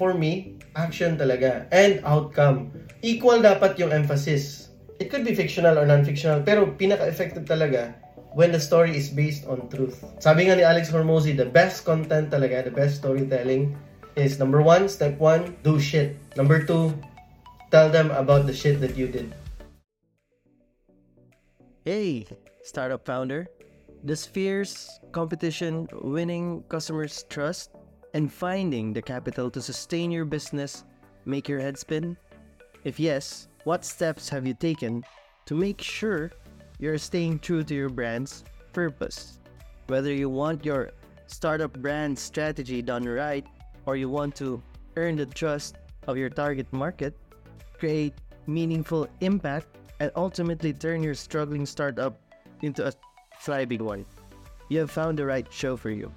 for 0.00 0.16
me, 0.16 0.56
action 0.80 1.20
talaga. 1.20 1.68
And 1.68 2.00
outcome. 2.08 2.72
Equal 3.04 3.44
dapat 3.44 3.76
yung 3.76 3.92
emphasis. 3.92 4.72
It 4.96 5.12
could 5.12 5.28
be 5.28 5.36
fictional 5.36 5.76
or 5.76 5.84
non-fictional, 5.84 6.40
pero 6.40 6.72
pinaka-effective 6.72 7.44
talaga 7.44 7.92
when 8.32 8.48
the 8.48 8.60
story 8.60 8.96
is 8.96 9.12
based 9.12 9.44
on 9.44 9.68
truth. 9.68 10.00
Sabi 10.24 10.48
nga 10.48 10.56
ni 10.56 10.64
Alex 10.64 10.88
Hormozy, 10.88 11.36
the 11.36 11.44
best 11.44 11.84
content 11.84 12.32
talaga, 12.32 12.64
the 12.64 12.72
best 12.72 13.04
storytelling 13.04 13.76
is 14.16 14.40
number 14.40 14.64
one, 14.64 14.88
step 14.88 15.20
one, 15.20 15.56
do 15.60 15.76
shit. 15.76 16.16
Number 16.36 16.64
two, 16.64 16.96
tell 17.68 17.92
them 17.92 18.08
about 18.16 18.48
the 18.48 18.56
shit 18.56 18.80
that 18.80 18.96
you 18.96 19.08
did. 19.08 19.32
Hey, 21.84 22.28
startup 22.62 23.04
founder. 23.04 23.48
Does 24.04 24.24
fierce 24.24 24.88
competition, 25.12 25.88
winning 25.92 26.64
customers' 26.72 27.24
trust, 27.28 27.72
and 28.14 28.32
finding 28.32 28.92
the 28.92 29.02
capital 29.02 29.50
to 29.50 29.62
sustain 29.62 30.10
your 30.10 30.24
business 30.24 30.84
make 31.24 31.48
your 31.48 31.60
head 31.60 31.78
spin? 31.78 32.16
If 32.84 32.98
yes, 32.98 33.48
what 33.64 33.84
steps 33.84 34.28
have 34.28 34.46
you 34.46 34.54
taken 34.54 35.04
to 35.46 35.54
make 35.54 35.80
sure 35.80 36.32
you're 36.78 36.98
staying 36.98 37.40
true 37.40 37.62
to 37.64 37.74
your 37.74 37.88
brand's 37.88 38.44
purpose? 38.72 39.38
Whether 39.86 40.12
you 40.12 40.28
want 40.28 40.64
your 40.64 40.92
startup 41.26 41.72
brand 41.74 42.18
strategy 42.18 42.82
done 42.82 43.04
right 43.04 43.46
or 43.86 43.96
you 43.96 44.08
want 44.08 44.34
to 44.36 44.62
earn 44.96 45.16
the 45.16 45.26
trust 45.26 45.76
of 46.06 46.16
your 46.16 46.30
target 46.30 46.72
market, 46.72 47.16
create 47.78 48.14
meaningful 48.46 49.08
impact, 49.20 49.66
and 50.00 50.10
ultimately 50.16 50.72
turn 50.72 51.02
your 51.02 51.14
struggling 51.14 51.66
startup 51.66 52.18
into 52.62 52.86
a 52.86 52.92
thriving 53.40 53.84
one, 53.84 54.06
you 54.68 54.78
have 54.78 54.90
found 54.90 55.18
the 55.18 55.26
right 55.26 55.50
show 55.52 55.76
for 55.76 55.90
you. 55.90 56.12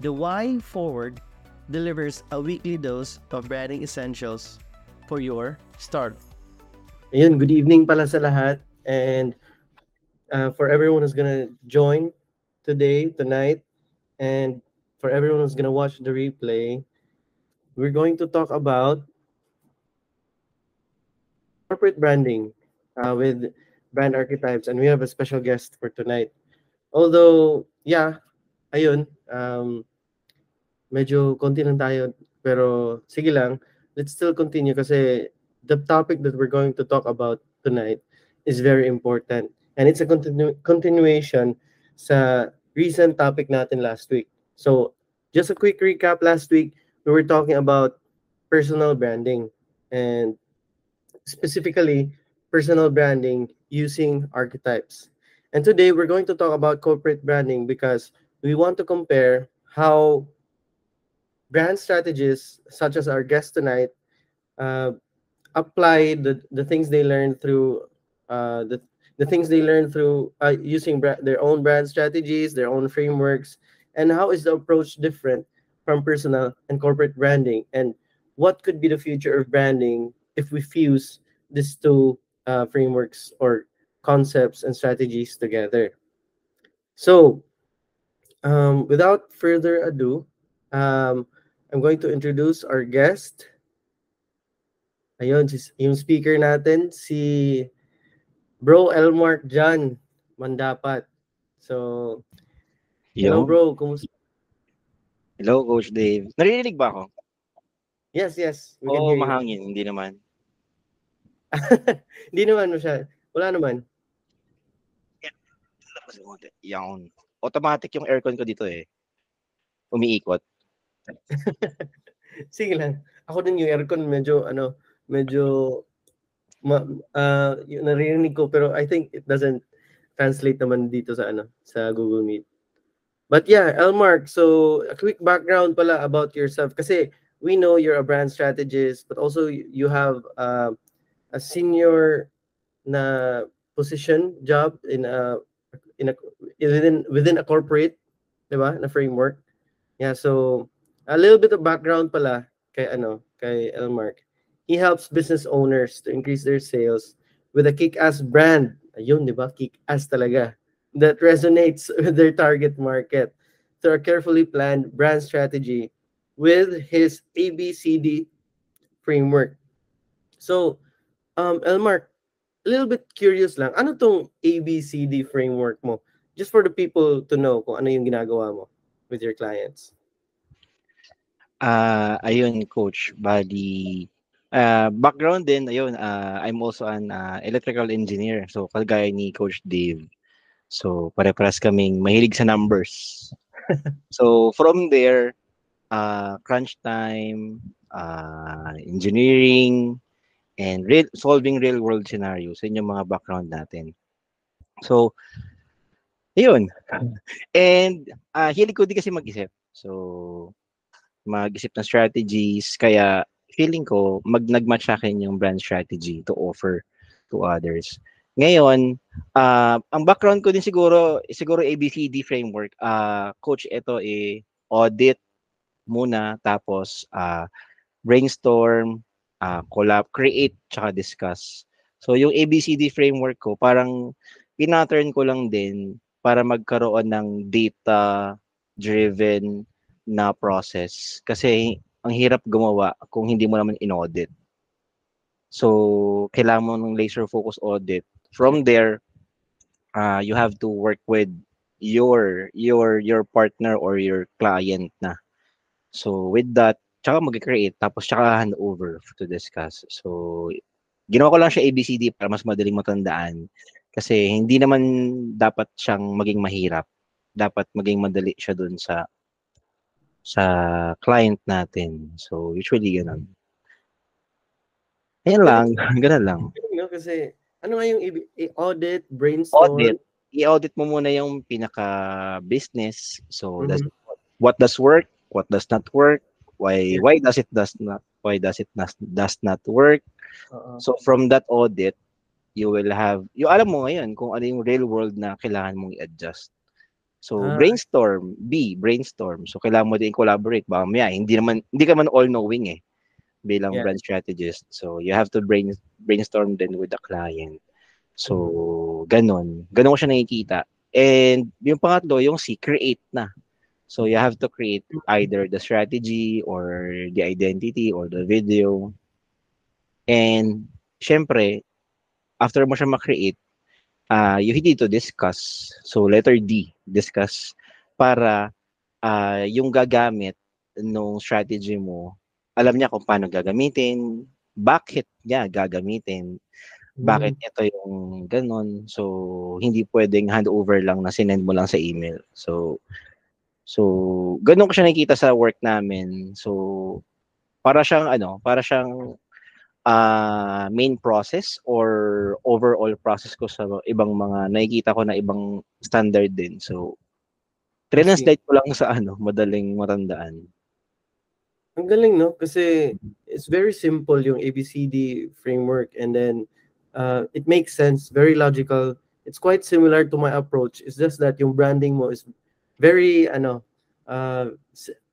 The 0.00 0.12
Why 0.12 0.58
Forward 0.58 1.20
delivers 1.70 2.24
a 2.32 2.40
weekly 2.40 2.76
dose 2.76 3.20
of 3.30 3.48
branding 3.48 3.82
essentials 3.82 4.58
for 5.06 5.20
your 5.20 5.58
startup. 5.78 6.20
Ayun, 7.12 7.40
good 7.40 7.50
evening 7.50 7.88
pala 7.88 8.04
sa 8.04 8.20
lahat. 8.20 8.60
And 8.84 9.32
uh, 10.32 10.52
for 10.52 10.68
everyone 10.68 11.00
who's 11.00 11.16
gonna 11.16 11.48
join 11.68 12.12
today, 12.64 13.08
tonight, 13.12 13.64
and 14.20 14.60
for 15.00 15.08
everyone 15.08 15.40
who's 15.40 15.56
gonna 15.56 15.72
watch 15.72 16.00
the 16.00 16.12
replay, 16.12 16.84
we're 17.76 17.94
going 17.94 18.16
to 18.18 18.26
talk 18.26 18.50
about 18.50 19.00
corporate 21.68 22.00
branding 22.00 22.52
uh, 23.00 23.14
with 23.16 23.52
brand 23.92 24.16
archetypes, 24.16 24.68
and 24.68 24.76
we 24.80 24.84
have 24.84 25.00
a 25.00 25.08
special 25.08 25.40
guest 25.40 25.76
for 25.80 25.88
tonight. 25.88 26.32
Although, 26.92 27.64
yeah, 27.84 28.20
ayun, 28.72 29.06
um, 29.32 29.84
medyo 30.92 31.36
konti 31.36 31.64
lang 31.64 31.78
tayo, 31.78 32.12
pero 32.40 33.00
sige 33.08 33.32
lang, 33.32 33.60
let's 33.96 34.12
still 34.12 34.32
continue 34.32 34.72
kasi 34.72 35.28
the 35.66 35.76
topic 35.88 36.22
that 36.22 36.36
we're 36.36 36.50
going 36.50 36.72
to 36.72 36.84
talk 36.84 37.04
about 37.04 37.42
tonight 37.64 38.00
is 38.46 38.60
very 38.60 38.86
important. 38.86 39.50
And 39.76 39.86
it's 39.86 40.00
a 40.00 40.08
continu- 40.08 40.56
continuation 40.64 41.54
sa 41.94 42.48
recent 42.74 43.18
topic 43.18 43.50
natin 43.50 43.82
last 43.82 44.10
week. 44.10 44.30
So, 44.56 44.94
just 45.34 45.50
a 45.50 45.54
quick 45.54 45.78
recap 45.78 46.22
last 46.22 46.50
week, 46.50 46.74
we 47.04 47.12
were 47.12 47.26
talking 47.26 47.60
about 47.60 48.00
personal 48.50 48.94
branding 48.94 49.50
and 49.92 50.34
specifically 51.26 52.10
personal 52.50 52.90
branding 52.90 53.48
using 53.68 54.26
archetypes. 54.32 55.10
And 55.52 55.64
today 55.64 55.92
we're 55.92 56.08
going 56.08 56.26
to 56.26 56.34
talk 56.34 56.52
about 56.52 56.80
corporate 56.80 57.24
branding 57.24 57.66
because 57.66 58.12
we 58.42 58.54
want 58.54 58.76
to 58.78 58.84
compare 58.84 59.48
how 59.74 60.26
brand 61.50 61.78
strategists, 61.78 62.60
such 62.68 62.96
as 62.96 63.08
our 63.08 63.22
guest 63.22 63.54
tonight, 63.54 63.88
uh, 64.58 64.92
apply 65.54 66.14
the, 66.14 66.42
the 66.50 66.64
things 66.64 66.88
they 66.88 67.02
learned 67.02 67.40
through 67.40 67.82
uh, 68.28 68.64
the, 68.64 68.80
the 69.16 69.26
things 69.26 69.48
they 69.48 69.62
learned 69.62 69.92
through 69.92 70.32
uh, 70.40 70.54
using 70.60 71.00
bra- 71.00 71.16
their 71.22 71.40
own 71.40 71.62
brand 71.62 71.88
strategies, 71.88 72.54
their 72.54 72.68
own 72.68 72.88
frameworks, 72.88 73.58
and 73.94 74.12
how 74.12 74.30
is 74.30 74.44
the 74.44 74.52
approach 74.52 74.94
different 74.94 75.44
from 75.84 76.02
personal 76.02 76.54
and 76.68 76.80
corporate 76.80 77.16
branding, 77.16 77.64
and 77.72 77.94
what 78.36 78.62
could 78.62 78.80
be 78.80 78.88
the 78.88 78.98
future 78.98 79.38
of 79.38 79.50
branding 79.50 80.12
if 80.36 80.52
we 80.52 80.60
fuse 80.60 81.20
these 81.50 81.74
two 81.74 82.18
uh, 82.46 82.66
frameworks 82.66 83.32
or 83.40 83.66
concepts 84.02 84.62
and 84.62 84.76
strategies 84.76 85.36
together. 85.36 85.90
So, 86.94 87.42
um, 88.44 88.86
without 88.86 89.32
further 89.32 89.82
ado, 89.84 90.26
um, 90.72 91.26
I'm 91.72 91.80
going 91.80 92.00
to 92.00 92.12
introduce 92.12 92.64
our 92.64 92.84
guest. 92.84 93.44
Ayun, 95.20 95.50
yung 95.76 95.92
speaker 95.98 96.38
natin, 96.40 96.88
si 96.94 97.66
Bro 98.62 98.94
Elmark 98.96 99.44
John 99.50 100.00
Mandapat. 100.40 101.04
So, 101.60 102.24
hello 103.12 103.42
Yo. 103.42 103.46
bro, 103.46 103.76
kumusta? 103.76 104.08
Hello, 105.38 105.62
Coach 105.62 105.94
Dave. 105.94 106.26
Naririnig 106.34 106.74
ba 106.74 106.90
ako? 106.90 107.02
Yes, 108.10 108.34
yes. 108.34 108.74
Oo, 108.82 109.14
you. 109.14 109.20
mahangin. 109.20 109.60
Hindi 109.70 109.86
naman. 109.86 110.18
Hindi 112.34 112.42
naman 112.42 112.74
masyado. 112.74 113.06
Wala 113.36 113.54
naman. 113.54 113.86
Yan. 116.64 117.12
Automatic 117.38 117.92
yung 117.94 118.08
aircon 118.08 118.34
ko 118.34 118.42
dito 118.42 118.66
eh. 118.66 118.88
Umiikot. 119.94 120.42
Sige 122.56 122.74
lang. 122.78 123.02
Ako 123.28 123.44
din 123.44 123.60
yung 123.60 123.70
aircon 123.72 124.06
medyo 124.06 124.46
ano, 124.46 124.78
medyo 125.08 125.84
ma, 126.64 126.82
ah, 127.14 127.56
yung 127.66 127.86
naririnig 127.86 128.34
ko 128.34 128.48
pero 128.48 128.72
I 128.74 128.84
think 128.86 129.12
it 129.14 129.26
doesn't 129.28 129.62
translate 130.18 130.58
naman 130.58 130.90
dito 130.90 131.14
sa 131.14 131.30
ano, 131.30 131.46
sa 131.62 131.90
Google 131.94 132.26
Meet. 132.26 132.44
But 133.28 133.44
yeah, 133.44 133.76
Elmark, 133.76 134.24
so 134.26 134.82
a 134.88 134.96
quick 134.96 135.20
background 135.20 135.76
pala 135.76 136.00
about 136.00 136.32
yourself 136.32 136.72
kasi 136.72 137.12
we 137.44 137.54
know 137.54 137.76
you're 137.76 138.00
a 138.00 138.06
brand 138.06 138.32
strategist 138.32 139.06
but 139.06 139.20
also 139.20 139.46
you 139.46 139.86
have 139.86 140.24
uh, 140.40 140.72
a 141.32 141.40
senior 141.40 142.32
na 142.88 143.44
position 143.76 144.34
job 144.42 144.80
in 144.88 145.04
a 145.04 145.38
in 146.00 146.08
a 146.08 146.14
within 146.58 147.04
within 147.12 147.38
a 147.38 147.44
corporate, 147.44 148.00
'di 148.48 148.56
ba? 148.56 148.74
Na 148.80 148.88
framework. 148.88 149.38
Yeah, 150.00 150.16
so 150.16 150.66
a 151.08 151.16
little 151.16 151.40
bit 151.40 151.56
of 151.56 151.64
background 151.64 152.12
pala 152.12 152.46
kay 152.76 152.86
ano, 152.92 153.24
kay 153.40 153.72
Elmark. 153.72 154.20
He 154.68 154.76
helps 154.76 155.08
business 155.08 155.48
owners 155.48 156.04
to 156.04 156.12
increase 156.12 156.44
their 156.44 156.60
sales 156.60 157.16
with 157.56 157.66
a 157.66 157.72
kick-ass 157.72 158.20
brand. 158.20 158.76
Ayun, 159.00 159.24
'di 159.24 159.32
ba? 159.32 159.48
Kick-ass 159.56 160.06
talaga. 160.12 160.52
That 160.92 161.18
resonates 161.24 161.88
with 161.98 162.14
their 162.14 162.32
target 162.32 162.76
market 162.76 163.32
through 163.80 163.96
a 163.96 164.04
carefully 164.04 164.44
planned 164.44 164.92
brand 164.92 165.24
strategy 165.24 165.90
with 166.36 166.84
his 166.86 167.24
ABCD 167.34 168.28
framework. 169.00 169.56
So, 170.38 170.78
um, 171.36 171.60
Elmark, 171.64 172.12
a 172.66 172.68
little 172.68 172.86
bit 172.86 173.06
curious 173.14 173.56
lang. 173.56 173.72
Ano 173.74 173.94
tong 173.96 174.28
ABCD 174.44 175.26
framework 175.26 175.80
mo? 175.82 176.02
Just 176.36 176.50
for 176.50 176.62
the 176.62 176.70
people 176.70 177.22
to 177.26 177.36
know 177.36 177.62
kung 177.62 177.82
ano 177.82 177.88
yung 177.90 178.06
ginagawa 178.06 178.54
mo 178.54 178.64
with 179.10 179.22
your 179.22 179.34
clients. 179.34 179.97
Ah, 181.60 182.18
ayun, 182.22 182.62
Coach. 182.70 183.10
Bali, 183.18 184.06
ah, 184.54 184.90
background 184.94 185.46
din, 185.46 185.66
ayun, 185.66 185.98
ah, 185.98 186.38
I'm 186.42 186.62
also 186.62 186.86
an 186.86 187.10
ah, 187.10 187.42
electrical 187.42 187.90
engineer. 187.90 188.46
So, 188.46 188.70
kagaya 188.70 189.10
ni 189.10 189.34
Coach 189.34 189.58
Dave. 189.66 190.06
So, 190.70 191.10
pare-paras 191.18 191.58
kaming 191.58 191.98
mahilig 191.98 192.38
sa 192.38 192.46
numbers. 192.46 193.26
so, 194.14 194.54
from 194.54 194.90
there, 194.90 195.34
ah, 195.90 196.38
crunch 196.46 196.78
time, 196.86 197.58
ah, 197.90 198.78
engineering, 198.86 199.98
and 200.58 200.86
real, 200.86 201.06
solving 201.14 201.58
real 201.58 201.82
world 201.82 202.06
scenarios. 202.06 202.62
Yun 202.62 202.82
yung 202.82 202.90
mga 202.90 203.06
background 203.10 203.50
natin. 203.50 203.94
So, 204.82 205.14
ayun. 206.38 206.70
And 207.54 208.10
ah 208.34 208.50
hilig 208.54 208.76
ko 208.78 208.86
din 208.86 208.98
kasi 208.98 209.10
mag-isip. 209.14 209.50
So, 209.74 210.54
mag-isip 211.28 211.70
ng 211.76 211.84
strategies. 211.84 212.74
Kaya, 212.80 213.22
feeling 213.52 213.84
ko, 213.84 214.24
mag 214.24 214.48
nag-match 214.48 214.88
sa 214.88 214.96
akin 214.96 215.20
yung 215.20 215.36
brand 215.36 215.60
strategy 215.60 216.24
to 216.24 216.32
offer 216.34 216.80
to 217.28 217.44
others. 217.44 218.00
Ngayon, 218.38 218.96
ah 219.34 219.82
ang 219.90 220.06
background 220.06 220.46
ko 220.46 220.54
din 220.54 220.62
siguro, 220.62 221.18
siguro 221.28 221.60
ABCD 221.60 222.22
framework. 222.22 222.72
ah 222.78 223.34
coach, 223.42 223.66
ito 223.68 223.98
eh, 223.98 224.46
audit 224.70 225.18
muna, 225.90 226.38
tapos 226.46 227.02
ah 227.10 227.50
brainstorm, 228.06 229.02
ah 229.42 229.66
collab, 229.74 230.06
create, 230.14 230.54
tsaka 230.70 230.94
discuss. 230.94 231.66
So, 231.98 232.14
yung 232.14 232.30
ABCD 232.30 232.94
framework 232.94 233.42
ko, 233.42 233.58
parang 233.58 234.14
pinattern 234.54 235.10
ko 235.10 235.26
lang 235.26 235.50
din 235.50 235.98
para 236.22 236.46
magkaroon 236.46 237.10
ng 237.10 237.50
data-driven 237.50 238.38
na 240.08 240.32
process. 240.32 241.20
Kasi 241.28 241.76
ang 242.00 242.16
hirap 242.16 242.40
gumawa 242.48 242.96
kung 243.12 243.28
hindi 243.28 243.44
mo 243.44 243.60
naman 243.60 243.76
in-audit. 243.84 244.32
So, 245.52 246.28
kailangan 246.32 246.64
mo 246.64 246.72
ng 246.80 246.96
laser 246.96 247.28
focus 247.28 247.60
audit. 247.60 248.04
From 248.32 248.64
there, 248.64 249.04
uh, 249.92 250.20
you 250.24 250.32
have 250.32 250.56
to 250.60 250.68
work 250.68 251.00
with 251.08 251.28
your 251.78 252.50
your 252.52 252.98
your 252.98 253.22
partner 253.24 253.78
or 253.78 253.96
your 253.96 254.28
client 254.40 254.92
na. 255.00 255.16
So, 255.92 256.28
with 256.28 256.52
that, 256.56 256.76
tsaka 257.00 257.24
mag-create, 257.24 257.76
tapos 257.80 258.04
tsaka 258.04 258.44
hand 258.44 258.54
over 258.60 259.00
to 259.16 259.24
discuss. 259.24 259.84
So, 259.88 260.48
ginawa 261.08 261.32
ko 261.32 261.36
lang 261.40 261.52
siya 261.52 261.64
ABCD 261.72 262.12
para 262.12 262.28
mas 262.28 262.44
madaling 262.44 262.76
matandaan. 262.76 263.48
Kasi 263.92 264.28
hindi 264.30 264.60
naman 264.60 264.82
dapat 265.40 265.66
siyang 265.80 266.12
maging 266.14 266.44
mahirap. 266.44 266.84
Dapat 267.32 267.66
maging 267.72 267.98
madali 268.04 268.36
siya 268.36 268.52
dun 268.52 268.76
sa 268.76 269.08
sa 270.28 270.44
client 271.00 271.40
natin. 271.48 272.12
So, 272.20 272.52
usually 272.52 273.00
ganun. 273.00 273.24
Ayan 275.24 275.44
lang, 275.48 275.66
ganun 276.04 276.24
lang. 276.28 276.40
No, 276.76 276.84
kasi 276.84 277.32
ano 277.64 277.80
nga 277.80 277.86
yung 277.88 278.00
i-audit, 278.36 279.08
brainstorm? 279.08 279.80
Audit. 279.80 279.96
I-audit 280.36 280.76
mo 280.76 280.84
muna 280.84 281.08
yung 281.08 281.40
pinaka-business. 281.48 283.24
So, 283.32 283.64
Mhm. 283.64 283.72
that's 283.72 283.84
what 284.36 284.60
does 284.60 284.76
work, 284.76 285.08
what 285.32 285.48
does 285.48 285.64
not 285.72 285.88
work, 285.96 286.20
why 286.60 287.00
why 287.00 287.16
does 287.16 287.40
it 287.40 287.48
does 287.48 287.72
not 287.80 288.04
why 288.20 288.36
does 288.36 288.60
it 288.60 288.68
not, 288.76 288.92
does 289.00 289.40
not 289.40 289.64
work. 289.64 290.04
Oo. 290.52 290.76
So, 290.76 291.00
from 291.00 291.32
that 291.32 291.48
audit, 291.48 291.96
you 292.52 292.68
will 292.68 292.92
have, 292.92 293.24
yung 293.32 293.48
alam 293.48 293.72
mo 293.72 293.88
ngayon 293.88 294.12
kung 294.12 294.36
ano 294.36 294.44
yung 294.44 294.60
real 294.60 294.84
world 294.84 295.16
na 295.16 295.40
kailangan 295.40 295.78
mong 295.80 295.96
i-adjust. 295.96 296.52
So, 297.18 297.38
Ah. 297.38 297.56
brainstorm. 297.58 298.38
B, 298.48 298.78
brainstorm. 298.78 299.46
So, 299.46 299.58
kailangan 299.58 299.90
mo 299.90 299.96
din 299.98 300.14
collaborate. 300.14 300.64
Baka 300.70 300.86
maya, 300.86 301.10
hindi 301.10 301.34
naman, 301.34 301.62
hindi 301.74 301.84
ka 301.84 301.98
man 301.98 302.10
all-knowing 302.10 302.70
eh 302.74 302.80
bilang 303.46 303.74
Yeah. 303.74 303.86
brand 303.86 303.98
strategist. 303.98 304.66
So, 304.70 304.98
you 304.98 305.14
have 305.14 305.30
to 305.34 305.42
brain, 305.42 305.74
brainstorm 306.02 306.58
din 306.58 306.78
with 306.78 306.90
the 306.90 307.00
client. 307.02 307.58
So, 308.18 309.06
ganon. 309.10 309.66
Ganon 309.70 309.94
ko 309.94 309.98
siya 309.98 310.10
nakikita. 310.10 310.66
And 310.94 311.50
yung 311.62 311.78
pangatlo, 311.78 312.18
yung 312.18 312.38
C, 312.38 312.58
create 312.58 313.00
na. 313.14 313.30
So, 313.88 314.04
you 314.04 314.18
have 314.18 314.36
to 314.42 314.48
create 314.50 314.84
either 315.08 315.48
the 315.48 315.58
strategy 315.62 316.42
or 316.44 316.92
the 317.14 317.22
identity 317.22 317.88
or 317.94 318.10
the 318.10 318.26
video. 318.26 318.92
And, 320.06 320.68
syempre, 321.00 321.62
after 322.42 322.66
mo 322.66 322.74
siya 322.74 322.90
ma-create, 322.90 323.38
uh, 324.10 324.38
you 324.40 324.52
need 324.56 324.78
to 324.80 324.88
discuss. 324.88 325.70
So, 325.84 326.04
letter 326.08 326.36
D, 326.40 326.72
discuss 326.88 327.54
para 327.96 328.52
uh, 329.04 329.44
yung 329.46 329.70
gagamit 329.70 330.36
nung 330.80 331.20
strategy 331.20 331.76
mo, 331.76 332.16
alam 332.58 332.74
niya 332.74 332.90
kung 332.90 333.04
paano 333.06 333.30
gagamitin, 333.30 334.26
bakit 334.58 335.06
niya 335.22 335.46
gagamitin, 335.46 336.42
bakit 336.98 337.38
ito 337.38 337.62
yung 337.70 338.26
ganun. 338.26 338.90
So, 338.90 339.58
hindi 339.62 339.86
pwedeng 339.94 340.26
handover 340.34 340.82
lang 340.82 341.06
na 341.06 341.14
sinend 341.14 341.46
mo 341.46 341.54
lang 341.54 341.70
sa 341.70 341.78
email. 341.78 342.18
So, 342.34 342.82
so 343.62 343.82
ganun 344.42 344.66
ko 344.66 344.72
siya 344.74 344.90
nakikita 344.90 345.14
sa 345.14 345.30
work 345.30 345.54
namin. 345.62 346.34
So, 346.34 347.02
para 347.62 347.86
siyang 347.86 348.10
ano, 348.10 348.42
para 348.42 348.66
siyang 348.66 349.14
uh, 349.88 350.68
main 350.68 351.00
process 351.00 351.56
or 351.64 352.36
overall 352.44 352.92
process 353.00 353.32
ko 353.32 353.48
sa 353.48 353.64
ibang 353.88 354.12
mga 354.12 354.52
nakikita 354.52 354.92
ko 354.92 355.02
na 355.08 355.16
ibang 355.16 355.64
standard 355.80 356.36
din. 356.36 356.60
So, 356.60 357.00
translate 357.88 358.44
ko 358.44 358.60
lang 358.60 358.68
sa 358.76 358.92
ano, 358.92 359.16
madaling 359.16 359.72
matandaan. 359.72 360.44
Ang 361.80 361.88
galing, 361.88 362.20
no? 362.20 362.36
Kasi 362.36 362.92
it's 363.24 363.48
very 363.48 363.72
simple 363.72 364.20
yung 364.20 364.42
ABCD 364.42 365.30
framework 365.40 365.88
and 365.96 366.12
then 366.12 366.44
uh, 366.92 367.24
it 367.32 367.48
makes 367.48 367.72
sense, 367.72 368.12
very 368.12 368.34
logical. 368.34 368.92
It's 369.24 369.38
quite 369.38 369.64
similar 369.64 370.04
to 370.04 370.16
my 370.18 370.36
approach. 370.36 370.82
It's 370.84 370.98
just 370.98 371.16
that 371.20 371.40
yung 371.40 371.54
branding 371.54 371.96
mo 371.96 372.10
is 372.10 372.26
very, 372.76 373.30
ano, 373.30 373.64
uh, 374.10 374.58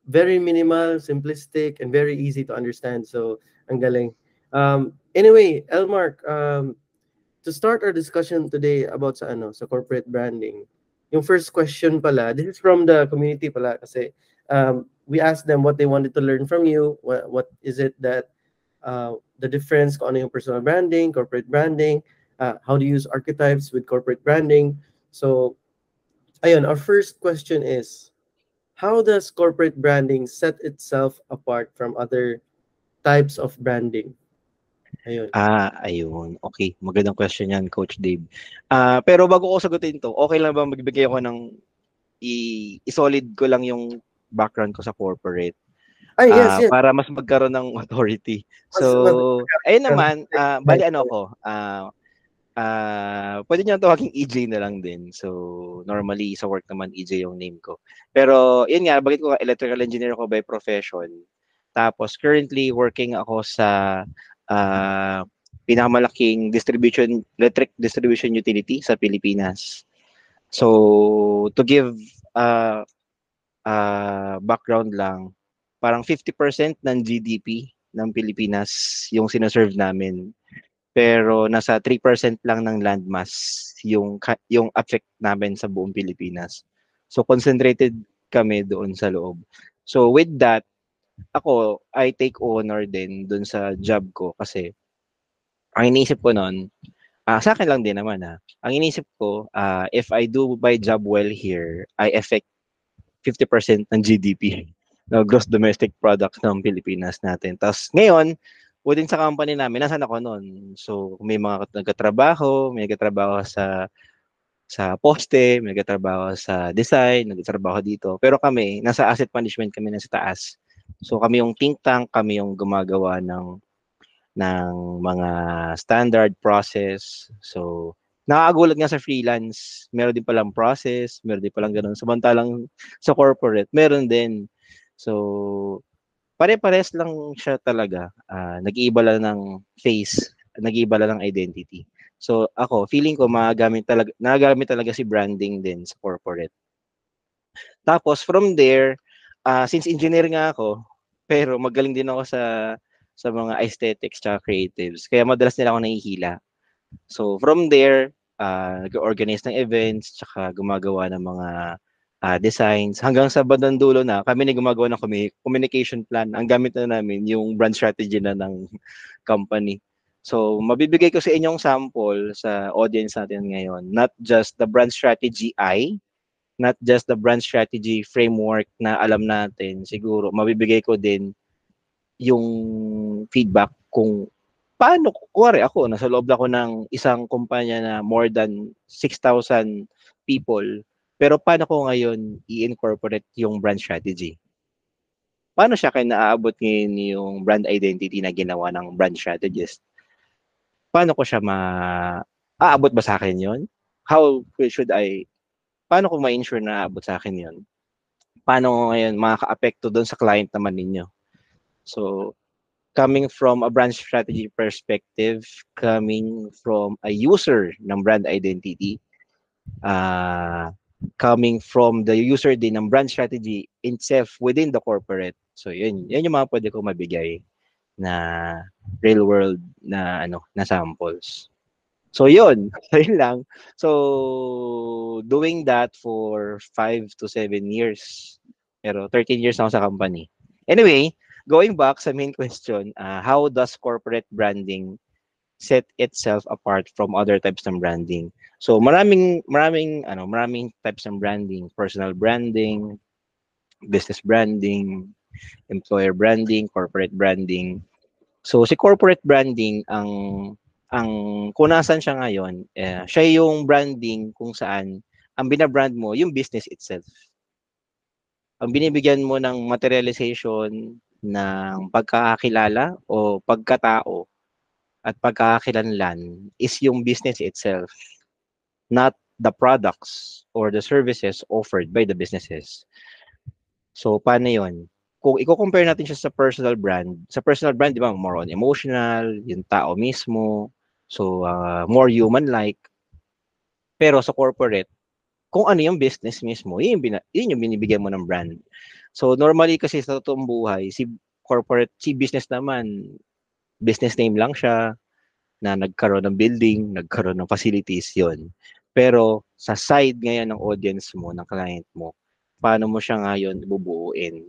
very 0.08 0.40
minimal, 0.40 0.98
simplistic, 1.00 1.80
and 1.80 1.92
very 1.92 2.18
easy 2.18 2.44
to 2.44 2.54
understand. 2.56 3.08
So, 3.08 3.40
ang 3.70 3.80
galing. 3.80 4.14
Um, 4.54 4.94
anyway, 5.14 5.64
Elmark, 5.72 6.22
um, 6.28 6.76
to 7.44 7.54
start 7.54 7.84
our 7.84 7.94
discussion 7.94 8.50
today 8.50 8.86
about 8.86 9.18
sa 9.18 9.28
ano, 9.28 9.52
sa 9.52 9.66
corporate 9.66 10.10
branding, 10.10 10.66
yung 11.12 11.22
first 11.24 11.54
question 11.54 12.02
pala, 12.02 12.34
this 12.34 12.46
is 12.46 12.60
from 12.60 12.86
the 12.86 13.08
community 13.08 13.50
pala 13.50 13.78
kasi 13.78 14.12
um, 14.50 14.86
we 15.06 15.22
asked 15.22 15.46
them 15.46 15.62
what 15.62 15.78
they 15.78 15.86
wanted 15.86 16.14
to 16.14 16.22
learn 16.22 16.48
from 16.48 16.66
you. 16.66 16.98
What, 17.02 17.30
what 17.30 17.48
is 17.62 17.80
it 17.80 17.94
that 18.02 18.30
uh, 18.84 19.14
the 19.40 19.48
difference 19.48 20.02
ano 20.02 20.26
yung 20.26 20.34
personal 20.34 20.62
branding, 20.62 21.14
corporate 21.14 21.50
branding, 21.50 22.02
uh, 22.40 22.56
how 22.66 22.78
to 22.78 22.86
use 22.86 23.06
archetypes 23.08 23.72
with 23.72 23.86
corporate 23.86 24.24
branding. 24.24 24.78
So, 25.12 25.58
ayun, 26.44 26.68
our 26.68 26.76
first 26.76 27.20
question 27.20 27.64
is, 27.64 28.12
how 28.76 29.02
does 29.02 29.32
corporate 29.32 29.80
branding 29.80 30.28
set 30.28 30.60
itself 30.62 31.20
apart 31.30 31.72
from 31.76 31.96
other 31.98 32.42
types 33.04 33.38
of 33.38 33.58
branding? 33.60 34.14
Ayun. 35.06 35.30
Ah, 35.38 35.70
ayun. 35.86 36.42
Okay, 36.42 36.74
magandang 36.82 37.14
question 37.14 37.54
yan, 37.54 37.70
Coach 37.70 38.02
Dave. 38.02 38.26
Ah, 38.74 39.06
pero 39.06 39.30
bago 39.30 39.46
ko 39.46 39.62
sagutin 39.62 40.02
to, 40.02 40.10
okay 40.18 40.42
lang 40.42 40.58
ba 40.58 40.66
magbigay 40.66 41.06
ako 41.06 41.22
ng 41.22 41.38
i- 42.26 42.82
i-solid 42.82 43.38
ko 43.38 43.46
lang 43.46 43.62
yung 43.62 44.02
background 44.34 44.74
ko 44.74 44.82
sa 44.82 44.96
corporate 44.98 45.56
Ay, 46.16 46.32
yes, 46.32 46.48
ah, 46.48 46.60
yes. 46.64 46.72
para 46.72 46.96
mas 46.96 47.12
magkaroon 47.12 47.52
ng 47.52 47.76
authority. 47.76 48.48
Mas 48.72 48.82
So, 48.82 48.88
ayun 49.68 49.84
naman, 49.84 50.16
ah, 50.32 50.64
bali 50.64 50.88
ano 50.88 51.04
ako, 51.04 51.22
ah, 51.44 51.92
ah, 52.56 53.38
pwede 53.52 53.68
niyo 53.68 53.76
tawagin 53.76 54.16
EJ 54.16 54.48
na 54.48 54.64
lang 54.64 54.80
din. 54.80 55.12
So, 55.12 55.84
normally 55.84 56.34
sa 56.40 56.48
work 56.48 56.64
naman 56.72 56.96
EJ 56.96 57.28
yung 57.28 57.36
name 57.36 57.60
ko. 57.60 57.84
Pero, 58.16 58.64
yun 58.72 58.88
nga, 58.88 59.04
bagay 59.04 59.20
ko 59.20 59.36
electrical 59.38 59.84
engineer 59.84 60.16
ako 60.16 60.24
by 60.32 60.40
profession. 60.40 61.12
Tapos, 61.76 62.16
currently 62.16 62.72
working 62.72 63.12
ako 63.20 63.44
sa 63.44 64.02
ah, 64.50 65.24
pinakamalaking 65.66 66.54
distribution 66.54 67.26
electric 67.42 67.74
distribution 67.82 68.38
utility 68.38 68.82
sa 68.82 68.94
Pilipinas. 68.96 69.84
So, 70.54 71.50
to 71.58 71.62
give 71.66 71.98
uh, 72.38 72.86
uh, 73.66 74.38
background 74.46 74.94
lang, 74.94 75.34
parang 75.82 76.06
50% 76.06 76.80
ng 76.80 76.98
GDP 77.02 77.70
ng 77.98 78.14
Pilipinas 78.14 78.70
yung 79.10 79.28
sinaserve 79.28 79.74
namin. 79.74 80.32
Pero 80.96 81.52
nasa 81.52 81.82
3% 81.82 82.40
lang 82.48 82.64
ng 82.64 82.80
landmass 82.80 83.34
yung 83.84 84.16
yung 84.48 84.72
affect 84.80 85.04
namin 85.20 85.60
sa 85.60 85.68
buong 85.68 85.92
Pilipinas. 85.92 86.64
So 87.12 87.28
concentrated 87.28 87.94
kami 88.32 88.64
doon 88.64 88.96
sa 88.96 89.12
loob. 89.12 89.44
So 89.84 90.08
with 90.08 90.32
that, 90.40 90.64
ako 91.36 91.84
I 91.96 92.12
take 92.16 92.40
honor 92.44 92.88
din 92.88 93.28
doon 93.28 93.44
sa 93.48 93.76
job 93.80 94.08
ko 94.16 94.36
kasi 94.36 94.72
ang 95.76 95.92
iniisip 95.92 96.24
ko 96.24 96.32
noon, 96.32 96.72
ah 97.28 97.44
sa 97.44 97.52
akin 97.52 97.68
lang 97.68 97.82
din 97.84 98.00
naman 98.00 98.24
ha. 98.24 98.40
Ang 98.64 98.80
iniisip 98.80 99.04
ko, 99.20 99.48
ah 99.56 99.88
if 99.92 100.12
I 100.16 100.28
do 100.28 100.56
my 100.60 100.80
job 100.80 101.04
well 101.04 101.28
here, 101.28 101.84
I 102.00 102.16
affect 102.16 102.48
50% 103.28 103.90
ng 103.92 104.02
GDP 104.04 104.70
no, 105.12 105.26
gross 105.26 105.46
domestic 105.46 105.94
products 106.02 106.42
ng 106.42 106.64
Pilipinas 106.66 107.22
natin. 107.22 107.58
Tapos 107.60 107.90
ngayon, 107.94 108.34
within 108.86 109.10
sa 109.10 109.18
company 109.22 109.58
namin, 109.58 109.86
nasan 109.86 110.06
ako 110.06 110.22
noon? 110.22 110.74
So, 110.78 111.18
may 111.22 111.42
mga 111.42 111.74
nagkatrabaho, 111.74 112.70
may 112.74 112.86
nagkatrabaho 112.86 113.42
sa 113.46 113.90
sa 114.66 114.98
poste, 114.98 115.62
may 115.62 115.74
nagkatrabaho 115.74 116.34
sa 116.34 116.74
design, 116.74 117.30
nagkatrabaho 117.30 117.82
dito. 117.86 118.18
Pero 118.18 118.42
kami, 118.42 118.82
nasa 118.82 119.10
asset 119.10 119.30
management 119.30 119.74
kami 119.74 119.94
nasa 119.94 120.10
taas. 120.10 120.58
So 121.04 121.22
kami 121.22 121.40
yung 121.42 121.54
think 121.58 121.82
tank, 121.86 122.10
kami 122.12 122.38
yung 122.42 122.58
gumagawa 122.58 123.22
ng 123.22 123.62
ng 124.36 124.74
mga 125.00 125.30
standard 125.80 126.34
process. 126.44 127.32
So 127.40 127.94
nakakagulat 128.26 128.78
nga 128.78 128.90
sa 128.90 129.02
freelance, 129.02 129.86
meron 129.94 130.18
din 130.18 130.26
palang 130.26 130.50
process, 130.50 131.22
meron 131.22 131.46
din 131.46 131.54
palang 131.54 131.74
ganun. 131.74 131.94
Samantalang 131.94 132.66
sa 133.02 133.14
corporate, 133.14 133.70
meron 133.70 134.10
din. 134.10 134.50
So, 134.98 135.82
pare-pares 136.36 136.92
lang 136.98 137.14
siya 137.38 137.62
talaga. 137.62 138.10
Uh, 138.26 138.60
nag-iiba 138.66 139.06
lang 139.06 139.22
ng 139.24 139.40
face, 139.78 140.34
nag-iiba 140.58 140.98
lang 140.98 141.20
ng 141.20 141.26
identity. 141.26 141.86
So, 142.18 142.50
ako, 142.58 142.90
feeling 142.90 143.14
ko 143.14 143.30
magagamit 143.30 143.86
talaga, 143.86 144.10
nagagamit 144.18 144.74
talaga 144.74 144.90
si 144.90 145.06
branding 145.06 145.62
din 145.62 145.86
sa 145.86 145.94
corporate. 146.02 146.54
Tapos, 147.86 148.26
from 148.26 148.58
there, 148.58 148.98
uh, 149.46 149.66
since 149.70 149.88
engineer 149.88 150.26
nga 150.28 150.52
ako, 150.52 150.82
pero 151.30 151.56
magaling 151.62 151.94
din 151.94 152.10
ako 152.10 152.26
sa 152.26 152.42
sa 153.16 153.32
mga 153.32 153.64
aesthetics 153.64 154.20
tsaka 154.20 154.44
creatives. 154.44 155.08
Kaya 155.08 155.24
madalas 155.24 155.56
nila 155.56 155.72
ako 155.72 155.80
nahihila. 155.80 156.34
So, 157.08 157.40
from 157.40 157.72
there, 157.72 158.12
uh, 158.44 158.84
nag-organize 158.88 159.48
ng 159.48 159.56
events, 159.56 160.20
tsaka 160.20 160.52
gumagawa 160.52 161.08
ng 161.16 161.24
mga 161.24 161.50
uh, 162.28 162.38
designs, 162.44 163.00
hanggang 163.00 163.32
sa 163.32 163.48
bandang 163.48 163.80
dulo 163.80 164.04
na 164.04 164.20
kami 164.28 164.44
na 164.44 164.56
gumagawa 164.56 164.92
ng 164.92 165.02
communication 165.48 166.04
plan. 166.04 166.36
Ang 166.36 166.48
gamit 166.52 166.76
na 166.76 167.00
namin 167.00 167.24
yung 167.24 167.56
brand 167.56 167.76
strategy 167.76 168.20
na 168.20 168.36
ng 168.36 168.68
company. 169.24 169.80
So, 170.26 170.60
mabibigay 170.60 171.14
ko 171.14 171.22
sa 171.22 171.32
inyong 171.32 171.62
sample 171.62 172.34
sa 172.34 172.74
audience 172.74 173.16
natin 173.16 173.46
ngayon, 173.48 173.94
not 173.94 174.10
just 174.20 174.58
the 174.58 174.66
brand 174.68 174.92
strategy 174.92 175.54
I, 175.56 176.02
not 176.60 176.76
just 176.84 177.08
the 177.08 177.18
brand 177.18 177.44
strategy 177.44 178.04
framework 178.04 178.68
na 178.80 178.98
alam 179.02 179.24
natin, 179.28 179.84
siguro, 179.88 180.32
mabibigay 180.32 180.80
ko 180.84 180.96
din 181.00 181.36
yung 182.20 182.46
feedback 183.32 183.72
kung 183.92 184.28
paano, 184.80 185.12
kuwari 185.36 185.64
ako, 185.64 185.88
nasa 185.92 186.08
loob 186.12 186.28
ako 186.32 186.48
ng 186.52 186.88
isang 186.92 187.28
kumpanya 187.32 187.80
na 187.84 187.94
more 188.04 188.28
than 188.32 188.72
6,000 188.88 189.88
people, 190.28 190.66
pero 191.20 191.40
paano 191.40 191.64
ko 191.68 191.88
ngayon 191.88 192.40
i-incorporate 192.52 193.26
yung 193.40 193.60
brand 193.64 193.80
strategy? 193.80 194.38
Paano 195.58 195.80
siya 195.80 195.88
kaya 195.88 196.04
naaabot 196.04 196.52
ngayon 196.60 196.94
yung 197.16 197.34
brand 197.48 197.64
identity 197.64 198.20
na 198.20 198.36
ginawa 198.36 198.76
ng 198.76 199.00
brand 199.00 199.16
strategist? 199.16 199.80
paano 200.96 201.12
ko 201.12 201.28
siya 201.28 201.44
ma 201.44 201.58
aabot 202.56 202.92
ba 202.96 203.04
sa 203.04 203.20
akin 203.20 203.36
'yon? 203.36 203.62
How 204.08 204.48
should 204.72 204.96
I 204.96 205.28
paano 205.96 206.12
ko 206.12 206.20
ma-ensure 206.20 206.60
na 206.60 206.84
aabot 206.84 207.00
sa 207.00 207.16
akin 207.16 207.40
'yon? 207.40 207.56
Paano 208.44 208.92
ngayon 208.92 209.16
makaka-apekto 209.16 209.88
doon 209.88 210.04
sa 210.04 210.20
client 210.20 210.52
naman 210.52 210.76
ninyo? 210.76 211.08
So, 211.88 212.36
coming 213.00 213.32
from 213.32 213.64
a 213.64 213.72
brand 213.72 213.96
strategy 213.96 214.52
perspective, 214.52 215.48
coming 215.80 216.52
from 216.60 217.00
a 217.08 217.16
user 217.16 217.72
ng 217.80 218.04
brand 218.04 218.28
identity, 218.28 219.00
uh, 219.88 220.76
coming 221.16 221.64
from 221.64 222.04
the 222.04 222.20
user 222.20 222.60
din 222.60 222.76
ng 222.76 222.92
brand 222.92 223.08
strategy 223.08 223.72
itself 223.80 224.36
within 224.44 224.76
the 224.76 224.84
corporate. 224.84 225.40
So, 225.56 225.72
yun, 225.72 226.12
yun 226.12 226.28
yung 226.28 226.36
mga 226.36 226.52
pwede 226.52 226.68
ko 226.76 226.84
mabigay 226.84 227.40
na 227.96 228.12
real 229.00 229.24
world 229.24 229.64
na 229.80 230.28
ano 230.28 230.44
na 230.52 230.68
samples. 230.68 231.48
So 232.16 232.32
yun, 232.32 232.72
yun 232.96 233.20
lang. 233.20 233.38
So 233.76 235.22
doing 235.28 235.68
that 235.68 236.00
for 236.00 236.64
5 236.74 237.12
to 237.20 237.28
7 237.28 237.52
years. 237.68 238.40
Pero 238.80 239.12
13 239.12 239.44
years 239.44 239.60
na 239.60 239.68
ako 239.68 239.72
sa 239.76 239.84
company. 239.84 240.32
Anyway, 240.72 241.12
going 241.52 241.76
back 241.76 242.00
sa 242.00 242.16
main 242.16 242.32
question, 242.32 242.96
uh, 242.96 243.20
how 243.20 243.52
does 243.52 243.76
corporate 243.76 244.26
branding 244.32 244.96
set 245.60 245.84
itself 246.00 246.48
apart 246.48 246.88
from 246.96 247.20
other 247.20 247.36
types 247.36 247.68
ng 247.68 247.84
branding? 247.84 248.32
So 248.64 248.80
maraming 248.80 249.44
maraming 249.52 250.08
ano, 250.08 250.24
maraming 250.24 250.72
types 250.88 251.04
ng 251.04 251.20
branding, 251.20 251.68
personal 251.76 252.16
branding, 252.16 252.96
business 253.92 254.24
branding, 254.24 255.12
employer 255.68 256.16
branding, 256.16 256.72
corporate 256.72 257.12
branding. 257.12 257.84
So 258.48 258.64
si 258.64 258.80
corporate 258.80 259.22
branding 259.28 259.84
ang 259.92 260.56
ang 260.96 261.10
kung 261.52 261.76
nasan 261.76 262.00
siya 262.00 262.16
ngayon, 262.16 262.64
eh, 262.72 263.04
siya 263.04 263.44
yung 263.44 263.68
branding 263.68 264.32
kung 264.32 264.56
saan 264.56 265.04
ang 265.36 265.48
binabrand 265.52 265.92
mo 265.92 266.16
yung 266.16 266.32
business 266.32 266.72
itself. 266.72 267.04
Ang 268.64 268.72
binibigyan 268.72 269.20
mo 269.20 269.36
ng 269.36 269.68
materialization 269.68 270.96
ng 271.20 271.78
pagkakakilala 271.92 272.96
o 273.12 273.44
pagkatao 273.44 274.24
at 275.04 275.20
pagkakakilanlan 275.20 276.48
is 276.56 276.80
yung 276.80 277.04
business 277.04 277.44
itself, 277.44 277.92
not 278.88 279.12
the 279.44 279.52
products 279.52 280.46
or 280.56 280.72
the 280.72 280.80
services 280.80 281.44
offered 281.52 281.92
by 281.92 282.08
the 282.08 282.16
businesses. 282.16 282.88
So, 283.92 284.24
paano 284.24 284.48
yon? 284.48 284.88
kung 285.26 285.42
i-compare 285.42 285.90
natin 285.90 286.06
siya 286.06 286.30
sa 286.30 286.30
personal 286.30 286.78
brand, 286.78 287.18
sa 287.34 287.42
personal 287.42 287.74
brand, 287.74 287.98
di 287.98 288.04
ba, 288.04 288.14
more 288.14 288.38
on 288.38 288.54
emotional, 288.54 289.26
yung 289.50 289.66
tao 289.66 289.98
mismo, 289.98 290.70
so 291.08 291.46
uh, 291.46 291.86
more 291.90 292.10
human-like. 292.10 292.80
Pero 293.96 294.20
sa 294.20 294.36
corporate, 294.36 294.92
kung 295.50 295.72
ano 295.72 295.80
yung 295.80 295.96
business 295.96 296.44
mismo, 296.44 296.84
yun 296.84 297.00
yung, 297.00 297.04
bina- 297.04 297.28
yun 297.32 297.52
yung 297.56 297.62
binibigyan 297.64 298.04
mo 298.04 298.12
ng 298.12 298.28
brand. 298.28 298.60
So 299.16 299.40
normally 299.40 299.80
kasi 299.80 300.04
sa 300.04 300.20
totoong 300.20 300.44
buhay, 300.44 300.92
si 300.92 301.08
corporate, 301.48 301.94
si 302.02 302.12
business 302.12 302.50
naman, 302.52 303.16
business 303.80 304.20
name 304.20 304.36
lang 304.36 304.52
siya, 304.52 305.00
na 305.64 305.80
nagkaroon 305.80 306.28
ng 306.28 306.36
building, 306.36 306.80
nagkaroon 306.94 307.40
ng 307.40 307.48
facilities, 307.48 308.12
yon 308.14 308.52
Pero 308.92 309.48
sa 309.56 309.74
side 309.74 310.20
ngayon 310.20 310.52
ng 310.52 310.62
audience 310.62 311.16
mo, 311.16 311.32
ng 311.32 311.48
client 311.48 311.88
mo, 311.96 312.12
paano 312.60 312.92
mo 312.92 313.00
siya 313.00 313.24
ngayon 313.24 313.64
bubuuin? 313.64 314.46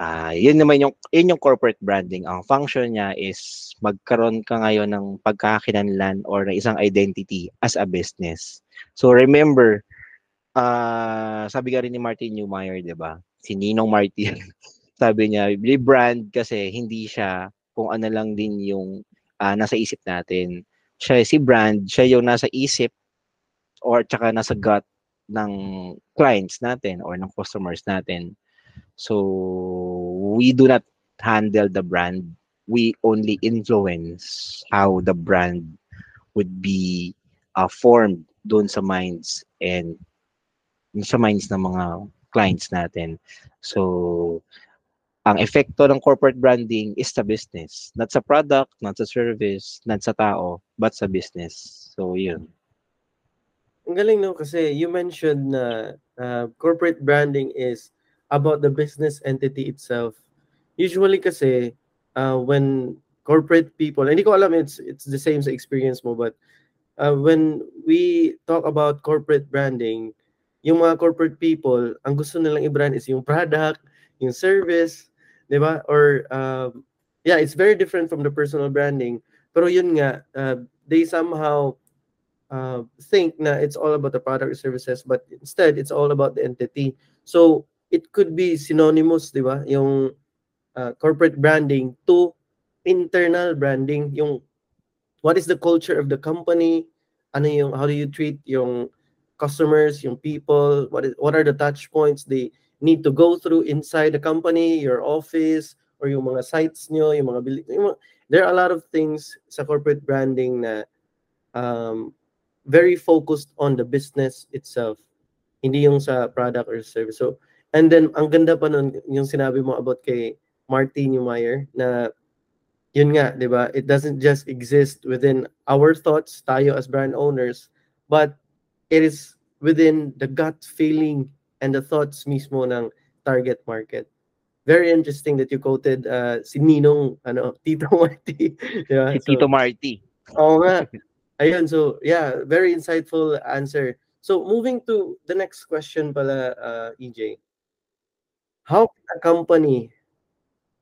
Uh, 0.00 0.32
yun 0.32 0.56
naman 0.56 0.80
yung 0.80 0.96
yun 1.12 1.28
yung 1.28 1.42
corporate 1.44 1.76
branding. 1.84 2.24
Ang 2.24 2.40
function 2.48 2.96
niya 2.96 3.12
is 3.20 3.70
magkaroon 3.84 4.40
ka 4.48 4.56
ngayon 4.56 4.96
ng 4.96 5.20
pagkakakilanlan 5.20 6.24
or 6.24 6.48
ng 6.48 6.56
isang 6.56 6.80
identity 6.80 7.52
as 7.60 7.76
a 7.76 7.84
business. 7.84 8.64
So 8.96 9.12
remember, 9.12 9.84
uh, 10.56 11.44
sabi 11.52 11.76
ka 11.76 11.84
rin 11.84 11.92
ni 11.92 12.00
Martin 12.00 12.32
Neumeyer, 12.32 12.80
'di 12.80 12.96
ba? 12.96 13.20
Si 13.44 13.52
Ninong 13.52 13.92
Martin. 13.92 14.40
sabi 15.00 15.32
niya, 15.32 15.52
brand 15.80 16.32
kasi 16.32 16.72
hindi 16.72 17.04
siya 17.04 17.52
kung 17.72 17.92
ano 17.92 18.08
lang 18.08 18.36
din 18.36 18.56
yung 18.60 19.04
uh, 19.40 19.54
nasa 19.56 19.76
isip 19.76 20.00
natin. 20.08 20.64
Siya 21.00 21.24
si 21.24 21.36
brand, 21.40 21.84
siya 21.88 22.08
yung 22.16 22.28
nasa 22.28 22.48
isip 22.52 22.92
or 23.80 24.04
tsaka 24.04 24.32
nasa 24.32 24.52
gut 24.52 24.84
ng 25.32 25.52
clients 26.16 26.60
natin 26.60 27.00
or 27.00 27.16
ng 27.16 27.32
customers 27.32 27.80
natin. 27.88 28.36
So 28.96 30.34
we 30.36 30.52
do 30.52 30.68
not 30.68 30.84
handle 31.20 31.68
the 31.68 31.82
brand. 31.82 32.36
We 32.66 32.94
only 33.02 33.38
influence 33.42 34.62
how 34.70 35.00
the 35.00 35.14
brand 35.14 35.78
would 36.34 36.62
be 36.62 37.14
uh, 37.56 37.68
formed 37.68 38.24
doon 38.46 38.68
sa 38.68 38.80
minds 38.80 39.44
and 39.60 39.98
sa 41.02 41.18
minds 41.18 41.50
ng 41.50 41.60
mga 41.60 42.08
clients 42.30 42.70
natin. 42.70 43.18
So, 43.60 44.42
ang 45.26 45.36
epekto 45.36 45.84
ng 45.86 46.00
corporate 46.00 46.40
branding 46.40 46.94
is 46.96 47.12
sa 47.12 47.22
business. 47.22 47.92
Not 47.94 48.10
sa 48.10 48.24
product, 48.24 48.72
not 48.80 48.96
sa 48.96 49.04
service, 49.04 49.82
not 49.84 50.00
sa 50.02 50.16
tao, 50.16 50.62
but 50.78 50.96
sa 50.96 51.06
business. 51.06 51.54
So, 51.94 52.16
yun. 52.16 52.48
Ang 53.84 53.98
galing 53.98 54.22
no 54.22 54.32
kasi 54.32 54.70
you 54.70 54.86
mentioned 54.86 55.50
na 55.50 55.98
uh, 56.14 56.46
corporate 56.62 57.02
branding 57.02 57.50
is 57.58 57.90
about 58.30 58.62
the 58.62 58.70
business 58.70 59.20
entity 59.24 59.66
itself. 59.66 60.14
Usually 60.76 61.18
kasi 61.18 61.74
uh, 62.16 62.38
when 62.38 62.96
corporate 63.24 63.76
people, 63.76 64.06
hindi 64.06 64.24
ko 64.24 64.34
alam 64.34 64.54
it's 64.54 64.78
it's 64.80 65.04
the 65.04 65.18
same 65.20 65.42
sa 65.42 65.52
experience 65.52 66.02
mo 66.02 66.14
but 66.14 66.34
uh, 66.98 67.14
when 67.14 67.62
we 67.86 68.34
talk 68.46 68.64
about 68.66 69.02
corporate 69.02 69.50
branding, 69.50 70.12
yung 70.62 70.84
mga 70.84 71.00
corporate 71.00 71.40
people, 71.40 71.94
ang 72.04 72.14
gusto 72.14 72.36
nilang 72.36 72.68
i-brand 72.68 72.92
is 72.92 73.08
yung 73.08 73.24
product, 73.24 73.80
yung 74.20 74.32
service, 74.32 75.08
'di 75.48 75.58
ba? 75.58 75.80
Or 75.88 76.28
um, 76.28 76.84
yeah, 77.24 77.40
it's 77.40 77.56
very 77.56 77.74
different 77.74 78.12
from 78.12 78.22
the 78.22 78.30
personal 78.30 78.68
branding. 78.68 79.24
Pero 79.56 79.66
yun 79.66 79.96
nga, 79.96 80.22
uh, 80.36 80.62
they 80.86 81.08
somehow 81.08 81.74
uh, 82.52 82.84
think 83.08 83.34
na 83.40 83.56
it's 83.56 83.74
all 83.74 83.96
about 83.96 84.12
the 84.12 84.20
product 84.20 84.52
or 84.52 84.54
services, 84.54 85.02
but 85.02 85.24
instead 85.32 85.80
it's 85.80 85.90
all 85.90 86.12
about 86.12 86.36
the 86.36 86.44
entity. 86.44 86.94
So 87.24 87.64
it 87.90 88.12
could 88.12 88.34
be 88.34 88.56
synonymous, 88.56 89.30
di 89.30 89.42
ba? 89.42 89.62
Yung 89.66 90.14
uh, 90.76 90.92
corporate 90.98 91.38
branding 91.38 91.94
to 92.06 92.32
internal 92.84 93.54
branding, 93.54 94.10
yung 94.14 94.40
what 95.20 95.36
is 95.36 95.46
the 95.46 95.58
culture 95.58 95.98
of 95.98 96.08
the 96.08 96.16
company, 96.16 96.86
ano 97.34 97.46
yung, 97.46 97.72
how 97.74 97.86
do 97.86 97.92
you 97.92 98.06
treat 98.06 98.38
yung 98.46 98.88
customers, 99.38 100.02
yung 100.02 100.16
people, 100.16 100.86
what 100.90 101.04
is, 101.04 101.14
what 101.18 101.34
are 101.34 101.44
the 101.44 101.52
touch 101.52 101.90
points 101.90 102.24
they 102.24 102.50
need 102.80 103.04
to 103.04 103.10
go 103.10 103.36
through 103.36 103.62
inside 103.62 104.12
the 104.12 104.18
company, 104.18 104.78
your 104.80 105.04
office, 105.04 105.76
or 106.00 106.08
yung 106.08 106.24
mga 106.24 106.44
sites 106.44 106.88
nyo, 106.90 107.12
yung 107.12 107.28
mga 107.28 107.44
building, 107.44 107.64
yung 107.68 107.86
mga, 107.92 107.98
there 108.30 108.44
are 108.44 108.52
a 108.52 108.56
lot 108.56 108.70
of 108.70 108.84
things 108.88 109.36
sa 109.48 109.64
corporate 109.64 110.04
branding 110.06 110.62
na 110.64 110.84
um, 111.52 112.14
very 112.64 112.96
focused 112.96 113.52
on 113.58 113.76
the 113.76 113.84
business 113.84 114.46
itself, 114.52 114.96
hindi 115.60 115.84
yung 115.84 116.00
sa 116.00 116.28
product 116.28 116.68
or 116.68 116.80
service. 116.80 117.18
So, 117.18 117.36
And 117.72 117.90
then, 117.90 118.10
ang 118.18 118.30
ganda 118.30 118.58
pa 118.58 118.66
nun, 118.66 118.98
yung 119.06 119.26
sinabi 119.26 119.62
mo 119.62 119.78
about 119.78 120.02
kay 120.02 120.34
Martin 120.66 121.14
Neumeyer, 121.14 121.70
na 121.74 122.10
yun 122.94 123.14
nga, 123.14 123.30
di 123.30 123.46
ba? 123.46 123.70
It 123.74 123.86
doesn't 123.86 124.18
just 124.18 124.50
exist 124.50 125.06
within 125.06 125.46
our 125.70 125.94
thoughts, 125.94 126.42
tayo 126.42 126.74
as 126.74 126.90
brand 126.90 127.14
owners, 127.14 127.70
but 128.10 128.34
it 128.90 129.06
is 129.06 129.38
within 129.62 130.12
the 130.18 130.26
gut 130.26 130.58
feeling 130.66 131.30
and 131.60 131.74
the 131.74 131.82
thoughts 131.82 132.24
mismo 132.26 132.66
ng 132.66 132.90
target 133.24 133.62
market. 133.66 134.10
Very 134.66 134.90
interesting 134.90 135.36
that 135.38 135.50
you 135.50 135.58
quoted 135.58 136.06
uh, 136.06 136.42
si 136.42 136.58
Ninong, 136.58 137.18
ano, 137.24 137.54
Tito 137.64 137.86
Marty. 137.90 138.58
diba? 138.90 139.14
Si 139.14 139.20
so, 139.22 139.26
Tito 139.30 139.46
Marty. 139.46 140.02
Oo 140.34 140.62
nga. 140.66 140.86
Ayun, 141.40 141.64
so 141.64 141.96
yeah, 142.02 142.42
very 142.44 142.74
insightful 142.74 143.40
answer. 143.48 143.96
So 144.20 144.44
moving 144.44 144.84
to 144.84 145.16
the 145.24 145.34
next 145.34 145.64
question 145.64 146.12
pala, 146.12 146.52
uh, 146.60 146.90
EJ. 147.00 147.40
How 148.70 148.86
can 148.86 149.06
a 149.10 149.18
company 149.18 149.90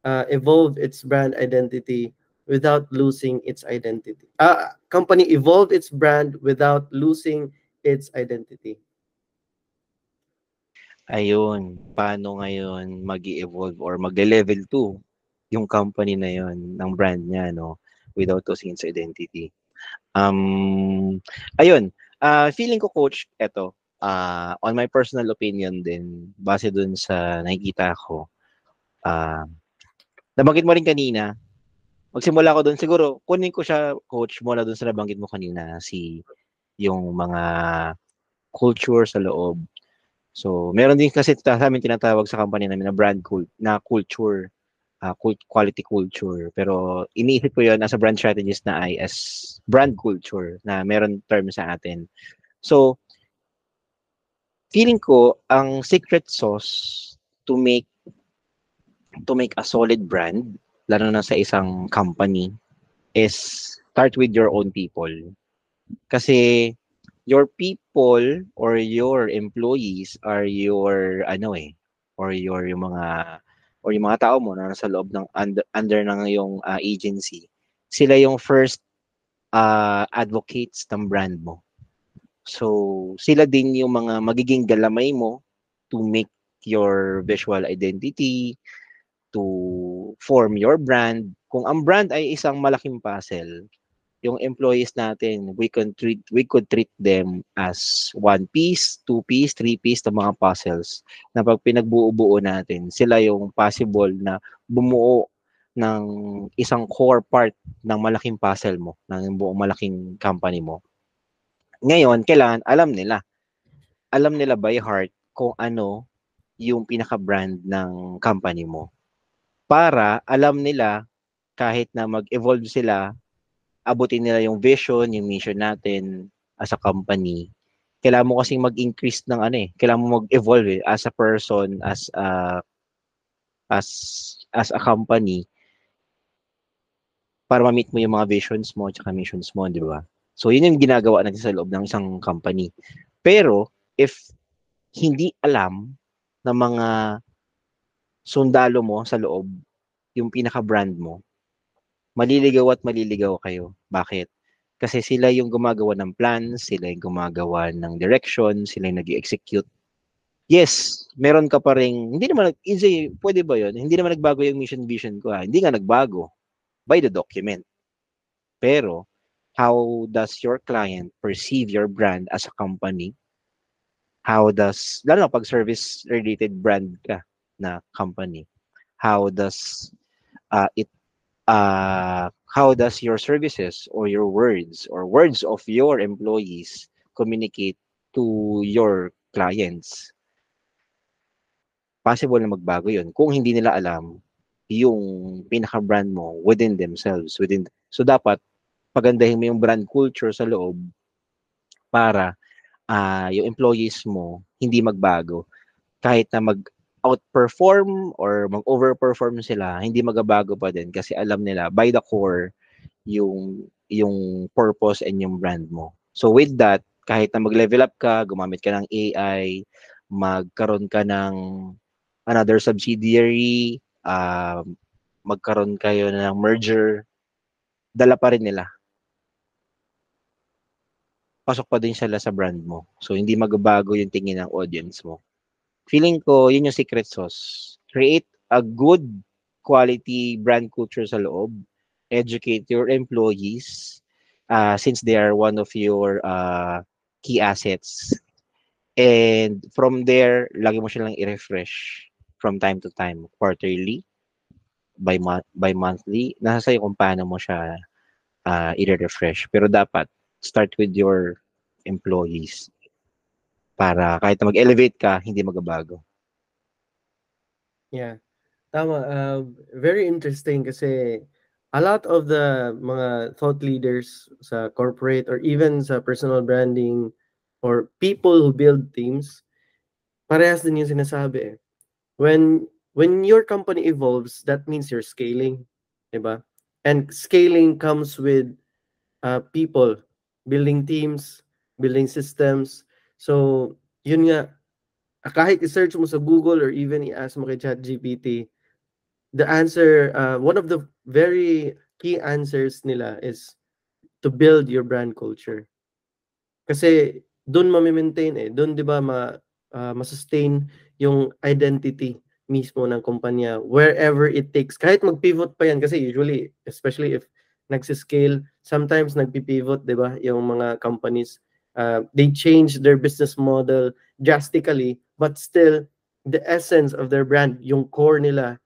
uh, 0.05 0.29
evolve 0.29 0.77
its 0.77 1.01
brand 1.01 1.33
identity 1.41 2.13
without 2.45 2.85
losing 2.93 3.41
its 3.49 3.65
identity? 3.65 4.29
Uh, 4.37 4.77
company 4.93 5.25
evolved 5.33 5.73
its 5.73 5.89
brand 5.89 6.37
without 6.45 6.93
losing 6.93 7.49
its 7.89 8.13
identity. 8.13 8.77
Ayun, 11.09 11.81
paano 11.97 12.45
ngayon 12.45 13.01
mag 13.01 13.25
evolve 13.25 13.81
or 13.81 13.97
magle-level 13.97 14.69
2 14.69 15.01
yung 15.57 15.65
company 15.65 16.13
na 16.13 16.29
yon 16.29 16.77
ng 16.77 16.93
brand 16.93 17.25
niya, 17.25 17.57
no? 17.57 17.81
Without 18.13 18.45
losing 18.45 18.77
its 18.77 18.85
identity. 18.85 19.49
Um, 20.13 21.25
ayun, 21.57 21.89
uh, 22.21 22.53
feeling 22.53 22.85
ko 22.85 22.93
coach, 22.93 23.25
eto, 23.41 23.78
uh, 24.03 24.55
on 24.63 24.75
my 24.75 24.87
personal 24.87 25.29
opinion 25.31 25.83
din, 25.83 26.33
base 26.39 26.71
dun 26.71 26.95
sa 26.99 27.43
nakikita 27.43 27.95
ko, 27.97 28.29
uh, 29.07 29.45
nabanggit 30.39 30.67
mo 30.67 30.73
rin 30.75 30.87
kanina, 30.87 31.35
magsimula 32.15 32.55
ko 32.55 32.61
dun, 32.63 32.79
siguro, 32.79 33.21
kunin 33.29 33.55
ko 33.55 33.63
siya, 33.63 33.95
coach, 34.07 34.41
mula 34.43 34.65
dun 34.65 34.79
sa 34.79 34.89
nabanggit 34.89 35.19
mo 35.19 35.31
kanina, 35.31 35.79
si 35.83 36.23
yung 36.79 37.15
mga 37.15 37.43
culture 38.55 39.05
sa 39.07 39.19
loob 39.19 39.59
So, 40.39 40.71
meron 40.71 41.03
din 41.03 41.11
kasi 41.11 41.35
sa 41.35 41.59
amin 41.59 41.83
tinatawag 41.83 42.31
sa 42.31 42.39
company 42.39 42.71
namin 42.71 42.87
na 42.87 42.95
brand 42.95 43.19
cult, 43.27 43.51
na 43.59 43.83
culture, 43.83 44.47
uh, 45.03 45.11
cult, 45.19 45.43
quality 45.51 45.83
culture. 45.83 46.55
Pero 46.55 47.03
iniisip 47.19 47.59
ko 47.59 47.67
yon 47.67 47.83
as 47.83 47.91
a 47.91 47.99
brand 47.99 48.15
strategist 48.15 48.63
na 48.63 48.79
ay 48.87 48.95
as 49.03 49.15
brand 49.67 49.99
culture 49.99 50.63
na 50.63 50.87
meron 50.87 51.19
term 51.27 51.51
sa 51.51 51.75
atin. 51.75 52.07
So, 52.63 53.03
feeling 54.73 55.01
ko 55.01 55.39
ang 55.49 55.83
secret 55.83 56.29
sauce 56.29 57.17
to 57.49 57.57
make 57.57 57.89
to 59.27 59.35
make 59.35 59.57
a 59.57 59.65
solid 59.65 60.07
brand 60.07 60.59
lalo 60.89 61.13
na 61.13 61.25
sa 61.25 61.37
isang 61.37 61.89
company 61.89 62.53
is 63.13 63.35
start 63.93 64.17
with 64.17 64.33
your 64.33 64.49
own 64.55 64.71
people. 64.71 65.11
Kasi 66.09 66.73
your 67.29 67.45
people 67.45 68.25
or 68.57 68.81
your 68.81 69.29
employees 69.29 70.17
are 70.25 70.49
your 70.49 71.25
ano 71.29 71.53
eh 71.53 71.77
or 72.17 72.33
your 72.33 72.65
yung 72.65 72.89
mga 72.89 73.37
or 73.85 73.93
yung 73.93 74.09
mga 74.09 74.25
tao 74.25 74.37
mo 74.41 74.57
na 74.57 74.73
nasa 74.73 74.89
loob 74.89 75.13
ng 75.13 75.29
under, 75.37 75.65
under 75.77 76.01
ng 76.01 76.25
yung 76.33 76.65
uh, 76.65 76.81
agency 76.81 77.45
sila 77.93 78.17
yung 78.17 78.41
first 78.41 78.81
uh, 79.53 80.09
advocates 80.17 80.89
ng 80.89 81.05
brand 81.05 81.37
mo 81.45 81.61
so 82.49 83.13
sila 83.21 83.45
din 83.45 83.77
yung 83.77 83.93
mga 83.93 84.25
magiging 84.25 84.65
galamay 84.65 85.13
mo 85.13 85.45
to 85.93 86.01
make 86.01 86.31
your 86.65 87.23
visual 87.29 87.63
identity 87.69 88.57
to 89.31 89.45
form 90.19 90.57
your 90.57 90.81
brand 90.81 91.37
kung 91.53 91.69
ang 91.69 91.85
brand 91.85 92.09
ay 92.11 92.33
isang 92.33 92.59
malaking 92.59 92.97
puzzle 92.99 93.69
yung 94.23 94.39
employees 94.43 94.91
natin, 94.99 95.55
we 95.55 95.71
can 95.71 95.95
treat 95.95 96.19
we 96.35 96.43
could 96.43 96.67
treat 96.67 96.91
them 96.99 97.47
as 97.55 98.11
one 98.19 98.51
piece, 98.51 98.99
two 99.07 99.23
piece, 99.31 99.55
three 99.55 99.79
piece 99.79 100.03
ng 100.07 100.19
mga 100.19 100.35
puzzles 100.43 101.07
na 101.35 101.47
pag 101.47 101.63
pinagbuo-buo 101.63 102.43
natin, 102.43 102.91
sila 102.91 103.23
yung 103.23 103.55
possible 103.55 104.11
na 104.19 104.43
bumuo 104.67 105.31
ng 105.79 106.03
isang 106.59 106.91
core 106.91 107.23
part 107.23 107.55
ng 107.87 107.99
malaking 108.03 108.35
puzzle 108.35 108.75
mo, 108.83 108.99
ng 109.07 109.39
buong 109.39 109.55
malaking 109.55 110.19
company 110.19 110.59
mo. 110.59 110.83
Ngayon, 111.79 112.27
kailangan 112.27 112.63
alam 112.67 112.91
nila. 112.91 113.23
Alam 114.11 114.35
nila 114.35 114.59
by 114.59 114.83
heart 114.83 115.15
kung 115.31 115.55
ano 115.55 116.11
yung 116.59 116.83
pinaka-brand 116.83 117.63
ng 117.63 118.19
company 118.19 118.67
mo. 118.67 118.91
Para 119.71 120.19
alam 120.27 120.59
nila 120.59 121.07
kahit 121.55 121.87
na 121.95 122.11
mag-evolve 122.11 122.67
sila 122.67 123.15
abutin 123.89 124.21
nila 124.21 124.45
yung 124.45 124.61
vision, 124.61 125.09
yung 125.15 125.25
mission 125.25 125.57
natin 125.57 126.29
as 126.61 126.75
a 126.75 126.79
company, 126.79 127.49
kailangan 128.05 128.29
mo 128.29 128.43
kasing 128.43 128.61
mag-increase 128.61 129.25
ng 129.25 129.41
ano 129.41 129.57
eh, 129.65 129.69
kailangan 129.81 130.03
mo 130.03 130.09
mag-evolve 130.23 130.79
eh, 130.79 130.83
as 130.85 131.09
a 131.09 131.13
person, 131.15 131.81
as 131.81 132.13
a 132.13 132.61
as 133.73 133.89
as 134.53 134.69
a 134.73 134.81
company 134.81 135.45
para 137.49 137.65
ma-meet 137.65 137.89
mo 137.93 138.01
yung 138.01 138.13
mga 138.13 138.29
visions 138.29 138.77
mo 138.77 138.93
at 138.93 139.01
missions 139.13 139.57
mo, 139.57 139.65
di 139.73 139.81
ba? 139.81 140.05
So, 140.39 140.55
yun 140.55 140.71
yung 140.71 140.79
ginagawa 140.79 141.27
natin 141.27 141.43
sa 141.43 141.51
loob 141.51 141.67
ng 141.75 141.83
isang 141.83 142.23
company. 142.23 142.71
Pero, 143.27 143.75
if 143.99 144.31
hindi 144.95 145.35
alam 145.43 145.99
ng 146.47 146.57
mga 146.57 146.87
sundalo 148.23 148.79
mo 148.87 149.03
sa 149.03 149.19
loob, 149.19 149.51
yung 150.15 150.31
pinaka-brand 150.31 150.95
mo, 150.95 151.27
maliligaw 152.15 152.71
at 152.71 152.81
maliligaw 152.87 153.35
kayo. 153.43 153.75
Bakit? 153.91 154.31
Kasi 154.79 155.03
sila 155.03 155.35
yung 155.35 155.51
gumagawa 155.51 155.99
ng 155.99 156.15
plans, 156.15 156.71
sila 156.71 156.87
yung 156.87 157.03
gumagawa 157.03 157.75
ng 157.75 157.99
direction, 157.99 158.63
sila 158.63 158.87
yung 158.87 159.03
nag 159.03 159.11
execute 159.11 159.67
Yes, 160.49 161.05
meron 161.13 161.45
ka 161.45 161.61
pa 161.61 161.77
rin, 161.77 162.17
hindi 162.17 162.25
naman, 162.25 162.57
easy, 162.65 163.13
pwede 163.21 163.45
ba 163.45 163.61
yun? 163.61 163.77
Hindi 163.77 164.01
naman 164.01 164.17
nagbago 164.17 164.41
yung 164.41 164.57
mission 164.57 164.89
vision 164.89 165.21
ko 165.21 165.29
ha. 165.29 165.45
Hindi 165.45 165.61
nga 165.61 165.69
nagbago 165.69 166.33
by 166.89 167.05
the 167.05 167.13
document. 167.13 167.61
Pero, 168.57 169.05
how 169.59 170.07
does 170.15 170.39
your 170.39 170.63
client 170.63 171.11
perceive 171.19 171.67
your 171.67 171.91
brand 171.91 172.31
as 172.31 172.47
a 172.47 172.55
company? 172.55 173.11
How 174.23 174.55
does, 174.55 175.03
lalo 175.03 175.27
na 175.27 175.35
pag 175.35 175.51
service-related 175.51 176.63
brand 176.63 176.95
ka 177.03 177.27
na 177.59 177.83
company, 177.91 178.47
how 179.03 179.35
does 179.35 179.91
uh, 180.55 180.71
it 180.79 180.87
uh, 181.51 182.31
how 182.55 182.71
does 182.79 183.03
your 183.03 183.19
services 183.19 183.91
or 183.91 184.07
your 184.07 184.31
words 184.31 184.87
or 184.95 185.11
words 185.11 185.43
of 185.43 185.59
your 185.67 185.99
employees 185.99 186.87
communicate 187.19 187.75
to 188.15 188.63
your 188.63 189.11
clients? 189.35 190.15
Possible 192.07 192.39
na 192.39 192.55
magbago 192.55 192.95
yun 192.95 193.11
kung 193.11 193.35
hindi 193.35 193.59
nila 193.59 193.75
alam 193.75 194.23
yung 194.71 195.43
pinaka-brand 195.51 196.15
mo 196.15 196.39
within 196.47 196.79
themselves. 196.79 197.41
within 197.43 197.67
So, 197.91 198.05
dapat 198.05 198.39
pagandahin 198.99 199.39
mo 199.39 199.55
yung 199.55 199.63
brand 199.63 199.87
culture 199.87 200.35
sa 200.35 200.43
loob 200.43 200.75
para 201.95 202.35
uh, 202.91 203.31
yung 203.31 203.47
employees 203.47 204.03
mo 204.03 204.43
hindi 204.59 204.83
magbago. 204.83 205.47
Kahit 206.03 206.27
na 206.35 206.43
mag 206.43 206.59
outperform 207.07 208.11
or 208.19 208.51
mag-overperform 208.51 209.39
sila, 209.39 209.79
hindi 209.79 210.03
magabago 210.03 210.59
pa 210.59 210.75
din 210.75 210.91
kasi 210.91 211.15
alam 211.15 211.47
nila 211.47 211.71
by 211.71 211.95
the 211.95 212.03
core 212.11 212.51
yung 213.07 213.65
yung 213.89 214.47
purpose 214.53 215.01
and 215.01 215.23
yung 215.23 215.39
brand 215.39 215.71
mo. 215.71 215.95
So 216.13 216.29
with 216.29 216.59
that, 216.59 216.83
kahit 217.09 217.33
na 217.33 217.41
mag-level 217.41 217.81
up 217.87 217.95
ka, 217.97 218.27
gumamit 218.29 218.61
ka 218.61 218.75
ng 218.75 218.85
AI, 218.91 219.65
magkaroon 220.13 220.91
ka 220.93 221.07
ng 221.07 221.35
another 222.29 222.61
subsidiary, 222.61 223.81
uh, 224.05 224.61
magkaroon 225.25 225.81
kayo 225.81 226.13
ng 226.13 226.37
merger, 226.37 227.09
dala 227.97 228.21
pa 228.21 228.37
rin 228.37 228.45
nila. 228.45 228.69
Pasok 231.49 231.65
pa 231.65 231.81
din 231.81 231.97
sila 231.97 232.21
sa 232.21 232.29
brand 232.29 232.61
mo. 232.61 232.85
So 233.01 233.17
hindi 233.17 233.33
magbabago 233.33 233.97
yung 233.97 234.13
tingin 234.13 234.45
ng 234.45 234.53
audience 234.53 235.01
mo 235.01 235.25
feeling 235.89 236.21
ko 236.21 236.53
yun 236.53 236.69
yung 236.69 236.77
secret 236.77 237.09
sauce. 237.09 237.75
Create 237.91 238.29
a 238.53 238.61
good 238.61 239.03
quality 239.65 240.37
brand 240.37 240.69
culture 240.71 241.09
sa 241.09 241.17
loob. 241.17 241.51
Educate 242.13 242.69
your 242.69 242.89
employees 242.89 244.01
uh, 244.53 244.77
since 244.77 245.01
they 245.01 245.17
are 245.17 245.35
one 245.35 245.57
of 245.59 245.69
your 245.75 246.21
uh, 246.25 246.85
key 247.25 247.41
assets. 247.41 248.13
And 248.97 249.65
from 249.73 250.05
there, 250.05 250.49
lagi 250.57 250.81
mo 250.81 250.89
silang 250.89 251.17
i-refresh 251.17 252.05
from 252.39 252.61
time 252.61 252.81
to 252.85 252.91
time, 252.97 253.29
quarterly, 253.41 254.05
by 254.99 255.21
month 255.21 255.45
by 255.53 255.73
monthly. 255.73 256.33
Nasa 256.41 256.65
sa'yo 256.73 256.85
kung 256.85 256.97
paano 256.97 257.29
mo 257.29 257.37
siya 257.37 257.77
uh, 258.49 258.73
i-refresh. 258.75 259.53
Pero 259.53 259.69
dapat 259.69 260.09
start 260.41 260.75
with 260.79 260.95
your 260.95 261.43
employees 261.85 262.71
para 263.79 264.19
kahit 264.19 264.43
mag-elevate 264.43 264.99
ka, 264.99 265.23
hindi 265.23 265.43
magabago. 265.47 266.03
Yeah. 267.95 268.19
Tama. 268.75 268.99
Uh, 269.09 269.39
very 269.81 270.05
interesting 270.05 270.61
kasi 270.67 271.23
a 271.73 271.81
lot 271.81 272.05
of 272.05 272.29
the 272.29 272.77
mga 272.77 273.37
thought 273.37 273.63
leaders 273.63 274.29
sa 274.41 274.69
corporate 274.69 275.29
or 275.29 275.39
even 275.41 275.81
sa 275.81 276.01
personal 276.01 276.43
branding 276.43 277.13
or 277.63 277.89
people 278.01 278.37
who 278.37 278.53
build 278.53 278.93
teams, 278.93 279.43
parehas 280.29 280.65
din 280.65 280.81
yung 280.81 280.93
sinasabi 280.93 281.55
eh. 281.55 281.57
When 282.21 282.69
when 282.93 283.25
your 283.25 283.47
company 283.47 283.89
evolves, 283.89 284.45
that 284.45 284.69
means 284.69 284.91
you're 284.91 285.07
scaling, 285.07 285.65
'di 286.13 286.21
ba? 286.21 286.45
And 286.85 287.09
scaling 287.13 287.81
comes 287.81 288.17
with 288.21 288.53
uh, 289.23 289.41
people, 289.53 289.97
building 290.49 290.85
teams, 290.89 291.45
building 291.79 292.09
systems, 292.09 292.89
So, 293.19 293.75
yun 294.07 294.31
nga, 294.31 294.55
kahit 295.35 295.61
i-search 295.61 295.99
mo 295.99 296.07
sa 296.07 296.23
Google 296.23 296.63
or 296.63 296.71
even 296.71 297.03
i-ask 297.03 297.35
mo 297.35 297.51
kay 297.51 297.59
ChatGPT, 297.59 298.47
the 299.35 299.45
answer, 299.45 300.15
uh, 300.15 300.39
one 300.39 300.57
of 300.57 300.71
the 300.71 300.87
very 301.11 301.75
key 301.99 302.23
answers 302.23 302.87
nila 302.87 303.19
is 303.21 303.59
to 304.23 304.31
build 304.31 304.71
your 304.71 304.87
brand 304.87 305.19
culture. 305.19 305.67
Kasi 306.71 307.21
doon 307.51 307.75
ma-maintain 307.75 308.39
eh, 308.39 308.49
doon 308.55 308.79
'di 308.79 308.87
ba 308.87 309.03
ma 309.03 309.35
uh, 309.75 309.93
ma-sustain 309.97 310.69
yung 311.03 311.33
identity 311.43 312.21
mismo 312.47 312.87
ng 312.87 313.03
kumpanya 313.03 313.59
wherever 313.61 314.31
it 314.31 314.55
takes. 314.55 314.79
Kahit 314.79 315.03
mag-pivot 315.03 315.59
pa 315.59 315.69
yan 315.69 315.83
kasi 315.83 316.01
usually, 316.01 316.55
especially 316.65 317.19
if 317.19 317.27
nagsi-scale, 317.69 318.41
sometimes 318.69 319.17
nagpi-pivot, 319.17 319.89
'di 319.89 319.97
ba? 319.97 320.21
Yung 320.21 320.45
mga 320.45 320.77
companies 320.85 321.41
uh, 321.81 322.05
they 322.13 322.29
change 322.29 322.85
their 322.85 323.01
business 323.01 323.41
model 323.41 323.89
drastically 324.21 325.01
but 325.17 325.41
still 325.41 325.89
the 326.29 326.45
essence 326.45 326.93
of 326.93 327.09
their 327.09 327.25
brand, 327.25 327.57
yung 327.65 327.89
core 327.89 328.21
nila 328.21 328.61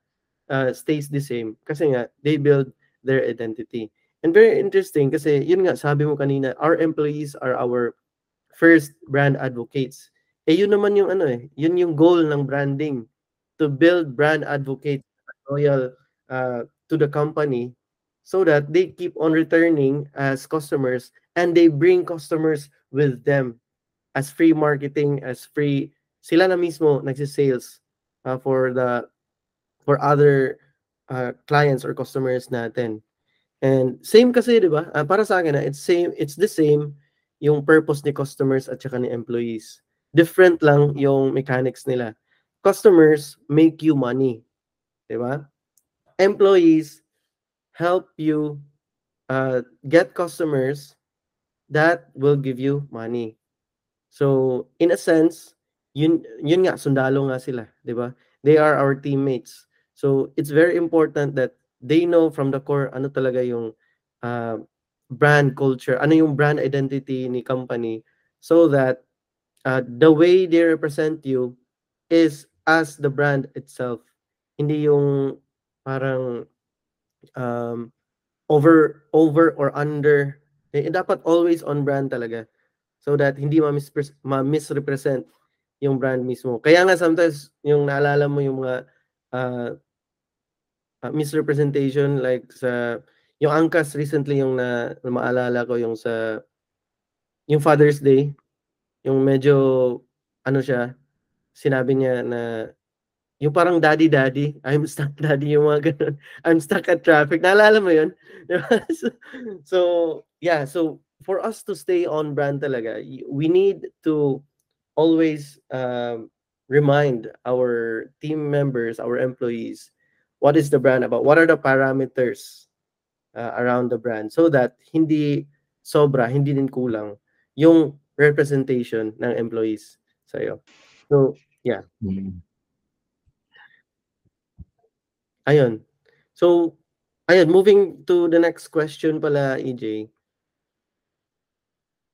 uh, 0.51 0.75
stays 0.75 1.07
the 1.07 1.23
same 1.23 1.55
kasi 1.63 1.95
nga 1.95 2.11
they 2.27 2.35
build 2.35 2.75
their 3.07 3.23
identity. 3.23 3.87
And 4.27 4.35
very 4.35 4.59
interesting 4.59 5.15
kasi 5.15 5.47
yun 5.47 5.63
nga 5.63 5.79
sabi 5.79 6.03
mo 6.03 6.19
kanina, 6.19 6.59
our 6.59 6.75
employees 6.83 7.39
are 7.39 7.55
our 7.55 7.95
first 8.59 8.99
brand 9.07 9.39
advocates. 9.39 10.11
Eh 10.51 10.59
yun 10.59 10.75
naman 10.75 10.99
yung 10.99 11.15
ano 11.15 11.31
eh, 11.31 11.47
yun 11.55 11.79
yung 11.79 11.95
goal 11.95 12.27
ng 12.27 12.43
branding 12.43 13.07
to 13.63 13.71
build 13.71 14.19
brand 14.19 14.43
advocates 14.43 15.07
loyal 15.47 15.95
uh, 16.31 16.67
to 16.91 16.99
the 16.99 17.07
company 17.07 17.71
so 18.23 18.45
that 18.45 18.73
they 18.73 18.89
keep 18.89 19.15
on 19.19 19.33
returning 19.33 20.07
as 20.15 20.47
customers 20.47 21.11
and 21.37 21.57
they 21.57 21.69
bring 21.69 22.05
customers 22.05 22.71
with 22.91 23.25
them 23.25 23.59
as 24.15 24.31
free 24.31 24.53
marketing, 24.53 25.23
as 25.25 25.45
free 25.45 25.93
sila 26.23 26.47
na 26.47 26.57
mismo 26.57 27.03
nagsi-sales 27.03 27.81
uh, 28.25 28.39
for 28.39 28.73
the 28.73 29.09
for 29.83 29.99
other 29.99 30.59
uh, 31.11 31.33
clients 31.49 31.85
or 31.85 31.95
customers 31.95 32.49
natin. 32.49 33.03
And 33.63 33.99
same 34.03 34.31
kasi, 34.31 34.59
'di 34.63 34.71
ba? 34.71 34.91
Uh, 34.95 35.07
para 35.07 35.27
sa 35.27 35.43
akin, 35.43 35.59
uh, 35.59 35.65
it's 35.65 35.83
same 35.83 36.15
it's 36.15 36.39
the 36.39 36.51
same 36.51 36.95
yung 37.43 37.67
purpose 37.67 38.07
ni 38.07 38.15
customers 38.15 38.71
at 38.71 38.79
saka 38.79 39.03
ni 39.03 39.11
employees. 39.11 39.83
Different 40.15 40.63
lang 40.63 40.95
yung 40.95 41.35
mechanics 41.35 41.87
nila. 41.91 42.15
Customers 42.63 43.39
make 43.51 43.83
you 43.83 43.99
money, 43.99 44.47
'di 45.11 45.19
ba? 45.19 45.47
Employees 46.23 47.03
help 47.73 48.09
you 48.17 48.61
uh, 49.29 49.63
get 49.89 50.15
customers 50.15 50.95
that 51.69 52.13
will 52.15 52.37
give 52.37 52.61
you 52.61 52.87
money. 52.91 53.37
So, 54.13 54.69
in 54.79 54.93
a 54.93 55.01
sense, 55.01 55.57
yun 55.97 56.25
yun 56.45 56.69
nga 56.69 56.77
sundalo 56.77 57.29
nga 57.33 57.41
sila, 57.41 57.65
'di 57.85 57.97
ba? 57.97 58.13
They 58.45 58.61
are 58.61 58.77
our 58.77 58.93
teammates. 58.97 59.65
So, 59.97 60.33
it's 60.37 60.53
very 60.53 60.77
important 60.77 61.37
that 61.37 61.57
they 61.81 62.05
know 62.05 62.29
from 62.29 62.53
the 62.53 62.61
core 62.61 62.93
ano 62.93 63.09
talaga 63.09 63.41
yung 63.41 63.73
uh, 64.21 64.61
brand 65.13 65.57
culture, 65.57 65.97
ano 66.01 66.13
yung 66.17 66.37
brand 66.37 66.61
identity 66.61 67.29
ni 67.29 67.41
company 67.41 68.05
so 68.41 68.67
that 68.69 69.05
uh, 69.65 69.83
the 69.87 70.11
way 70.11 70.47
they 70.47 70.63
represent 70.65 71.25
you 71.25 71.57
is 72.11 72.47
as 72.67 72.97
the 72.97 73.11
brand 73.11 73.49
itself. 73.55 74.01
Hindi 74.59 74.89
yung 74.89 75.39
parang 75.85 76.47
um, 77.35 77.93
over 78.49 79.07
over 79.13 79.53
or 79.57 79.73
under 79.77 80.43
eh, 80.73 80.89
dapat 80.89 81.21
always 81.29 81.61
on 81.63 81.85
brand 81.85 82.09
talaga 82.09 82.49
so 83.03 83.19
that 83.19 83.37
hindi 83.37 83.59
ma-misrepresent 83.59 85.27
yung 85.83 85.99
brand 85.99 86.23
mismo. 86.23 86.63
Kaya 86.63 86.87
nga 86.87 86.95
sometimes 86.95 87.51
yung 87.67 87.91
naalala 87.91 88.31
mo 88.31 88.39
yung 88.39 88.63
mga 88.63 88.87
uh, 89.35 89.71
uh, 91.03 91.13
misrepresentation 91.13 92.23
like 92.23 92.47
sa 92.55 93.03
yung 93.43 93.51
angkas 93.51 93.99
recently 93.99 94.39
yung 94.39 94.55
na, 94.55 94.95
na 95.03 95.11
maalala 95.11 95.67
ko 95.67 95.75
yung 95.75 95.99
sa 95.99 96.39
yung 97.51 97.59
Father's 97.59 97.99
Day 97.99 98.31
yung 99.03 99.27
medyo 99.27 99.99
ano 100.47 100.63
siya 100.63 100.95
sinabi 101.51 101.99
niya 101.99 102.23
na 102.23 102.71
yung 103.43 103.51
parang 103.51 103.83
daddy 103.83 104.07
daddy 104.07 104.55
I'm 104.63 104.87
stuck 104.87 105.11
daddy 105.25 105.59
yung 105.59 105.67
mga 105.67 105.93
ganun 105.93 106.15
I'm 106.47 106.63
stuck 106.63 106.87
at 106.87 107.03
traffic 107.03 107.43
naalala 107.43 107.83
mo 107.83 107.91
yun 107.91 108.15
so, 108.99 109.07
so 109.67 109.79
yeah 110.39 110.63
so 110.63 111.03
for 111.27 111.43
us 111.43 111.67
to 111.67 111.75
stay 111.75 112.07
on 112.07 112.39
brand 112.39 112.63
talaga 112.63 113.03
we 113.27 113.51
need 113.51 113.91
to 114.07 114.39
always 114.95 115.59
um, 115.75 116.31
remind 116.71 117.27
our 117.43 118.07
team 118.23 118.47
members 118.47 119.03
our 119.03 119.19
employees 119.19 119.91
what 120.43 120.59
is 120.59 120.69
the 120.69 120.79
brand 120.83 121.07
about? 121.07 121.25
What 121.25 121.39
are 121.39 121.47
the 121.47 121.57
parameters 121.57 122.67
uh, 123.39 123.55
around 123.55 123.95
the 123.95 123.97
brand 123.97 124.35
so 124.35 124.51
that 124.51 124.75
hindi 124.91 125.47
sobra, 125.87 126.27
hindi 126.27 126.51
din 126.51 126.67
kulang 126.67 127.15
yung 127.55 127.95
representation 128.19 129.15
ng 129.23 129.33
employees 129.39 130.03
sa 130.27 130.43
iyo. 130.43 130.59
So, 131.07 131.39
yeah. 131.63 131.87
Mm. 132.03 132.43
Ayun. 135.47 135.83
So, 136.35 136.79
ayun, 137.27 137.51
moving 137.51 138.05
to 138.07 138.29
the 138.31 138.39
next 138.39 138.69
question 138.71 139.19
pala, 139.21 139.59
EJ. 139.59 140.07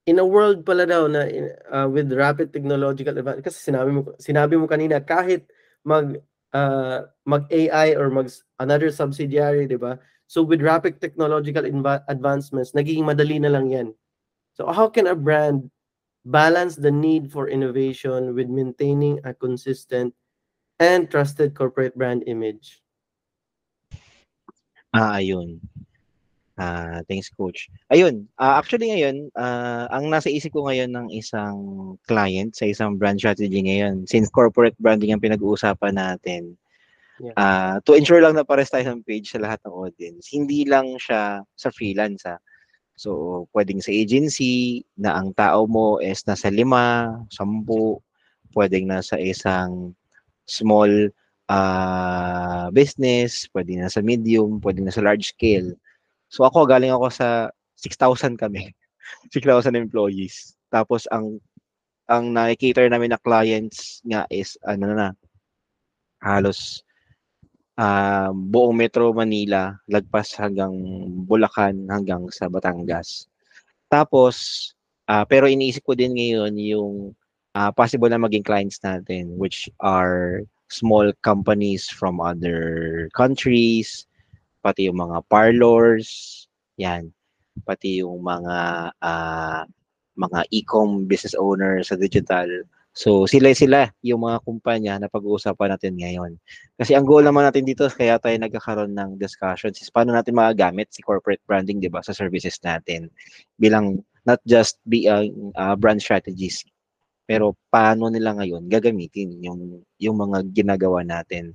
In 0.09 0.17
a 0.19 0.25
world 0.25 0.65
pala 0.65 0.89
daw 0.89 1.05
na 1.05 1.29
uh, 1.69 1.85
with 1.85 2.09
rapid 2.17 2.49
technological 2.57 3.13
advance, 3.13 3.45
kasi 3.45 3.69
sinabi 3.69 3.91
mo, 3.93 4.01
sinabi 4.17 4.57
mo 4.57 4.65
kanina, 4.65 5.05
kahit 5.05 5.45
mag 5.85 6.17
uh, 6.57 7.05
mag-AI 7.29 7.93
or 7.93 8.09
mag 8.09 8.33
another 8.57 8.89
subsidiary, 8.89 9.69
'di 9.69 9.77
ba? 9.77 10.01
So 10.25 10.41
with 10.41 10.65
rapid 10.65 10.97
technological 11.05 11.61
advancements, 12.09 12.73
nagiging 12.73 13.05
madali 13.05 13.37
na 13.37 13.53
lang 13.53 13.69
'yan. 13.69 13.89
So 14.57 14.73
how 14.73 14.89
can 14.89 15.13
a 15.13 15.17
brand 15.17 15.69
balance 16.25 16.77
the 16.81 16.93
need 16.93 17.29
for 17.29 17.49
innovation 17.53 18.33
with 18.33 18.49
maintaining 18.49 19.21
a 19.29 19.37
consistent 19.37 20.17
and 20.81 21.13
trusted 21.13 21.53
corporate 21.53 21.93
brand 21.97 22.25
image? 22.25 22.81
Ah, 24.99 25.23
ayun. 25.23 25.63
Ah, 26.59 27.07
thanks 27.07 27.31
coach. 27.31 27.71
Ayun, 27.87 28.27
uh, 28.35 28.59
actually 28.59 28.91
ngayon, 28.91 29.31
uh, 29.39 29.87
ang 29.95 30.11
nasa 30.11 30.27
isip 30.27 30.51
ko 30.51 30.67
ngayon 30.67 30.91
ng 30.91 31.07
isang 31.15 31.55
client 32.11 32.51
sa 32.59 32.67
isang 32.67 32.99
brand 32.99 33.15
strategy 33.15 33.63
ngayon, 33.63 34.11
since 34.11 34.27
corporate 34.27 34.75
branding 34.83 35.15
ang 35.15 35.23
pinag-uusapan 35.23 35.95
natin, 35.95 36.59
yeah. 37.23 37.31
uh, 37.39 37.75
to 37.87 37.95
ensure 37.95 38.19
lang 38.19 38.35
na 38.35 38.43
pares 38.43 38.75
tayo 38.75 38.91
ng 38.91 39.07
page 39.07 39.31
sa 39.31 39.39
lahat 39.39 39.63
ng 39.63 39.71
audience, 39.71 40.35
hindi 40.35 40.67
lang 40.67 40.99
siya 40.99 41.47
sa 41.55 41.71
freelance 41.71 42.27
ha. 42.27 42.43
So, 42.99 43.47
pwedeng 43.55 43.79
sa 43.79 43.95
agency 43.95 44.83
na 44.99 45.15
ang 45.15 45.31
tao 45.39 45.71
mo 45.71 46.03
is 46.03 46.27
nasa 46.27 46.51
lima, 46.51 47.15
sampu, 47.31 48.03
pwedeng 48.59 48.91
nasa 48.91 49.15
isang 49.23 49.95
small 50.51 50.91
uh, 51.49 52.69
business, 52.71 53.49
pwedeng 53.51 53.85
nasa 53.85 54.05
medium, 54.05 54.61
pwedeng 54.61 54.87
nasa 54.87 55.03
large 55.03 55.33
scale 55.33 55.75
So 56.29 56.45
ako, 56.45 56.69
galing 56.69 56.93
ako 56.93 57.09
sa 57.09 57.49
6,000 57.81 58.37
kami. 58.37 58.73
6,000 59.33 59.73
employees. 59.77 60.55
Tapos 60.69 61.09
ang 61.09 61.41
ang 62.09 62.33
nakikater 62.33 62.89
namin 62.89 63.13
na 63.13 63.21
clients 63.21 64.01
nga 64.05 64.25
is 64.33 64.57
ano 64.65 64.97
na 64.97 65.13
halos 66.25 66.81
uh, 67.77 68.33
buong 68.33 68.73
Metro 68.77 69.13
Manila, 69.13 69.77
lagpas 69.89 70.33
hanggang 70.37 70.73
Bulacan 71.29 71.89
hanggang 71.89 72.29
sa 72.33 72.49
Batangas. 72.49 73.29
Tapos 73.89 74.37
uh, 75.09 75.25
pero 75.25 75.49
iniisip 75.49 75.85
ko 75.85 75.97
din 75.97 76.17
ngayon 76.17 76.53
yung 76.61 76.97
uh, 77.57 77.71
possible 77.73 78.09
na 78.13 78.21
maging 78.21 78.45
clients 78.45 78.81
natin 78.85 79.37
which 79.41 79.69
are 79.81 80.45
small 80.69 81.13
companies 81.25 81.89
from 81.89 82.21
other 82.21 83.09
countries, 83.17 84.07
pati 84.61 84.89
yung 84.89 85.01
mga 85.01 85.25
parlors, 85.29 86.47
yan, 86.77 87.13
pati 87.65 88.05
yung 88.05 88.21
mga 88.23 88.57
uh, 89.01 89.63
mga 90.19 90.41
e-com 90.51 91.07
business 91.07 91.35
owner 91.39 91.81
sa 91.87 91.95
digital. 91.95 92.47
So 92.99 93.31
sila 93.31 93.55
sila 93.55 93.87
yung 94.03 94.27
mga 94.27 94.43
kumpanya 94.43 94.99
na 94.99 95.07
pag-uusapan 95.07 95.71
natin 95.71 95.95
ngayon. 95.95 96.35
Kasi 96.75 96.99
ang 96.99 97.07
goal 97.07 97.23
naman 97.23 97.47
natin 97.47 97.63
dito 97.63 97.87
kaya 97.87 98.19
tayo 98.19 98.35
nagkakaroon 98.35 98.91
ng 98.91 99.23
discussions 99.23 99.79
is 99.79 99.93
paano 99.93 100.11
natin 100.11 100.35
magagamit 100.35 100.91
si 100.91 100.99
corporate 101.07 101.39
branding 101.47 101.79
'di 101.79 101.95
ba 101.95 102.03
sa 102.03 102.11
services 102.11 102.59
natin 102.67 103.07
bilang 103.63 104.03
not 104.27 104.43
just 104.51 104.83
be 104.91 105.07
a 105.07 105.31
uh, 105.55 105.79
brand 105.79 106.03
strategies 106.03 106.67
pero 107.29 107.53
paano 107.69 108.09
nila 108.09 108.33
ngayon 108.41 108.73
gagamitin 108.73 109.37
yung 109.45 109.85
yung 110.01 110.17
mga 110.17 110.49
ginagawa 110.57 111.05
natin. 111.05 111.53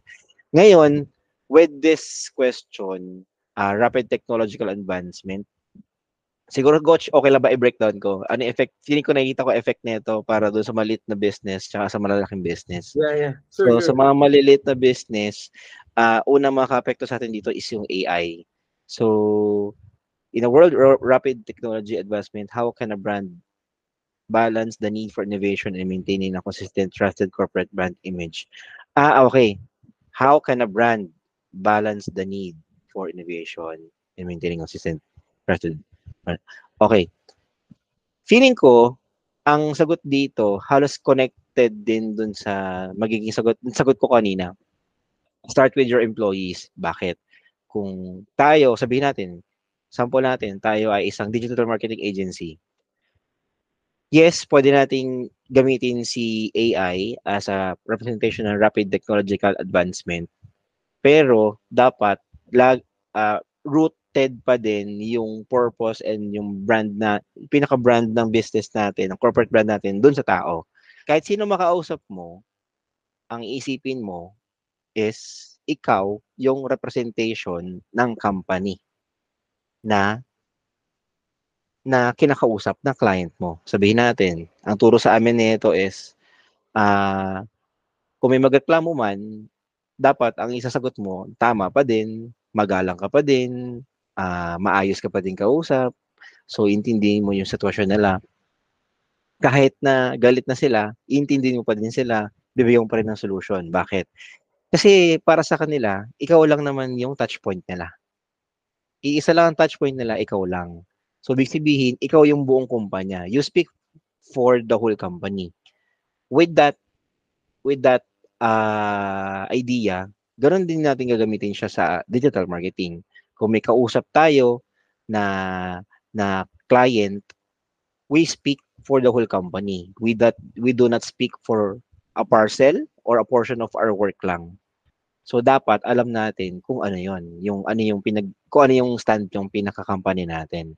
Ngayon, 0.53 1.09
with 1.49 1.73
this 1.81 2.29
question, 2.29 3.25
uh, 3.57 3.73
rapid 3.73 4.05
technological 4.05 4.69
advancement, 4.69 5.49
siguro 6.53 6.77
coach, 6.77 7.09
okay 7.09 7.33
lang 7.33 7.41
ba 7.41 7.49
i-breakdown 7.49 7.97
ko? 7.97 8.21
Ano 8.29 8.45
effect? 8.45 8.77
Feeling 8.85 9.01
ko 9.01 9.17
nakikita 9.17 9.49
ko 9.49 9.51
effect 9.57 9.81
nito 9.81 10.21
para 10.21 10.53
doon 10.53 10.61
sa 10.61 10.77
maliit 10.77 11.01
na 11.09 11.17
business 11.17 11.65
tsaka 11.65 11.89
sa 11.89 11.97
malalaking 11.97 12.45
business. 12.45 12.93
Yeah, 12.93 13.15
yeah. 13.17 13.35
So 13.49 13.65
Sure, 13.65 13.81
sa 13.81 13.91
sure. 13.91 13.97
mga 13.97 14.13
maliliit 14.13 14.63
na 14.69 14.77
business, 14.77 15.49
uh, 15.97 16.21
una 16.29 16.53
makaka-apekto 16.53 17.09
sa 17.09 17.17
atin 17.17 17.33
dito 17.33 17.49
is 17.49 17.65
yung 17.73 17.89
AI. 17.89 18.45
So 18.85 19.73
in 20.37 20.45
a 20.45 20.53
world 20.53 20.77
of 20.77 21.01
rapid 21.01 21.49
technology 21.49 21.97
advancement, 21.97 22.53
how 22.53 22.69
can 22.69 22.93
a 22.93 22.99
brand 22.99 23.33
balance 24.29 24.77
the 24.77 24.89
need 24.89 25.11
for 25.11 25.23
innovation 25.23 25.75
and 25.75 25.89
maintaining 25.89 26.35
a 26.35 26.41
consistent, 26.41 26.93
trusted 26.93 27.31
corporate 27.31 27.71
brand 27.71 27.95
image? 28.03 28.47
Ah, 28.95 29.23
okay. 29.25 29.59
How 30.11 30.39
can 30.39 30.61
a 30.61 30.67
brand 30.67 31.09
balance 31.53 32.07
the 32.13 32.25
need 32.25 32.55
for 32.93 33.09
innovation 33.09 33.89
and 34.17 34.27
maintaining 34.27 34.59
a 34.59 34.63
consistent, 34.63 35.01
trusted 35.45 35.81
brand? 36.23 36.39
Okay. 36.81 37.09
Feeling 38.23 38.55
ko, 38.55 38.97
ang 39.43 39.75
sagot 39.75 39.99
dito, 40.07 40.63
halos 40.71 40.95
connected 40.95 41.83
din 41.83 42.15
dun 42.15 42.31
sa 42.31 42.87
magiging 42.95 43.35
sagot, 43.35 43.59
sagot 43.75 43.99
ko 43.99 44.15
kanina. 44.15 44.55
Start 45.51 45.75
with 45.75 45.91
your 45.91 45.99
employees. 45.99 46.71
Bakit? 46.79 47.19
Kung 47.67 48.23
tayo, 48.39 48.79
sabihin 48.79 49.03
natin, 49.03 49.29
sample 49.91 50.23
natin, 50.23 50.63
tayo 50.63 50.95
ay 50.95 51.11
isang 51.11 51.27
digital 51.27 51.67
marketing 51.67 51.99
agency. 51.99 52.55
Yes, 54.13 54.45
pwede 54.45 54.69
nating 54.69 55.33
gamitin 55.49 56.05
si 56.05 56.53
AI 56.53 57.17
as 57.25 57.49
a 57.49 57.73
representation 57.89 58.45
ng 58.45 58.61
rapid 58.61 58.93
technological 58.93 59.57
advancement. 59.57 60.29
Pero 61.01 61.57
dapat 61.73 62.21
lag 62.53 62.77
uh, 63.17 63.41
rooted 63.65 64.37
pa 64.45 64.61
din 64.61 65.01
yung 65.01 65.49
purpose 65.49 65.97
and 66.05 66.29
yung 66.29 66.61
brand 66.61 66.93
na 66.93 67.17
pinaka-brand 67.49 68.13
ng 68.13 68.29
business 68.29 68.69
natin, 68.77 69.09
ng 69.09 69.17
corporate 69.17 69.49
brand 69.49 69.73
natin 69.73 69.97
doon 69.97 70.13
sa 70.13 70.21
tao. 70.21 70.69
Kahit 71.09 71.25
sino 71.25 71.49
makausap 71.49 71.97
mo, 72.05 72.45
ang 73.33 73.41
isipin 73.41 73.97
mo 74.05 74.37
is 74.93 75.57
ikaw 75.65 76.21
yung 76.37 76.69
representation 76.69 77.81
ng 77.81 78.11
company 78.21 78.77
na 79.81 80.21
na 81.83 82.15
kinakausap 82.15 82.79
ng 82.79 82.95
client 82.95 83.33
mo. 83.37 83.59
Sabihin 83.67 83.99
natin, 83.99 84.47
ang 84.63 84.79
turo 84.79 84.95
sa 84.95 85.19
amin 85.19 85.35
nito 85.35 85.75
is, 85.75 86.15
uh, 86.71 87.43
kung 88.23 88.31
may 88.31 88.39
magreklamo 88.39 88.95
man, 88.95 89.45
dapat 89.99 90.33
ang 90.39 90.55
isasagot 90.55 90.95
mo, 90.97 91.27
tama 91.35 91.67
pa 91.67 91.83
din, 91.83 92.31
magalang 92.55 92.95
ka 92.95 93.11
pa 93.11 93.19
din, 93.19 93.83
uh, 94.15 94.55
maayos 94.57 95.03
ka 95.03 95.11
pa 95.11 95.19
din 95.19 95.35
kausap, 95.35 95.91
so 96.47 96.71
intindihin 96.71 97.27
mo 97.27 97.35
yung 97.35 97.47
sitwasyon 97.47 97.91
nila. 97.91 98.23
Kahit 99.43 99.75
na 99.83 100.15
galit 100.15 100.47
na 100.47 100.55
sila, 100.55 100.95
intindihin 101.11 101.59
mo 101.59 101.67
pa 101.67 101.75
din 101.75 101.91
sila, 101.91 102.31
bibigyan 102.55 102.87
pa 102.87 103.03
rin 103.03 103.11
ng 103.11 103.19
solution. 103.19 103.67
Bakit? 103.67 104.07
Kasi 104.71 105.19
para 105.21 105.43
sa 105.43 105.59
kanila, 105.59 106.07
ikaw 106.17 106.47
lang 106.47 106.63
naman 106.63 106.95
yung 106.95 107.13
touch 107.13 107.43
point 107.43 107.61
nila. 107.67 107.91
Iisa 109.03 109.35
lang 109.35 109.51
ang 109.51 109.57
touch 109.59 109.75
point 109.75 109.93
nila, 109.93 110.15
ikaw 110.15 110.47
lang. 110.47 110.79
So, 111.23 111.31
big 111.33 111.47
sabihin, 111.47 111.95
ikaw 112.03 112.27
yung 112.27 112.43
buong 112.43 112.67
kumpanya. 112.67 113.23
You 113.31 113.39
speak 113.39 113.71
for 114.35 114.59
the 114.59 114.75
whole 114.75 114.95
company. 114.99 115.55
With 116.27 116.51
that, 116.59 116.75
with 117.63 117.79
that 117.87 118.03
uh, 118.43 119.47
idea, 119.47 120.11
ganoon 120.35 120.67
din 120.67 120.83
natin 120.83 121.07
gagamitin 121.07 121.55
siya 121.55 121.69
sa 121.71 121.85
digital 122.11 122.43
marketing. 122.49 123.07
Kung 123.39 123.55
may 123.55 123.63
kausap 123.63 124.03
tayo 124.11 124.67
na 125.07 125.23
na 126.11 126.43
client, 126.67 127.23
we 128.11 128.27
speak 128.27 128.59
for 128.83 128.99
the 128.99 129.09
whole 129.09 129.27
company. 129.27 129.95
We 130.03 130.13
that 130.19 130.35
we 130.59 130.75
do 130.75 130.91
not 130.91 131.07
speak 131.07 131.31
for 131.47 131.79
a 132.19 132.27
parcel 132.27 132.83
or 133.07 133.17
a 133.17 133.25
portion 133.25 133.63
of 133.63 133.71
our 133.79 133.95
work 133.95 134.19
lang. 134.21 134.59
So 135.23 135.39
dapat 135.39 135.79
alam 135.87 136.11
natin 136.11 136.59
kung 136.67 136.83
ano 136.83 136.99
'yon, 136.99 137.39
yung 137.39 137.63
ano 137.63 137.79
yung 137.79 138.03
pinag 138.03 138.27
kung 138.51 138.67
ano 138.69 138.73
yung 138.75 138.91
stand 138.99 139.31
yung 139.31 139.47
pinaka-company 139.47 140.27
natin. 140.27 140.75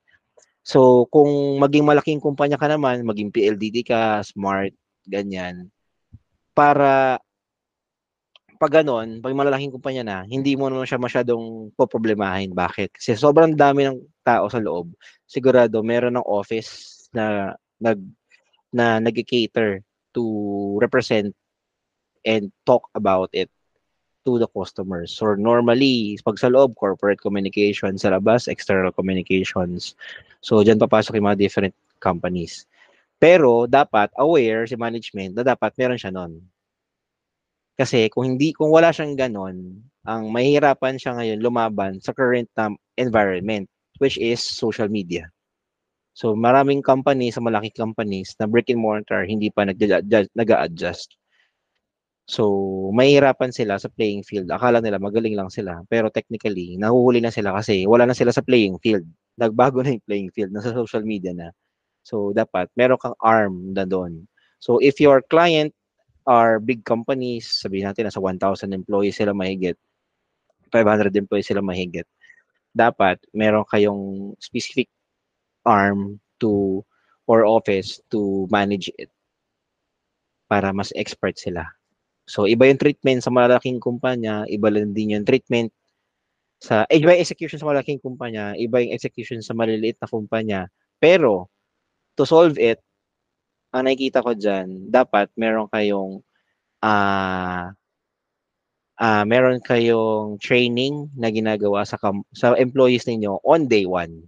So, 0.65 1.05
kung 1.13 1.61
maging 1.61 1.85
malaking 1.85 2.17
kumpanya 2.17 2.57
ka 2.57 2.65
naman, 2.65 3.05
maging 3.05 3.29
PLDT 3.29 3.85
ka, 3.85 4.25
smart, 4.25 4.73
ganyan, 5.05 5.69
para 6.57 7.21
pag 8.57 8.81
ganon, 8.81 9.21
pag 9.21 9.35
malalaking 9.35 9.77
kumpanya 9.77 10.01
na, 10.01 10.17
hindi 10.25 10.57
mo 10.57 10.65
naman 10.71 10.87
siya 10.87 10.97
masyadong 10.97 11.69
poproblemahin. 11.77 12.55
Bakit? 12.55 12.97
Kasi 12.97 13.13
sobrang 13.13 13.53
dami 13.53 13.85
ng 13.85 13.99
tao 14.25 14.49
sa 14.49 14.57
loob. 14.57 14.95
Sigurado, 15.27 15.85
meron 15.85 16.17
ng 16.17 16.25
office 16.25 17.05
na 17.13 17.53
nag 17.77 17.99
na 18.73 18.97
nag-cater 18.97 19.85
to 20.15 20.23
represent 20.81 21.29
and 22.25 22.49
talk 22.65 22.89
about 22.97 23.29
it 23.31 23.51
to 24.25 24.41
the 24.41 24.49
customers. 24.49 25.13
So 25.13 25.37
normally, 25.37 26.17
pag 26.25 26.41
sa 26.41 26.49
loob, 26.49 26.75
corporate 26.75 27.21
communication, 27.21 27.95
sa 28.01 28.11
labas, 28.11 28.49
external 28.49 28.91
communications. 28.91 29.93
So 30.41 30.65
dyan 30.65 30.81
papasok 30.81 31.21
yung 31.21 31.29
mga 31.29 31.39
different 31.39 31.75
companies. 32.01 32.65
Pero 33.21 33.69
dapat 33.69 34.11
aware 34.19 34.67
si 34.67 34.75
management 34.75 35.37
na 35.39 35.43
dapat 35.45 35.71
meron 35.79 36.01
siya 36.01 36.11
nun. 36.11 36.43
Kasi 37.75 38.07
kung 38.07 38.35
hindi 38.35 38.55
kung 38.55 38.71
wala 38.71 38.91
siyang 38.91 39.19
ganon, 39.19 39.83
ang 40.07 40.31
mahihirapan 40.31 40.95
siya 40.95 41.15
ngayon 41.19 41.43
lumaban 41.43 41.99
sa 41.99 42.15
current 42.15 42.47
na 42.55 42.71
environment 42.95 43.67
which 43.99 44.15
is 44.19 44.39
social 44.39 44.87
media. 44.87 45.27
So 46.15 46.31
maraming 46.31 46.79
companies 46.79 47.35
sa 47.35 47.43
malaking 47.43 47.75
companies 47.75 48.31
na 48.39 48.47
brick 48.47 48.71
and 48.71 48.79
mortar 48.79 49.27
hindi 49.27 49.51
pa 49.51 49.67
nag-adjust. 49.67 51.09
So, 52.25 52.43
mahihirapan 52.89 53.53
sila 53.53 53.77
sa 53.77 53.85
playing 53.93 54.25
field. 54.25 54.49
Akala 54.49 54.81
nila 54.81 54.97
magaling 54.97 55.37
lang 55.37 55.53
sila. 55.53 55.85
Pero 55.85 56.09
technically, 56.09 56.73
nahuhuli 56.73 57.21
na 57.21 57.29
sila 57.29 57.53
kasi 57.53 57.85
wala 57.85 58.09
na 58.09 58.17
sila 58.17 58.33
sa 58.33 58.41
playing 58.41 58.81
field. 58.81 59.05
Nagbago 59.37 59.81
na 59.85 59.93
yung 59.93 60.05
playing 60.09 60.31
field. 60.33 60.49
Nasa 60.49 60.73
social 60.73 61.05
media 61.05 61.37
na. 61.37 61.53
So, 62.01 62.33
dapat 62.33 62.69
meron 62.73 62.97
kang 62.97 63.17
arm 63.21 63.77
na 63.77 63.85
doon. 63.85 64.25
So, 64.57 64.81
if 64.81 64.97
your 64.97 65.21
client 65.29 65.73
are 66.25 66.57
big 66.57 66.81
companies, 66.81 67.45
sabihin 67.61 67.85
natin 67.85 68.09
nasa 68.09 68.17
1,000 68.17 68.73
employees 68.73 69.21
sila 69.21 69.33
mahigit, 69.33 69.77
500 70.73 71.13
employees 71.13 71.45
sila 71.45 71.61
mahigit, 71.61 72.09
dapat 72.73 73.21
meron 73.37 73.65
kayong 73.69 74.33
specific 74.41 74.89
arm 75.65 76.17
to 76.41 76.81
or 77.29 77.45
office 77.45 78.01
to 78.09 78.49
manage 78.49 78.89
it 78.97 79.09
para 80.49 80.73
mas 80.73 80.93
expert 80.93 81.37
sila. 81.37 81.65
So, 82.25 82.49
iba 82.49 82.65
yung 82.65 82.81
treatment 82.81 83.21
sa 83.21 83.29
malaking 83.29 83.77
kumpanya, 83.77 84.49
iba 84.49 84.73
lang 84.73 84.97
din 84.97 85.13
yung 85.13 85.25
treatment 85.29 85.69
sa, 86.57 86.89
eh, 86.89 86.97
iba 86.97 87.13
yung 87.13 87.21
execution 87.21 87.61
sa 87.61 87.69
malaking 87.69 88.01
kumpanya, 88.01 88.57
iba 88.57 88.81
yung 88.81 88.93
execution 88.97 89.45
sa 89.45 89.53
maliliit 89.53 90.01
na 90.01 90.09
kumpanya. 90.09 90.61
Pero, 90.97 91.53
to 92.17 92.25
solve 92.25 92.57
it, 92.57 92.81
ang 93.69 93.85
nakikita 93.85 94.25
ko 94.25 94.33
dyan, 94.33 94.89
dapat 94.89 95.29
meron 95.37 95.69
kayong, 95.69 96.25
ah, 96.81 97.69
uh, 97.69 99.05
uh, 99.05 99.23
meron 99.27 99.61
kayong 99.61 100.41
training 100.41 101.11
na 101.13 101.29
ginagawa 101.29 101.85
sa, 101.85 101.99
sa 102.33 102.57
employees 102.57 103.05
ninyo 103.05 103.37
on 103.45 103.69
day 103.69 103.85
one. 103.85 104.25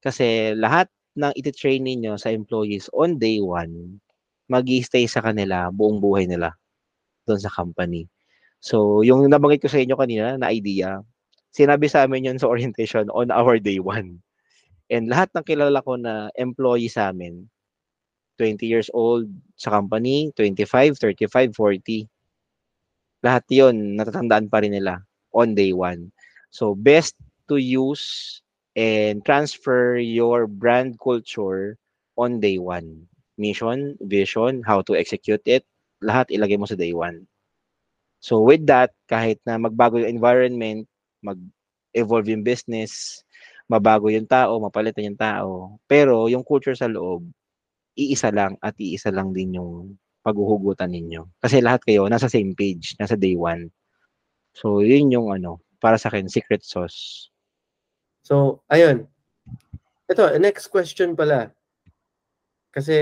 Kasi 0.00 0.54
lahat 0.56 0.88
ng 1.18 1.34
iti-train 1.36 1.82
ninyo 1.84 2.16
sa 2.16 2.30
employees 2.32 2.88
on 2.94 3.18
day 3.20 3.42
one, 3.42 4.00
mag 4.48 4.64
stay 4.80 5.04
sa 5.04 5.20
kanila 5.20 5.68
buong 5.68 6.00
buhay 6.00 6.24
nila 6.24 6.56
doon 7.28 7.40
sa 7.40 7.52
company. 7.52 8.08
So, 8.58 9.06
yung 9.06 9.28
nabanggit 9.28 9.62
ko 9.62 9.68
sa 9.70 9.78
inyo 9.78 9.94
kanina 9.94 10.34
na 10.40 10.50
idea, 10.50 11.04
sinabi 11.54 11.86
sa 11.86 12.08
amin 12.08 12.32
yun 12.34 12.38
sa 12.40 12.50
orientation 12.54 13.06
on 13.12 13.30
our 13.30 13.60
day 13.60 13.78
one. 13.78 14.18
And 14.88 15.12
lahat 15.12 15.30
ng 15.36 15.44
kilala 15.44 15.84
ko 15.84 16.00
na 16.00 16.32
employee 16.34 16.88
sa 16.88 17.12
amin, 17.12 17.46
20 18.40 18.64
years 18.64 18.88
old 18.94 19.28
sa 19.60 19.70
company, 19.74 20.32
25, 20.32 20.96
35, 20.96 21.52
40. 21.52 22.08
Lahat 23.26 23.44
yon 23.50 23.98
natatandaan 23.98 24.48
pa 24.48 24.62
rin 24.62 24.72
nila 24.72 25.02
on 25.34 25.52
day 25.52 25.74
one. 25.74 26.08
So, 26.48 26.72
best 26.72 27.18
to 27.52 27.60
use 27.60 28.40
and 28.78 29.20
transfer 29.26 29.98
your 29.98 30.46
brand 30.46 30.96
culture 31.02 31.76
on 32.16 32.40
day 32.40 32.56
one. 32.56 33.10
Mission, 33.36 33.98
vision, 34.00 34.62
how 34.66 34.82
to 34.86 34.96
execute 34.96 35.42
it, 35.46 35.66
lahat 36.02 36.30
ilagay 36.30 36.58
mo 36.58 36.66
sa 36.66 36.78
day 36.78 36.94
one. 36.94 37.26
So 38.18 38.42
with 38.42 38.66
that, 38.66 38.94
kahit 39.06 39.38
na 39.46 39.58
magbago 39.58 39.98
yung 40.02 40.18
environment, 40.18 40.86
mag-evolve 41.22 42.28
yung 42.30 42.42
business, 42.42 43.22
mabago 43.70 44.10
yung 44.10 44.26
tao, 44.26 44.58
mapalitan 44.58 45.14
yung 45.14 45.20
tao, 45.20 45.78
pero 45.86 46.26
yung 46.26 46.42
culture 46.42 46.74
sa 46.74 46.90
loob, 46.90 47.26
iisa 47.94 48.30
lang 48.34 48.58
at 48.62 48.74
iisa 48.78 49.10
lang 49.10 49.30
din 49.34 49.58
yung 49.58 49.98
paghuhugutan 50.22 50.90
ninyo. 50.90 51.26
Kasi 51.38 51.62
lahat 51.62 51.86
kayo 51.86 52.06
nasa 52.10 52.30
same 52.30 52.54
page, 52.54 52.98
nasa 52.98 53.14
day 53.14 53.38
one. 53.38 53.70
So 54.54 54.82
yun 54.82 55.14
yung 55.14 55.30
ano, 55.30 55.62
para 55.78 55.98
sa 55.98 56.10
akin, 56.10 56.26
secret 56.26 56.66
sauce. 56.66 57.30
So, 58.26 58.60
ayun. 58.68 59.08
ito, 60.08 60.24
next 60.36 60.68
question 60.68 61.14
pala. 61.16 61.52
Kasi 62.74 62.96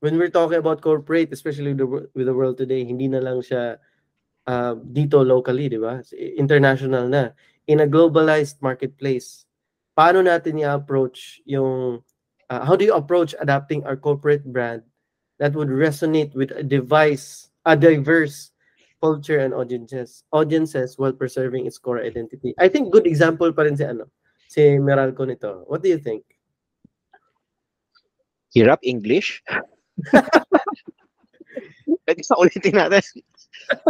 when 0.00 0.18
we're 0.18 0.32
talking 0.32 0.58
about 0.58 0.82
corporate, 0.82 1.32
especially 1.32 1.72
the, 1.72 1.86
with 1.86 2.26
the 2.26 2.34
world 2.34 2.58
today, 2.58 2.84
hindi 2.84 3.08
na 3.08 3.20
lang 3.20 3.40
siya 3.40 3.76
uh, 4.46 4.74
dito 4.92 5.24
locally, 5.24 5.68
di 5.68 5.78
ba? 5.78 6.02
International 6.36 7.08
na. 7.08 7.30
In 7.66 7.80
a 7.80 7.88
globalized 7.88 8.60
marketplace, 8.60 9.46
paano 9.96 10.22
natin 10.22 10.60
i-approach 10.60 11.40
yung, 11.44 12.02
uh, 12.50 12.62
how 12.64 12.76
do 12.76 12.84
you 12.84 12.94
approach 12.94 13.34
adapting 13.40 13.82
our 13.84 13.96
corporate 13.96 14.44
brand 14.44 14.82
that 15.38 15.54
would 15.56 15.68
resonate 15.68 16.34
with 16.34 16.52
a 16.52 16.62
device, 16.62 17.50
a 17.64 17.74
diverse 17.74 18.52
culture 19.00 19.40
and 19.40 19.52
audiences, 19.52 20.24
audiences 20.32 20.96
while 20.96 21.12
preserving 21.12 21.66
its 21.66 21.78
core 21.78 22.00
identity? 22.00 22.54
I 22.60 22.68
think 22.68 22.92
good 22.92 23.06
example 23.06 23.52
pa 23.52 23.66
rin 23.66 23.76
si 23.76 23.84
ano, 23.84 24.06
si 24.46 24.78
Meralco 24.78 25.26
nito. 25.26 25.64
What 25.66 25.82
do 25.82 25.88
you 25.88 25.98
think? 25.98 26.22
Hirap 28.54 28.78
English? 28.86 29.42
Pwede 32.06 32.22
sa 32.22 32.38
ulitin 32.38 32.76
natin. 32.76 33.02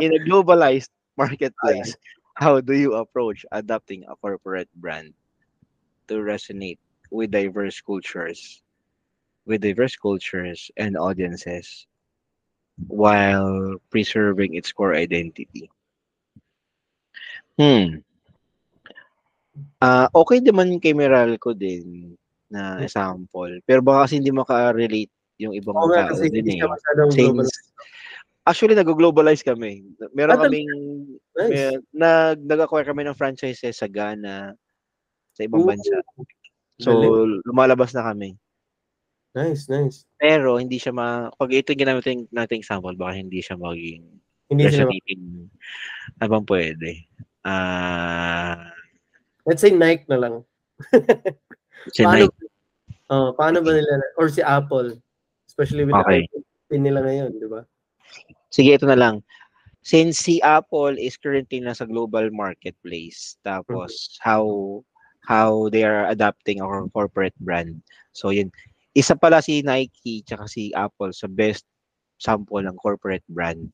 In 0.00 0.14
a 0.14 0.20
globalized 0.22 0.90
marketplace, 1.16 1.96
how 2.36 2.60
do 2.60 2.76
you 2.76 2.94
approach 2.94 3.44
adapting 3.52 4.04
a 4.08 4.16
corporate 4.16 4.68
brand 4.76 5.12
to 6.08 6.20
resonate 6.20 6.78
with 7.10 7.30
diverse 7.30 7.80
cultures, 7.80 8.62
with 9.48 9.60
diverse 9.60 9.96
cultures 9.96 10.70
and 10.76 10.96
audiences 10.96 11.86
while 12.88 13.76
preserving 13.90 14.54
its 14.54 14.72
core 14.72 14.94
identity? 14.94 15.70
Hmm. 17.56 18.04
Ah, 19.80 20.12
okay 20.12 20.44
naman 20.44 20.76
kay 20.76 20.92
Meralco 20.92 21.56
din 21.56 22.12
na 22.52 22.76
example. 22.84 23.48
Pero 23.64 23.80
baka 23.80 24.04
kasi 24.04 24.20
hindi 24.20 24.28
maka-relate 24.28 25.08
yung 25.36 25.52
ibang 25.52 25.76
nga, 25.76 26.08
tao 26.08 26.16
kasi 26.16 26.32
din 26.32 26.48
eh. 26.48 26.56
siya 26.60 26.68
actually, 28.46 28.78
nag-globalize 28.78 29.42
kami. 29.42 29.82
Meron 30.14 30.38
kaming, 30.38 30.70
Nice. 31.34 31.50
may, 31.50 31.76
nag, 31.92 32.38
nag-acquire 32.46 32.86
kami 32.86 33.02
ng 33.04 33.18
franchises 33.18 33.82
sa 33.82 33.90
Ghana, 33.90 34.54
sa 35.34 35.40
ibang 35.42 35.66
Ooh, 35.66 35.68
bansa. 35.68 35.98
So, 36.80 36.94
galing. 36.94 37.42
lumalabas 37.44 37.90
na 37.92 38.06
kami. 38.06 38.38
Nice, 39.36 39.68
nice. 39.68 40.08
Pero, 40.16 40.56
hindi 40.56 40.80
siya 40.80 40.94
ma... 40.96 41.28
Pag 41.34 41.52
ito 41.52 41.74
yung 41.74 41.82
ginamit 41.84 42.06
nating, 42.32 42.62
example, 42.62 42.94
baka 42.96 43.20
hindi 43.20 43.42
siya 43.44 43.58
maging 43.60 44.06
Hindi 44.48 44.62
sila, 44.70 44.88
resonating. 44.88 45.22
Ano 46.22 46.28
bang 46.30 46.46
pwede? 46.48 46.90
Ah... 47.44 48.72
let's 49.44 49.60
say 49.60 49.74
Nike 49.74 50.08
na 50.08 50.18
lang. 50.22 50.34
si 51.94 52.00
paano, 52.06 52.30
Nike. 52.30 52.46
oh, 53.12 53.30
paano 53.36 53.60
ba 53.60 53.70
nila, 53.76 54.00
or 54.16 54.32
si 54.32 54.40
Apple, 54.40 54.96
especially 55.56 55.88
with 55.88 55.96
Okay. 55.96 56.28
the 56.28 56.44
iPhone 56.68 56.84
nila 56.84 57.00
ngayon, 57.00 57.30
di 57.40 57.48
ba? 57.48 57.64
Sige, 58.52 58.76
ito 58.76 58.84
na 58.84 58.98
lang. 59.00 59.24
Since 59.80 60.20
si 60.20 60.34
Apple 60.44 61.00
is 61.00 61.16
currently 61.16 61.64
nasa 61.64 61.88
global 61.88 62.28
marketplace, 62.28 63.40
tapos 63.40 64.18
how 64.20 64.44
how 65.24 65.72
they 65.72 65.82
are 65.86 66.06
adapting 66.12 66.60
our 66.60 66.84
corporate 66.92 67.34
brand. 67.40 67.80
So 68.12 68.30
yun, 68.34 68.52
isa 68.92 69.16
pala 69.16 69.40
si 69.40 69.62
Nike 69.64 70.22
tsaka 70.26 70.44
si 70.50 70.74
Apple 70.76 71.14
sa 71.16 71.30
best 71.30 71.64
sample 72.20 72.62
ng 72.66 72.76
corporate 72.76 73.24
brand. 73.30 73.70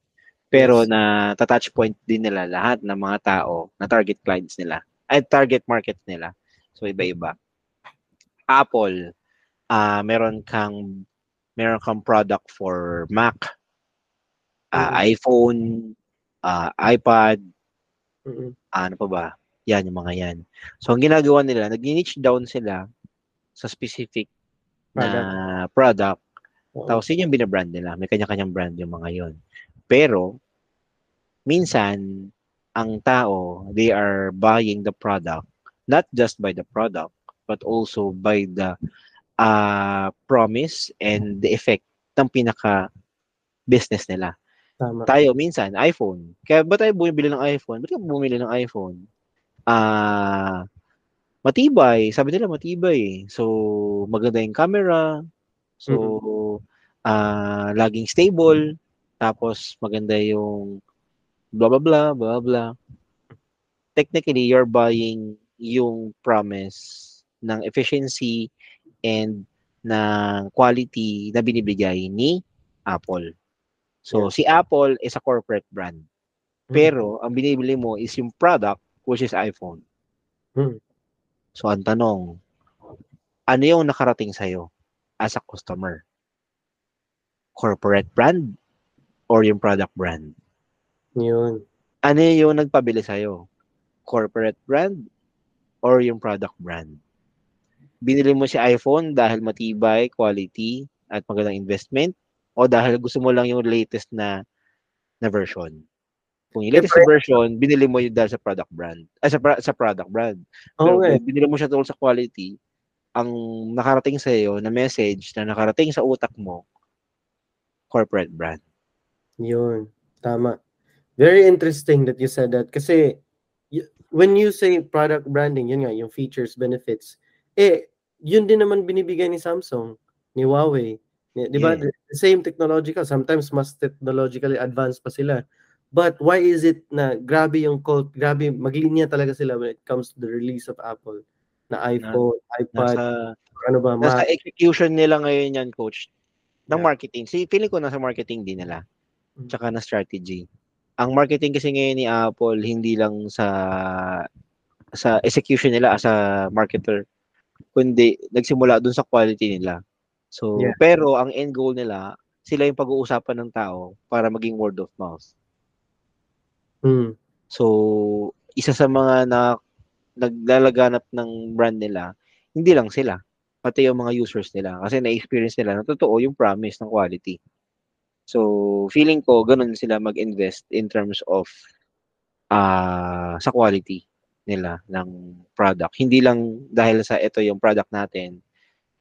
Pero 0.52 0.84
Yes. 0.84 0.88
na 0.88 1.32
touch 1.34 1.72
point 1.72 1.96
din 2.04 2.28
nila 2.28 2.44
lahat 2.46 2.84
ng 2.84 2.98
mga 2.98 3.18
tao 3.24 3.72
na 3.80 3.88
target 3.88 4.20
clients 4.22 4.60
nila 4.60 4.84
ay 5.08 5.24
target 5.24 5.64
market 5.66 5.96
nila. 6.04 6.36
So 6.76 6.84
iba-iba. 6.84 7.36
Apple, 8.48 9.16
ah 9.72 10.00
meron 10.04 10.44
kang 10.44 11.04
meron 11.56 11.82
kang 11.82 12.00
product 12.00 12.48
for 12.52 13.06
Mac, 13.12 13.36
ah, 14.72 15.04
iPhone, 15.04 15.92
ah, 16.44 16.72
iPad, 16.80 17.38
Mm-mm. 18.24 18.54
ano 18.72 18.94
pa 18.96 19.06
ba? 19.08 19.26
Yan, 19.68 19.86
yung 19.86 19.98
mga 20.02 20.12
yan. 20.16 20.36
So, 20.82 20.94
ang 20.94 21.02
ginagawa 21.02 21.46
nila, 21.46 21.70
nag-niche 21.70 22.18
down 22.18 22.48
sila 22.48 22.88
sa 23.54 23.66
specific 23.70 24.26
na 24.96 25.68
product. 25.70 26.18
Oo. 26.74 26.88
Tapos, 26.88 27.06
yun 27.12 27.28
yung 27.28 27.34
binabrand 27.34 27.70
nila. 27.70 27.94
May 27.94 28.10
kanya-kanyang 28.10 28.50
brand 28.50 28.74
yung 28.80 28.90
mga 28.90 29.08
yon. 29.12 29.34
Pero, 29.86 30.42
minsan, 31.46 32.26
ang 32.72 32.98
tao, 33.04 33.68
they 33.76 33.92
are 33.92 34.32
buying 34.32 34.82
the 34.82 34.94
product, 34.96 35.44
not 35.84 36.08
just 36.16 36.40
by 36.40 36.50
the 36.50 36.64
product, 36.72 37.12
but 37.44 37.60
also 37.62 38.10
by 38.16 38.48
the 38.56 38.74
uh, 39.42 40.14
promise 40.30 40.94
and 41.02 41.42
the 41.42 41.50
effect 41.50 41.82
ng 42.14 42.30
pinaka 42.30 42.86
business 43.66 44.06
nila 44.06 44.38
Tama. 44.82 45.06
tayo 45.06 45.30
minsan 45.38 45.78
iPhone. 45.78 46.34
Kaya 46.42 46.66
ba 46.66 46.74
tayo 46.74 46.90
bumibili 46.90 47.30
ng 47.30 47.38
iPhone? 47.38 47.78
Ba't 47.82 47.94
ka 47.94 48.02
bumili 48.02 48.34
ng 48.38 48.50
iPhone? 48.50 49.06
Ah, 49.62 50.66
matibay. 51.46 52.10
Sabi 52.10 52.34
nila 52.34 52.50
matibay. 52.50 53.22
So, 53.30 53.46
maganda 54.10 54.42
yung 54.42 54.56
camera. 54.56 55.22
So, 55.78 56.62
ah 57.06 57.70
laging 57.78 58.10
stable. 58.10 58.74
Tapos, 59.22 59.78
maganda 59.78 60.18
yung 60.18 60.82
blah, 61.54 61.70
blah, 61.70 61.82
blah, 61.82 62.10
blah, 62.10 62.40
blah. 62.42 62.70
Technically, 63.94 64.50
you're 64.50 64.66
buying 64.66 65.38
yung 65.62 66.10
promise 66.26 67.22
ng 67.38 67.62
efficiency 67.62 68.50
and 69.02 69.44
ng 69.82 70.50
quality 70.54 71.34
na 71.34 71.42
binibigay 71.42 72.06
ni 72.06 72.38
Apple. 72.86 73.34
So, 74.02 74.30
si 74.30 74.42
Apple 74.46 74.98
is 74.98 75.14
a 75.14 75.22
corporate 75.22 75.66
brand. 75.70 76.02
Pero, 76.72 77.22
ang 77.22 77.34
binibili 77.34 77.78
mo 77.78 77.94
is 77.94 78.14
yung 78.18 78.34
product, 78.38 78.82
which 79.06 79.22
is 79.22 79.34
iPhone. 79.34 79.82
Hmm. 80.56 80.78
So, 81.54 81.68
ang 81.68 81.84
tanong, 81.84 82.38
ano 83.46 83.62
yung 83.62 83.86
nakarating 83.86 84.32
sa'yo 84.32 84.70
as 85.20 85.36
a 85.36 85.42
customer? 85.44 86.02
Corporate 87.52 88.08
brand 88.16 88.56
or 89.28 89.44
yung 89.44 89.60
product 89.60 89.92
brand? 89.94 90.32
Yun. 91.14 91.62
Ano 92.02 92.20
yung 92.22 92.58
nagpabili 92.58 93.04
sa'yo? 93.04 93.46
Corporate 94.02 94.58
brand 94.66 95.06
or 95.84 96.00
yung 96.00 96.18
product 96.18 96.56
brand? 96.58 96.98
Binili 98.02 98.34
mo 98.34 98.50
si 98.50 98.58
iPhone 98.58 99.14
dahil 99.14 99.38
matibay, 99.38 100.10
quality, 100.10 100.90
at 101.06 101.22
magandang 101.30 101.62
investment? 101.62 102.18
O 102.58 102.66
dahil 102.66 102.98
gusto 102.98 103.22
mo 103.22 103.30
lang 103.30 103.46
yung 103.46 103.62
latest 103.62 104.10
na 104.10 104.42
na 105.22 105.30
version? 105.30 105.70
Kung 106.50 106.66
yung 106.66 106.74
latest 106.76 106.98
version, 107.06 107.56
binili 107.56 107.86
mo 107.86 108.02
yun 108.02 108.12
dahil 108.12 108.34
sa 108.34 108.42
product 108.42 108.68
brand. 108.74 109.06
Ay, 109.22 109.30
sa, 109.32 109.38
sa 109.62 109.72
product 109.72 110.10
brand. 110.10 110.36
Pero 110.76 111.00
eh. 111.00 111.16
kung 111.16 111.24
binili 111.24 111.46
mo 111.46 111.56
siya 111.56 111.70
tungkol 111.70 111.86
sa 111.86 111.96
quality, 111.96 112.58
ang 113.14 113.30
nakarating 113.72 114.18
sa 114.20 114.32
iyo 114.32 114.56
na 114.60 114.72
message 114.72 115.32
na 115.36 115.48
nakarating 115.48 115.92
sa 115.92 116.04
utak 116.04 116.32
mo, 116.36 116.64
corporate 117.88 118.32
brand. 118.32 118.60
Yun. 119.40 119.88
Tama. 120.20 120.60
Very 121.20 121.44
interesting 121.44 122.08
that 122.08 122.16
you 122.20 122.28
said 122.28 122.52
that. 122.56 122.72
Kasi, 122.72 123.16
when 124.08 124.36
you 124.36 124.48
say 124.52 124.80
product 124.80 125.28
branding, 125.28 125.68
yun 125.68 125.84
nga, 125.84 125.92
yung 125.92 126.08
features, 126.08 126.56
benefits, 126.56 127.20
eh, 127.56 127.91
yun 128.22 128.46
din 128.46 128.62
naman 128.62 128.86
binibigay 128.86 129.26
ni 129.26 129.42
Samsung, 129.42 129.98
ni 130.38 130.46
Huawei. 130.46 130.96
Di 131.34 131.58
ba? 131.58 131.74
Yeah. 131.74 131.90
The 132.12 132.16
same 132.16 132.40
technological. 132.44 133.02
Sometimes 133.04 133.50
mas 133.50 133.74
technologically 133.74 134.56
advanced 134.60 135.02
pa 135.02 135.10
sila. 135.10 135.42
But 135.92 136.16
why 136.24 136.40
is 136.40 136.64
it 136.64 136.88
na 136.88 137.20
grabe 137.20 137.60
yung 137.60 137.84
cult, 137.84 138.12
grabe, 138.16 138.48
maglinya 138.48 139.04
talaga 139.04 139.36
sila 139.36 139.60
when 139.60 139.76
it 139.76 139.82
comes 139.84 140.08
to 140.12 140.24
the 140.24 140.28
release 140.28 140.64
of 140.72 140.80
Apple 140.80 141.20
na 141.68 141.84
iPhone, 141.84 142.40
iPad, 142.56 142.96
Nasa, 142.96 143.04
ano 143.68 143.78
ba, 143.80 143.96
nasa 144.00 144.24
Mac. 144.24 144.32
execution 144.32 144.96
nila 144.96 145.20
ngayon 145.20 145.56
yan, 145.56 145.68
coach, 145.72 146.08
ng 146.68 146.80
Yeah. 146.80 146.84
marketing. 146.84 147.24
Si 147.28 147.44
feeling 147.44 147.68
ko 147.68 147.76
nasa 147.76 148.00
marketing 148.00 148.44
din 148.48 148.64
nila. 148.64 148.84
Mm. 149.36 149.48
Tsaka 149.52 149.68
na 149.68 149.84
strategy. 149.84 150.48
Ang 151.00 151.12
marketing 151.16 151.56
kasi 151.56 151.72
ngayon 151.72 151.96
ni 151.96 152.06
Apple, 152.08 152.60
hindi 152.60 152.96
lang 152.96 153.28
sa 153.28 153.48
sa 154.92 155.20
execution 155.24 155.72
nila 155.72 155.96
as 155.96 156.04
a 156.04 156.48
marketer, 156.52 157.08
kundi 157.70 158.18
nagsimula 158.34 158.82
dun 158.82 158.94
sa 158.94 159.06
quality 159.06 159.58
nila. 159.58 159.80
So, 160.32 160.58
Yeah. 160.58 160.74
pero 160.80 161.14
ang 161.20 161.30
end 161.30 161.52
goal 161.54 161.76
nila, 161.76 162.16
sila 162.42 162.66
yung 162.66 162.78
pag-uusapan 162.78 163.46
ng 163.46 163.50
tao 163.54 163.94
para 164.10 164.26
maging 164.32 164.58
word 164.58 164.80
of 164.82 164.90
mouth. 164.98 165.22
Hmm. 166.82 167.14
So, 167.46 168.34
isa 168.58 168.74
sa 168.74 168.90
mga 168.90 169.30
na 169.30 169.54
naglalaganap 170.18 171.06
ng 171.14 171.54
brand 171.54 171.78
nila, 171.78 172.12
hindi 172.52 172.74
lang 172.74 172.90
sila, 172.92 173.20
pati 173.62 173.86
yung 173.86 174.02
mga 174.02 174.12
users 174.18 174.50
nila. 174.52 174.82
Kasi 174.82 174.98
na-experience 174.98 175.56
nila 175.56 175.78
na 175.80 175.84
totoo 175.86 176.18
yung 176.18 176.34
promise 176.34 176.82
ng 176.82 176.90
quality. 176.90 177.38
So, 178.26 178.88
feeling 178.90 179.22
ko, 179.22 179.46
ganun 179.46 179.78
sila 179.78 180.02
mag-invest 180.02 180.66
in 180.74 180.90
terms 180.90 181.22
of 181.30 181.46
ah 182.52 183.40
sa 183.40 183.48
quality 183.48 184.04
nila 184.46 184.82
ng 184.90 185.38
product. 185.54 185.94
Hindi 185.98 186.18
lang 186.18 186.66
dahil 186.70 187.06
sa 187.06 187.18
ito 187.18 187.38
yung 187.38 187.62
product 187.62 187.90
natin, 187.94 188.42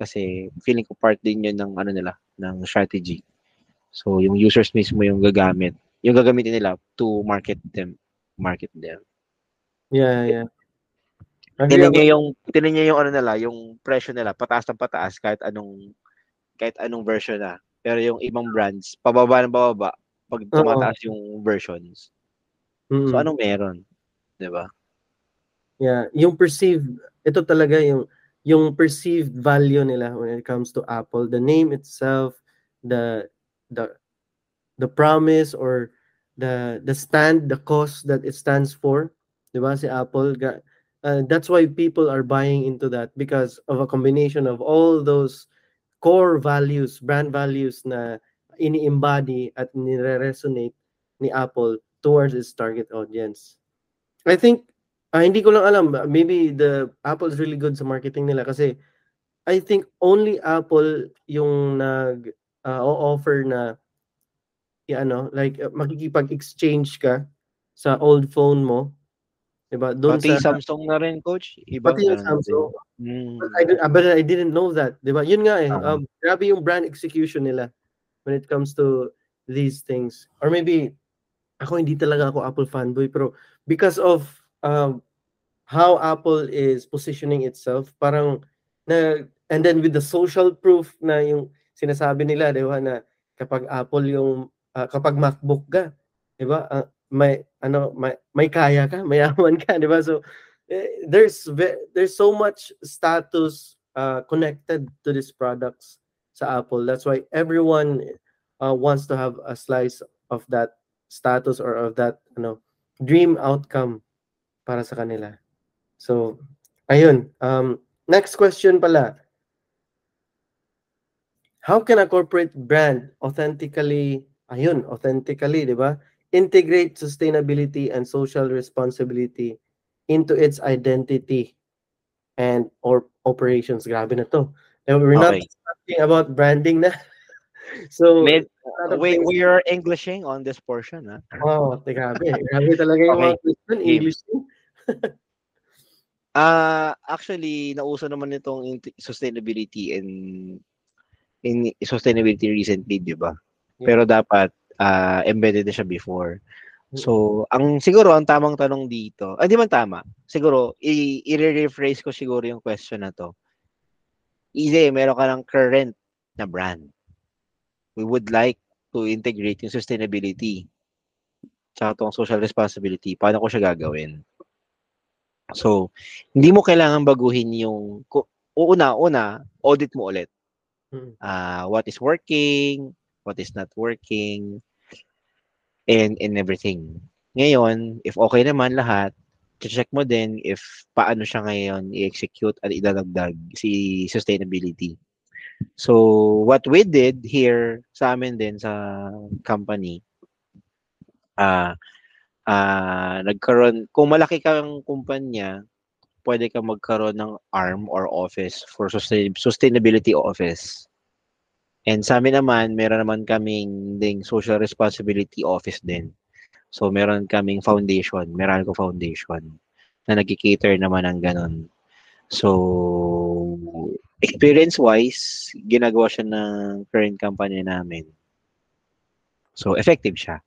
kasi 0.02 0.50
feeling 0.66 0.86
ko 0.86 0.98
part 0.98 1.18
din 1.22 1.46
yun 1.46 1.58
ng 1.58 1.78
ano 1.78 1.94
nila, 1.94 2.18
ng 2.42 2.66
strategy. 2.66 3.22
So 3.94 4.22
yung 4.22 4.38
users 4.38 4.74
mismo 4.74 5.06
yung 5.06 5.22
gagamit, 5.22 5.78
yung 6.02 6.18
gagamitin 6.18 6.58
nila 6.58 6.78
to 6.98 7.22
market 7.22 7.62
them, 7.74 7.98
market 8.38 8.74
them. 8.74 9.02
Yeah, 9.94 10.26
yeah. 10.26 10.48
Tinan 11.62 11.94
niyo 11.94 12.18
yung 12.18 12.26
tinan 12.50 12.74
niyo 12.74 12.96
yung 12.96 13.00
ano 13.06 13.10
nila, 13.14 13.38
yung 13.38 13.78
presyo 13.86 14.16
nila 14.18 14.34
pataas 14.34 14.66
ng 14.66 14.80
pataas 14.80 15.22
kahit 15.22 15.38
anong 15.46 15.94
kahit 16.58 16.74
anong 16.82 17.06
version 17.06 17.38
na. 17.38 17.62
Pero 17.86 18.02
yung 18.02 18.20
ibang 18.22 18.50
brands, 18.50 18.98
pababa 19.02 19.46
ng 19.46 19.54
pababa 19.54 19.94
pag 20.32 20.42
tumataas 20.48 20.98
Oo. 21.04 21.06
yung 21.12 21.20
versions. 21.44 22.10
Mm-hmm. 22.90 23.10
So 23.12 23.16
anong 23.20 23.38
meron? 23.38 23.78
'Di 24.40 24.50
ba? 24.50 24.66
Yeah, 25.82 26.14
yung 26.14 26.38
perceived 26.38 27.02
ito 27.26 27.42
talaga 27.42 27.82
yung 27.82 28.06
yung 28.46 28.78
perceived 28.78 29.34
value 29.34 29.82
nila 29.82 30.14
when 30.14 30.30
it 30.30 30.46
comes 30.46 30.70
to 30.78 30.86
Apple, 30.86 31.26
the 31.26 31.42
name 31.42 31.74
itself, 31.74 32.38
the 32.86 33.26
the 33.74 33.98
the 34.78 34.86
promise 34.86 35.58
or 35.58 35.90
the 36.38 36.86
the 36.86 36.94
stand, 36.94 37.50
the 37.50 37.58
cost 37.66 38.06
that 38.06 38.22
it 38.22 38.38
stands 38.38 38.78
for, 38.78 39.10
ba? 39.58 39.74
Si 39.74 39.90
Apple 39.90 40.38
uh, 41.02 41.22
that's 41.26 41.50
why 41.50 41.66
people 41.66 42.10
are 42.10 42.22
buying 42.22 42.66
into 42.66 42.90
that 42.90 43.10
because 43.18 43.58
of 43.66 43.82
a 43.82 43.90
combination 43.90 44.46
of 44.46 44.62
all 44.62 45.02
those 45.02 45.50
core 46.02 46.38
values, 46.38 47.02
brand 47.02 47.34
values 47.34 47.82
na 47.86 48.18
ini-embody 48.62 49.50
at 49.58 49.74
nire-resonate 49.74 50.74
ni 51.22 51.30
Apple 51.34 51.78
towards 52.02 52.34
its 52.34 52.54
target 52.54 52.90
audience. 52.94 53.58
I 54.26 54.38
think 54.38 54.66
Ah, 55.12 55.28
hindi 55.28 55.44
ko 55.44 55.52
lang 55.52 55.68
alam. 55.68 55.86
Maybe 56.08 56.56
the 56.56 56.88
Apple 57.04 57.28
is 57.28 57.36
really 57.36 57.60
good 57.60 57.76
sa 57.76 57.84
marketing 57.84 58.32
nila 58.32 58.48
kasi 58.48 58.80
I 59.44 59.60
think 59.60 59.84
only 60.00 60.40
Apple 60.40 61.12
yung 61.28 61.84
nag 61.84 62.32
uh, 62.64 62.80
offer 62.80 63.44
na 63.44 63.76
ya 64.88 65.04
ano, 65.04 65.28
like 65.36 65.60
uh, 65.60 65.72
makikipag-exchange 65.76 67.00
ka 67.04 67.28
sa 67.76 68.00
old 68.00 68.32
phone 68.32 68.64
mo. 68.64 68.96
'Di 69.72 69.78
ba? 69.80 69.92
Doon 69.92 70.20
pati 70.20 70.36
sa 70.40 70.56
Samsung 70.56 70.88
na 70.88 71.00
rin 71.00 71.20
coach, 71.20 71.60
iba 71.68 71.92
pati 71.92 72.08
yung 72.08 72.20
Samsung. 72.20 72.72
Mm. 73.00 73.36
But, 73.40 73.52
I, 73.56 73.62
but 73.88 74.06
I 74.08 74.22
didn't 74.24 74.56
know 74.56 74.72
that, 74.72 74.96
'di 75.04 75.12
ba? 75.12 75.24
Yun 75.28 75.44
nga 75.44 75.60
eh. 75.60 75.72
Uh-huh. 75.72 76.00
Um, 76.00 76.08
grabe 76.24 76.48
yung 76.48 76.64
brand 76.64 76.88
execution 76.88 77.44
nila 77.44 77.68
when 78.24 78.36
it 78.36 78.48
comes 78.48 78.72
to 78.78 79.12
these 79.48 79.84
things. 79.84 80.28
Or 80.40 80.52
maybe 80.52 80.96
ako 81.60 81.80
hindi 81.80 81.96
talaga 81.96 82.30
ako 82.30 82.46
Apple 82.46 82.68
fanboy 82.70 83.08
pero 83.12 83.34
because 83.66 83.98
of 84.02 84.41
um, 84.64 85.02
how 85.66 86.00
Apple 86.00 86.48
is 86.50 86.86
positioning 86.86 87.44
itself, 87.44 87.94
parang 88.02 88.44
na 88.88 89.24
and 89.50 89.64
then 89.64 89.82
with 89.82 89.94
the 89.94 90.04
social 90.04 90.52
proof 90.52 90.96
na 91.00 91.24
yung 91.24 91.48
sinasabi 91.78 92.28
nila, 92.28 92.52
'di 92.52 92.64
ba, 92.68 92.78
na 92.82 92.96
kapag 93.40 93.68
Apple 93.72 94.06
yung 94.08 94.32
uh, 94.76 94.88
kapag 94.88 95.16
MacBook 95.16 95.64
ka, 95.72 95.96
'di 96.36 96.46
ba? 96.46 96.68
Uh, 96.68 96.88
may 97.12 97.44
ano 97.64 97.92
may, 97.96 98.16
may 98.36 98.48
kaya 98.48 98.88
ka, 98.88 99.04
mayaman 99.04 99.56
ka, 99.64 99.80
'di 99.80 99.88
ba? 99.88 100.04
So 100.04 100.24
eh, 100.72 101.08
there's 101.08 101.48
there's 101.96 102.16
so 102.16 102.32
much 102.32 102.72
status 102.84 103.76
uh, 103.96 104.22
connected 104.28 104.88
to 105.04 105.12
these 105.12 105.32
products 105.32 106.00
sa 106.32 106.60
Apple. 106.60 106.84
That's 106.88 107.04
why 107.04 107.28
everyone 107.36 108.04
uh, 108.64 108.76
wants 108.76 109.08
to 109.12 109.16
have 109.16 109.36
a 109.44 109.56
slice 109.56 110.00
of 110.32 110.48
that 110.48 110.80
status 111.12 111.60
or 111.60 111.76
of 111.76 111.96
that 112.00 112.24
ano 112.40 112.64
dream 113.04 113.36
outcome 113.40 114.00
para 114.66 114.84
sa 114.84 114.96
kanila. 114.96 115.36
So, 115.98 116.40
ayun. 116.90 117.30
Um, 117.42 117.80
next 118.08 118.36
question 118.36 118.82
pala. 118.82 119.18
How 121.62 121.80
can 121.80 122.02
a 122.02 122.10
corporate 122.10 122.54
brand 122.58 123.14
authentically, 123.22 124.26
ayun, 124.50 124.82
authentically, 124.90 125.66
di 125.70 125.78
ba? 125.78 126.02
Integrate 126.34 126.98
sustainability 126.98 127.94
and 127.94 128.02
social 128.02 128.50
responsibility 128.50 129.62
into 130.10 130.34
its 130.34 130.58
identity 130.60 131.54
and 132.42 132.66
or 132.82 133.06
operations. 133.30 133.86
Grabe 133.86 134.18
na 134.18 134.26
to. 134.34 134.50
And 134.90 134.98
we're 134.98 135.22
okay. 135.22 135.46
not 135.46 135.46
talking 135.46 136.02
about 136.02 136.36
branding 136.36 136.82
na. 136.82 136.92
So, 137.90 138.20
Med, 138.24 138.44
we, 139.00 139.20
we 139.20 139.44
are 139.44 139.64
Englishing 139.66 140.26
on 140.26 140.44
this 140.44 140.60
portion, 140.60 141.08
ha? 141.08 141.24
Oh, 141.40 141.80
grabe. 141.80 142.20
Grabe 142.20 142.76
talaga 142.76 143.00
yung 143.00 143.16
okay. 143.16 143.24
mga 143.24 143.38
question, 143.40 143.78
English. 143.80 144.20
Ah, 146.32 146.96
uh, 146.96 147.12
actually, 147.12 147.76
nauso 147.76 148.08
naman 148.08 148.32
itong 148.32 148.80
sustainability 148.96 150.00
and 150.00 150.08
in 151.44 151.68
sustainability 151.84 152.48
recently, 152.48 153.04
'di 153.04 153.20
ba? 153.20 153.36
Yeah. 153.76 153.92
Pero 153.92 154.08
dapat 154.08 154.48
uh, 154.80 155.28
embedded 155.28 155.68
na 155.68 155.76
siya 155.76 155.84
before. 155.84 156.40
So, 156.96 157.44
ang 157.52 157.84
siguro 157.84 158.16
ang 158.16 158.24
tamang 158.24 158.56
tanong 158.56 158.88
dito, 158.88 159.36
ah, 159.36 159.44
di 159.44 159.60
man 159.60 159.68
tama. 159.68 160.08
Siguro 160.24 160.80
i- 160.80 161.20
i-rephrase 161.36 162.00
ko 162.00 162.16
siguro 162.16 162.48
yung 162.48 162.64
question 162.64 163.04
na 163.04 163.12
to. 163.12 163.36
Easy, 164.56 164.88
meron 164.88 165.20
ka 165.20 165.28
ng 165.28 165.44
current 165.44 165.92
na 166.40 166.48
brand 166.48 166.88
we 167.96 168.04
would 168.04 168.32
like 168.32 168.58
to 168.94 169.08
integrate 169.08 169.64
yung 169.64 169.74
sustainability 169.74 170.68
tsaka 171.72 171.96
tong 171.96 172.12
social 172.12 172.40
responsibility, 172.40 173.16
paano 173.16 173.40
ko 173.40 173.48
siya 173.48 173.72
gagawin? 173.72 174.20
So, 175.54 175.92
hindi 176.36 176.52
mo 176.52 176.64
kailangan 176.64 177.04
baguhin 177.04 177.52
yung, 177.56 178.06
una-una, 178.56 179.44
audit 179.64 179.92
mo 179.96 180.12
ulit. 180.12 180.28
Uh, 180.92 181.72
what 181.72 181.88
is 181.88 182.04
working, 182.04 182.92
what 183.24 183.40
is 183.40 183.56
not 183.56 183.72
working, 183.80 184.60
and, 185.88 186.20
and 186.20 186.36
everything. 186.36 187.00
Ngayon, 187.40 188.04
if 188.04 188.20
okay 188.20 188.44
naman 188.44 188.76
lahat, 188.76 189.16
check 189.62 189.88
mo 189.94 190.04
din 190.04 190.42
if 190.42 190.60
paano 190.98 191.22
siya 191.22 191.46
ngayon 191.46 191.94
i-execute 191.94 192.58
at 192.66 192.74
idadagdag 192.74 193.38
si 193.54 194.04
sustainability. 194.10 194.98
So, 195.78 195.94
what 196.44 196.66
we 196.66 196.82
did 196.82 197.22
here 197.22 197.86
sa 197.94 198.18
amin 198.18 198.42
din 198.42 198.58
sa 198.58 198.74
company, 199.46 200.02
uh, 201.38 201.78
uh, 202.48 203.22
nagkaroon, 203.26 203.90
kung 203.92 204.10
malaki 204.14 204.42
kang 204.42 204.82
kumpanya, 204.86 205.62
pwede 206.26 206.50
kang 206.54 206.70
magkaroon 206.70 207.18
ng 207.18 207.34
arm 207.54 207.90
or 207.90 208.06
office 208.10 208.62
for 208.70 208.90
sustain, 208.90 209.34
sustainability 209.34 210.14
office. 210.14 210.86
And 211.90 212.06
sa 212.06 212.22
amin 212.22 212.38
naman, 212.38 212.78
meron 212.78 213.02
naman 213.02 213.26
kaming 213.26 213.98
ding 213.98 214.22
social 214.22 214.62
responsibility 214.62 215.42
office 215.42 215.82
din. 215.82 216.14
So, 216.70 216.94
meron 216.94 217.28
kaming 217.28 217.66
foundation, 217.66 218.32
Meralco 218.32 218.72
Foundation, 218.72 219.60
na 220.06 220.16
nag-cater 220.16 220.78
naman 220.78 221.04
ng 221.10 221.20
ganun. 221.20 221.68
So, 222.32 222.48
experience-wise, 224.24 225.52
ginagawa 225.68 226.08
siya 226.08 226.30
ng 226.30 226.86
current 226.94 227.18
company 227.20 227.66
namin. 227.66 228.08
So, 229.58 229.76
effective 229.76 230.16
siya. 230.16 230.40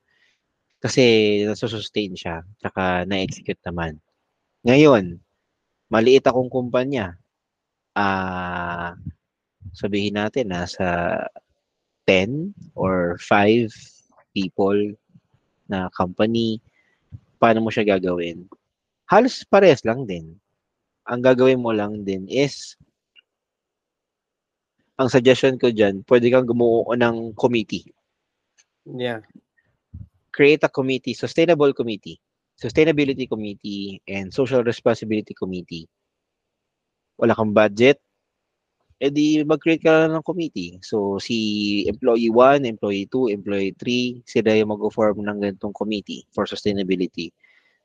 Kasi 0.85 1.05
nasusustain 1.49 2.13
siya, 2.13 2.45
tsaka 2.61 3.09
na-execute 3.09 3.65
naman. 3.65 3.97
Ngayon, 4.69 5.17
maliit 5.89 6.29
akong 6.29 6.53
kumpanya. 6.53 7.17
Ah, 7.97 8.93
uh, 8.93 8.93
sabihin 9.73 10.21
natin 10.21 10.53
nasa 10.53 11.17
10 12.05 12.53
or 12.77 13.17
5 13.17 13.73
people 14.37 14.77
na 15.73 15.89
company, 15.97 16.61
paano 17.41 17.65
mo 17.65 17.73
siya 17.73 17.97
gagawin? 17.97 18.45
Halos 19.09 19.41
pares 19.49 19.81
lang 19.89 20.05
din. 20.05 20.37
Ang 21.09 21.25
gagawin 21.25 21.65
mo 21.65 21.73
lang 21.73 22.05
din 22.05 22.29
is 22.29 22.77
ang 25.01 25.09
suggestion 25.09 25.57
ko 25.57 25.73
dyan, 25.73 26.05
pwede 26.07 26.29
kang 26.29 26.45
gumuo 26.45 26.93
ng 26.93 27.33
committee. 27.35 27.89
Yeah. 28.85 29.25
Create 30.35 30.67
a 30.67 30.71
committee, 30.71 31.15
sustainable 31.15 31.71
committee, 31.71 32.19
sustainability 32.59 33.31
committee, 33.31 34.03
and 34.11 34.35
social 34.35 34.67
responsibility 34.67 35.31
committee. 35.31 35.87
Wala 37.15 37.39
kang 37.39 37.55
budget, 37.55 38.03
edi 38.99 39.47
mag-create 39.47 39.87
ka 39.87 40.11
ng 40.11 40.27
committee. 40.27 40.83
So, 40.83 41.23
si 41.23 41.87
employee 41.87 42.35
1, 42.35 42.67
employee 42.67 43.07
2, 43.07 43.31
employee 43.31 43.79
3, 43.79 44.27
sila 44.27 44.59
yung 44.59 44.75
mag-form 44.75 45.23
ng 45.23 45.39
ganitong 45.39 45.75
committee 45.75 46.27
for 46.35 46.51
sustainability. 46.51 47.31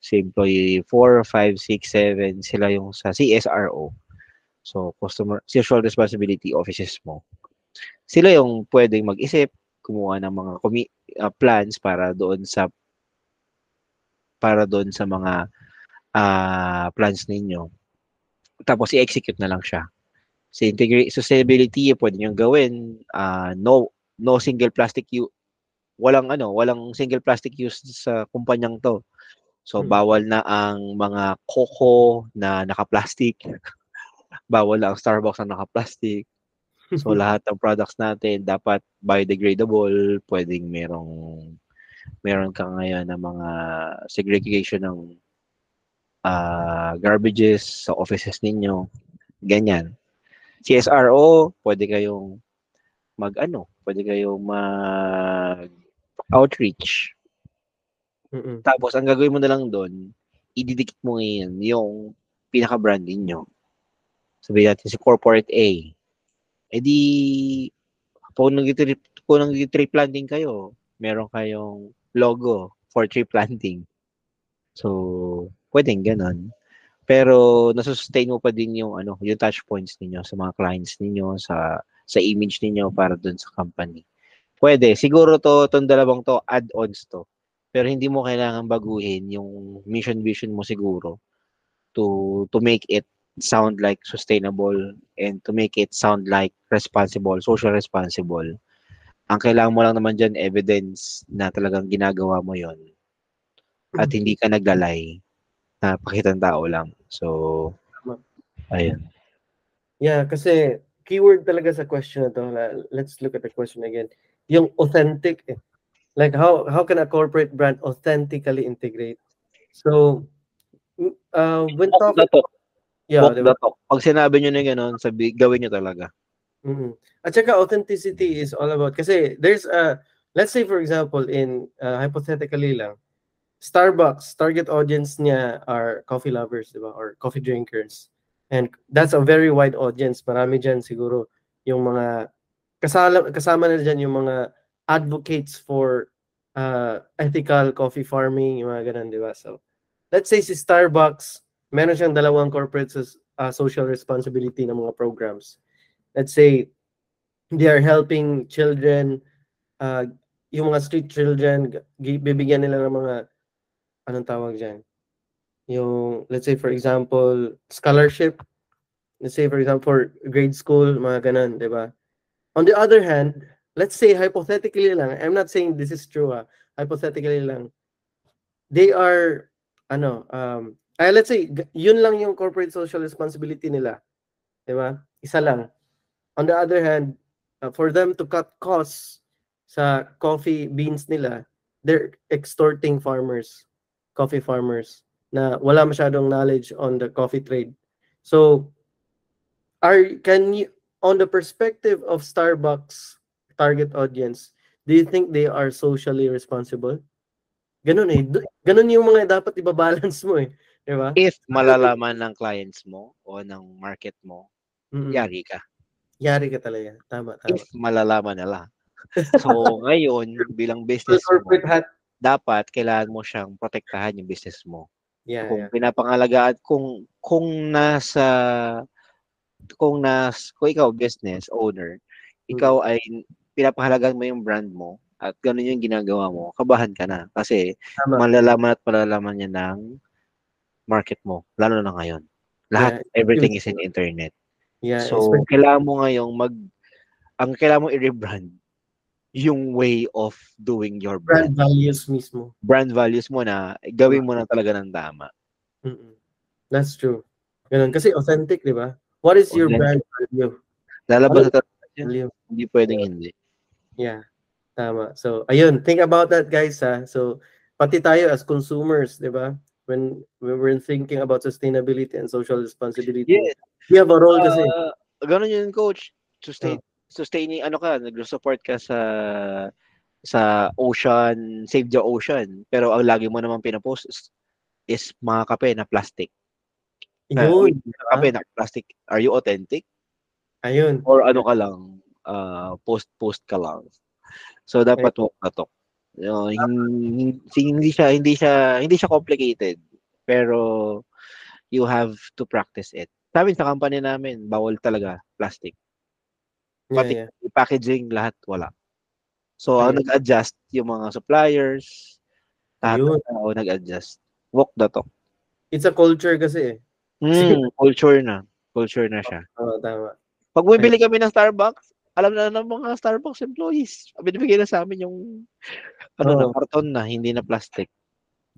Si 0.02 0.18
employee 0.18 0.82
4, 0.90 1.22
5, 1.22 1.62
6, 1.62 1.86
7, 1.86 2.42
sila 2.42 2.74
yung 2.74 2.90
sa 2.98 3.14
CSRO 3.14 3.94
So, 4.64 4.94
customer 5.02 5.42
social 5.48 5.82
responsibility 5.82 6.54
offices 6.54 7.00
mo. 7.02 7.24
Sila 8.06 8.30
yung 8.34 8.70
pwedeng 8.70 9.10
mag-isip, 9.10 9.50
kumuha 9.90 10.22
ng 10.22 10.30
mga 10.30 10.54
komi- 10.62 10.94
uh, 11.18 11.34
plans 11.42 11.82
para 11.82 12.14
doon 12.14 12.46
sa 12.46 12.70
para 14.38 14.70
doon 14.70 14.94
sa 14.94 15.10
mga 15.10 15.50
uh, 16.14 16.88
plans 16.94 17.26
ninyo. 17.26 17.66
Tapos 18.64 18.94
i-execute 18.94 19.42
na 19.42 19.50
lang 19.50 19.66
siya. 19.66 19.90
Sa 20.54 20.70
integrate 20.70 21.10
sustainability, 21.10 21.90
pwede 21.98 22.22
nyo 22.22 22.32
gawin 22.38 23.02
ah, 23.18 23.54
no 23.58 23.90
no 24.22 24.38
single 24.38 24.70
plastic 24.70 25.10
use 25.10 25.30
walang 26.00 26.32
ano, 26.32 26.56
walang 26.56 26.96
single 26.96 27.20
plastic 27.20 27.60
use 27.60 27.84
sa 27.84 28.24
kumpanyang 28.32 28.80
to. 28.80 29.04
So 29.68 29.84
Hmm. 29.84 29.92
bawal 29.92 30.22
na 30.26 30.40
ang 30.48 30.96
mga 30.96 31.36
Coco 31.46 32.26
na 32.34 32.64
naka-plastic. 32.64 33.36
bawal 34.54 34.80
na 34.80 34.96
ang 34.96 34.98
Starbucks 34.98 35.44
na 35.44 35.60
naka-plastic. 35.60 36.24
So 36.98 37.14
lahat 37.18 37.46
ng 37.46 37.62
products 37.62 38.00
natin 38.02 38.42
dapat 38.48 38.82
biodegradable, 39.04 40.24
pwedeng 40.26 40.66
merong 40.70 41.12
meron 42.26 42.52
ka 42.52 42.66
ngayon 42.66 43.06
ng 43.06 43.22
mga 43.22 43.50
segregation 44.10 44.82
ng 44.82 45.00
ah, 46.26 46.98
garbages 46.98 47.88
sa 47.88 47.94
offices 47.94 48.42
ninyo. 48.42 48.90
Ganyan. 49.46 49.96
CSRO, 50.66 51.56
pwede 51.64 51.88
kayong 51.88 52.42
mag 53.16 53.36
ano, 53.40 53.68
pwede 53.88 54.04
kayong 54.04 54.42
mag 54.44 55.72
outreach. 56.32 57.16
Mm-mm. 58.30 58.62
Tapos 58.62 58.94
ang 58.94 59.08
gagawin 59.08 59.34
mo 59.34 59.40
na 59.42 59.50
lang 59.50 59.72
doon, 59.72 60.12
ididikit 60.54 60.98
mo 61.02 61.18
ngayon 61.18 61.54
yung 61.64 61.92
pinaka-brand 62.52 63.02
ninyo. 63.02 63.48
Sabihin 64.44 64.72
natin 64.76 64.88
si 64.92 64.98
Corporate 65.00 65.50
A. 65.52 65.68
Eh 66.70 66.82
di, 66.82 67.00
kung 68.38 68.56
nag-tree, 68.58 68.98
kung 69.26 69.42
nag-tree 69.42 69.90
planting 69.90 70.30
kayo, 70.30 70.78
meron 71.02 71.30
kayong 71.34 71.90
logo 72.14 72.74
for 72.90 73.06
tree 73.06 73.26
planting. 73.26 73.86
So, 74.78 75.50
pwedeng 75.74 76.06
ganon. 76.06 76.54
Pero 77.10 77.70
nasusustain 77.74 78.30
mo 78.30 78.38
pa 78.38 78.54
din 78.54 78.78
yung 78.78 79.02
ano, 79.02 79.18
yung 79.26 79.40
touch 79.40 79.66
points 79.66 79.98
ninyo 79.98 80.22
sa 80.22 80.38
mga 80.38 80.54
clients 80.54 81.02
ninyo, 81.02 81.42
sa 81.42 81.82
sa 82.06 82.20
image 82.22 82.62
ninyo 82.62 82.94
para 82.94 83.18
doon 83.18 83.38
sa 83.38 83.50
company. 83.58 84.06
Pwede. 84.62 84.94
Siguro 84.94 85.42
to, 85.42 85.66
tong 85.72 85.90
dalawang 85.90 86.22
to, 86.22 86.42
add-ons 86.46 87.06
to. 87.10 87.26
Pero 87.74 87.86
hindi 87.90 88.10
mo 88.10 88.26
kailangan 88.26 88.66
baguhin 88.66 89.30
yung 89.30 89.82
mission 89.86 90.22
vision 90.26 90.54
mo 90.54 90.66
siguro 90.66 91.22
to 91.94 92.46
to 92.54 92.58
make 92.62 92.86
it 92.90 93.06
sound 93.44 93.80
like 93.82 94.00
sustainable 94.06 94.76
and 95.18 95.44
to 95.46 95.52
make 95.52 95.78
it 95.78 95.94
sound 95.94 96.28
like 96.28 96.54
responsible, 96.72 97.40
social 97.42 97.72
responsible. 97.72 98.46
Ang 99.30 99.40
kailangan 99.40 99.74
mo 99.74 99.82
lang 99.86 99.98
naman 99.98 100.18
dyan, 100.18 100.38
evidence 100.38 101.22
na 101.30 101.54
talagang 101.54 101.90
ginagawa 101.90 102.42
mo 102.42 102.58
yon 102.58 102.78
at 103.98 104.10
hindi 104.14 104.38
ka 104.38 104.50
naglalay 104.50 105.18
na 105.82 105.98
pakitang 105.98 106.42
tao 106.42 106.66
lang. 106.70 106.94
So, 107.10 107.74
ayun. 108.70 109.02
Yeah, 110.00 110.24
kasi 110.26 110.80
keyword 111.10 111.44
talaga 111.44 111.74
sa 111.74 111.90
question 111.90 112.26
na 112.26 112.32
to. 112.32 112.54
Let's 112.94 113.20
look 113.20 113.34
at 113.34 113.42
the 113.42 113.50
question 113.50 113.84
again. 113.84 114.08
Yung 114.48 114.70
authentic. 114.78 115.44
eh. 115.50 115.58
Like 116.16 116.36
how 116.36 116.68
how 116.68 116.84
can 116.84 117.00
a 117.00 117.08
corporate 117.08 117.56
brand 117.56 117.80
authentically 117.82 118.66
integrate? 118.66 119.20
So 119.72 120.26
mm, 121.00 121.16
uh, 121.34 121.66
when 121.80 121.92
talking. 121.96 122.28
Yeah, 123.10 123.26
Walk 123.26 123.36
diba? 123.36 123.52
the 123.52 123.56
talk. 123.60 123.76
Pag 123.90 124.06
sinabi 124.06 124.40
nyo 124.40 124.52
na 124.54 124.64
gano'n, 124.64 124.96
sabi, 125.02 125.34
gawin 125.34 125.66
nyo 125.66 125.72
talaga. 125.74 126.14
Mhm. 126.64 126.94
At 127.26 127.36
saka 127.36 127.58
authenticity 127.58 128.40
is 128.40 128.54
all 128.54 128.70
about 128.72 128.96
kasi 128.96 129.36
there's 129.40 129.64
a 129.68 130.00
let's 130.36 130.52
say 130.52 130.68
for 130.68 130.80
example 130.84 131.24
in 131.28 131.68
uh, 131.80 131.96
hypothetically 132.00 132.76
lang 132.76 133.00
Starbucks 133.60 134.40
target 134.40 134.72
audience 134.72 135.20
niya 135.20 135.60
are 135.68 136.08
coffee 136.08 136.32
lovers, 136.32 136.72
'di 136.72 136.80
ba? 136.80 136.96
Or 136.96 137.20
coffee 137.20 137.44
drinkers. 137.44 138.08
And 138.50 138.72
that's 138.88 139.12
a 139.12 139.20
very 139.20 139.52
wide 139.52 139.76
audience. 139.76 140.24
Marami 140.24 140.64
diyan 140.64 140.80
siguro 140.80 141.28
yung 141.68 141.84
mga 141.84 142.32
kasama 142.80 143.28
kasama 143.36 143.68
na 143.68 143.84
diyan 143.84 144.08
yung 144.08 144.16
mga 144.26 144.56
advocates 144.88 145.60
for 145.60 146.08
uh, 146.56 147.04
ethical 147.20 147.76
coffee 147.76 148.08
farming, 148.08 148.64
yung 148.64 148.72
mga 148.72 148.96
ganun, 148.96 149.12
'di 149.12 149.20
ba? 149.20 149.36
So 149.36 149.60
let's 150.16 150.32
say 150.32 150.40
si 150.40 150.56
Starbucks, 150.56 151.44
meron 151.72 151.96
siyang 151.96 152.16
dalawang 152.18 152.50
corporate 152.50 152.92
uh, 153.38 153.52
social 153.52 153.86
responsibility 153.86 154.66
ng 154.66 154.76
mga 154.76 154.96
programs. 154.98 155.58
Let's 156.16 156.34
say 156.34 156.70
they 157.54 157.70
are 157.70 157.82
helping 157.82 158.50
children 158.50 159.22
uh, 159.80 160.10
yung 160.50 160.74
mga 160.74 160.82
street 160.82 161.08
children 161.14 161.78
bibigyan 162.02 162.66
nila 162.66 162.82
ng 162.82 162.96
mga 162.98 163.16
anong 164.10 164.26
tawag 164.26 164.58
diyan 164.58 164.82
yung 165.70 166.26
let's 166.34 166.50
say 166.50 166.58
for 166.58 166.74
example 166.74 167.54
scholarship. 167.70 168.42
Let's 169.22 169.38
say 169.38 169.46
for 169.46 169.62
example 169.62 169.86
for 169.86 170.00
grade 170.32 170.58
school 170.58 170.98
mga 170.98 171.30
ganun 171.30 171.62
di 171.62 171.70
ba? 171.70 171.94
On 172.58 172.66
the 172.66 172.74
other 172.74 173.06
hand 173.06 173.46
let's 173.78 173.94
say 173.96 174.18
hypothetically 174.18 174.92
lang 174.98 175.16
i'm 175.22 175.32
not 175.38 175.48
saying 175.48 175.78
this 175.78 175.94
is 175.94 176.10
true 176.10 176.34
ah. 176.34 176.44
Hypothetically 176.80 177.44
lang 177.44 177.70
they 178.72 178.90
are 178.90 179.52
ano 179.92 180.26
um 180.32 180.79
ay, 181.00 181.16
let's 181.16 181.32
say 181.32 181.48
yun 181.72 182.04
lang 182.04 182.20
yung 182.20 182.36
corporate 182.36 182.76
social 182.76 183.00
responsibility 183.00 183.72
nila 183.72 184.04
di 184.68 184.76
ba 184.76 185.00
isa 185.24 185.40
lang 185.40 185.72
on 186.40 186.48
the 186.48 186.56
other 186.56 186.80
hand, 186.80 187.20
uh, 187.60 187.68
for 187.68 187.92
them 187.92 188.16
to 188.16 188.24
cut 188.24 188.56
costs 188.64 189.20
sa 189.68 190.08
coffee 190.24 190.72
beans 190.72 191.12
nila, 191.12 191.44
they're 191.84 192.16
extorting 192.32 192.96
farmers, 192.96 193.68
coffee 194.16 194.40
farmers, 194.40 195.04
na 195.36 195.60
wala 195.60 195.84
masyadong 195.84 196.32
knowledge 196.32 196.72
on 196.80 196.96
the 196.96 197.12
coffee 197.12 197.44
trade. 197.44 197.76
So, 198.24 198.72
are 199.84 200.16
can 200.24 200.56
you, 200.56 200.72
on 201.04 201.20
the 201.20 201.28
perspective 201.28 202.00
of 202.08 202.24
Starbucks 202.24 203.20
target 203.60 203.92
audience, 203.94 204.56
do 204.88 204.96
you 204.96 205.04
think 205.04 205.36
they 205.36 205.46
are 205.46 205.70
socially 205.70 206.32
responsible? 206.32 207.04
Ganun 207.84 208.10
eh. 208.16 208.24
Ganun 208.64 208.90
yung 208.90 209.12
mga 209.12 209.40
dapat 209.40 209.60
ibabalance 209.60 210.24
mo 210.24 210.40
eh. 210.40 210.50
Di 210.90 210.98
ba? 210.98 211.14
If 211.14 211.38
malalaman 211.46 212.18
ng 212.18 212.34
clients 212.34 212.82
mo 212.90 213.14
o 213.22 213.46
ng 213.46 213.78
market 213.78 214.18
mo, 214.26 214.50
Mm-mm. 214.90 215.14
yari 215.14 215.46
ka. 215.46 215.62
Yari 216.18 216.50
ka 216.50 216.58
talaga. 216.58 216.98
Tama, 217.06 217.38
tama. 217.38 217.54
If 217.54 217.70
malalaman 217.78 218.42
nila. 218.42 218.66
So, 219.42 219.82
ngayon, 219.86 220.38
bilang 220.54 220.86
business 220.86 221.22
mo, 221.26 221.50
hat. 221.66 221.86
dapat 222.22 222.70
kailangan 222.70 223.10
mo 223.10 223.26
siyang 223.26 223.58
protektahan 223.58 224.18
yung 224.18 224.30
business 224.30 224.62
mo. 224.70 224.86
Yeah, 225.30 225.50
kung 225.50 225.62
yeah. 225.66 225.70
pinapangalagaan 225.70 226.56
kung 226.62 227.06
kung 227.22 227.74
nasa 227.74 228.26
kung 229.78 230.02
nas 230.02 230.50
kung 230.58 230.70
ikaw 230.74 230.90
business 230.94 231.50
owner, 231.54 231.98
ikaw 232.50 232.82
ay 232.82 233.02
pinapahalagan 233.54 234.18
mo 234.18 234.24
yung 234.26 234.42
brand 234.42 234.70
mo 234.70 234.98
at 235.22 235.34
ganun 235.42 235.70
yung 235.70 235.82
ginagawa 235.82 236.30
mo, 236.30 236.52
kabahan 236.58 236.94
ka 236.94 237.06
na 237.06 237.30
kasi 237.34 237.78
Tama. 237.98 238.26
malalaman 238.26 238.74
at 238.74 238.82
malalaman 238.84 239.36
niya 239.38 239.50
ng 239.54 239.80
market 240.90 241.22
mo, 241.22 241.46
lalo 241.56 241.80
na 241.80 241.94
ngayon. 241.94 242.26
Lahat, 242.74 243.06
everything 243.14 243.54
is 243.54 243.70
in 243.70 243.78
internet. 243.78 244.34
Yeah, 244.82 245.06
So, 245.06 245.22
especially- 245.22 245.46
kailangan 245.54 245.86
mo 245.86 245.94
ngayong 246.02 246.32
mag, 246.34 246.54
ang 247.38 247.54
kailangan 247.54 247.84
mo 247.86 247.90
i-rebrand 247.94 248.50
yung 249.30 249.78
way 249.78 250.10
of 250.18 250.34
doing 250.58 250.98
your 250.98 251.22
brand 251.22 251.54
brand. 251.54 251.70
values 251.70 252.10
mismo. 252.10 252.58
Brand 252.66 252.90
values 252.90 253.30
mo 253.30 253.46
na, 253.46 253.78
gawin 253.94 254.26
mo 254.26 254.34
na 254.34 254.50
talaga 254.50 254.74
ng 254.82 254.90
tama. 254.90 255.30
Mm-mm. 255.86 256.18
That's 256.74 256.98
true. 256.98 257.22
Ganun. 257.70 257.94
Kasi 257.94 258.10
authentic, 258.14 258.66
di 258.66 258.74
ba? 258.74 258.98
What 259.22 259.38
is 259.38 259.54
your 259.54 259.70
Authentic. 259.70 260.02
brand 260.02 260.02
value? 260.34 260.52
Lalabas 261.06 261.54
sa 261.54 261.62
talaga, 261.62 262.30
hindi 262.50 262.66
pwedeng 262.74 263.02
hindi. 263.06 263.30
Yeah. 263.98 264.26
Tama. 264.74 265.14
So, 265.14 265.44
ayun. 265.52 265.84
Think 265.84 266.00
about 266.02 266.32
that, 266.34 266.48
guys, 266.50 266.80
ha? 266.82 267.04
So, 267.06 267.44
pati 267.76 268.00
tayo 268.00 268.32
as 268.32 268.42
consumers, 268.42 269.20
di 269.20 269.30
ba? 269.30 269.54
When, 269.90 270.22
when 270.38 270.62
we're 270.62 270.78
thinking 270.78 271.26
about 271.26 271.42
sustainability 271.42 272.14
and 272.14 272.30
social 272.30 272.62
responsibility, 272.62 273.26
Yes. 273.42 273.58
we 273.90 273.98
have 273.98 274.14
a 274.14 274.20
role 274.22 274.38
kasi. 274.38 274.62
Uh, 274.62 274.94
ganun 275.26 275.50
yun, 275.50 275.74
coach. 275.74 276.14
Sustain, 276.46 276.78
sustaining, 277.10 277.66
ano 277.66 277.82
ka, 277.82 277.98
nag-support 277.98 278.62
ka 278.62 278.78
sa 278.78 279.00
sa 280.22 280.70
ocean, 280.78 281.66
save 281.66 281.90
the 281.90 281.98
ocean. 281.98 282.70
Pero 282.70 282.94
ang 282.94 283.02
lagi 283.02 283.26
mo 283.26 283.42
naman 283.42 283.66
pinapost 283.66 284.06
is, 284.06 284.30
is 284.86 285.04
mga 285.26 285.50
kape 285.50 285.74
na 285.74 285.90
plastic. 285.90 286.30
Na, 287.34 287.50
Yun. 287.50 287.82
kape 288.14 288.30
na 288.30 288.46
plastic. 288.54 288.86
Are 289.10 289.18
you 289.18 289.34
authentic? 289.34 289.90
Ayun. 290.62 291.02
Or 291.02 291.26
ano 291.26 291.42
ka 291.42 291.54
lang, 291.58 292.04
uh, 292.30 292.78
post-post 292.86 293.42
ka 293.50 293.58
lang. 293.58 293.90
So, 294.70 294.86
dapat 294.86 295.18
walk 295.18 295.34
the 295.42 295.50
talk. 295.50 295.72
You 296.18 296.26
know, 296.30 296.48
hin- 296.50 297.42
hindi 297.54 297.90
siya 297.94 298.12
hindi 298.14 298.34
siya 298.34 298.82
hindi 298.82 298.96
siya 298.98 299.10
complicated 299.12 299.78
pero 300.26 301.02
you 301.70 301.86
have 301.86 302.18
to 302.38 302.46
practice 302.46 302.94
it. 302.98 303.10
Sa 303.34 303.46
amin 303.46 303.54
sa 303.54 303.70
company 303.70 304.02
namin 304.02 304.50
bawal 304.50 304.78
talaga 304.82 305.22
plastic. 305.38 305.78
Yeah, 306.90 306.98
Pati 306.98 307.14
yeah. 307.14 307.30
packaging 307.54 308.10
lahat 308.10 308.34
wala. 308.50 308.74
So 309.60 309.78
ang 309.78 310.00
Ayun. 310.00 310.08
nag-adjust 310.08 310.56
yung 310.74 310.90
mga 310.90 311.14
suppliers, 311.14 312.18
lahat 312.82 313.06
ng 313.06 313.22
tao 313.28 313.48
nag-adjust. 313.54 314.18
Walk 314.50 314.74
the 314.74 314.90
talk. 314.90 315.06
It's 315.70 315.86
a 315.86 315.94
culture 315.94 316.40
kasi 316.42 316.60
eh. 316.74 316.78
Hmm, 317.22 317.70
culture 317.78 318.24
na. 318.26 318.42
Culture 318.74 319.06
na 319.12 319.22
siya. 319.22 319.46
Oo, 319.62 319.78
tama. 319.84 320.16
Pag 320.56 320.66
bumibili 320.66 320.98
kami 320.98 321.22
ng 321.22 321.30
Starbucks, 321.30 321.94
alam 322.20 322.36
na 322.36 322.52
ng 322.52 322.68
mga 322.68 323.00
Starbucks 323.00 323.42
employees. 323.42 324.12
Binibigay 324.20 324.60
na 324.60 324.68
sa 324.68 324.84
amin 324.84 325.08
yung 325.08 325.18
ano 326.20 326.32
na, 326.36 326.46
Oo. 326.48 326.54
karton 326.54 326.92
na, 326.92 327.08
hindi 327.08 327.32
na 327.32 327.42
plastic. 327.42 327.88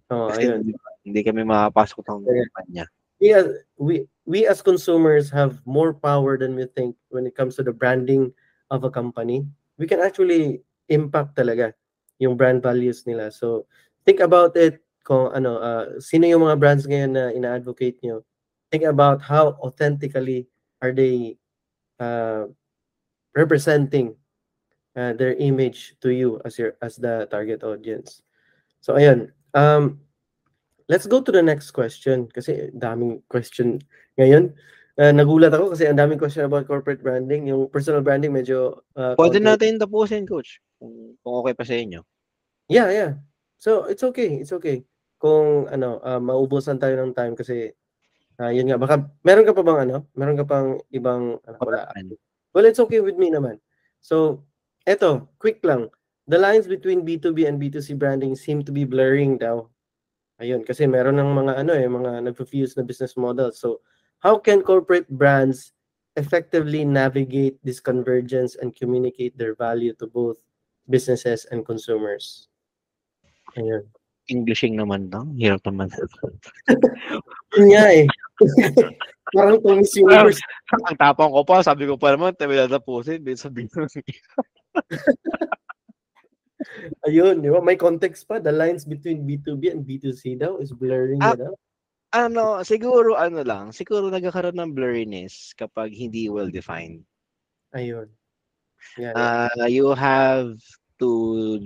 Oh, 0.10 0.28
Kasi 0.34 0.50
ayun. 0.50 0.66
hindi, 0.66 0.74
hindi 1.06 1.22
kami 1.22 1.46
makapasok 1.46 2.02
ng 2.04 2.22
kumpanya. 2.26 2.86
we 3.22 3.30
as 3.38 3.48
we 3.78 4.10
we 4.26 4.50
as 4.50 4.66
consumers 4.66 5.30
have 5.30 5.62
more 5.64 5.94
power 5.94 6.42
than 6.42 6.58
we 6.58 6.66
think 6.74 6.98
when 7.14 7.30
it 7.30 7.38
comes 7.38 7.56
to 7.56 7.64
the 7.64 7.72
branding 7.72 8.34
of 8.74 8.84
a 8.84 8.90
company. 8.90 9.46
We 9.78 9.86
can 9.86 10.02
actually 10.02 10.66
impact 10.90 11.38
talaga 11.38 11.78
yung 12.18 12.36
brand 12.36 12.66
values 12.66 13.06
nila. 13.06 13.30
So 13.30 13.70
think 14.04 14.20
about 14.20 14.58
it 14.58 14.82
kung 15.06 15.30
ano 15.38 15.62
uh, 15.62 15.86
sino 16.02 16.26
yung 16.26 16.50
mga 16.50 16.58
brands 16.58 16.86
ngayon 16.90 17.14
na 17.14 17.30
ina-advocate 17.30 18.02
nyo. 18.02 18.26
Think 18.74 18.90
about 18.90 19.22
how 19.22 19.54
authentically 19.62 20.50
are 20.82 20.92
they 20.92 21.38
uh, 22.02 22.50
representing 23.36 24.16
uh, 24.96 25.14
their 25.14 25.34
image 25.40 25.96
to 26.04 26.12
you 26.12 26.42
as 26.44 26.58
your 26.60 26.76
as 26.82 26.98
the 26.98 27.28
target 27.32 27.64
audience. 27.64 28.22
So 28.82 28.96
ayun. 28.96 29.32
Um 29.54 30.00
let's 30.92 31.08
go 31.08 31.24
to 31.24 31.32
the 31.32 31.44
next 31.44 31.72
question 31.72 32.28
kasi 32.28 32.72
daming 32.76 33.24
question 33.32 33.80
ngayon. 34.20 34.52
Uh, 35.00 35.16
nagulat 35.16 35.56
ako 35.56 35.72
kasi 35.72 35.88
ang 35.88 35.96
daming 35.96 36.20
question 36.20 36.44
about 36.44 36.68
corporate 36.68 37.00
branding. 37.00 37.48
Yung 37.48 37.72
personal 37.72 38.04
branding 38.04 38.36
medyo 38.36 38.84
uh, 39.00 39.16
Pwede 39.16 39.40
konti- 39.40 39.48
natin 39.48 39.80
tapusin, 39.80 40.28
coach. 40.28 40.60
Kung, 40.76 41.16
kung 41.24 41.34
okay 41.42 41.56
pa 41.56 41.64
sa 41.64 41.80
inyo. 41.80 42.04
Yeah, 42.68 42.92
yeah. 42.92 43.12
So 43.56 43.88
it's 43.88 44.04
okay, 44.04 44.44
it's 44.44 44.52
okay. 44.52 44.84
Kung 45.16 45.72
ano, 45.72 46.04
uh, 46.04 46.20
maubusan 46.20 46.82
tayo 46.82 47.00
ng 47.00 47.16
time 47.16 47.40
kasi 47.40 47.72
uh, 48.42 48.52
yun 48.52 48.68
nga 48.68 48.78
baka 48.78 49.08
meron 49.24 49.48
ka 49.48 49.56
pa 49.56 49.64
bang 49.64 49.80
ano? 49.88 50.12
Meron 50.12 50.38
ka 50.38 50.46
pang 50.46 50.76
ibang 50.92 51.40
ano, 51.40 51.58
wala. 51.64 51.88
Well, 52.54 52.66
it's 52.66 52.80
okay 52.80 53.00
with 53.00 53.16
me 53.16 53.32
naman. 53.32 53.60
So, 54.02 54.44
eto, 54.88 55.28
quick 55.40 55.64
lang. 55.64 55.90
The 56.28 56.38
lines 56.38 56.68
between 56.68 57.06
B2B 57.06 57.48
and 57.48 57.60
B2C 57.60 57.98
branding 57.98 58.36
seem 58.36 58.64
to 58.64 58.72
be 58.72 58.84
blurring 58.84 59.38
daw. 59.40 59.68
Ayun, 60.42 60.66
kasi 60.66 60.90
meron 60.90 61.22
ng 61.22 61.32
mga 61.38 61.54
ano 61.62 61.72
eh, 61.78 61.86
mga 61.86 62.12
nagpo-fuse 62.26 62.76
na 62.76 62.84
business 62.84 63.14
model. 63.14 63.54
So, 63.54 63.86
how 64.20 64.42
can 64.42 64.66
corporate 64.66 65.08
brands 65.10 65.74
effectively 66.18 66.84
navigate 66.84 67.62
this 67.64 67.80
convergence 67.80 68.58
and 68.58 68.76
communicate 68.76 69.38
their 69.38 69.56
value 69.56 69.94
to 70.02 70.10
both 70.10 70.42
businesses 70.90 71.46
and 71.54 71.62
consumers? 71.64 72.50
Ayun. 73.56 73.86
Englishing 74.32 74.80
naman 74.80 75.12
lang. 75.14 75.36
Hirap 75.38 75.62
naman. 75.68 75.92
Yun 77.58 77.68
nga 77.76 77.86
eh. 77.92 78.06
Parang 79.32 79.60
Universe. 79.64 80.42
Ang 80.92 80.98
tapang 81.00 81.32
ko 81.32 81.42
pa, 81.48 81.64
sabi 81.64 81.88
ko 81.88 81.96
pa 81.96 82.12
naman, 82.16 82.36
tayo 82.36 82.52
natapusin. 82.52 83.24
Bin 83.24 83.40
sabi 83.40 83.68
ko, 83.72 83.88
Ayun, 87.08 87.42
di 87.42 87.50
ba? 87.50 87.60
May 87.64 87.76
context 87.80 88.28
pa. 88.30 88.38
The 88.38 88.54
lines 88.54 88.86
between 88.86 89.26
B2B 89.26 89.72
and 89.72 89.82
B2C 89.82 90.38
daw 90.40 90.62
is 90.62 90.72
blurring 90.72 91.20
Ah, 91.24 91.34
na 91.34 91.48
daw. 91.50 91.54
ano, 92.12 92.46
siguro 92.62 93.16
ano 93.16 93.42
lang, 93.42 93.72
siguro 93.72 94.12
nagkakaroon 94.12 94.60
ng 94.60 94.76
blurriness 94.76 95.56
kapag 95.56 95.96
hindi 95.96 96.28
well-defined. 96.28 97.02
Ayun. 97.74 98.12
Yeah, 99.00 99.14
yeah. 99.16 99.48
Uh, 99.56 99.68
you 99.72 99.88
have 99.96 100.60
to 101.00 101.10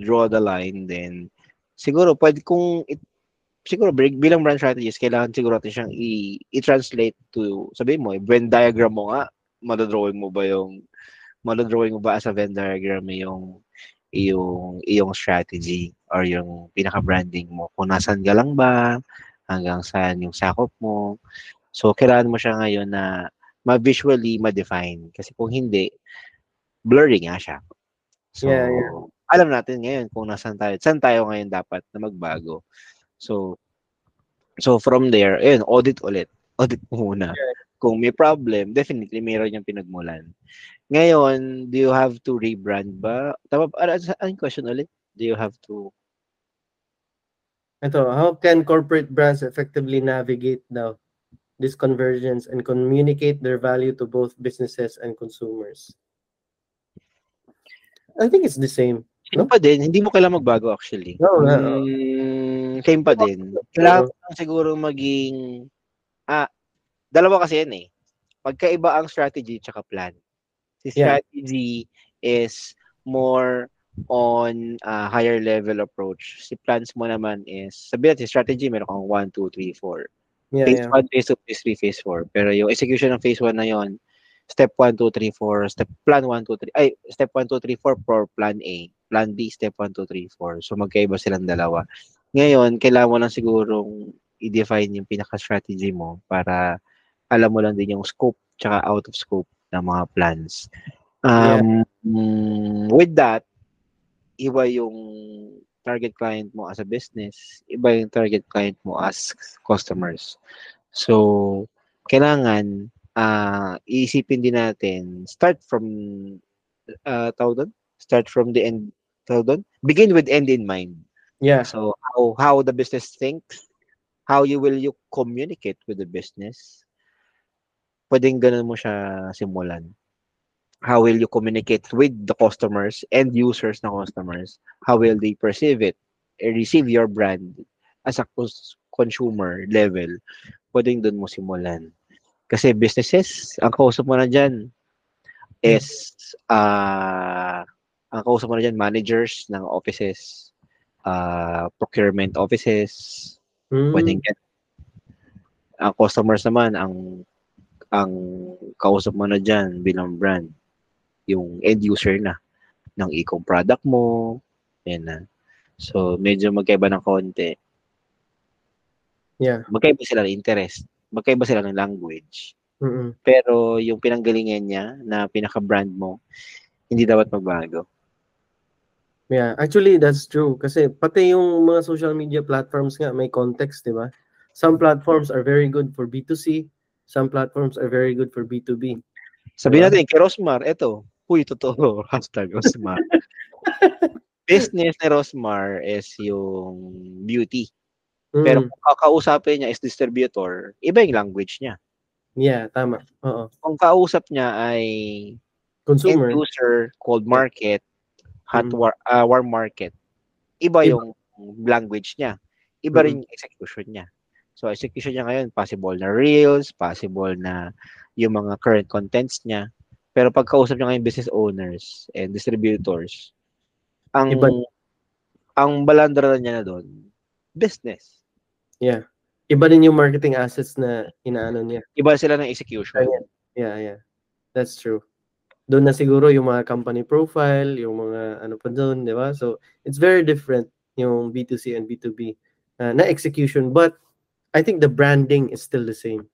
draw 0.00 0.30
the 0.30 0.40
line 0.40 0.86
then. 0.86 1.28
Siguro, 1.76 2.16
pwede 2.16 2.40
kung, 2.46 2.86
it, 2.88 3.02
siguro 3.66 3.90
bil- 3.90 4.16
bilang 4.16 4.40
brand 4.46 4.56
strategist, 4.62 5.02
kailangan 5.02 5.34
siguro 5.34 5.58
natin 5.58 5.72
siyang 5.74 5.92
i- 5.92 6.38
i-translate 6.54 7.18
to, 7.34 7.68
sabihin 7.74 8.02
mo, 8.02 8.14
eh, 8.14 8.22
Venn 8.22 8.46
diagram 8.48 8.94
mo 8.94 9.10
nga, 9.12 9.26
madodrawing 9.60 10.16
mo 10.16 10.30
ba 10.30 10.46
yung, 10.46 10.80
madodrawing 11.42 11.94
mo 11.94 12.00
ba 12.00 12.16
as 12.18 12.26
a 12.26 12.32
Venn 12.32 12.54
diagram 12.54 13.04
yung 13.10 13.60
yung 14.16 14.80
iyong 14.86 15.12
strategy 15.12 15.92
or 16.08 16.24
yung 16.24 16.72
pinaka-branding 16.72 17.50
mo. 17.52 17.68
Kung 17.76 17.92
nasan 17.92 18.24
ka 18.24 18.32
lang 18.32 18.56
ba, 18.56 18.96
hanggang 19.50 19.82
saan 19.84 20.22
yung 20.22 20.32
sakop 20.32 20.72
mo. 20.80 21.20
So, 21.74 21.92
kailangan 21.92 22.30
mo 22.30 22.40
siya 22.40 22.56
ngayon 22.56 22.88
na 22.88 23.28
ma-visually 23.66 24.38
ma-define. 24.40 25.10
Kasi 25.12 25.36
kung 25.36 25.52
hindi, 25.52 25.90
blurry 26.80 27.26
nga 27.26 27.36
siya. 27.36 27.58
So, 28.32 28.48
Yeah, 28.48 28.70
yeah. 28.72 29.04
alam 29.28 29.48
natin 29.52 29.82
ngayon 29.84 30.06
kung 30.14 30.30
nasan 30.30 30.56
tayo. 30.56 30.78
Saan 30.80 31.02
tayo 31.02 31.28
ngayon 31.28 31.50
dapat 31.50 31.82
na 31.92 32.08
magbago. 32.08 32.62
So, 33.18 33.58
so 34.60 34.78
from 34.78 35.10
there, 35.10 35.38
ayun, 35.40 35.64
audit 35.66 36.00
ulit. 36.04 36.28
Audit 36.60 36.80
muna. 36.88 37.36
Kung 37.76 38.00
may 38.00 38.08
problem, 38.08 38.72
definitely 38.72 39.20
mayroon 39.20 39.60
yung 39.60 39.68
pinagmulan. 39.68 40.32
Ngayon, 40.88 41.68
do 41.68 41.76
you 41.76 41.92
have 41.92 42.16
to 42.24 42.40
rebrand 42.40 42.96
ba? 42.96 43.36
Tama 43.52 43.68
ba? 43.68 43.76
Ano, 43.84 44.00
anong 44.00 44.40
question 44.40 44.64
ulit? 44.64 44.88
Do 45.20 45.28
you 45.28 45.36
have 45.36 45.52
to 45.68 45.92
Ito, 47.84 48.08
how 48.08 48.32
can 48.32 48.64
corporate 48.64 49.12
brands 49.12 49.44
effectively 49.44 50.00
navigate 50.00 50.64
now 50.72 50.96
this 51.60 51.76
convergence 51.76 52.48
and 52.48 52.64
communicate 52.64 53.44
their 53.44 53.60
value 53.60 53.92
to 54.00 54.08
both 54.08 54.32
businesses 54.40 54.96
and 54.96 55.12
consumers? 55.12 55.92
I 58.16 58.32
think 58.32 58.48
it's 58.48 58.56
the 58.56 58.68
same. 58.68 59.04
Same 59.28 59.44
pa 59.44 59.60
din, 59.60 59.84
hindi 59.84 60.00
mo 60.00 60.08
kailangan 60.08 60.40
magbago 60.40 60.72
actually. 60.72 61.20
No, 61.20 61.44
no. 61.44 61.84
Mm, 62.76 62.84
same 62.84 63.02
pa 63.04 63.14
din. 63.16 63.56
Kailangan 63.72 64.10
siguro 64.36 64.76
maging 64.76 65.66
ah 66.28 66.50
dalawa 67.08 67.42
kasi 67.44 67.64
yan 67.64 67.72
eh. 67.72 67.86
Magkaiba 68.44 68.94
ang 68.98 69.08
strategy 69.08 69.58
tsaka 69.58 69.82
plan. 69.86 70.14
Si 70.84 70.92
Yeah. 70.94 71.18
strategy 71.18 71.88
is 72.22 72.74
more 73.06 73.70
on 74.12 74.76
a 74.84 75.08
higher 75.08 75.40
level 75.40 75.80
approach. 75.80 76.44
Si 76.44 76.54
plans 76.62 76.92
mo 76.92 77.08
naman 77.08 77.42
is, 77.48 77.72
sabi 77.74 78.12
natin, 78.12 78.28
strategy, 78.28 78.68
meron 78.68 78.86
kang 78.86 79.08
1, 79.08 79.32
2, 79.32 79.48
3, 79.48 79.72
4. 79.72 80.04
Yeah, 80.52 80.66
phase 80.68 80.84
yeah. 80.84 80.92
1, 80.92 81.08
phase 81.10 81.26
2, 81.32 81.40
phase 81.48 81.60
3, 81.64 81.80
phase 81.80 82.00
4. 82.04 82.28
Pero 82.30 82.48
yung 82.52 82.70
execution 82.70 83.10
ng 83.16 83.22
phase 83.24 83.40
1 83.40 83.56
na 83.56 83.66
yon 83.66 83.98
step 84.46 84.70
1, 84.78 84.94
2, 84.94 85.10
3, 85.10 85.32
4, 85.32 85.66
step 85.72 85.90
plan 86.06 86.22
1, 86.22 86.44
2, 86.44 86.70
3, 86.70 86.78
ay, 86.78 86.88
step 87.10 87.30
1, 87.34 87.48
2, 87.50 87.58
3, 87.58 87.74
4 87.82 87.96
for 88.04 88.28
plan 88.38 88.60
A. 88.62 88.86
Plan 89.10 89.32
B, 89.34 89.50
step 89.50 89.74
1, 89.80 89.90
2, 89.96 90.06
3, 90.06 90.28
4. 90.38 90.62
So 90.62 90.76
magkaiba 90.78 91.18
silang 91.18 91.48
dalawa. 91.48 91.82
Ngayon, 92.36 92.76
kailangan 92.76 93.10
mo 93.10 93.16
lang 93.16 93.32
sigurong 93.32 93.90
i-define 94.36 95.00
yung 95.00 95.08
pinaka-strategy 95.08 95.88
mo 95.96 96.20
para 96.28 96.76
alam 97.32 97.48
mo 97.48 97.64
lang 97.64 97.72
din 97.72 97.96
yung 97.96 98.04
scope 98.04 98.36
tsaka 98.60 98.84
out 98.84 99.08
of 99.08 99.16
scope 99.16 99.48
ng 99.72 99.80
mga 99.80 100.04
plans. 100.12 100.68
Um, 101.24 101.82
mm, 102.04 102.92
With 102.92 103.16
that, 103.16 103.42
iba 104.36 104.68
yung 104.68 104.94
target 105.86 106.12
client 106.18 106.52
mo 106.52 106.68
as 106.68 106.82
a 106.82 106.86
business, 106.86 107.64
iba 107.70 107.94
yung 107.94 108.12
target 108.12 108.44
client 108.52 108.76
mo 108.84 108.98
as 109.00 109.32
customers. 109.64 110.36
So, 110.92 111.66
kailangan 112.10 112.90
ah 113.16 113.80
iisipin 113.88 114.44
din 114.44 114.60
natin, 114.60 115.24
start 115.24 115.62
from, 115.64 115.86
uh, 117.08 117.32
tawag 117.32 117.64
doon? 117.64 117.72
Start 117.96 118.28
from 118.28 118.52
the 118.52 118.60
end, 118.60 118.92
tawag 119.24 119.46
doon? 119.48 119.62
Begin 119.86 120.12
with 120.12 120.28
end 120.28 120.52
in 120.52 120.68
mind. 120.68 121.05
Yeah. 121.40 121.62
So, 121.62 121.94
how, 122.02 122.34
how 122.38 122.62
the 122.62 122.72
business 122.72 123.14
thinks, 123.16 123.68
how 124.24 124.42
you 124.44 124.60
will 124.60 124.76
you 124.76 124.94
communicate 125.12 125.78
with 125.86 125.98
the 125.98 126.06
business, 126.06 126.84
pwedeng 128.10 128.38
ganun 128.40 128.66
mo 128.66 128.74
siya 128.78 129.30
simulan. 129.34 129.92
How 130.82 131.02
will 131.02 131.16
you 131.18 131.26
communicate 131.26 131.88
with 131.92 132.12
the 132.26 132.34
customers 132.36 133.02
and 133.10 133.34
users 133.34 133.82
na 133.82 133.90
customers? 133.90 134.60
How 134.84 134.96
will 135.00 135.16
they 135.18 135.34
perceive 135.34 135.80
it? 135.82 135.96
eh, 136.38 136.52
Receive 136.52 136.88
your 136.88 137.08
brand 137.08 137.56
as 138.04 138.20
a 138.20 138.26
cons- 138.36 138.76
consumer 138.94 139.64
level. 139.72 140.20
Pwedeng 140.70 141.00
doon 141.02 141.16
mo 141.18 141.26
simulan. 141.26 141.90
Kasi 142.46 142.76
businesses, 142.76 143.56
ang 143.58 143.72
kausap 143.72 144.06
mo 144.06 144.14
na 144.14 144.28
dyan 144.28 144.70
is, 145.64 146.14
ah 146.46 147.64
ang 148.12 148.22
kausap 148.22 148.46
mo 148.46 148.54
na 148.56 148.62
dyan, 148.62 148.78
managers 148.78 149.48
ng 149.50 149.64
offices, 149.66 150.45
ah 151.06 151.70
procurement 151.78 152.34
offices, 152.34 153.32
Mm, 153.66 153.90
pwedeng 153.90 154.20
yan. 154.22 154.38
Ang 155.82 155.94
customers 155.98 156.46
naman, 156.46 156.78
ang 156.78 157.26
ang 157.90 158.12
kausap 158.78 159.14
mo 159.14 159.26
na 159.26 159.42
dyan 159.42 159.82
bilang 159.82 160.14
brand, 160.14 160.46
yung 161.26 161.58
end 161.62 161.82
user 161.82 162.18
na 162.18 162.38
ng 162.94 163.10
e-com 163.10 163.42
product 163.42 163.82
mo, 163.82 164.38
yan 164.86 165.02
na. 165.02 165.18
So, 165.76 166.16
medyo 166.16 166.54
magkaiba 166.54 166.88
ng 166.88 167.04
konti. 167.04 167.52
Yeah. 169.36 169.68
Magkaiba 169.68 170.00
sila 170.06 170.24
ng 170.24 170.32
interest. 170.32 170.88
Magkaiba 171.12 171.44
sila 171.44 171.60
ng 171.60 171.76
language. 171.76 172.56
mm-mm. 172.80 173.20
Pero 173.20 173.76
yung 173.76 174.00
pinanggalingan 174.00 174.64
niya 174.64 174.84
na 175.04 175.28
pinaka-brand 175.28 175.92
mo, 175.92 176.22
hindi 176.88 177.04
dapat 177.04 177.28
magbago. 177.28 177.84
Yeah, 179.26 179.58
actually 179.58 179.98
that's 179.98 180.30
true 180.30 180.54
kasi 180.62 180.86
pati 180.86 181.34
yung 181.34 181.66
mga 181.66 181.82
social 181.82 182.14
media 182.14 182.46
platforms 182.46 182.94
nga 182.94 183.10
may 183.10 183.26
context, 183.26 183.82
'di 183.82 183.90
ba? 183.98 184.06
Some 184.54 184.78
platforms 184.78 185.34
are 185.34 185.42
very 185.42 185.66
good 185.66 185.90
for 185.98 186.06
B2C, 186.06 186.70
some 187.10 187.26
platforms 187.28 187.74
are 187.76 187.90
very 187.90 188.14
good 188.14 188.30
for 188.30 188.46
B2B. 188.46 189.02
Sabi 189.58 189.82
Diba? 189.82 189.90
natin, 189.90 190.06
kay 190.08 190.16
Rosmar, 190.16 190.62
eto, 190.64 191.04
huy, 191.28 191.42
totoo, 191.44 192.00
hashtag 192.14 192.54
Rosmar. 192.54 192.96
Business 194.46 194.94
ni 195.02 195.06
Rosmar 195.10 195.82
is 195.82 196.06
yung 196.22 196.78
beauty. 197.26 197.66
Pero 198.30 198.62
Mm, 198.62 198.68
kung 198.70 198.82
kakausapin 198.94 199.56
niya 199.64 199.72
is 199.74 199.80
distributor, 199.82 200.76
iba 200.84 201.02
yung 201.02 201.16
language 201.18 201.58
niya. 201.60 201.76
yeah, 202.36 202.68
tama. 202.70 203.00
Oo. 203.26 203.48
Kung 203.64 203.76
kausap 203.80 204.28
niya 204.30 204.54
ay 204.54 204.84
Consumer. 205.88 206.30
end 206.30 206.36
user, 206.36 206.92
cold 207.00 207.24
market, 207.24 207.80
hot 208.46 208.70
war, 208.72 208.94
ah, 209.10 209.26
warm 209.26 209.50
market, 209.50 209.92
iba 210.62 210.86
Iba. 210.86 210.90
yung 210.94 211.04
language 211.66 212.16
niya. 212.16 212.38
Iba 212.80 213.04
rin 213.04 213.22
yung 213.22 213.32
execution 213.34 213.86
niya. 213.90 214.06
So, 214.56 214.72
execution 214.72 215.12
niya 215.12 215.28
ngayon, 215.28 215.52
possible 215.52 215.92
na 215.98 216.08
reels, 216.08 216.72
possible 216.72 217.36
na 217.36 217.74
yung 218.16 218.32
mga 218.38 218.56
current 218.64 218.88
contents 218.88 219.44
niya. 219.44 219.68
Pero 220.16 220.32
pag 220.32 220.48
kausap 220.48 220.80
niya 220.80 220.88
ngayon 220.96 221.04
business 221.04 221.28
owners 221.28 222.08
and 222.16 222.32
distributors, 222.32 223.36
ang 224.16 224.32
Iba. 224.32 224.48
ang 225.60 225.84
balandra 225.84 226.40
niya 226.40 226.60
na 226.60 226.64
doon, 226.64 227.12
business. 227.52 228.24
Yeah. 228.80 229.04
Iba 229.52 229.68
din 229.68 229.84
yung 229.84 229.98
marketing 230.00 230.34
assets 230.40 230.80
na 230.80 231.12
inaano 231.22 231.60
niya. 231.60 231.84
Iba 231.92 232.16
sila 232.16 232.40
ng 232.40 232.48
execution. 232.48 233.04
Yeah, 233.54 233.76
yeah. 233.76 233.98
That's 234.56 234.80
true. 234.80 235.04
Doon 235.66 235.84
na 235.86 235.94
siguro 235.94 236.30
yung 236.30 236.46
mga 236.46 236.62
company 236.62 237.02
profile, 237.02 237.74
yung 237.74 237.98
mga 237.98 238.38
ano 238.42 238.54
pa 238.54 238.70
doon, 238.70 239.02
di 239.02 239.10
ba? 239.10 239.34
So, 239.34 239.58
it's 239.82 239.98
very 239.98 240.22
different 240.22 240.70
yung 240.94 241.34
B2C 241.34 241.74
and 241.74 241.90
B2B 241.90 242.38
uh, 242.78 242.94
na 242.94 243.02
execution. 243.02 243.74
But, 243.74 243.98
I 244.54 244.62
think 244.62 244.80
the 244.80 244.88
branding 244.88 245.50
is 245.50 245.60
still 245.60 245.84
the 245.84 245.92
same. 245.92 246.24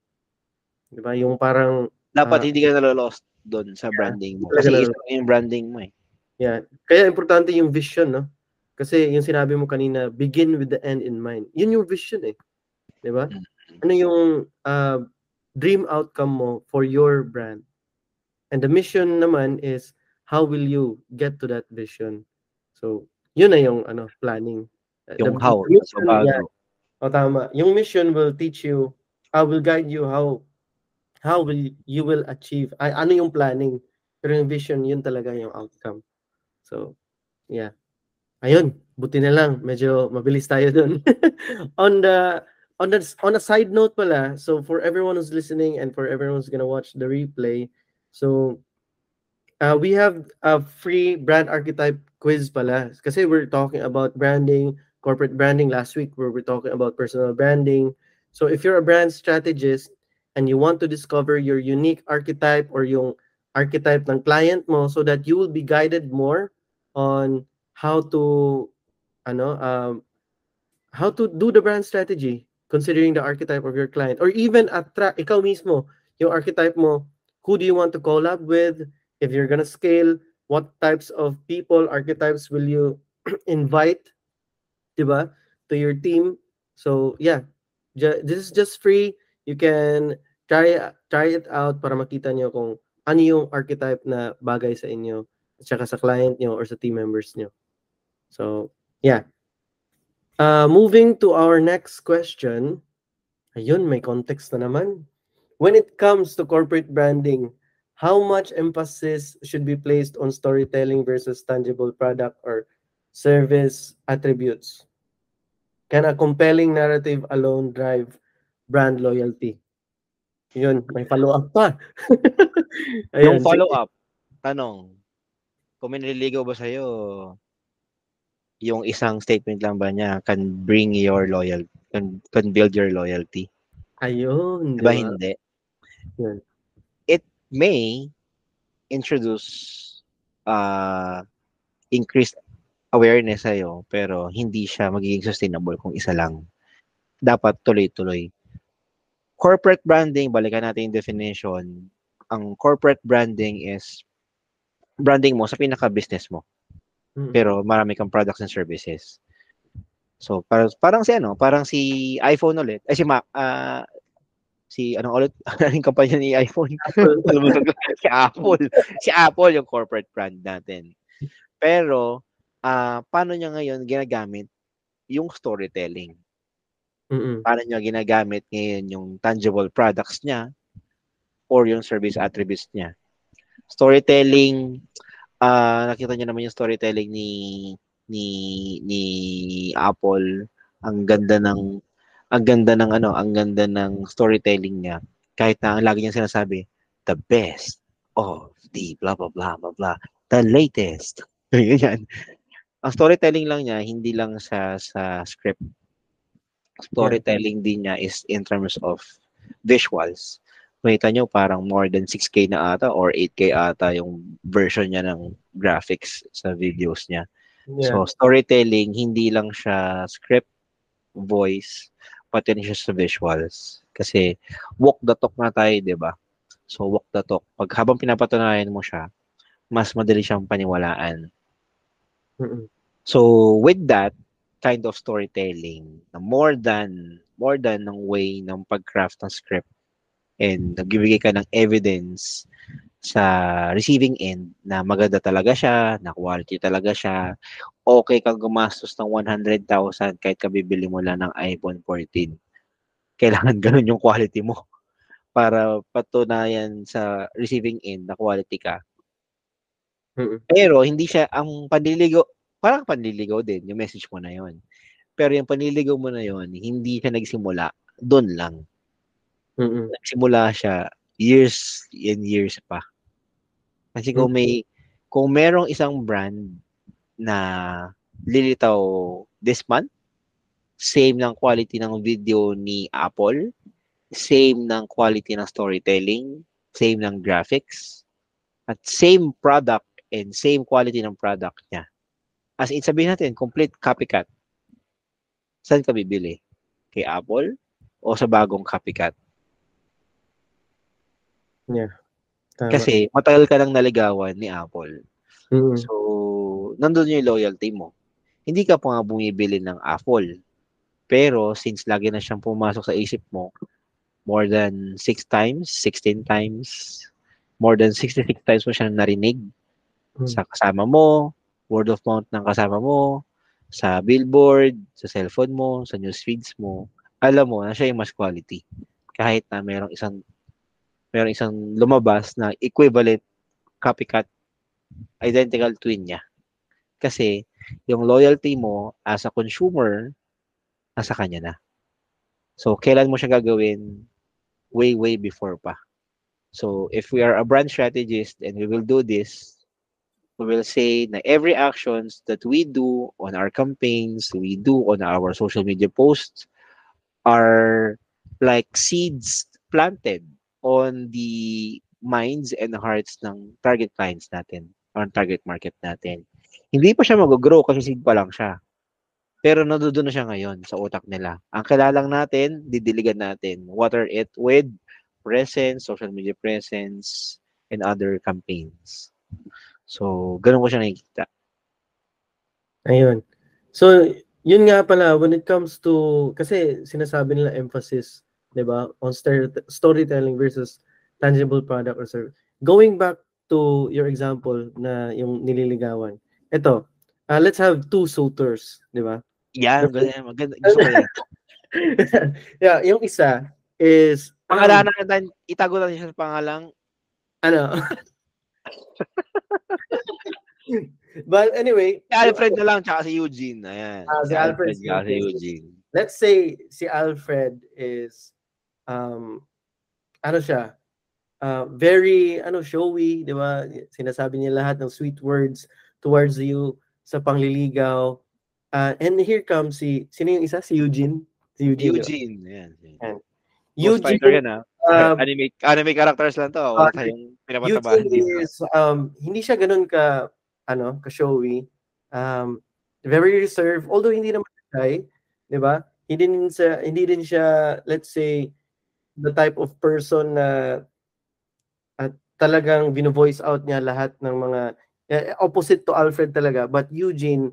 Di 0.92 1.00
ba? 1.00 1.16
Yung 1.16 1.40
parang, 1.40 1.88
Dapat 2.12 2.38
Ah. 2.38 2.44
hindi 2.44 2.60
ka 2.60 2.76
nalolost 2.76 3.24
doon 3.48 3.72
sa 3.72 3.88
branding 3.96 4.44
mo. 4.44 4.52
Kasi 4.52 4.68
isa 4.68 4.92
yung 5.08 5.24
branding 5.24 5.72
mo 5.72 5.80
eh. 5.80 5.90
yeah. 6.36 6.60
Kaya 6.84 7.08
importante 7.08 7.50
yung 7.56 7.72
vision, 7.72 8.12
no? 8.12 8.28
Kasi 8.76 9.08
yung 9.08 9.24
sinabi 9.24 9.56
mo 9.56 9.64
kanina, 9.64 10.12
begin 10.12 10.60
with 10.60 10.68
the 10.68 10.78
end 10.84 11.00
in 11.00 11.16
mind. 11.16 11.48
Yun 11.56 11.72
yung 11.80 11.86
vision 11.88 12.20
eh. 12.28 12.36
Di 13.00 13.08
ba? 13.08 13.32
Mm. 13.32 13.44
Ano 13.80 13.92
yung 13.96 14.20
uh, 14.68 14.98
dream 15.56 15.88
outcome 15.88 16.30
mo 16.36 16.50
for 16.68 16.84
your 16.84 17.24
brand? 17.24 17.64
And 18.52 18.60
the 18.60 18.68
mission 18.68 19.18
naman 19.18 19.58
is 19.64 19.96
how 20.28 20.44
will 20.44 20.62
you 20.62 21.00
get 21.16 21.40
to 21.40 21.48
that 21.48 21.64
vision? 21.72 22.28
So, 22.76 23.08
yun 23.34 23.56
na 23.56 23.60
yung 23.64 23.88
ano 23.88 24.12
planning. 24.20 24.68
Uh, 25.08 25.16
Yung 25.18 25.40
the- 25.40 25.42
how. 25.42 25.64
So, 25.64 25.72
mission, 25.72 26.04
bago. 26.04 26.28
yeah. 26.28 26.44
O 27.02 27.08
tama. 27.10 27.48
Yung 27.56 27.72
mission 27.74 28.12
will 28.14 28.30
teach 28.30 28.62
you, 28.62 28.92
I 29.32 29.42
will 29.42 29.64
guide 29.64 29.88
you 29.90 30.04
how 30.04 30.44
how 31.24 31.40
will 31.42 31.58
you 31.88 32.04
will 32.04 32.22
achieve. 32.28 32.70
Ay, 32.78 32.92
ano 32.92 33.16
yung 33.16 33.32
planning? 33.32 33.80
Pero 34.20 34.36
yung 34.38 34.46
vision, 34.46 34.84
yun 34.86 35.02
talaga 35.02 35.34
yung 35.34 35.50
outcome. 35.56 36.04
So, 36.62 36.94
yeah. 37.48 37.74
Ayun, 38.44 38.74
buti 38.98 39.18
na 39.22 39.32
lang. 39.34 39.62
Medyo 39.64 40.10
mabilis 40.12 40.46
tayo 40.46 40.70
dun. 40.70 41.02
on 41.82 42.02
the 42.02 42.42
on 42.82 42.90
the 42.90 42.98
on 43.22 43.38
a 43.38 43.42
side 43.42 43.70
note 43.70 43.94
pala, 43.94 44.34
so 44.34 44.62
for 44.62 44.82
everyone 44.82 45.14
who's 45.14 45.30
listening 45.34 45.78
and 45.78 45.94
for 45.94 46.10
everyone 46.10 46.38
who's 46.42 46.50
gonna 46.50 46.66
watch 46.66 46.90
the 46.98 47.06
replay, 47.06 47.70
so 48.12 48.60
uh, 49.62 49.76
we 49.78 49.92
have 49.92 50.28
a 50.42 50.60
free 50.60 51.16
brand 51.16 51.48
archetype 51.48 51.98
quiz 52.20 52.50
pala. 52.50 52.90
Kasi 53.02 53.24
we're 53.24 53.46
talking 53.46 53.80
about 53.80 54.14
branding, 54.14 54.76
corporate 55.00 55.36
branding 55.36 55.70
last 55.70 55.96
week 55.96 56.12
where 56.14 56.30
we're 56.30 56.46
talking 56.46 56.72
about 56.72 56.96
personal 56.96 57.32
branding. 57.32 57.94
So 58.30 58.46
if 58.46 58.62
you're 58.62 58.76
a 58.76 58.84
brand 58.84 59.12
strategist 59.12 59.90
and 60.36 60.48
you 60.48 60.58
want 60.58 60.78
to 60.80 60.88
discover 60.88 61.38
your 61.38 61.58
unique 61.58 62.02
archetype 62.06 62.68
or 62.70 62.84
yung 62.84 63.14
archetype 63.54 64.08
ng 64.08 64.22
client 64.22 64.64
mo 64.68 64.88
so 64.88 65.02
that 65.02 65.26
you 65.26 65.36
will 65.36 65.50
be 65.50 65.62
guided 65.62 66.12
more 66.12 66.52
on 66.96 67.44
how 67.76 68.00
to 68.00 68.68
ano 69.28 69.56
um 69.60 69.92
how 70.96 71.12
to 71.12 71.28
do 71.36 71.52
the 71.52 71.60
brand 71.60 71.84
strategy 71.84 72.48
considering 72.72 73.12
the 73.12 73.20
archetype 73.20 73.64
of 73.64 73.76
your 73.76 73.88
client 73.88 74.16
or 74.24 74.32
even 74.32 74.72
attract 74.72 75.20
ikaw 75.20 75.44
mismo 75.44 75.84
yung 76.16 76.32
archetype 76.32 76.72
mo 76.80 77.04
who 77.44 77.58
do 77.58 77.64
you 77.64 77.74
want 77.74 77.92
to 77.92 78.00
collab 78.00 78.40
with? 78.42 78.86
If 79.20 79.30
you're 79.30 79.46
gonna 79.46 79.66
scale 79.66 80.18
what 80.46 80.72
types 80.80 81.10
of 81.10 81.38
people 81.46 81.88
archetypes 81.88 82.50
will 82.50 82.66
you 82.66 82.98
invite 83.46 84.10
diba 84.98 85.30
to 85.68 85.74
your 85.76 85.94
team? 85.94 86.38
So 86.74 87.16
yeah 87.18 87.46
this 87.94 88.38
is 88.38 88.50
just 88.50 88.80
free. 88.80 89.14
You 89.44 89.56
can 89.56 90.16
try 90.48 90.92
try 91.10 91.36
it 91.36 91.46
out 91.50 91.80
para 91.82 91.96
makita 91.96 92.32
nyo 92.32 92.50
kung 92.50 92.76
ano 93.06 93.20
yung 93.20 93.44
archetype 93.50 94.02
na 94.06 94.34
bagay 94.38 94.78
sa 94.78 94.86
inyo 94.86 95.26
at 95.58 95.66
saka 95.66 95.84
sa 95.86 95.98
client 95.98 96.38
nyo 96.38 96.54
or 96.54 96.64
sa 96.64 96.78
team 96.78 96.96
members 96.96 97.34
nyo. 97.34 97.50
So 98.30 98.70
yeah. 99.02 99.26
Uh, 100.40 100.66
moving 100.66 101.14
to 101.20 101.36
our 101.36 101.60
next 101.60 102.02
question. 102.02 102.80
Ayun 103.52 103.84
may 103.84 104.00
context 104.00 104.50
na 104.56 104.64
naman 104.64 105.04
when 105.62 105.78
it 105.78 105.94
comes 105.94 106.34
to 106.34 106.42
corporate 106.42 106.90
branding 106.90 107.46
how 107.94 108.18
much 108.18 108.50
emphasis 108.58 109.38
should 109.46 109.62
be 109.62 109.78
placed 109.78 110.18
on 110.18 110.26
storytelling 110.34 111.06
versus 111.06 111.46
tangible 111.46 111.94
product 111.94 112.34
or 112.42 112.66
service 113.14 113.94
attributes 114.10 114.90
can 115.86 116.10
a 116.10 116.14
compelling 116.16 116.74
narrative 116.74 117.22
alone 117.30 117.70
drive 117.70 118.10
brand 118.66 118.98
loyalty 118.98 119.54
yun 120.58 120.82
may 120.90 121.06
follow 121.06 121.30
up 121.30 121.46
pa 121.54 121.70
Yung 123.16 123.40
Ayan, 123.40 123.44
follow 123.44 123.68
sige. 123.68 123.76
up, 123.76 123.88
tanong, 124.40 124.96
kung 125.76 125.90
may 125.92 126.00
naliligaw 126.00 126.40
ba 126.44 126.56
sa'yo, 126.56 126.86
yung 128.62 128.86
isang 128.88 129.20
statement 129.20 129.60
lang 129.60 129.76
ba 129.76 129.92
niya 129.92 130.22
can 130.24 130.64
bring 130.64 130.94
your 130.96 131.28
loyal, 131.28 131.60
can, 131.92 132.22
can 132.32 132.54
build 132.54 132.72
your 132.72 132.88
loyalty? 132.94 133.52
ayun 134.00 134.80
Diba 134.80 134.96
diba? 134.96 135.12
hindi? 135.12 135.32
Yun. 136.18 136.40
It 137.08 137.24
may 137.48 138.08
introduce 138.92 140.02
uh, 140.46 141.24
increased 141.92 142.36
awareness 142.92 143.48
sa'yo, 143.48 143.88
pero 143.88 144.28
hindi 144.28 144.68
siya 144.68 144.92
magiging 144.92 145.24
sustainable 145.24 145.80
kung 145.80 145.96
isa 145.96 146.12
lang. 146.12 146.44
Dapat 147.24 147.56
tuloy-tuloy. 147.64 148.28
Corporate 149.40 149.80
branding, 149.82 150.28
balikan 150.28 150.62
natin 150.62 150.90
yung 150.90 150.96
definition. 150.96 151.64
Ang 152.28 152.56
corporate 152.60 153.00
branding 153.02 153.64
is 153.64 154.04
branding 155.00 155.34
mo 155.40 155.48
sa 155.48 155.56
pinaka-business 155.56 156.28
mo. 156.28 156.44
Mm. 157.16 157.32
Pero 157.32 157.64
marami 157.64 157.96
kang 157.96 158.12
products 158.12 158.44
and 158.44 158.52
services. 158.52 159.18
So, 160.22 160.46
parang, 160.46 160.70
parang 160.78 161.02
si 161.02 161.12
ano, 161.16 161.34
parang 161.34 161.64
si 161.66 161.80
iPhone 162.22 162.60
ulit. 162.62 162.84
Ay, 162.86 162.94
si 162.94 163.02
Mac, 163.02 163.26
ah, 163.34 163.82
si 164.72 164.96
ano 164.96 165.12
ulit, 165.12 165.36
anong 165.60 165.84
kampanya 165.84 166.16
ni 166.16 166.32
iPhone? 166.32 166.72
si 168.00 168.08
Apple. 168.08 168.64
Si 169.04 169.12
Apple 169.12 169.52
yung 169.60 169.68
corporate 169.68 170.08
brand 170.16 170.40
natin. 170.40 170.96
Pero, 171.60 172.24
ah 172.64 173.04
paano 173.12 173.36
niya 173.36 173.52
ngayon 173.52 173.84
ginagamit 173.84 174.48
yung 175.12 175.28
storytelling? 175.28 176.16
Mm-mm. 177.12 177.44
Paano 177.44 177.60
niya 177.68 177.84
ginagamit 177.84 178.48
ngayon 178.48 178.84
yung 178.88 179.08
tangible 179.20 179.68
products 179.68 180.24
niya 180.24 180.48
or 181.52 181.68
yung 181.68 181.84
service 181.84 182.16
attributes 182.16 182.72
niya? 182.72 182.96
Storytelling, 183.68 184.80
ah 185.44 185.92
nakita 185.92 186.16
niyo 186.16 186.32
naman 186.32 186.48
yung 186.48 186.56
storytelling 186.56 187.12
ni 187.12 187.30
ni 188.08 188.26
ni 188.80 189.02
Apple. 189.76 190.48
Ang 190.82 191.04
ganda 191.04 191.36
ng 191.38 191.78
ang 192.32 192.44
ganda 192.48 192.72
ng 192.72 192.90
ano, 192.96 193.12
ang 193.12 193.36
ganda 193.36 193.68
ng 193.68 194.08
storytelling 194.08 194.80
niya. 194.80 195.04
Kahit 195.36 195.60
na 195.60 195.76
ang 195.76 195.84
lagi 195.84 196.00
niyang 196.00 196.16
sinasabi, 196.16 196.64
the 197.04 197.16
best 197.28 197.84
of 198.16 198.48
the 198.72 198.96
blah 199.04 199.12
blah 199.12 199.28
blah 199.28 199.60
blah 199.60 199.76
blah, 199.76 199.96
the 200.32 200.40
latest. 200.48 201.20
Ganyan. 201.52 202.08
Ang 202.82 202.92
storytelling 202.96 203.46
lang 203.46 203.68
niya, 203.68 203.84
hindi 203.84 204.16
lang 204.16 204.40
sa 204.40 204.80
sa 204.80 205.20
script. 205.28 205.60
Storytelling 206.80 207.60
din 207.60 207.84
niya 207.84 208.00
is 208.00 208.24
in 208.32 208.42
terms 208.42 208.80
of 208.80 209.04
visuals. 209.68 210.40
Makita 210.82 211.14
nyo 211.14 211.30
parang 211.30 211.68
more 211.68 211.86
than 211.86 212.10
6K 212.10 212.50
na 212.50 212.74
ata 212.74 212.90
or 212.90 213.14
8K 213.14 213.54
ata 213.54 213.94
yung 213.94 214.18
version 214.50 214.90
niya 214.90 215.06
ng 215.06 215.30
graphics 215.54 216.26
sa 216.34 216.58
videos 216.58 217.06
niya. 217.06 217.28
Yeah. 217.70 217.94
So, 217.94 218.10
storytelling, 218.10 218.90
hindi 218.90 219.30
lang 219.30 219.54
siya 219.54 220.10
script, 220.10 220.50
voice, 221.14 221.92
pati 222.32 222.56
rin 222.56 222.64
siya 222.64 222.72
sa 222.72 222.96
visuals. 222.96 223.84
Kasi, 223.92 224.40
walk 224.80 224.96
the 225.04 225.12
talk 225.12 225.36
na 225.36 225.52
tayo, 225.52 225.76
di 225.84 225.92
ba? 225.92 226.16
So, 226.64 226.88
walk 226.88 227.04
the 227.12 227.20
talk. 227.20 227.44
Pag 227.60 227.68
habang 227.76 228.00
pinapatunayan 228.00 228.72
mo 228.72 228.80
siya, 228.80 229.12
mas 229.68 229.92
madali 229.92 230.24
siyang 230.24 230.48
paniwalaan. 230.48 231.28
Mm-mm. 232.40 232.72
So, 233.04 233.20
with 233.60 233.84
that 233.92 234.16
kind 234.64 234.88
of 234.88 234.96
storytelling, 234.96 236.00
more 236.16 236.56
than, 236.56 237.20
more 237.36 237.60
than 237.60 237.84
ng 237.84 238.00
way 238.08 238.40
ng 238.40 238.64
pag-craft 238.64 239.20
ng 239.20 239.28
script, 239.28 239.68
and 240.40 240.74
nagbibigay 240.74 241.20
ka 241.20 241.30
ng 241.30 241.44
evidence 241.52 242.48
sa 243.02 243.24
receiving 243.74 244.14
end 244.22 244.54
na 244.62 244.86
maganda 244.86 245.18
talaga 245.18 245.50
siya, 245.58 245.98
na 245.98 246.14
quality 246.14 246.62
talaga 246.62 246.94
siya, 246.94 247.34
okay 247.82 248.22
kang 248.22 248.38
gumastos 248.38 248.94
ng 248.94 249.10
100,000 249.10 250.22
kahit 250.22 250.38
kabibili 250.38 250.86
mo 250.86 251.02
lang 251.02 251.18
ng 251.18 251.34
iPhone 251.34 251.82
14. 251.82 252.38
Kailangan 253.20 253.58
ganun 253.58 253.90
yung 253.90 253.98
quality 254.02 254.40
mo 254.46 254.70
para 255.36 255.82
patunayan 255.90 256.86
sa 256.86 257.26
receiving 257.34 257.82
end 257.82 258.06
na 258.06 258.14
quality 258.14 258.62
ka. 258.62 258.78
Pero 260.46 260.86
hindi 260.86 261.08
siya 261.08 261.26
ang 261.32 261.66
panliligaw, 261.66 262.22
parang 262.62 262.86
panliligaw 262.86 263.42
din 263.42 263.66
yung 263.66 263.80
message 263.80 264.06
mo 264.12 264.22
na 264.22 264.30
yon. 264.30 264.62
Pero 265.18 265.34
yung 265.34 265.48
panliligaw 265.48 265.96
mo 265.98 266.12
na 266.12 266.22
yon, 266.22 266.52
hindi 266.54 267.02
siya 267.02 267.10
nagsimula 267.10 267.72
doon 267.98 268.28
lang. 268.38 268.54
Mm. 269.58 269.90
Nagsimula 269.90 270.52
siya 270.54 270.86
years 271.16 271.82
and 271.92 272.22
years 272.24 272.60
pa. 272.68 272.91
Kasi 273.92 274.16
kung 274.16 274.32
may 274.32 274.64
kung 275.12 275.28
merong 275.28 275.68
isang 275.68 276.00
brand 276.00 276.56
na 277.20 277.36
lilitaw 278.24 278.80
this 279.44 279.60
month, 279.68 279.92
same 280.80 281.20
ng 281.20 281.36
quality 281.36 281.76
ng 281.76 282.00
video 282.00 282.56
ni 282.56 282.88
Apple, 282.90 283.52
same 284.10 284.64
ng 284.64 284.88
quality 284.88 285.36
ng 285.36 285.44
storytelling, 285.44 286.40
same 286.72 286.98
ng 287.04 287.20
graphics, 287.20 288.02
at 288.66 288.80
same 288.80 289.36
product 289.44 289.86
and 290.08 290.32
same 290.32 290.64
quality 290.64 291.04
ng 291.04 291.16
product 291.16 291.60
niya. 291.68 291.84
As 292.56 292.72
in, 292.72 292.84
sabihin 292.84 293.12
natin, 293.12 293.36
complete 293.36 293.72
copycat. 293.80 294.28
Saan 295.64 295.84
ka 295.84 295.92
bibili? 295.92 296.40
Kay 296.92 297.04
Apple 297.04 297.56
o 298.00 298.16
sa 298.16 298.28
bagong 298.28 298.64
copycat? 298.64 299.16
Tama. 302.62 302.70
Kasi 302.70 303.10
matagal 303.10 303.50
ka 303.50 303.58
nang 303.58 303.74
naligawan 303.74 304.38
ni 304.38 304.46
Apple. 304.46 305.02
Mm. 305.50 305.74
So, 305.74 305.92
nandun 306.78 307.10
yung 307.10 307.26
loyalty 307.26 307.74
mo. 307.74 307.90
Hindi 308.46 308.62
ka 308.62 308.78
pa 308.78 308.98
nga 308.98 309.02
bumibili 309.02 309.58
ng 309.58 309.82
Apple. 309.82 310.38
Pero 311.10 311.58
since 311.58 311.84
lagi 311.90 312.08
na 312.14 312.22
siyang 312.22 312.42
pumasok 312.42 312.86
sa 312.86 312.94
isip 312.94 313.22
mo, 313.34 313.50
more 314.22 314.46
than 314.46 314.94
6 314.94 315.26
times, 315.26 315.74
16 315.74 316.22
times, 316.22 317.02
more 317.58 317.74
than 317.74 317.90
66 317.90 318.30
times 318.46 318.62
mo 318.62 318.70
siyang 318.70 318.94
narinig 318.94 319.38
Hmm. 320.12 320.28
sa 320.28 320.44
kasama 320.44 320.84
mo, 320.84 321.32
word 321.72 321.88
of 321.88 322.00
mouth 322.04 322.28
ng 322.28 322.44
kasama 322.44 322.76
mo, 322.76 323.24
sa 323.72 324.04
billboard, 324.04 324.76
sa 324.92 325.08
cellphone 325.08 325.56
mo, 325.56 325.88
sa 325.88 325.96
news 325.96 326.20
feeds 326.20 326.52
mo, 326.60 326.84
alam 327.16 327.48
mo 327.48 327.64
na 327.64 327.72
siya 327.72 327.88
yung 327.88 328.00
mas 328.04 328.12
quality. 328.12 328.60
Kahit 329.16 329.48
na 329.48 329.64
merong 329.64 329.88
isang 329.88 330.20
merong 331.12 331.36
isang 331.36 331.54
lumabas 331.76 332.34
na 332.40 332.56
equivalent 332.58 333.20
copycat 333.78 334.24
identical 335.20 335.72
twin 335.76 336.08
niya. 336.08 336.20
Kasi 336.98 337.44
yung 337.86 338.08
loyalty 338.08 338.56
mo 338.56 338.96
as 339.04 339.28
a 339.28 339.30
consumer 339.30 340.10
nasa 340.96 341.16
kanya 341.16 341.40
na. 341.40 341.54
So 342.56 342.76
kailan 342.76 343.12
mo 343.12 343.16
siya 343.20 343.40
gagawin? 343.40 344.08
Way 344.72 344.96
way 344.96 345.14
before 345.20 345.60
pa. 345.60 345.76
So 346.52 346.88
if 346.92 347.12
we 347.12 347.20
are 347.20 347.36
a 347.36 347.44
brand 347.44 347.68
strategist 347.68 348.40
and 348.40 348.56
we 348.56 348.64
will 348.64 348.84
do 348.84 349.04
this, 349.04 349.60
we 350.40 350.48
will 350.48 350.64
say 350.64 351.08
na 351.08 351.20
every 351.28 351.52
actions 351.52 352.24
that 352.24 352.40
we 352.44 352.64
do 352.64 353.12
on 353.20 353.36
our 353.36 353.52
campaigns, 353.52 354.32
we 354.32 354.56
do 354.56 354.80
on 354.88 355.04
our 355.04 355.36
social 355.36 355.64
media 355.64 355.88
posts 355.88 356.48
are 357.24 358.00
like 358.40 358.68
seeds 358.76 359.46
planted 359.70 360.24
on 360.62 361.10
the 361.10 361.78
minds 362.02 362.50
and 362.58 362.74
hearts 362.74 363.18
ng 363.22 363.54
target 363.62 363.90
clients 363.94 364.26
natin 364.34 364.70
or 364.94 365.06
target 365.10 365.42
market 365.46 365.74
natin. 365.82 366.26
Hindi 366.74 366.94
pa 366.96 367.06
siya 367.06 367.20
mag-grow 367.20 367.62
kasi 367.62 367.82
seed 367.82 368.02
pa 368.02 368.16
lang 368.16 368.32
siya. 368.32 368.58
Pero 369.42 369.66
nandoon 369.66 370.06
na 370.06 370.14
siya 370.14 370.26
ngayon 370.30 370.62
sa 370.62 370.78
utak 370.78 371.02
nila. 371.10 371.42
Ang 371.50 371.66
kailangan 371.66 372.14
natin, 372.14 372.62
didiligan 372.70 373.18
natin. 373.18 373.66
Water 373.66 374.06
it 374.06 374.30
with 374.38 374.70
presence, 375.26 375.86
social 375.86 376.14
media 376.14 376.34
presence, 376.38 377.38
and 377.74 377.82
other 377.82 378.22
campaigns. 378.22 379.10
So, 379.82 380.38
ganun 380.44 380.62
ko 380.62 380.68
siya 380.70 380.82
nakikita. 380.86 381.24
Ayun. 382.86 383.26
So, 383.74 384.14
yun 384.46 384.66
nga 384.66 384.86
pala, 384.86 385.18
when 385.18 385.34
it 385.34 385.42
comes 385.42 385.78
to, 385.82 386.30
kasi 386.38 386.86
sinasabi 386.86 387.34
nila 387.38 387.54
emphasis, 387.54 388.22
di 388.52 388.62
ba, 388.64 388.88
on 389.00 389.12
story- 389.12 389.52
storytelling 389.68 390.36
versus 390.36 390.80
tangible 391.20 391.62
product 391.62 391.98
or 391.98 392.06
service. 392.06 392.34
Going 392.64 392.96
back 392.96 393.16
to 393.52 393.88
your 393.92 394.06
example 394.08 394.70
na 394.78 395.12
yung 395.12 395.44
nililigawan. 395.44 396.16
Ito, 396.52 396.86
uh, 397.28 397.40
let's 397.40 397.58
have 397.58 397.88
two 397.88 398.06
suitors, 398.06 398.80
di 398.92 399.02
ba? 399.04 399.20
Yan, 399.56 399.92
maganda. 399.92 400.24
maganda 400.24 400.54
gusto 400.60 400.80
ko 400.80 400.88
yan. 400.88 401.08
yeah, 402.64 402.78
yung 402.84 403.00
isa 403.04 403.48
is, 403.80 404.32
Pangalanan 404.48 404.92
natin, 405.00 405.32
itago 405.48 405.80
natin 405.80 405.96
siya 405.96 406.12
sa 406.12 406.20
pangalang 406.20 406.68
ano? 407.42 407.76
But 411.28 411.52
anyway, 411.52 412.00
si 412.08 412.14
Alfred 412.16 412.56
na 412.56 412.64
lang, 412.64 412.80
tsaka 412.80 413.04
si 413.04 413.20
Eugene. 413.20 413.60
Ayan. 413.68 414.04
Ah, 414.08 414.24
si 414.24 414.32
Alfred, 414.32 414.76
tsaka 414.80 415.04
si 415.04 415.08
si 415.08 415.20
Eugene. 415.20 415.66
let's 415.92 416.16
say 416.16 416.56
si 416.72 416.88
Alfred 416.88 417.60
is 417.76 418.32
um 418.86 419.42
ano 420.22 420.38
siya 420.38 420.78
uh, 421.42 421.66
very 421.74 422.38
ano 422.40 422.62
showy, 422.62 423.26
'di 423.26 423.34
ba? 423.34 423.66
Sinasabi 423.90 424.38
niya 424.38 424.54
lahat 424.54 424.78
ng 424.78 424.88
sweet 424.88 425.18
words 425.20 425.66
towards 425.98 426.38
you 426.38 426.78
sa 427.02 427.18
pangliligaw. 427.18 428.16
Uh, 428.72 428.94
and 429.02 429.20
here 429.20 429.44
comes 429.44 429.82
si 429.82 430.06
sino 430.08 430.32
yung 430.32 430.46
isa 430.46 430.62
si 430.62 430.78
Eugene? 430.78 431.26
Si 431.58 431.66
Eugene. 431.68 431.98
Eugene. 432.00 432.34
Ayan. 432.46 432.70
Eugene. 433.76 434.16
Eugene. 434.16 434.36
yan, 434.40 434.46
ah. 434.48 434.62
um, 434.88 435.16
anime, 435.20 435.52
anime 435.60 435.92
characters 435.92 436.38
lang 436.40 436.54
to. 436.54 436.62
Wala 436.62 436.88
Ah, 436.88 436.94
tayong 436.94 437.36
pinapatabahan 437.44 438.06
Eugene 438.08 438.40
is 438.40 438.54
um 438.72 439.12
hindi 439.20 439.44
siya 439.44 439.58
ganun 439.58 439.84
ka 439.84 440.30
ano, 440.70 440.96
ka 441.02 441.10
showy. 441.12 441.66
Um 442.14 442.62
very 443.02 443.42
reserved 443.42 443.90
although 443.90 444.14
hindi 444.14 444.32
naman 444.32 444.48
shy, 444.72 445.04
'di 445.50 445.58
ba? 445.60 445.84
Hindi 446.08 446.16
din 446.24 446.32
siya 446.48 446.80
hindi 446.80 447.02
din 447.04 447.22
siya 447.24 447.76
let's 447.84 448.08
say 448.08 448.48
the 449.16 449.32
type 449.32 449.56
of 449.60 449.74
person 449.80 450.36
na 450.36 450.80
at 452.00 452.12
talagang 452.40 452.90
vino-voice 452.96 453.40
out 453.44 453.64
niya 453.64 453.82
lahat 453.84 454.16
ng 454.24 454.36
mga 454.36 454.60
eh, 455.12 455.36
opposite 455.38 455.84
to 455.84 455.92
Alfred 455.92 456.32
talaga 456.32 456.64
but 456.64 456.88
Eugene 456.88 457.52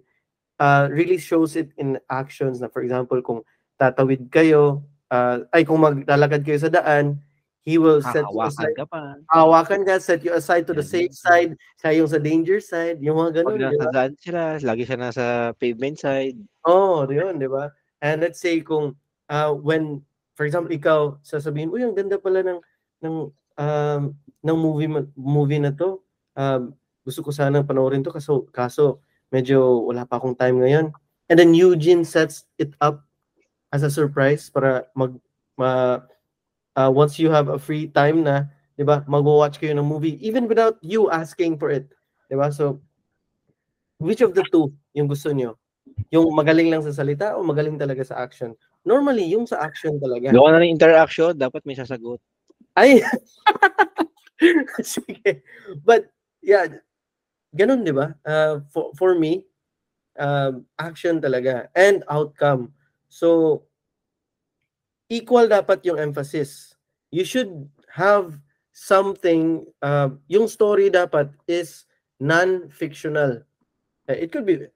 uh, 0.64 0.88
really 0.92 1.20
shows 1.20 1.60
it 1.60 1.72
in 1.76 2.00
actions 2.08 2.64
na 2.64 2.72
for 2.72 2.82
example 2.82 3.20
kung 3.20 3.44
tatawid 3.76 4.32
kayo 4.32 4.84
uh, 5.12 5.44
ay 5.52 5.68
kung 5.68 5.84
maglalakad 5.84 6.42
kayo 6.48 6.60
sa 6.60 6.72
daan 6.72 7.20
he 7.70 7.78
will 7.78 8.02
set 8.02 8.26
you 8.34 8.42
aside 8.42 8.74
ka 8.74 8.86
pa. 8.88 9.14
hawakan 9.30 9.86
ka, 9.86 10.00
set 10.00 10.24
you 10.24 10.34
aside 10.34 10.66
to 10.66 10.74
the 10.74 10.82
Yan. 10.82 10.90
safe 10.90 11.14
side, 11.14 11.52
siya 11.78 12.02
yung 12.02 12.10
sa 12.10 12.18
danger 12.18 12.60
side, 12.64 12.98
yung 13.04 13.20
mga 13.20 13.44
ganun, 13.44 13.60
Pag 13.60 13.66
nasa 13.70 13.86
daan 13.94 14.14
sila, 14.18 14.42
lagi 14.64 14.84
siya 14.88 14.98
nasa 14.98 15.26
pavement 15.60 15.98
side. 16.00 16.40
Oh, 16.66 17.06
yun, 17.06 17.38
di 17.38 17.46
ba? 17.46 17.70
And 18.02 18.24
let's 18.24 18.40
say 18.40 18.64
kung, 18.64 18.96
uh, 19.30 19.52
when, 19.54 20.02
for 20.40 20.48
example, 20.48 20.72
ikaw, 20.72 21.20
sasabihin, 21.20 21.68
uy, 21.68 21.84
ang 21.84 21.92
ganda 21.92 22.16
pala 22.16 22.40
ng, 22.40 22.64
ng, 23.04 23.16
um, 23.60 24.02
ng 24.40 24.56
movie, 24.56 24.88
movie 25.20 25.60
na 25.60 25.76
to. 25.76 26.00
Um, 26.40 26.72
gusto 27.04 27.28
ko 27.28 27.36
sanang 27.36 27.68
panoorin 27.68 28.08
to, 28.08 28.16
kaso, 28.16 28.48
kaso, 28.56 29.04
medyo 29.36 29.84
wala 29.84 30.08
pa 30.08 30.16
akong 30.16 30.40
time 30.40 30.64
ngayon. 30.64 30.96
And 31.28 31.36
then 31.36 31.52
Eugene 31.52 32.08
sets 32.08 32.48
it 32.56 32.72
up 32.80 33.04
as 33.76 33.84
a 33.84 33.92
surprise 33.92 34.48
para 34.48 34.88
mag, 34.96 35.20
ma, 35.60 36.08
uh, 36.80 36.88
once 36.88 37.20
you 37.20 37.28
have 37.28 37.52
a 37.52 37.60
free 37.60 37.92
time 37.92 38.24
na, 38.24 38.48
'di 38.80 38.88
ba? 38.88 39.04
Magwo-watch 39.12 39.60
kayo 39.60 39.76
ng 39.76 39.84
movie 39.84 40.16
even 40.24 40.48
without 40.48 40.80
you 40.80 41.12
asking 41.12 41.60
for 41.60 41.68
it, 41.68 41.92
'di 42.32 42.40
ba? 42.40 42.48
So 42.50 42.80
which 44.00 44.24
of 44.24 44.32
the 44.32 44.48
two 44.48 44.72
yung 44.96 45.12
gusto 45.12 45.36
niyo? 45.36 45.60
Yung 46.16 46.32
magaling 46.32 46.72
lang 46.72 46.82
sa 46.82 46.96
salita 46.96 47.36
o 47.36 47.44
magaling 47.44 47.76
talaga 47.76 48.08
sa 48.08 48.24
action? 48.24 48.56
Normally, 48.88 49.28
yung 49.28 49.46
sa 49.46 49.60
action 49.60 50.00
talaga. 50.00 50.32
Gawa 50.32 50.56
na 50.56 50.64
ng 50.64 50.74
interaction, 50.74 51.36
dapat 51.36 51.62
may 51.68 51.76
sasagot. 51.76 52.20
Ay. 52.80 53.04
Sige. 54.84 55.44
But 55.84 56.08
yeah, 56.40 56.80
ganun 57.52 57.84
'di 57.84 57.92
ba? 57.92 58.16
Uh, 58.24 58.64
for 58.72 58.96
for 58.96 59.12
me, 59.20 59.44
um, 60.16 60.64
action 60.80 61.20
talaga 61.20 61.68
and 61.76 62.08
outcome. 62.08 62.72
So 63.12 63.62
equal 65.12 65.50
dapat 65.50 65.84
yung 65.84 66.00
emphasis. 66.00 66.78
You 67.10 67.26
should 67.26 67.52
have 67.90 68.38
something 68.72 69.66
uh, 69.82 70.14
yung 70.30 70.48
story 70.48 70.88
dapat 70.94 71.34
is 71.50 71.84
non-fictional. 72.22 73.44
Eh, 74.08 74.24
It 74.24 74.32
could 74.32 74.46
be 74.46 74.70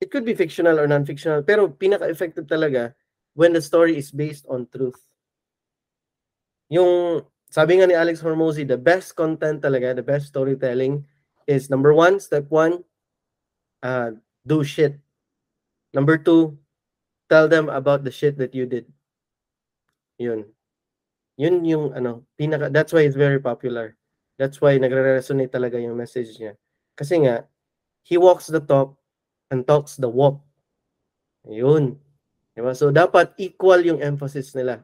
it 0.00 0.08
could 0.08 0.24
be 0.24 0.32
fictional 0.32 0.80
or 0.80 0.88
non-fictional 0.88 1.44
pero 1.44 1.68
pinaka-effective 1.68 2.48
talaga 2.48 2.96
when 3.34 3.52
the 3.52 3.62
story 3.62 3.96
is 3.96 4.10
based 4.10 4.46
on 4.48 4.66
truth. 4.72 4.98
Yung 6.70 7.22
sabi 7.50 7.82
nga 7.82 7.86
ni 7.90 7.98
Alex 7.98 8.22
Hormozy, 8.22 8.62
the 8.62 8.78
best 8.78 9.18
content 9.18 9.58
talaga, 9.58 9.94
the 9.94 10.06
best 10.06 10.30
storytelling 10.30 11.02
is 11.50 11.66
number 11.66 11.90
one, 11.90 12.22
step 12.22 12.46
one, 12.46 12.86
uh, 13.82 14.14
do 14.46 14.62
shit. 14.62 14.94
Number 15.90 16.14
two, 16.14 16.54
tell 17.26 17.50
them 17.50 17.66
about 17.68 18.06
the 18.06 18.14
shit 18.14 18.38
that 18.38 18.54
you 18.54 18.66
did. 18.66 18.86
Yun. 20.18 20.46
Yun 21.34 21.64
yung 21.64 21.90
ano, 21.96 22.22
pinaka, 22.38 22.70
that's 22.70 22.92
why 22.92 23.02
it's 23.02 23.18
very 23.18 23.40
popular. 23.42 23.96
That's 24.38 24.60
why 24.60 24.78
nagre-resonate 24.78 25.50
talaga 25.50 25.82
yung 25.82 25.98
message 25.98 26.38
niya. 26.38 26.54
Kasi 26.94 27.26
nga, 27.26 27.50
he 28.06 28.14
walks 28.14 28.46
the 28.46 28.60
talk 28.60 28.94
and 29.50 29.66
talks 29.66 29.96
the 29.96 30.08
walk. 30.08 30.38
Yun. 31.48 31.98
Diba? 32.56 32.74
So, 32.74 32.90
dapat 32.90 33.34
equal 33.38 33.82
yung 33.86 34.02
emphasis 34.02 34.54
nila. 34.54 34.82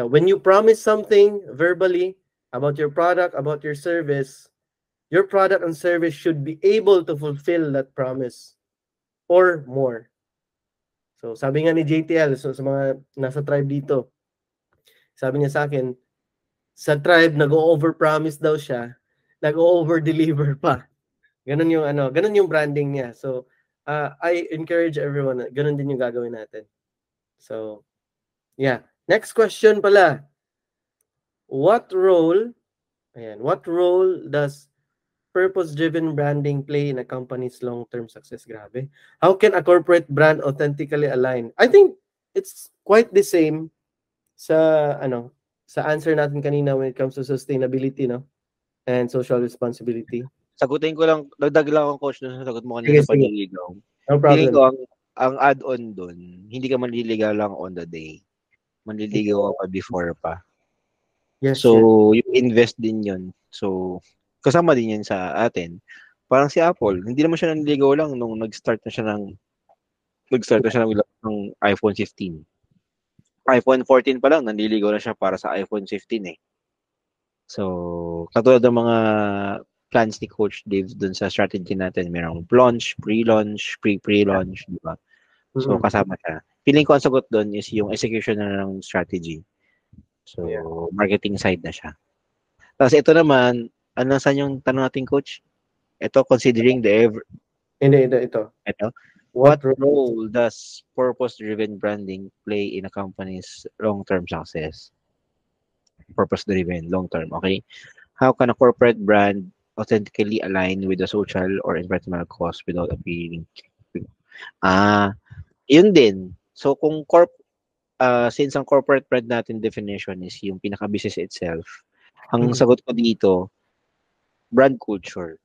When 0.00 0.24
you 0.24 0.40
promise 0.40 0.80
something 0.80 1.44
verbally 1.52 2.16
about 2.56 2.78
your 2.80 2.88
product, 2.88 3.36
about 3.36 3.60
your 3.60 3.76
service, 3.76 4.48
your 5.10 5.26
product 5.26 5.66
and 5.66 5.76
service 5.76 6.14
should 6.14 6.46
be 6.46 6.56
able 6.62 7.04
to 7.04 7.18
fulfill 7.18 7.74
that 7.74 7.92
promise 7.92 8.54
or 9.28 9.66
more. 9.66 10.08
So, 11.20 11.36
sabi 11.36 11.66
nga 11.66 11.76
ni 11.76 11.84
JTL, 11.84 12.32
so 12.38 12.54
sa 12.56 12.64
mga 12.64 12.96
nasa 13.18 13.44
tribe 13.44 13.68
dito, 13.68 14.08
sabi 15.12 15.42
niya 15.42 15.52
sa 15.52 15.68
akin, 15.68 15.92
sa 16.72 16.96
tribe, 16.96 17.36
nag-over-promise 17.36 18.40
daw 18.40 18.56
siya, 18.56 18.96
nag-over-deliver 19.44 20.56
pa. 20.56 20.88
Ganun 21.44 21.68
yung 21.68 21.84
ano, 21.84 22.08
ganun 22.08 22.32
yung 22.40 22.48
branding 22.48 22.96
niya. 22.96 23.12
So, 23.12 23.50
uh, 23.84 24.16
I 24.24 24.48
encourage 24.48 24.96
everyone, 24.96 25.44
ganun 25.52 25.76
din 25.76 25.92
yung 25.92 26.00
gagawin 26.00 26.32
natin. 26.32 26.64
So, 27.40 27.82
yeah. 28.60 28.84
Next 29.08 29.32
question 29.32 29.80
pala. 29.82 30.22
What 31.50 31.90
role, 31.90 32.54
ayan, 33.18 33.42
what 33.42 33.66
role 33.66 34.22
does 34.30 34.70
purpose-driven 35.34 36.14
branding 36.14 36.62
play 36.62 36.90
in 36.90 37.02
a 37.02 37.04
company's 37.04 37.58
long-term 37.64 38.06
success? 38.06 38.46
Grabe. 38.46 38.86
How 39.18 39.34
can 39.34 39.58
a 39.58 39.62
corporate 39.64 40.06
brand 40.06 40.44
authentically 40.46 41.10
align? 41.10 41.50
I 41.58 41.66
think 41.66 41.98
it's 42.38 42.70
quite 42.86 43.10
the 43.10 43.26
same 43.26 43.74
sa 44.38 44.94
ano 45.02 45.34
sa 45.66 45.90
answer 45.90 46.14
natin 46.14 46.38
kanina 46.42 46.78
when 46.78 46.90
it 46.90 46.98
comes 46.98 47.14
to 47.14 47.26
sustainability 47.26 48.06
no 48.06 48.22
and 48.86 49.10
social 49.10 49.42
responsibility. 49.42 50.22
Sagutin 50.58 50.94
ko 50.94 51.06
lang, 51.06 51.20
dagdag 51.38 51.70
lang 51.70 51.88
ako 51.88 52.10
coach 52.10 52.22
sa 52.22 52.42
sagot 52.42 52.62
mo 52.62 52.78
kanina 52.78 53.00
Sige, 53.00 53.06
sa 53.06 53.12
panliligaw. 53.14 53.68
No 54.10 54.16
problem. 54.18 54.50
ko 54.50 54.60
ang, 54.70 54.78
ang 55.20 55.36
add-on 55.36 55.92
doon, 55.92 56.16
hindi 56.48 56.66
ka 56.66 56.80
manliligaw 56.80 57.36
lang 57.36 57.52
on 57.52 57.76
the 57.76 57.84
day. 57.84 58.24
Manliligaw 58.88 59.52
ka 59.52 59.52
pa 59.60 59.64
before 59.68 60.16
pa. 60.16 60.40
Yes. 61.44 61.60
So, 61.60 62.10
yung 62.16 62.32
invest 62.32 62.80
din 62.80 63.04
yun. 63.04 63.22
So, 63.52 64.00
kasama 64.40 64.72
din 64.72 64.96
yan 64.96 65.04
sa 65.04 65.36
atin. 65.44 65.80
Parang 66.24 66.48
si 66.48 66.64
Apple, 66.64 67.04
hindi 67.04 67.20
naman 67.20 67.36
siya 67.36 67.52
nanliligaw 67.52 67.92
lang 68.00 68.16
nung 68.16 68.40
nag-start 68.40 68.80
na 68.84 68.92
siya 68.92 69.04
ng 69.12 69.36
nag-start 70.30 70.62
na 70.64 70.70
siya 70.72 70.82
ng, 70.86 70.94
ng 70.96 71.36
iPhone 71.68 71.92
15. 71.92 72.40
iPhone 73.50 73.82
14 73.82 74.22
pa 74.22 74.30
lang, 74.30 74.46
nanliligaw 74.46 74.94
na 74.94 75.02
siya 75.02 75.12
para 75.12 75.34
sa 75.36 75.52
iPhone 75.58 75.84
15 75.84 76.32
eh. 76.32 76.38
So, 77.50 78.30
katulad 78.30 78.62
ng 78.62 78.78
mga 78.78 78.96
plans 79.90 80.22
ni 80.22 80.30
Coach 80.30 80.62
Dave 80.70 80.86
dun 80.94 81.18
sa 81.18 81.26
strategy 81.26 81.74
natin, 81.74 82.14
merong 82.14 82.46
launch, 82.46 82.94
pre-launch, 83.02 83.74
pre-pre-launch, 83.82 84.70
di 84.70 84.78
ba? 84.86 84.94
So, 85.58 85.74
Mhm. 85.74 85.82
kasama 85.82 86.14
siya. 86.22 86.38
Feeling 86.62 86.86
ko 86.86 86.94
ang 86.94 87.02
sagot 87.02 87.26
doon 87.26 87.50
is 87.58 87.66
yung 87.74 87.90
execution 87.90 88.38
na 88.38 88.62
ng 88.62 88.78
strategy. 88.86 89.42
So, 90.22 90.46
Yeah. 90.46 90.62
marketing 90.94 91.42
side 91.42 91.58
na 91.66 91.74
siya. 91.74 91.90
Tapos 92.78 92.94
ito 92.94 93.10
naman, 93.10 93.66
ano 93.98 94.10
saan 94.22 94.38
yung 94.38 94.52
tanong 94.62 94.86
natin, 94.86 95.04
coach? 95.04 95.42
Ito, 95.98 96.22
considering 96.22 96.80
the 96.80 97.10
ever, 97.10 97.22
Hindi, 97.82 98.06
ito, 98.06 98.16
ito. 98.20 98.42
ito, 98.64 98.86
What, 99.32 99.62
what 99.64 99.78
role 99.78 100.28
does 100.28 100.82
purpose-driven 100.94 101.78
branding 101.78 102.30
play 102.46 102.66
in 102.66 102.86
a 102.86 102.92
company's 102.92 103.66
long-term 103.78 104.26
success? 104.30 104.90
Purpose-driven, 106.14 106.90
long-term, 106.90 107.30
okay? 107.38 107.62
How 108.14 108.32
can 108.32 108.50
a 108.50 108.54
corporate 108.54 108.98
brand 109.00 109.50
authentically 109.78 110.40
align 110.44 110.86
with 110.86 110.98
the 110.98 111.08
social 111.08 111.48
or 111.64 111.76
environmental 111.76 112.26
cause 112.26 112.62
without 112.66 112.92
appealing? 112.92 113.46
Ah, 114.64 115.12
yun 115.70 115.94
din. 115.94 116.34
So 116.52 116.74
kung 116.74 117.06
corp 117.06 117.30
uh, 118.02 118.28
since 118.32 118.56
ang 118.58 118.66
corporate 118.66 119.06
brand 119.08 119.28
natin 119.30 119.62
definition 119.62 120.20
is 120.26 120.36
yung 120.42 120.58
pinaka-business 120.58 121.20
itself, 121.20 121.66
ang 122.34 122.50
Mhm. 122.50 122.56
sagot 122.56 122.82
ko 122.84 122.90
dito, 122.92 123.48
brand 124.52 124.76
culture. 124.80 125.38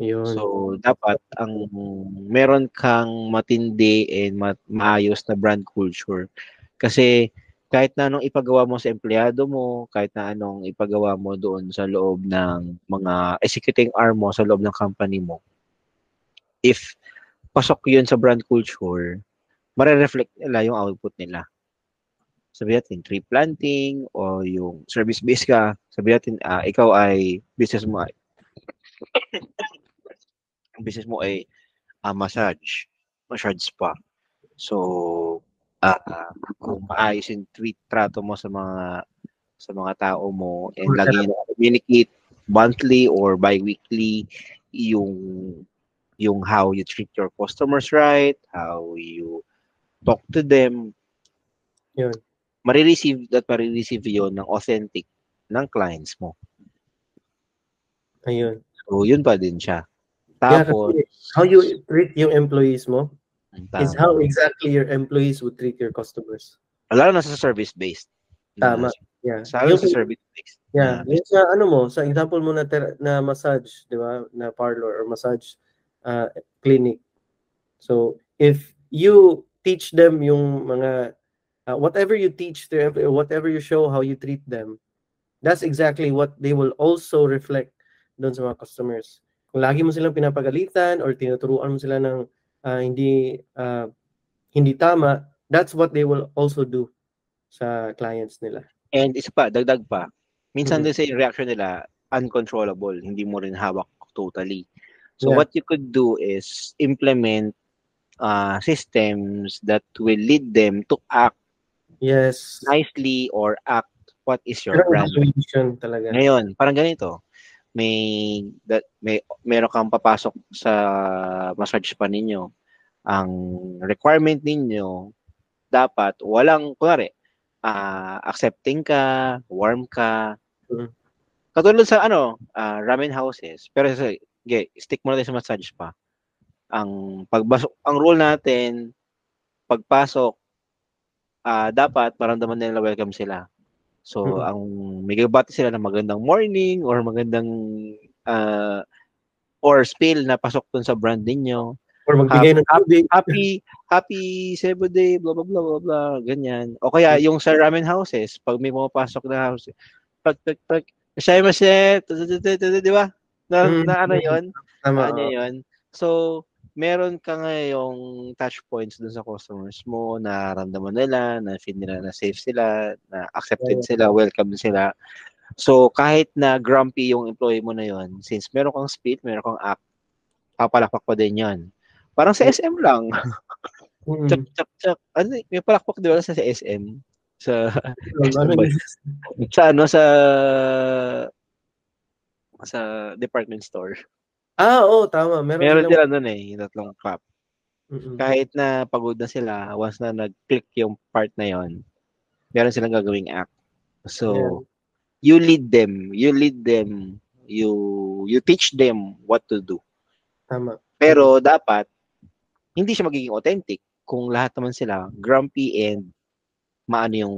Yun. 0.00 0.36
So, 0.36 0.42
dapat 0.78 1.18
ang 1.42 1.66
meron 2.30 2.70
kang 2.70 3.10
matindi 3.34 4.06
and 4.08 4.38
ma- 4.38 4.64
maayos 4.70 5.22
na 5.26 5.34
brand 5.34 5.66
culture. 5.66 6.30
Kasi 6.78 7.30
kahit 7.72 7.92
na 7.96 8.06
anong 8.12 8.26
ipagawa 8.26 8.68
mo 8.68 8.76
sa 8.78 8.92
empleyado 8.92 9.48
mo, 9.48 9.88
kahit 9.90 10.12
na 10.14 10.32
anong 10.36 10.68
ipagawa 10.68 11.16
mo 11.18 11.34
doon 11.34 11.72
sa 11.74 11.88
loob 11.88 12.22
ng 12.28 12.78
mga 12.86 13.14
executing 13.42 13.90
arm 13.96 14.20
mo, 14.22 14.30
sa 14.30 14.46
loob 14.46 14.60
ng 14.62 14.74
company 14.76 15.18
mo, 15.18 15.40
if 16.62 16.94
pasok 17.56 17.80
yun 17.90 18.06
sa 18.06 18.16
brand 18.16 18.42
culture, 18.46 19.20
mare-reflect 19.76 20.32
nila 20.36 20.64
yung 20.66 20.76
output 20.76 21.12
nila. 21.16 21.44
Sabi 22.52 22.76
natin, 22.76 23.00
tree 23.00 23.24
planting 23.24 24.04
o 24.12 24.44
yung 24.44 24.84
service-based 24.84 25.48
ka, 25.48 25.72
sabi 25.88 26.12
natin, 26.12 26.36
ah, 26.44 26.60
ikaw 26.60 26.92
ay 26.92 27.40
business 27.56 27.88
mo 27.88 28.04
ay 28.04 28.12
business 30.84 31.08
mo 31.08 31.24
ay 31.24 31.48
ah, 32.04 32.12
massage, 32.12 32.84
massage 33.32 33.64
spa. 33.64 33.96
So, 34.60 35.40
ah 35.82 35.98
ah, 36.06 36.30
kung 36.62 36.86
maayos 36.86 37.32
yung 37.32 37.48
tweet 37.50 37.74
trato 37.90 38.22
mo 38.22 38.38
sa 38.38 38.46
mga 38.46 39.02
sa 39.58 39.70
mga 39.74 39.92
tao 39.98 40.30
mo 40.30 40.70
and 40.78 40.90
lagi 40.94 41.26
nyo 41.26 41.34
communicate 41.54 42.10
monthly 42.46 43.10
or 43.10 43.34
bi-weekly 43.34 44.26
yung 44.70 45.14
yung 46.22 46.38
how 46.46 46.70
you 46.70 46.86
treat 46.86 47.10
your 47.18 47.30
customers 47.34 47.90
right, 47.90 48.38
how 48.54 48.94
you 48.94 49.42
talk 50.04 50.20
to 50.32 50.42
them. 50.42 50.94
Yun. 51.94 52.12
Marireceive 52.62 53.26
at 53.34 53.46
marireceive 53.46 54.06
yon 54.06 54.38
ng 54.38 54.46
authentic 54.46 55.06
ng 55.50 55.66
clients 55.68 56.14
mo. 56.22 56.34
Ayun. 58.26 58.62
So, 58.86 59.02
yun 59.02 59.22
pa 59.22 59.34
din 59.34 59.58
siya. 59.58 59.82
Yeah, 60.42 60.66
Tapos, 60.66 60.94
kasi 60.94 61.06
how 61.38 61.44
you 61.46 61.60
treat 61.86 62.14
yung 62.18 62.34
employees 62.34 62.86
mo 62.90 63.10
is 63.54 63.94
tama. 63.94 63.98
how 63.98 64.12
exactly 64.18 64.74
your 64.74 64.86
employees 64.90 65.42
would 65.42 65.58
treat 65.58 65.78
your 65.78 65.94
customers. 65.94 66.58
lalo 66.92 67.14
na 67.14 67.22
sa 67.24 67.38
service-based. 67.38 68.10
Tama. 68.58 68.90
Yeah. 69.22 69.46
Lalo 69.54 69.74
Yung- 69.74 69.82
sa 69.82 69.88
service-based. 69.90 70.58
Yeah, 70.72 71.04
yung 71.04 71.24
sa 71.28 71.52
ano 71.52 71.64
mo, 71.68 71.80
sa 71.92 72.00
example 72.02 72.40
mo 72.40 72.52
na 72.56 72.64
ter- 72.64 72.96
na 72.96 73.20
massage, 73.20 73.84
'di 73.92 73.96
ba? 74.00 74.24
Na 74.32 74.48
parlor 74.48 74.88
or 74.98 75.04
massage 75.04 75.60
uh, 76.08 76.32
clinic. 76.64 76.96
So, 77.76 78.16
if 78.40 78.72
you 78.88 79.44
teach 79.62 79.90
them 79.94 80.22
yung 80.22 80.66
mga 80.66 81.14
uh, 81.70 81.76
whatever 81.78 82.14
you 82.14 82.30
teach 82.30 82.68
their 82.68 82.90
employee, 82.90 83.06
or 83.06 83.14
whatever 83.14 83.48
you 83.48 83.62
show 83.62 83.88
how 83.88 84.02
you 84.02 84.14
treat 84.14 84.42
them, 84.46 84.78
that's 85.42 85.62
exactly 85.62 86.10
what 86.10 86.34
they 86.42 86.52
will 86.52 86.74
also 86.78 87.26
reflect 87.26 87.72
doon 88.18 88.34
sa 88.34 88.42
mga 88.46 88.58
customers. 88.58 89.22
Kung 89.50 89.62
lagi 89.64 89.84
mo 89.84 89.92
silang 89.92 90.16
pinapagalitan 90.16 91.00
or 91.04 91.12
tinuturuan 91.14 91.74
mo 91.74 91.78
sila 91.78 91.98
ng 92.00 92.26
uh, 92.64 92.80
hindi 92.80 93.40
uh, 93.58 93.86
hindi 94.52 94.72
tama, 94.76 95.24
that's 95.48 95.72
what 95.74 95.92
they 95.92 96.04
will 96.04 96.30
also 96.36 96.64
do 96.64 96.88
sa 97.48 97.92
clients 97.96 98.40
nila. 98.40 98.64
And 98.92 99.16
isa 99.16 99.32
pa, 99.32 99.48
dagdag 99.48 99.88
pa. 99.88 100.08
Minsan 100.52 100.84
Mhm. 100.84 100.84
din 100.84 100.94
sa 100.96 101.04
reaction 101.16 101.48
nila, 101.48 101.88
uncontrollable. 102.12 102.96
Hindi 103.00 103.24
mo 103.24 103.40
rin 103.40 103.56
hawak 103.56 103.88
totally. 104.12 104.68
So 105.16 105.32
Yeah. 105.32 105.40
what 105.40 105.48
you 105.56 105.64
could 105.64 105.92
do 105.92 106.20
is 106.20 106.76
implement 106.80 107.56
uh, 108.22 108.62
systems 108.62 109.58
that 109.66 109.82
will 109.98 110.18
lead 110.18 110.54
them 110.54 110.86
to 110.86 110.96
act 111.10 111.36
Yes. 112.02 112.62
nicely 112.66 113.30
or 113.30 113.54
act 113.66 113.90
what 114.26 114.42
is 114.46 114.62
your 114.66 114.82
brand. 114.86 115.10
talaga. 115.78 116.10
Ngayon, 116.14 116.54
parang 116.58 116.74
ganito. 116.74 117.22
May 117.74 118.42
that 118.66 118.84
may 119.00 119.22
meron 119.46 119.70
kang 119.70 119.90
papasok 119.90 120.34
sa 120.50 120.72
massage 121.54 121.94
pa 121.94 122.06
ninyo. 122.06 122.50
Ang 123.06 123.30
requirement 123.82 124.38
ninyo 124.42 125.10
dapat 125.72 126.18
walang 126.22 126.74
kunwari 126.76 127.10
ah, 127.62 128.18
accepting 128.26 128.82
ka, 128.82 129.38
warm 129.46 129.86
ka. 129.86 130.36
Mhm. 130.68 130.90
Katulad 131.54 131.86
sa 131.86 132.02
ano, 132.04 132.36
ah, 132.58 132.82
ramen 132.82 133.14
houses. 133.14 133.70
Pero 133.72 133.88
sa 133.94 134.10
okay, 134.44 134.68
stick 134.76 135.00
mo 135.06 135.14
natin 135.14 135.30
sa 135.32 135.36
massage 135.38 135.70
pa. 135.78 135.94
Ang 136.72 137.24
pagbasok, 137.28 137.72
ang 137.84 137.96
rule 138.00 138.16
natin 138.16 138.96
pagpasok 139.68 140.32
ah 141.44 141.68
dapat 141.68 142.16
maramdaman 142.16 142.56
nila 142.56 142.80
welcome 142.80 143.12
sila. 143.12 143.44
So, 144.02 144.40
Mm. 144.40 144.42
ang 144.42 144.60
may 145.06 145.14
gabati 145.20 145.52
sila 145.54 145.70
ng 145.70 145.84
magandang 145.84 146.22
morning 146.24 146.82
or 146.82 147.04
magandang 147.04 147.46
ah, 148.26 148.82
or 149.62 149.84
spill 149.86 150.24
na 150.26 150.40
pasok 150.40 150.64
dun 150.74 150.82
sa 150.86 150.96
brand 150.98 151.22
ninyo. 151.22 151.76
Or 152.10 152.14
magbigay 152.18 152.58
ng 152.58 152.66
tubig. 152.66 153.06
Happy, 153.14 153.62
happy 153.86 154.54
Cebu 154.58 154.90
Day, 154.90 155.22
blah, 155.22 155.34
blah, 155.38 155.46
blah, 155.46 155.62
blah, 155.62 155.80
blah, 155.82 156.10
ganyan. 156.26 156.74
O 156.82 156.90
kaya, 156.90 157.14
yung 157.22 157.38
sa 157.38 157.54
ramen 157.54 157.86
houses, 157.86 158.42
pag 158.42 158.58
may 158.58 158.74
pumapasok 158.74 159.22
na 159.30 159.50
house, 159.54 159.70
pag, 160.26 160.34
pag, 160.42 160.58
pag, 160.66 160.82
siya 161.14 161.46
maset, 161.46 162.02
di 162.82 162.90
ba? 162.90 163.06
Na, 163.46 163.70
Mm. 163.70 163.84
na 163.86 163.94
ano 164.02 164.14
yun? 164.18 164.44
Tama. 164.82 165.14
ano 165.14 165.22
yun? 165.30 165.52
So, 165.94 166.42
meron 166.72 167.20
ka 167.20 167.36
ngayong 167.36 168.32
touch 168.40 168.64
points 168.72 168.96
dun 168.96 169.12
sa 169.12 169.24
customers 169.24 169.84
mo 169.84 170.16
na 170.16 170.56
ramdaman 170.56 170.96
nila, 170.96 171.40
na 171.44 171.60
feel 171.60 171.76
nila 171.76 172.00
na 172.00 172.12
safe 172.12 172.36
sila, 172.40 172.96
na 173.12 173.28
accepted 173.36 173.84
sila, 173.84 174.08
welcome 174.08 174.56
sila. 174.56 174.92
So, 175.60 175.92
kahit 175.92 176.32
na 176.32 176.56
grumpy 176.56 177.12
yung 177.12 177.28
employee 177.28 177.60
mo 177.60 177.76
na 177.76 177.84
yon 177.84 178.24
since 178.24 178.48
meron 178.56 178.72
kang 178.72 178.88
speed, 178.88 179.20
meron 179.20 179.44
kang 179.44 179.60
act, 179.60 179.84
papalakpak 180.56 181.04
pa 181.04 181.12
din 181.12 181.40
yon 181.40 181.58
Parang 182.16 182.36
sa 182.36 182.48
SM 182.48 182.76
lang. 182.80 183.08
Mm. 184.04 184.26
Chak, 184.28 184.42
chak, 184.58 184.70
chak. 184.82 184.98
Ano, 185.14 185.38
may 185.46 185.62
palakpak 185.62 186.02
di 186.02 186.10
ba 186.10 186.18
sa 186.18 186.34
sa 186.34 186.42
SM? 186.42 186.98
Sa, 187.38 187.70
Ano 188.34 188.52
yun? 188.58 188.74
sa 189.48 189.62
ano, 189.70 189.86
sa 189.86 190.02
sa 192.66 192.80
department 193.18 193.62
store. 193.62 193.94
Ah, 194.62 194.86
oo, 194.86 195.10
tama. 195.10 195.42
Meron, 195.42 195.66
Meron 195.66 195.90
sila 195.90 196.06
nun 196.06 196.26
eh, 196.30 196.54
yung 196.54 196.62
tatlong 196.62 196.94
pop. 197.02 197.18
Mm-mm. 197.92 198.16
kahit 198.16 198.48
na 198.56 198.88
pagod 198.88 199.20
na 199.20 199.28
sila, 199.28 199.76
once 199.76 200.00
na 200.00 200.16
nag-click 200.16 200.64
yung 200.80 200.96
part 201.12 201.28
na 201.36 201.52
yon, 201.52 201.84
meron 202.56 202.72
silang 202.72 202.96
gagawing 202.96 203.28
act. 203.28 203.52
So, 204.08 204.64
you 205.20 205.36
lead 205.36 205.68
them, 205.68 206.08
you 206.16 206.32
lead 206.32 206.64
them, 206.64 207.20
you 207.44 207.70
you 208.24 208.40
teach 208.40 208.72
them 208.72 209.20
what 209.28 209.44
to 209.52 209.60
do. 209.60 209.76
Tama. 210.48 210.80
Pero 210.96 211.36
dapat 211.36 211.84
hindi 212.72 212.96
siya 212.96 213.12
magiging 213.12 213.36
authentic 213.36 213.84
kung 214.08 214.32
lahat 214.32 214.56
naman 214.56 214.72
sila 214.72 215.12
grumpy 215.20 215.84
and 215.84 216.08
maano 216.88 217.14
yung 217.28 217.36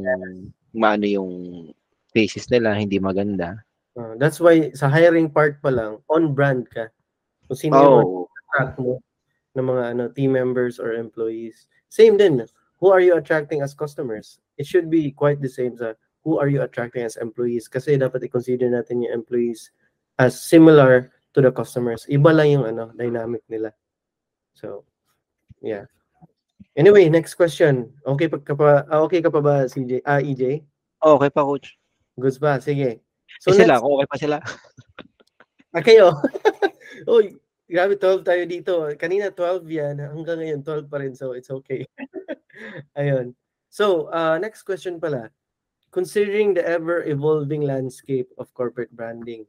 maano 0.70 1.04
yung 1.04 1.32
faces 2.14 2.46
nila 2.46 2.78
hindi 2.78 3.02
maganda. 3.02 3.58
Ah, 3.98 4.14
that's 4.16 4.38
why 4.38 4.70
sa 4.70 4.86
hiring 4.86 5.26
part 5.26 5.58
pa 5.58 5.74
lang, 5.74 5.98
on 6.06 6.30
brand 6.30 6.70
ka. 6.70 6.86
Kung 7.48 7.58
sino 7.58 7.74
yung 7.76 7.96
Oh, 8.04 8.28
track 8.54 8.78
mo 8.78 9.02
ng 9.54 9.66
mga 9.66 9.84
ano 9.94 10.02
team 10.10 10.34
members 10.34 10.78
or 10.78 10.94
employees. 10.94 11.66
Same 11.90 12.18
din. 12.18 12.42
Who 12.82 12.90
are 12.90 13.00
you 13.00 13.16
attracting 13.16 13.62
as 13.62 13.74
customers? 13.74 14.42
It 14.58 14.66
should 14.66 14.90
be 14.90 15.10
quite 15.10 15.40
the 15.42 15.50
same 15.50 15.78
sa 15.78 15.94
who 16.24 16.40
are 16.40 16.48
you 16.48 16.62
attracting 16.62 17.04
as 17.04 17.20
employees 17.20 17.68
kasi 17.68 18.00
dapat 18.00 18.24
i-consider 18.26 18.70
natin 18.70 19.04
yung 19.04 19.12
employees 19.24 19.70
as 20.18 20.34
similar 20.34 21.12
to 21.34 21.42
the 21.42 21.52
customers. 21.52 22.06
Iba 22.08 22.32
lang 22.32 22.48
yung 22.50 22.64
ano 22.64 22.90
dynamic 22.94 23.42
nila. 23.50 23.74
So, 24.54 24.86
yeah. 25.60 25.86
Anyway, 26.74 27.06
next 27.06 27.38
question. 27.38 27.94
Okay 28.02 28.26
pa 28.26 28.42
ka 28.42 28.54
pa, 28.58 28.82
ah, 28.90 29.02
okay 29.06 29.22
ka 29.22 29.30
pa 29.30 29.38
ba 29.38 29.66
CJ? 29.70 30.02
Ah, 30.02 30.18
EJ? 30.18 30.62
okay 31.04 31.30
pa 31.30 31.44
coach. 31.44 31.78
Goods 32.18 32.38
ba? 32.38 32.58
Sige. 32.58 33.02
So, 33.42 33.52
eh, 33.54 33.62
sila, 33.62 33.78
next, 33.78 33.86
okay 33.86 34.06
pa 34.10 34.16
sila. 34.18 34.36
ah, 35.74 35.82
kayo. 35.82 36.06
Uy, 37.08 37.36
grabe 37.68 37.96
12 37.96 38.24
tayo 38.24 38.42
dito. 38.44 38.74
Kanina 38.96 39.32
12 39.32 39.66
yan. 39.68 39.96
Hanggang 40.00 40.38
ngayon 40.40 40.60
12 40.62 40.90
pa 40.90 40.98
rin. 41.00 41.14
So 41.16 41.32
it's 41.32 41.50
okay. 41.50 41.86
Ayun. 43.00 43.34
So, 43.74 44.06
uh, 44.14 44.38
next 44.38 44.62
question 44.62 45.02
pala. 45.02 45.34
Considering 45.90 46.54
the 46.54 46.62
ever-evolving 46.66 47.62
landscape 47.62 48.30
of 48.38 48.50
corporate 48.54 48.90
branding, 48.94 49.46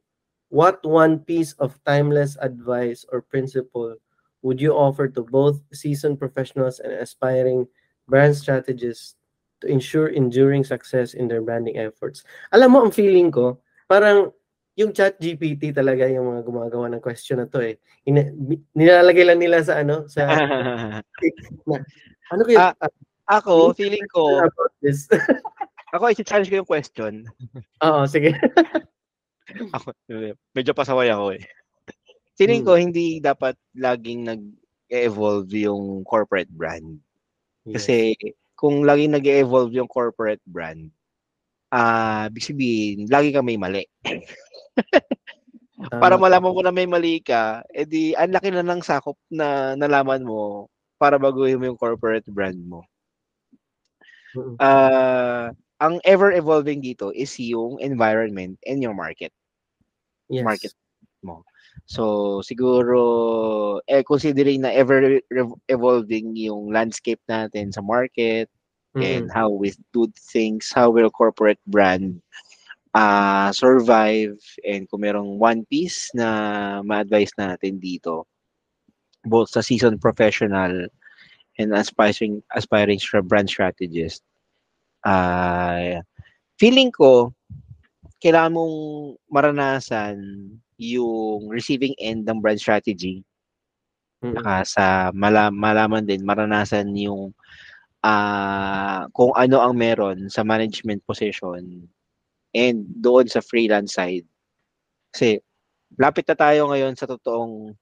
what 0.48 0.78
one 0.86 1.18
piece 1.18 1.54
of 1.58 1.78
timeless 1.84 2.38
advice 2.38 3.04
or 3.10 3.22
principle 3.22 3.94
would 4.42 4.60
you 4.60 4.70
offer 4.70 5.08
to 5.10 5.22
both 5.22 5.58
seasoned 5.72 6.18
professionals 6.18 6.78
and 6.78 6.92
aspiring 6.94 7.66
brand 8.06 8.36
strategists 8.36 9.14
to 9.60 9.66
ensure 9.66 10.06
enduring 10.08 10.62
success 10.62 11.14
in 11.14 11.26
their 11.26 11.42
branding 11.42 11.78
efforts? 11.78 12.22
Alam 12.54 12.70
mo, 12.70 12.78
ang 12.86 12.94
feeling 12.94 13.30
ko, 13.34 13.58
parang 13.90 14.30
yung 14.76 14.92
chat 14.92 15.16
GPT 15.16 15.72
talaga 15.72 16.04
yung 16.04 16.36
mga 16.36 16.42
gumagawa 16.44 16.86
ng 16.92 17.00
question 17.00 17.40
na 17.40 17.48
to 17.48 17.64
eh. 17.64 17.80
Ina- 18.04 18.30
nilalagay 18.76 19.24
lang 19.24 19.40
nila 19.40 19.64
sa 19.64 19.80
ano, 19.80 20.04
sa 20.06 20.28
ano 22.32 22.42
kaya 22.44 22.76
Ah, 22.76 23.40
ako, 23.40 23.72
feeling 23.74 24.04
ko, 24.12 24.44
ako 25.96 26.04
i-challenge 26.12 26.52
ko 26.52 26.56
yung 26.60 26.68
question. 26.68 27.12
Oo, 27.82 28.04
sige. 28.06 28.36
Ako, 29.46 29.94
medyo 30.50 30.74
pasaway 30.74 31.06
ako 31.06 31.38
eh. 31.38 31.42
Feeling 32.34 32.66
Hmm. 32.66 32.68
ko, 32.68 32.72
hindi 32.74 33.22
dapat 33.22 33.54
laging 33.78 34.26
nag-evolve 34.26 35.46
yung 35.54 36.02
corporate 36.02 36.50
brand. 36.50 36.98
Kasi 37.62 38.18
kung 38.58 38.82
laging 38.82 39.14
nag-evolve 39.14 39.70
yung 39.70 39.86
corporate 39.86 40.42
brand, 40.50 40.90
ah, 41.70 42.26
uh, 42.26 42.42
sabihin, 42.42 43.06
lagi 43.06 43.30
kang 43.30 43.46
may 43.46 43.54
mali. 43.54 43.86
Para 46.00 46.16
malaman 46.20 46.52
mo 46.52 46.60
na 46.62 46.72
may 46.74 46.86
mali 46.88 47.20
ka, 47.20 47.62
edi 47.72 48.12
ang 48.16 48.32
laki 48.32 48.48
na 48.52 48.64
ng 48.64 48.82
sakop 48.84 49.16
na 49.30 49.74
nalaman 49.76 50.22
mo 50.24 50.68
para 51.00 51.16
baguhin 51.20 51.60
mo 51.60 51.64
yung 51.72 51.80
corporate 51.80 52.26
brand 52.30 52.58
mo. 52.64 52.84
Ah, 54.58 55.52
ang 55.80 56.00
ever-evolving 56.04 56.80
dito 56.80 57.12
is 57.12 57.36
yung 57.40 57.78
environment 57.80 58.56
and 58.64 58.80
your 58.82 58.94
market. 58.94 59.32
Yes. 60.28 60.44
market 60.44 60.72
mo. 61.22 61.44
So, 61.86 62.40
siguro, 62.42 63.00
eh, 63.86 64.02
considering 64.02 64.62
na 64.62 64.72
ever 64.72 65.20
rev- 65.30 65.60
evolving 65.68 66.34
yung 66.36 66.72
landscape 66.72 67.20
natin 67.28 67.72
sa 67.72 67.82
market 67.82 68.48
and 68.98 69.28
Mm-mm. 69.28 69.30
how 69.30 69.50
we 69.50 69.72
do 69.92 70.08
things, 70.16 70.72
how 70.74 70.90
will 70.90 71.10
corporate 71.10 71.60
brand 71.66 72.20
uh, 72.96 73.52
survive 73.52 74.32
and 74.64 74.88
kung 74.88 75.04
merong 75.04 75.36
one 75.36 75.68
piece 75.68 76.08
na 76.16 76.80
ma-advise 76.80 77.30
natin 77.36 77.76
dito 77.76 78.24
both 79.28 79.52
sa 79.52 79.60
seasoned 79.60 80.00
professional 80.00 80.88
and 81.60 81.68
aspiring 81.76 82.40
aspiring 82.56 83.00
brand 83.28 83.52
strategist 83.52 84.24
uh, 85.04 86.00
feeling 86.56 86.88
ko 86.88 87.28
kailangan 88.24 88.56
mong 88.56 88.76
maranasan 89.28 90.16
yung 90.80 91.52
receiving 91.52 91.92
end 92.00 92.24
ng 92.24 92.40
brand 92.40 92.60
strategy 92.60 93.20
Mm-mm. 94.24 94.32
Saka 94.40 94.54
sa 94.64 94.84
mala- 95.12 95.52
malaman 95.52 96.08
din, 96.08 96.24
maranasan 96.24 96.96
yung 96.96 97.36
ah 98.06 99.04
kung 99.10 99.34
ano 99.34 99.58
ang 99.60 99.74
meron 99.74 100.30
sa 100.30 100.46
management 100.46 101.02
position 101.04 101.90
and 102.56 102.88
doon 103.04 103.28
sa 103.28 103.44
freelance 103.44 104.00
side. 104.00 104.24
Kasi 105.12 105.36
lapit 106.00 106.24
na 106.24 106.36
tayo 106.36 106.72
ngayon 106.72 106.96
sa 106.96 107.04
totoong 107.04 107.76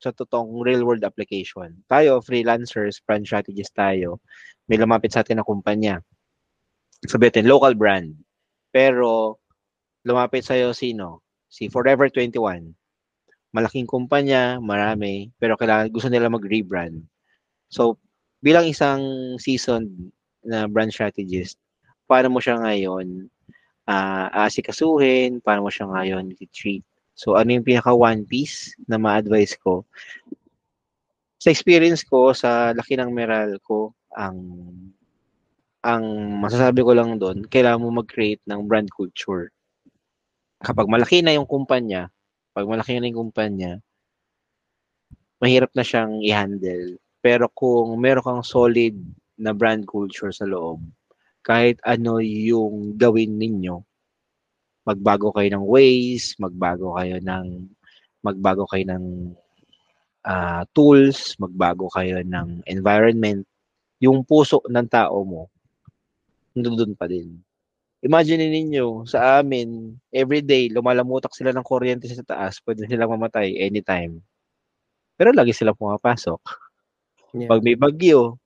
sa 0.00 0.14
totoong 0.14 0.62
real 0.62 0.86
world 0.86 1.04
application. 1.04 1.76
Tayo, 1.90 2.24
freelancers, 2.24 3.02
brand 3.04 3.26
strategist 3.26 3.76
tayo, 3.76 4.22
may 4.70 4.80
lumapit 4.80 5.12
sa 5.12 5.20
atin 5.20 5.42
na 5.42 5.44
kumpanya. 5.44 6.00
Sabihin, 7.04 7.44
local 7.44 7.76
brand. 7.76 8.16
Pero 8.72 9.36
lumapit 10.08 10.46
sa'yo 10.46 10.72
sino? 10.72 11.20
Si 11.52 11.68
Forever 11.68 12.08
21 12.08 12.72
malaking 13.50 13.86
kumpanya, 13.86 14.62
marami, 14.62 15.30
pero 15.38 15.58
kailangan 15.58 15.90
gusto 15.90 16.06
nila 16.06 16.30
mag-rebrand. 16.30 17.02
So, 17.70 17.98
bilang 18.42 18.66
isang 18.70 19.02
seasoned 19.42 20.14
na 20.46 20.70
brand 20.70 20.94
strategist, 20.94 21.58
paano 22.06 22.30
mo 22.30 22.38
siya 22.38 22.62
ngayon 22.62 23.26
uh, 23.90 24.26
aasikasuhin, 24.30 25.42
paano 25.42 25.66
mo 25.66 25.70
siya 25.74 25.90
ngayon 25.90 26.38
i-treat. 26.38 26.86
So, 27.18 27.34
ano 27.34 27.52
yung 27.52 27.66
pinaka 27.66 27.90
one 27.90 28.22
piece 28.24 28.72
na 28.86 28.96
ma-advise 28.96 29.58
ko? 29.58 29.82
Sa 31.42 31.50
experience 31.50 32.06
ko, 32.06 32.30
sa 32.30 32.70
laki 32.70 32.94
ng 32.96 33.10
meral 33.10 33.58
ko, 33.66 33.92
ang 34.14 34.38
ang 35.80 36.04
masasabi 36.44 36.84
ko 36.84 36.92
lang 36.92 37.16
doon, 37.16 37.48
kailangan 37.48 37.80
mo 37.80 38.04
mag-create 38.04 38.44
ng 38.44 38.68
brand 38.68 38.88
culture. 38.92 39.48
Kapag 40.60 40.92
malaki 40.92 41.24
na 41.24 41.32
yung 41.32 41.48
kumpanya, 41.48 42.12
pag 42.52 42.68
malaki 42.68 43.00
na 43.00 43.08
yung 43.08 43.32
kumpanya, 43.32 43.80
mahirap 45.40 45.72
na 45.72 45.80
siyang 45.80 46.20
i-handle. 46.20 47.00
Pero 47.24 47.48
kung 47.48 47.96
meron 47.96 48.24
kang 48.24 48.44
solid 48.44 48.92
na 49.40 49.56
brand 49.56 49.88
culture 49.88 50.28
sa 50.28 50.44
loob, 50.44 50.84
kahit 51.40 51.80
ano 51.84 52.20
yung 52.20 52.96
gawin 52.96 53.36
ninyo, 53.40 53.80
magbago 54.84 55.32
kayo 55.32 55.48
ng 55.56 55.64
ways, 55.64 56.36
magbago 56.40 56.96
kayo 56.96 57.20
ng 57.20 57.68
magbago 58.20 58.68
kayo 58.68 58.84
ng 58.84 59.04
uh, 60.24 60.62
tools, 60.76 61.36
magbago 61.40 61.88
kayo 61.92 62.20
ng 62.20 62.64
environment, 62.68 63.44
yung 64.00 64.24
puso 64.24 64.60
ng 64.68 64.88
tao 64.88 65.24
mo, 65.24 65.42
nandun 66.56 66.92
pa 66.96 67.08
din. 67.08 67.40
Imagine 68.00 68.48
ninyo, 68.48 69.04
sa 69.04 69.40
amin, 69.40 69.92
everyday, 70.08 70.72
lumalamutak 70.72 71.36
sila 71.36 71.52
ng 71.52 71.64
kuryente 71.64 72.08
sa 72.08 72.24
taas, 72.24 72.56
pwede 72.64 72.88
silang 72.88 73.12
mamatay 73.12 73.60
anytime. 73.60 74.24
Pero 75.20 75.36
lagi 75.36 75.52
sila 75.52 75.76
pumapasok. 75.76 76.40
Yeah. 77.36 77.48
Pag 77.52 77.60
may 77.60 77.76
bagyo, 77.76 78.40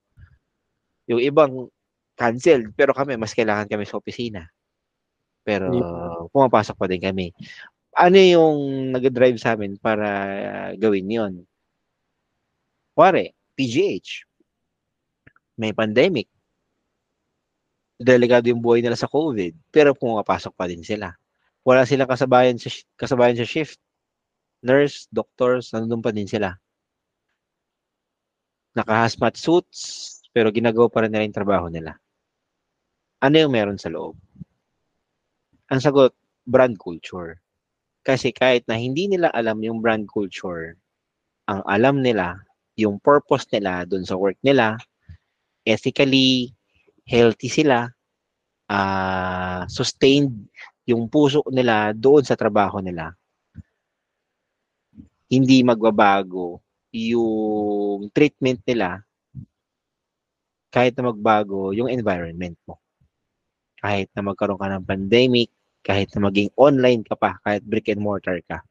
yung 1.06 1.22
ibang 1.22 1.70
canceled, 2.14 2.72
pero 2.74 2.94
kami, 2.94 3.18
mas 3.18 3.34
kailangan 3.34 3.68
kami 3.68 3.84
sa 3.86 3.98
opisina. 3.98 4.42
Pero 5.44 5.68
pumapasok 6.32 6.76
pa 6.78 6.86
din 6.88 7.02
kami. 7.02 7.26
Ano 7.94 8.18
yung 8.18 8.58
nag-drive 8.94 9.38
sa 9.38 9.54
amin 9.54 9.78
para 9.78 10.08
gawin 10.78 11.06
yon? 11.06 11.32
Pare, 12.94 13.34
PGH. 13.54 14.26
May 15.58 15.70
pandemic 15.70 16.26
delikado 18.00 18.50
yung 18.50 18.62
buhay 18.62 18.82
nila 18.82 18.98
sa 18.98 19.06
COVID, 19.06 19.54
pero 19.70 19.94
pumapasok 19.94 20.52
pa 20.54 20.66
din 20.66 20.82
sila. 20.82 21.14
Wala 21.64 21.86
silang 21.86 22.10
kasabayan 22.10 22.58
sa, 22.58 22.68
kasabayan 22.98 23.38
sa 23.38 23.46
shift. 23.46 23.78
Nurse, 24.64 25.08
doctors, 25.12 25.72
nandun 25.72 26.04
pa 26.04 26.10
din 26.10 26.28
sila. 26.28 26.56
Naka-hazmat 28.74 29.38
suits, 29.38 30.20
pero 30.34 30.50
ginagawa 30.50 30.90
pa 30.90 31.06
rin 31.06 31.12
nila 31.14 31.24
yung 31.24 31.36
trabaho 31.36 31.66
nila. 31.70 31.96
Ano 33.24 33.40
yung 33.40 33.56
meron 33.56 33.80
sa 33.80 33.88
loob? 33.88 34.20
Ang 35.72 35.80
sagot, 35.80 36.12
brand 36.44 36.76
culture. 36.76 37.40
Kasi 38.04 38.36
kahit 38.36 38.68
na 38.68 38.76
hindi 38.76 39.08
nila 39.08 39.32
alam 39.32 39.64
yung 39.64 39.80
brand 39.80 40.04
culture, 40.04 40.76
ang 41.48 41.64
alam 41.64 42.04
nila, 42.04 42.36
yung 42.76 43.00
purpose 43.00 43.48
nila 43.48 43.88
dun 43.88 44.04
sa 44.04 44.20
work 44.20 44.36
nila, 44.44 44.76
ethically, 45.64 46.52
healthy 47.08 47.48
sila, 47.48 47.88
uh, 48.68 49.64
sustained 49.72 50.44
yung 50.84 51.08
puso 51.08 51.40
nila 51.48 51.96
doon 51.96 52.28
sa 52.28 52.36
trabaho 52.36 52.84
nila. 52.84 53.16
Hindi 55.32 55.64
magbabago 55.64 56.60
yung 56.92 58.12
treatment 58.12 58.60
nila 58.68 59.00
kahit 60.68 60.92
na 61.00 61.08
magbago 61.08 61.72
yung 61.72 61.88
environment 61.88 62.60
mo. 62.68 62.83
Kahit 63.84 64.08
na 64.16 64.24
magkaroon 64.24 64.56
ka 64.56 64.72
ng 64.72 64.88
pandemic, 64.88 65.52
kahit 65.84 66.08
na 66.16 66.32
maging 66.32 66.48
online 66.56 67.04
ka 67.04 67.12
pa, 67.12 67.36
kahit 67.44 67.60
brick 67.68 67.92
and 67.92 68.00
mortar 68.00 68.40
ka, 68.48 68.64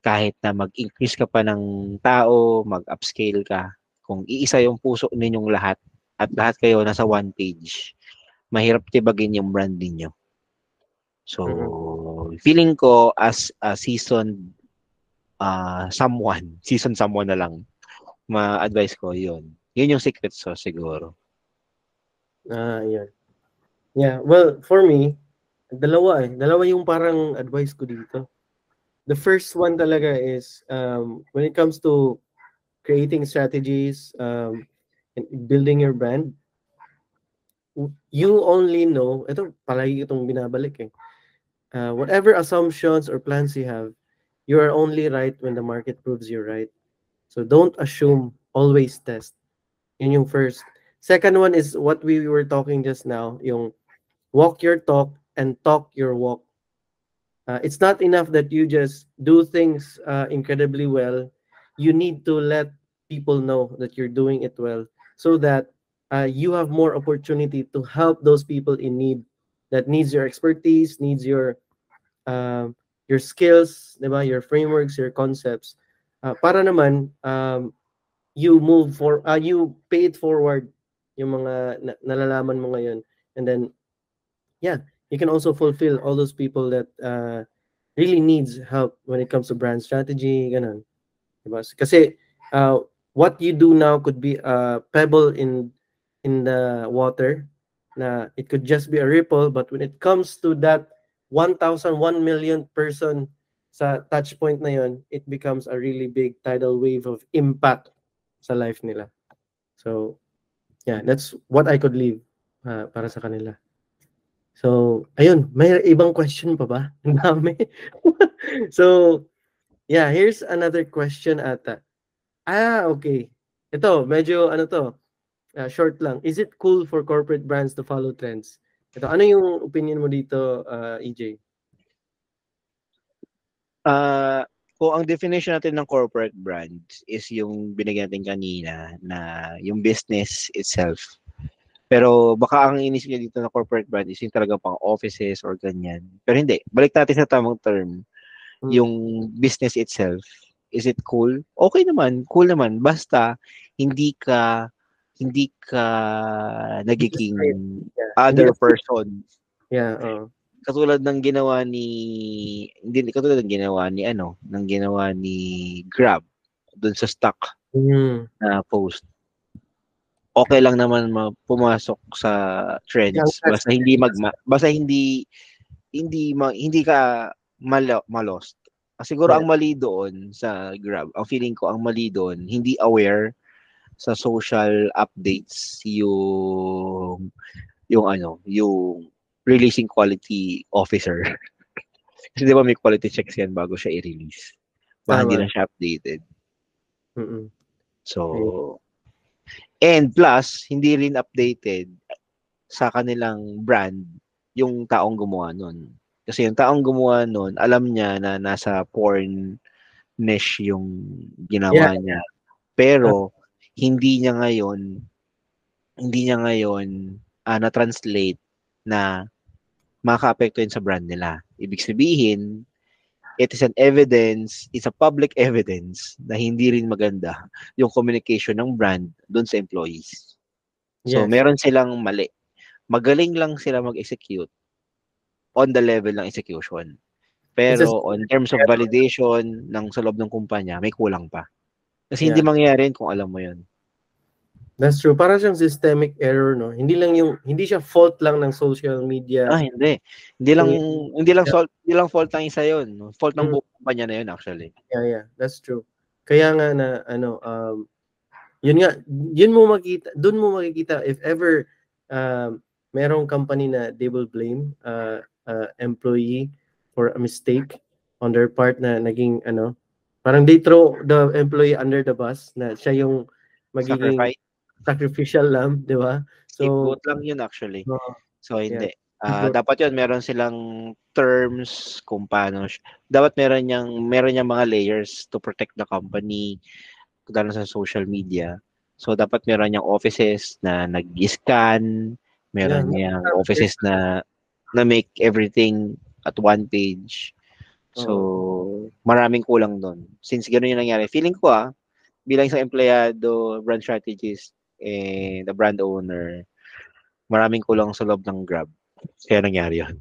kahit 0.00 0.32
na 0.40 0.56
mag-increase 0.56 1.12
ka 1.12 1.28
pa 1.28 1.44
ng 1.44 1.94
tao, 2.00 2.64
mag-upscale 2.64 3.44
ka, 3.44 3.76
kung 4.08 4.24
iisa 4.24 4.64
yung 4.64 4.80
puso 4.80 5.12
ninyong 5.12 5.52
lahat, 5.52 5.76
at 6.16 6.32
lahat 6.32 6.56
kayo 6.56 6.80
nasa 6.80 7.04
one 7.04 7.28
page, 7.36 7.92
mahirap 8.48 8.88
tibagin 8.88 9.36
yung 9.36 9.52
brand 9.52 9.76
niyo. 9.76 10.16
So, 11.28 11.44
mm-hmm. 11.44 12.40
feeling 12.40 12.72
ko 12.72 13.12
as 13.20 13.52
a 13.60 13.76
season 13.76 14.56
uh, 15.36 15.92
someone, 15.92 16.56
season 16.68 16.96
someone 16.96 17.28
na 17.28 17.36
lang, 17.36 17.68
ma-advise 18.32 18.96
ko 18.96 19.12
yun. 19.12 19.52
Yun 19.76 19.92
yung 19.92 20.02
secret 20.02 20.32
sauce 20.32 20.64
siguro. 20.64 21.12
Ah, 22.48 22.80
uh, 22.80 22.82
yun. 22.88 23.08
Yeah, 23.98 24.22
well, 24.22 24.62
for 24.62 24.86
me, 24.86 25.18
dalawa 25.74 26.22
eh. 26.22 26.30
Dalawa 26.38 26.62
yung 26.70 26.86
parang 26.86 27.34
advice 27.34 27.74
ko 27.74 27.82
dito. 27.82 28.30
The 29.10 29.18
first 29.18 29.58
one 29.58 29.74
talaga 29.74 30.14
is 30.14 30.62
um, 30.70 31.26
when 31.34 31.42
it 31.42 31.50
comes 31.50 31.82
to 31.82 32.14
creating 32.86 33.26
strategies, 33.26 34.14
um, 34.22 34.62
building 35.50 35.82
your 35.82 35.98
brand, 35.98 36.30
you 38.14 38.38
only 38.46 38.86
know, 38.86 39.26
ito 39.26 39.50
palagi 39.66 40.06
itong 40.06 40.30
binabalik 40.30 40.78
eh. 40.78 40.90
Uh, 41.74 41.90
whatever 41.90 42.38
assumptions 42.38 43.10
or 43.10 43.18
plans 43.18 43.58
you 43.58 43.66
have, 43.66 43.90
you 44.46 44.62
are 44.62 44.70
only 44.70 45.10
right 45.10 45.34
when 45.42 45.58
the 45.58 45.62
market 45.62 45.98
proves 46.06 46.30
you 46.30 46.38
right. 46.46 46.70
So 47.34 47.42
don't 47.42 47.74
assume, 47.82 48.30
always 48.54 49.02
test. 49.02 49.34
Yun 49.98 50.22
yung 50.22 50.28
first. 50.30 50.62
Second 51.02 51.34
one 51.42 51.58
is 51.58 51.74
what 51.74 51.98
we 52.06 52.30
were 52.30 52.46
talking 52.46 52.86
just 52.86 53.02
now, 53.02 53.42
yung 53.42 53.74
walk 54.32 54.62
your 54.62 54.78
talk 54.78 55.14
and 55.36 55.56
talk 55.64 55.90
your 55.94 56.14
walk. 56.14 56.42
Uh, 57.46 57.58
it's 57.62 57.80
not 57.80 58.02
enough 58.02 58.28
that 58.28 58.52
you 58.52 58.66
just 58.66 59.06
do 59.22 59.44
things 59.44 59.98
uh, 60.06 60.26
incredibly 60.30 60.86
well. 60.86 61.30
You 61.78 61.92
need 61.92 62.24
to 62.26 62.34
let 62.34 62.72
people 63.08 63.40
know 63.40 63.74
that 63.78 63.96
you're 63.96 64.12
doing 64.12 64.42
it 64.42 64.54
well 64.58 64.84
so 65.16 65.38
that 65.38 65.72
uh, 66.12 66.28
you 66.28 66.52
have 66.52 66.68
more 66.68 66.96
opportunity 66.96 67.64
to 67.72 67.82
help 67.82 68.22
those 68.22 68.44
people 68.44 68.74
in 68.74 68.98
need 68.98 69.24
that 69.70 69.88
needs 69.88 70.12
your 70.12 70.26
expertise, 70.26 71.00
needs 71.00 71.24
your 71.24 71.56
uh, 72.26 72.68
your 73.08 73.18
skills, 73.18 73.96
diba? 74.02 74.26
your 74.26 74.42
frameworks, 74.42 74.98
your 74.98 75.10
concepts. 75.10 75.76
Uh, 76.22 76.34
para 76.42 76.60
naman 76.60 77.08
um, 77.24 77.72
you 78.34 78.60
move 78.60 78.96
for 78.96 79.24
uh, 79.24 79.38
you 79.38 79.74
pay 79.88 80.04
it 80.04 80.16
forward 80.16 80.68
yung 81.16 81.40
mga 81.40 81.80
na- 81.80 82.00
nalalaman 82.04 82.60
mo 82.60 82.74
ngayon 82.76 83.00
and 83.36 83.48
then 83.48 83.72
yeah 84.60 84.78
you 85.10 85.18
can 85.18 85.28
also 85.28 85.52
fulfill 85.52 85.98
all 85.98 86.14
those 86.14 86.32
people 86.32 86.68
that 86.70 86.86
uh, 87.02 87.44
really 87.96 88.20
needs 88.20 88.60
help 88.68 88.98
when 89.04 89.20
it 89.20 89.30
comes 89.30 89.48
to 89.48 89.54
brand 89.54 89.82
strategy 89.82 90.52
ganun. 90.52 90.84
Diba? 91.46 91.64
uh, 92.52 92.78
what 93.12 93.40
you 93.40 93.52
do 93.52 93.74
now 93.74 93.98
could 93.98 94.20
be 94.20 94.36
a 94.44 94.80
pebble 94.92 95.34
in 95.34 95.72
in 96.24 96.44
the 96.44 96.86
water 96.86 97.46
na 97.96 98.28
it 98.36 98.48
could 98.48 98.62
just 98.64 98.90
be 98.90 98.98
a 98.98 99.06
ripple 99.06 99.50
but 99.50 99.70
when 99.72 99.82
it 99.82 99.98
comes 99.98 100.36
to 100.38 100.54
that 100.54 100.86
1,000 101.30 101.58
1 101.98 102.24
million 102.24 102.68
person 102.74 103.26
sa 103.74 104.00
touch 104.08 104.38
point 104.38 104.60
na 104.60 104.70
yon 104.80 105.02
it 105.10 105.26
becomes 105.28 105.66
a 105.66 105.76
really 105.76 106.06
big 106.06 106.36
tidal 106.44 106.78
wave 106.78 107.06
of 107.06 107.24
impact 107.32 107.90
sa 108.40 108.54
life 108.54 108.80
nila. 108.84 109.08
So 109.80 110.20
yeah 110.86 111.00
that's 111.02 111.34
what 111.48 111.66
I 111.66 111.80
could 111.80 111.96
leave 111.96 112.20
uh, 112.68 112.86
para 112.92 113.08
sa 113.10 113.20
kanila 113.24 113.56
so 114.58 115.06
ayun 115.14 115.46
may 115.54 115.78
ibang 115.86 116.10
question 116.10 116.58
pa 116.58 116.66
ba 116.66 116.80
ang 117.06 117.14
dami 117.22 117.54
so 118.74 119.22
yeah 119.86 120.10
here's 120.10 120.42
another 120.42 120.82
question 120.82 121.38
ata 121.38 121.78
Ah, 122.48 122.88
okay. 122.88 123.28
Ito, 123.76 124.08
medyo 124.08 124.48
ano 124.48 124.64
to, 124.64 124.96
uh, 125.60 125.68
short 125.68 126.00
lang. 126.00 126.24
Is 126.24 126.40
it 126.40 126.56
cool 126.56 126.88
for 126.88 127.04
corporate 127.04 127.44
brands 127.44 127.76
to 127.76 127.84
follow 127.84 128.16
trends? 128.16 128.56
Ito, 128.96 129.04
ano 129.04 129.20
yung 129.20 129.68
opinion 129.68 130.00
mo 130.00 130.08
dito, 130.08 130.64
uh, 130.64 130.96
EJ? 131.04 131.36
Uh, 133.84 134.48
kung 134.80 134.96
ang 134.96 135.04
definition 135.04 135.60
natin 135.60 135.76
ng 135.76 135.84
corporate 135.84 136.32
brand 136.32 136.80
is 137.04 137.28
yung 137.28 137.76
binigyan 137.76 138.08
natin 138.08 138.24
kanina 138.24 138.96
na 139.04 139.52
yung 139.60 139.84
business 139.84 140.48
itself. 140.56 141.04
Pero 141.88 142.36
baka 142.36 142.68
ang 142.68 142.78
inisip 142.78 143.08
niya 143.08 143.24
dito 143.24 143.40
na 143.40 143.48
corporate 143.48 143.88
brand 143.88 144.08
is 144.12 144.20
yung 144.20 144.32
talaga 144.32 144.60
pang 144.60 144.76
offices 144.84 145.40
or 145.40 145.56
ganyan. 145.56 146.04
Pero 146.28 146.36
hindi. 146.36 146.60
Balik 146.68 146.92
natin 146.92 147.16
sa 147.16 147.28
tamang 147.28 147.56
term. 147.64 148.04
Hmm. 148.60 148.70
Yung 148.70 148.92
business 149.40 149.74
itself 149.74 150.20
Is 150.68 150.84
it 150.84 151.00
cool? 151.08 151.32
Okay 151.56 151.82
naman, 151.84 152.28
cool 152.28 152.44
naman. 152.44 152.84
Basta 152.84 153.40
hindi 153.80 154.12
ka 154.20 154.68
hindi 155.18 155.50
ka 155.64 155.86
nagiging 156.84 157.36
yeah. 157.96 158.12
other 158.20 158.52
person. 158.54 159.24
Yeah, 159.72 159.96
uh. 159.98 160.24
Katulad 160.68 161.00
ng 161.00 161.24
ginawa 161.24 161.64
ni 161.64 161.86
hindi 162.84 163.08
katulad 163.08 163.40
ng 163.40 163.50
ginawa 163.50 163.88
ni 163.88 164.04
ano, 164.04 164.36
ng 164.44 164.64
ginawa 164.68 165.16
ni 165.16 165.80
Grab 165.88 166.20
doon 166.76 166.92
sa 166.92 167.08
stock 167.08 167.56
mm. 167.72 168.28
na 168.44 168.60
post. 168.68 169.02
Okay 170.46 170.60
lang 170.62 170.78
naman 170.78 171.10
pumasok 171.48 171.98
sa 172.14 172.32
trends 172.86 173.40
basta 173.42 173.68
hindi 173.72 173.98
magma 173.98 174.30
basta 174.46 174.70
hindi 174.70 175.26
hindi 175.90 176.36
ma, 176.36 176.52
hindi 176.52 176.84
ka 176.84 177.32
malo, 177.64 178.04
malost 178.12 178.58
siguro 179.06 179.34
ang 179.34 179.46
mali 179.46 179.78
doon 179.78 180.34
sa 180.34 180.74
Grab, 180.74 181.10
ang 181.14 181.26
feeling 181.28 181.54
ko 181.54 181.70
ang 181.70 181.82
mali 181.84 182.10
doon, 182.10 182.42
hindi 182.50 182.74
aware 182.82 183.34
sa 183.98 184.14
social 184.14 184.90
updates 184.98 185.82
yung 185.86 187.30
yung 187.90 188.06
ano, 188.06 188.42
yung 188.46 189.06
releasing 189.46 189.86
quality 189.86 190.66
officer. 190.74 191.22
Kasi 192.34 192.44
di 192.44 192.54
ba 192.54 192.66
may 192.66 192.76
quality 192.76 193.08
checks 193.08 193.38
yan 193.38 193.54
bago 193.54 193.78
siya 193.78 194.02
i-release. 194.02 194.54
Baka 195.06 195.24
hindi 195.24 195.36
na 195.40 195.48
siya 195.48 195.64
updated. 195.64 196.20
Mm-mm. 197.16 197.48
So, 198.04 198.76
and 199.80 200.10
plus, 200.14 200.66
hindi 200.68 200.96
rin 200.96 201.18
updated 201.18 201.90
sa 202.68 202.92
kanilang 202.92 203.64
brand 203.64 204.04
yung 204.52 204.84
taong 204.84 205.16
gumawa 205.16 205.54
nun. 205.56 205.88
Kasi 206.28 206.44
yung 206.44 206.58
taong 206.58 206.84
gumawa 206.84 207.24
nun, 207.24 207.56
alam 207.56 207.88
niya 207.88 208.20
na 208.20 208.36
nasa 208.36 208.84
porn 208.84 209.56
niche 210.18 210.68
yung 210.68 211.00
ginawa 211.48 211.94
yeah. 211.94 211.96
niya. 211.96 212.20
Pero 212.76 213.32
hindi 213.78 214.20
niya 214.20 214.34
ngayon 214.36 215.00
hindi 215.98 216.30
niya 216.30 216.38
ngayon 216.38 217.18
uh, 217.42 217.58
na-translate 217.58 218.38
na 218.86 219.26
makaka-apekto 220.06 220.62
yun 220.62 220.72
sa 220.72 220.82
brand 220.82 221.04
nila. 221.04 221.42
Ibig 221.58 221.82
sabihin, 221.82 222.62
it 223.38 223.54
is 223.54 223.62
an 223.62 223.72
evidence, 223.78 224.68
it's 224.74 224.86
a 224.86 224.94
public 224.94 225.32
evidence 225.38 226.18
na 226.26 226.34
hindi 226.34 226.74
rin 226.74 226.90
maganda 226.90 227.48
yung 227.78 227.90
communication 227.94 228.58
ng 228.58 228.74
brand 228.74 229.08
doon 229.30 229.46
sa 229.46 229.56
employees. 229.56 230.36
So, 231.06 231.24
Yes. 231.24 231.30
meron 231.30 231.56
silang 231.56 231.94
mali. 232.02 232.28
Magaling 232.90 233.38
lang 233.38 233.56
sila 233.56 233.80
mag-execute 233.80 234.50
on 235.54 235.72
the 235.72 235.80
level 235.80 236.12
ng 236.12 236.26
execution. 236.26 236.98
Pero 237.54 238.02
on 238.06 238.22
terms 238.30 238.54
of 238.54 238.62
validation 238.66 239.66
ng 239.70 239.86
sa 239.90 240.02
loob 240.02 240.18
ng 240.18 240.30
kumpanya, 240.30 240.78
may 240.78 240.94
kulang 240.94 241.26
pa. 241.30 241.46
Kasi 242.10 242.30
hindi 242.30 242.40
Yeah. 242.42 242.48
mangyayari 242.50 242.90
yun 242.90 242.94
kung 242.94 243.10
alam 243.10 243.28
mo 243.30 243.38
yun. 243.42 243.62
That's 244.78 245.02
true. 245.02 245.18
Para 245.18 245.34
siyang 245.42 245.58
systemic 245.58 246.14
error, 246.22 246.54
no? 246.54 246.70
Hindi 246.70 246.94
lang 246.94 247.18
yung, 247.18 247.34
hindi 247.42 247.66
siya 247.66 247.82
fault 247.82 248.22
lang 248.22 248.38
ng 248.38 248.54
social 248.54 249.02
media. 249.02 249.50
Ah, 249.50 249.58
hindi. 249.58 249.98
Hindi 250.38 250.52
lang 250.54 250.68
Eh, 250.70 250.78
hindi 251.18 251.32
lang 251.34 251.46
yeah. 251.50 251.54
sol- 251.66 251.72
hindi 251.82 251.94
lang 251.98 252.06
fault 252.06 252.30
ng 252.30 252.46
isa 252.46 252.62
'yon. 252.62 252.94
no? 252.94 253.10
Fault 253.18 253.34
ng 253.34 253.50
Mm. 253.50 253.52
buong 253.58 253.68
kumpanya 253.74 254.04
na 254.06 254.14
'yon 254.22 254.28
actually. 254.30 254.70
Yeah, 254.94 255.02
yeah. 255.04 255.24
That's 255.34 255.58
true. 255.58 255.82
Kaya 256.30 256.54
nga 256.54 256.70
na, 256.78 257.02
ano, 257.10 257.42
um, 257.42 257.90
yun 258.62 258.78
nga, 258.78 258.94
yun 259.34 259.50
mo 259.50 259.66
makita, 259.66 260.14
dun 260.14 260.38
mo 260.38 260.54
makikita 260.54 261.02
if 261.02 261.18
ever 261.26 261.66
um, 262.14 262.62
merong 262.94 263.26
company 263.26 263.66
na 263.66 263.90
they 263.90 264.06
will 264.06 264.30
blame 264.30 264.78
uh, 264.86 265.26
uh, 265.50 265.66
employee 265.82 266.54
for 266.94 267.10
a 267.14 267.18
mistake 267.18 267.82
on 268.22 268.30
their 268.30 268.46
part 268.46 268.78
na 268.78 268.98
naging, 269.02 269.42
ano, 269.42 269.74
parang 270.22 270.46
they 270.46 270.58
throw 270.62 270.94
the 271.06 271.34
employee 271.34 271.74
under 271.74 272.02
the 272.06 272.14
bus 272.14 272.54
na 272.54 272.78
siya 272.78 273.02
yung 273.02 273.26
magiging 273.74 274.14
Sacrifice, 274.18 274.38
sacrificial 274.86 275.46
lamb, 275.48 275.82
di 275.86 275.96
ba? 275.98 276.22
So, 276.48 276.96
scapegoat 276.96 277.00
lang 277.08 277.20
'yun 277.24 277.40
actually. 277.40 277.86
So 278.40 278.58
hindi. 278.62 278.90
Ah, 279.18 279.48
Scapegoat. 279.48 279.52
dapat 279.52 279.82
'yun 279.82 279.94
meron 279.98 280.22
silang 280.22 280.56
terms 281.16 281.98
kung 282.06 282.30
paano 282.30 282.70
dapat 283.10 283.34
meron 283.34 283.66
niyang 283.66 283.90
meron 284.06 284.30
niyang 284.34 284.50
mga 284.50 284.66
layers 284.70 285.26
to 285.30 285.42
protect 285.42 285.74
the 285.74 285.86
company 285.90 286.58
lalo 287.30 287.50
sa 287.52 287.66
social 287.68 288.06
media. 288.08 288.56
So 288.98 289.14
dapat 289.18 289.44
meron 289.46 289.74
niyang 289.74 289.86
offices 289.86 290.58
na 290.62 290.86
nag-scan, 290.88 292.14
meron 292.54 292.84
Yeah, 292.88 292.92
niyang 292.94 293.24
offices 293.38 293.74
na 293.82 294.22
na 294.74 294.82
make 294.84 295.08
everything 295.22 295.96
at 296.26 296.36
one 296.38 296.66
page. 296.68 297.32
So, 297.94 298.12
maraming 299.06 299.42
kulang 299.46 299.80
doon. 299.82 300.06
Since 300.22 300.48
gano'n 300.50 300.72
yung 300.76 300.82
nangyari, 300.84 301.06
feeling 301.10 301.34
ko 301.34 301.50
ah, 301.50 301.68
bilang 302.26 302.46
isang 302.50 302.66
empleyado, 302.68 303.60
brand 303.64 303.82
strategist, 303.82 304.54
eh, 304.78 305.42
the 305.44 305.54
brand 305.54 305.82
owner, 305.82 306.46
maraming 307.28 307.62
kulang 307.62 307.92
sa 307.92 308.06
loob 308.06 308.24
ng 308.24 308.46
Grab. 308.46 308.70
Kaya 309.26 309.44
nangyari 309.44 309.84
yun. 309.84 309.98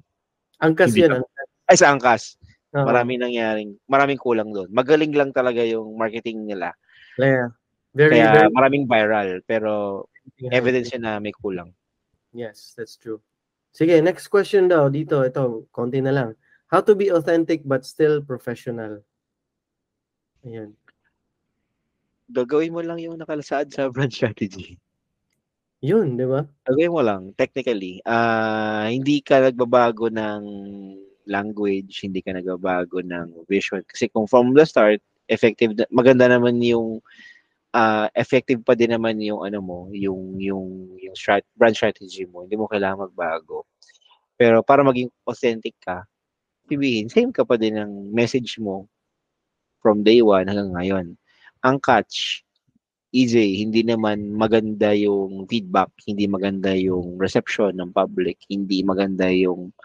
angkas 0.58 0.94
Hindi 0.94 1.06
yun. 1.06 1.22
Ay, 1.68 1.76
sa 1.76 1.92
Angkas, 1.92 2.40
Oo. 2.72 2.88
maraming 2.88 3.20
nangyaring, 3.20 3.76
maraming 3.92 4.16
kulang 4.16 4.56
doon. 4.56 4.72
Magaling 4.72 5.12
lang 5.12 5.36
talaga 5.36 5.60
yung 5.68 6.00
marketing 6.00 6.48
nila. 6.48 6.72
Yeah. 7.20 7.52
Very, 7.92 8.22
Kaya 8.22 8.48
very 8.48 8.52
maraming 8.56 8.86
viral, 8.88 9.44
pero 9.44 10.06
evidence 10.54 10.96
yun 10.96 11.04
na 11.04 11.20
may 11.20 11.36
kulang. 11.36 11.76
Yes, 12.32 12.72
that's 12.78 12.96
true. 12.96 13.20
Sige, 13.76 14.00
next 14.00 14.30
question 14.32 14.70
daw 14.72 14.88
dito. 14.88 15.22
Ito, 15.22 15.68
konti 15.74 16.00
na 16.00 16.14
lang. 16.14 16.30
How 16.72 16.82
to 16.84 16.96
be 16.96 17.12
authentic 17.12 17.64
but 17.68 17.84
still 17.84 18.24
professional? 18.24 19.04
Ayan. 20.48 20.76
Gagawin 22.30 22.76
mo 22.76 22.84
lang 22.84 23.00
yung 23.00 23.16
nakalasad 23.16 23.72
sa 23.72 23.88
brand 23.88 24.12
strategy. 24.12 24.76
Yun, 25.86 26.18
di 26.18 26.26
ba? 26.26 26.42
Gagawin 26.66 26.90
mo 26.92 27.02
lang, 27.06 27.22
technically. 27.38 28.02
ah 28.04 28.90
hindi 28.90 29.22
ka 29.22 29.46
nagbabago 29.46 30.10
ng 30.10 30.42
language, 31.30 32.02
hindi 32.02 32.20
ka 32.26 32.34
nagbabago 32.34 33.00
ng 33.06 33.46
vision. 33.46 33.86
Kasi 33.86 34.10
kung 34.10 34.26
from 34.26 34.52
the 34.58 34.66
start, 34.66 35.00
effective, 35.30 35.78
maganda 35.94 36.26
naman 36.28 36.58
yung 36.66 37.00
ah 37.76 38.08
effective 38.18 38.64
pa 38.66 38.74
din 38.76 38.96
naman 38.96 39.20
yung 39.22 39.44
ano 39.46 39.60
mo, 39.64 39.80
yung 39.94 40.40
yung 40.42 40.96
yung 41.00 41.16
strat, 41.18 41.44
brand 41.60 41.76
strategy 41.78 42.26
mo. 42.30 42.44
Hindi 42.48 42.58
mo 42.60 42.68
kailangan 42.72 43.08
magbago. 43.12 43.68
Pero 44.40 44.62
para 44.66 44.82
maging 44.86 45.10
authentic 45.28 45.76
ka, 45.84 46.04
sabihin, 46.70 47.10
same 47.12 47.32
ka 47.36 47.44
pa 47.48 47.56
din 47.60 47.78
ng 47.80 48.12
message 48.16 48.58
mo 48.62 48.88
from 49.82 50.04
day 50.06 50.22
one 50.24 50.48
hanggang 50.50 50.74
ngayon. 50.76 51.08
Ang 51.68 51.84
catch, 51.84 52.48
EJ, 53.12 53.60
hindi 53.60 53.84
naman 53.84 54.32
maganda 54.36 54.96
yung 54.96 55.44
feedback, 55.52 55.92
hindi 56.08 56.28
maganda 56.32 56.72
yung 56.72 57.20
reception 57.20 57.76
ng 57.76 57.92
public, 57.92 58.40
hindi 58.48 58.84
maganda 58.88 59.28
yung 59.28 59.76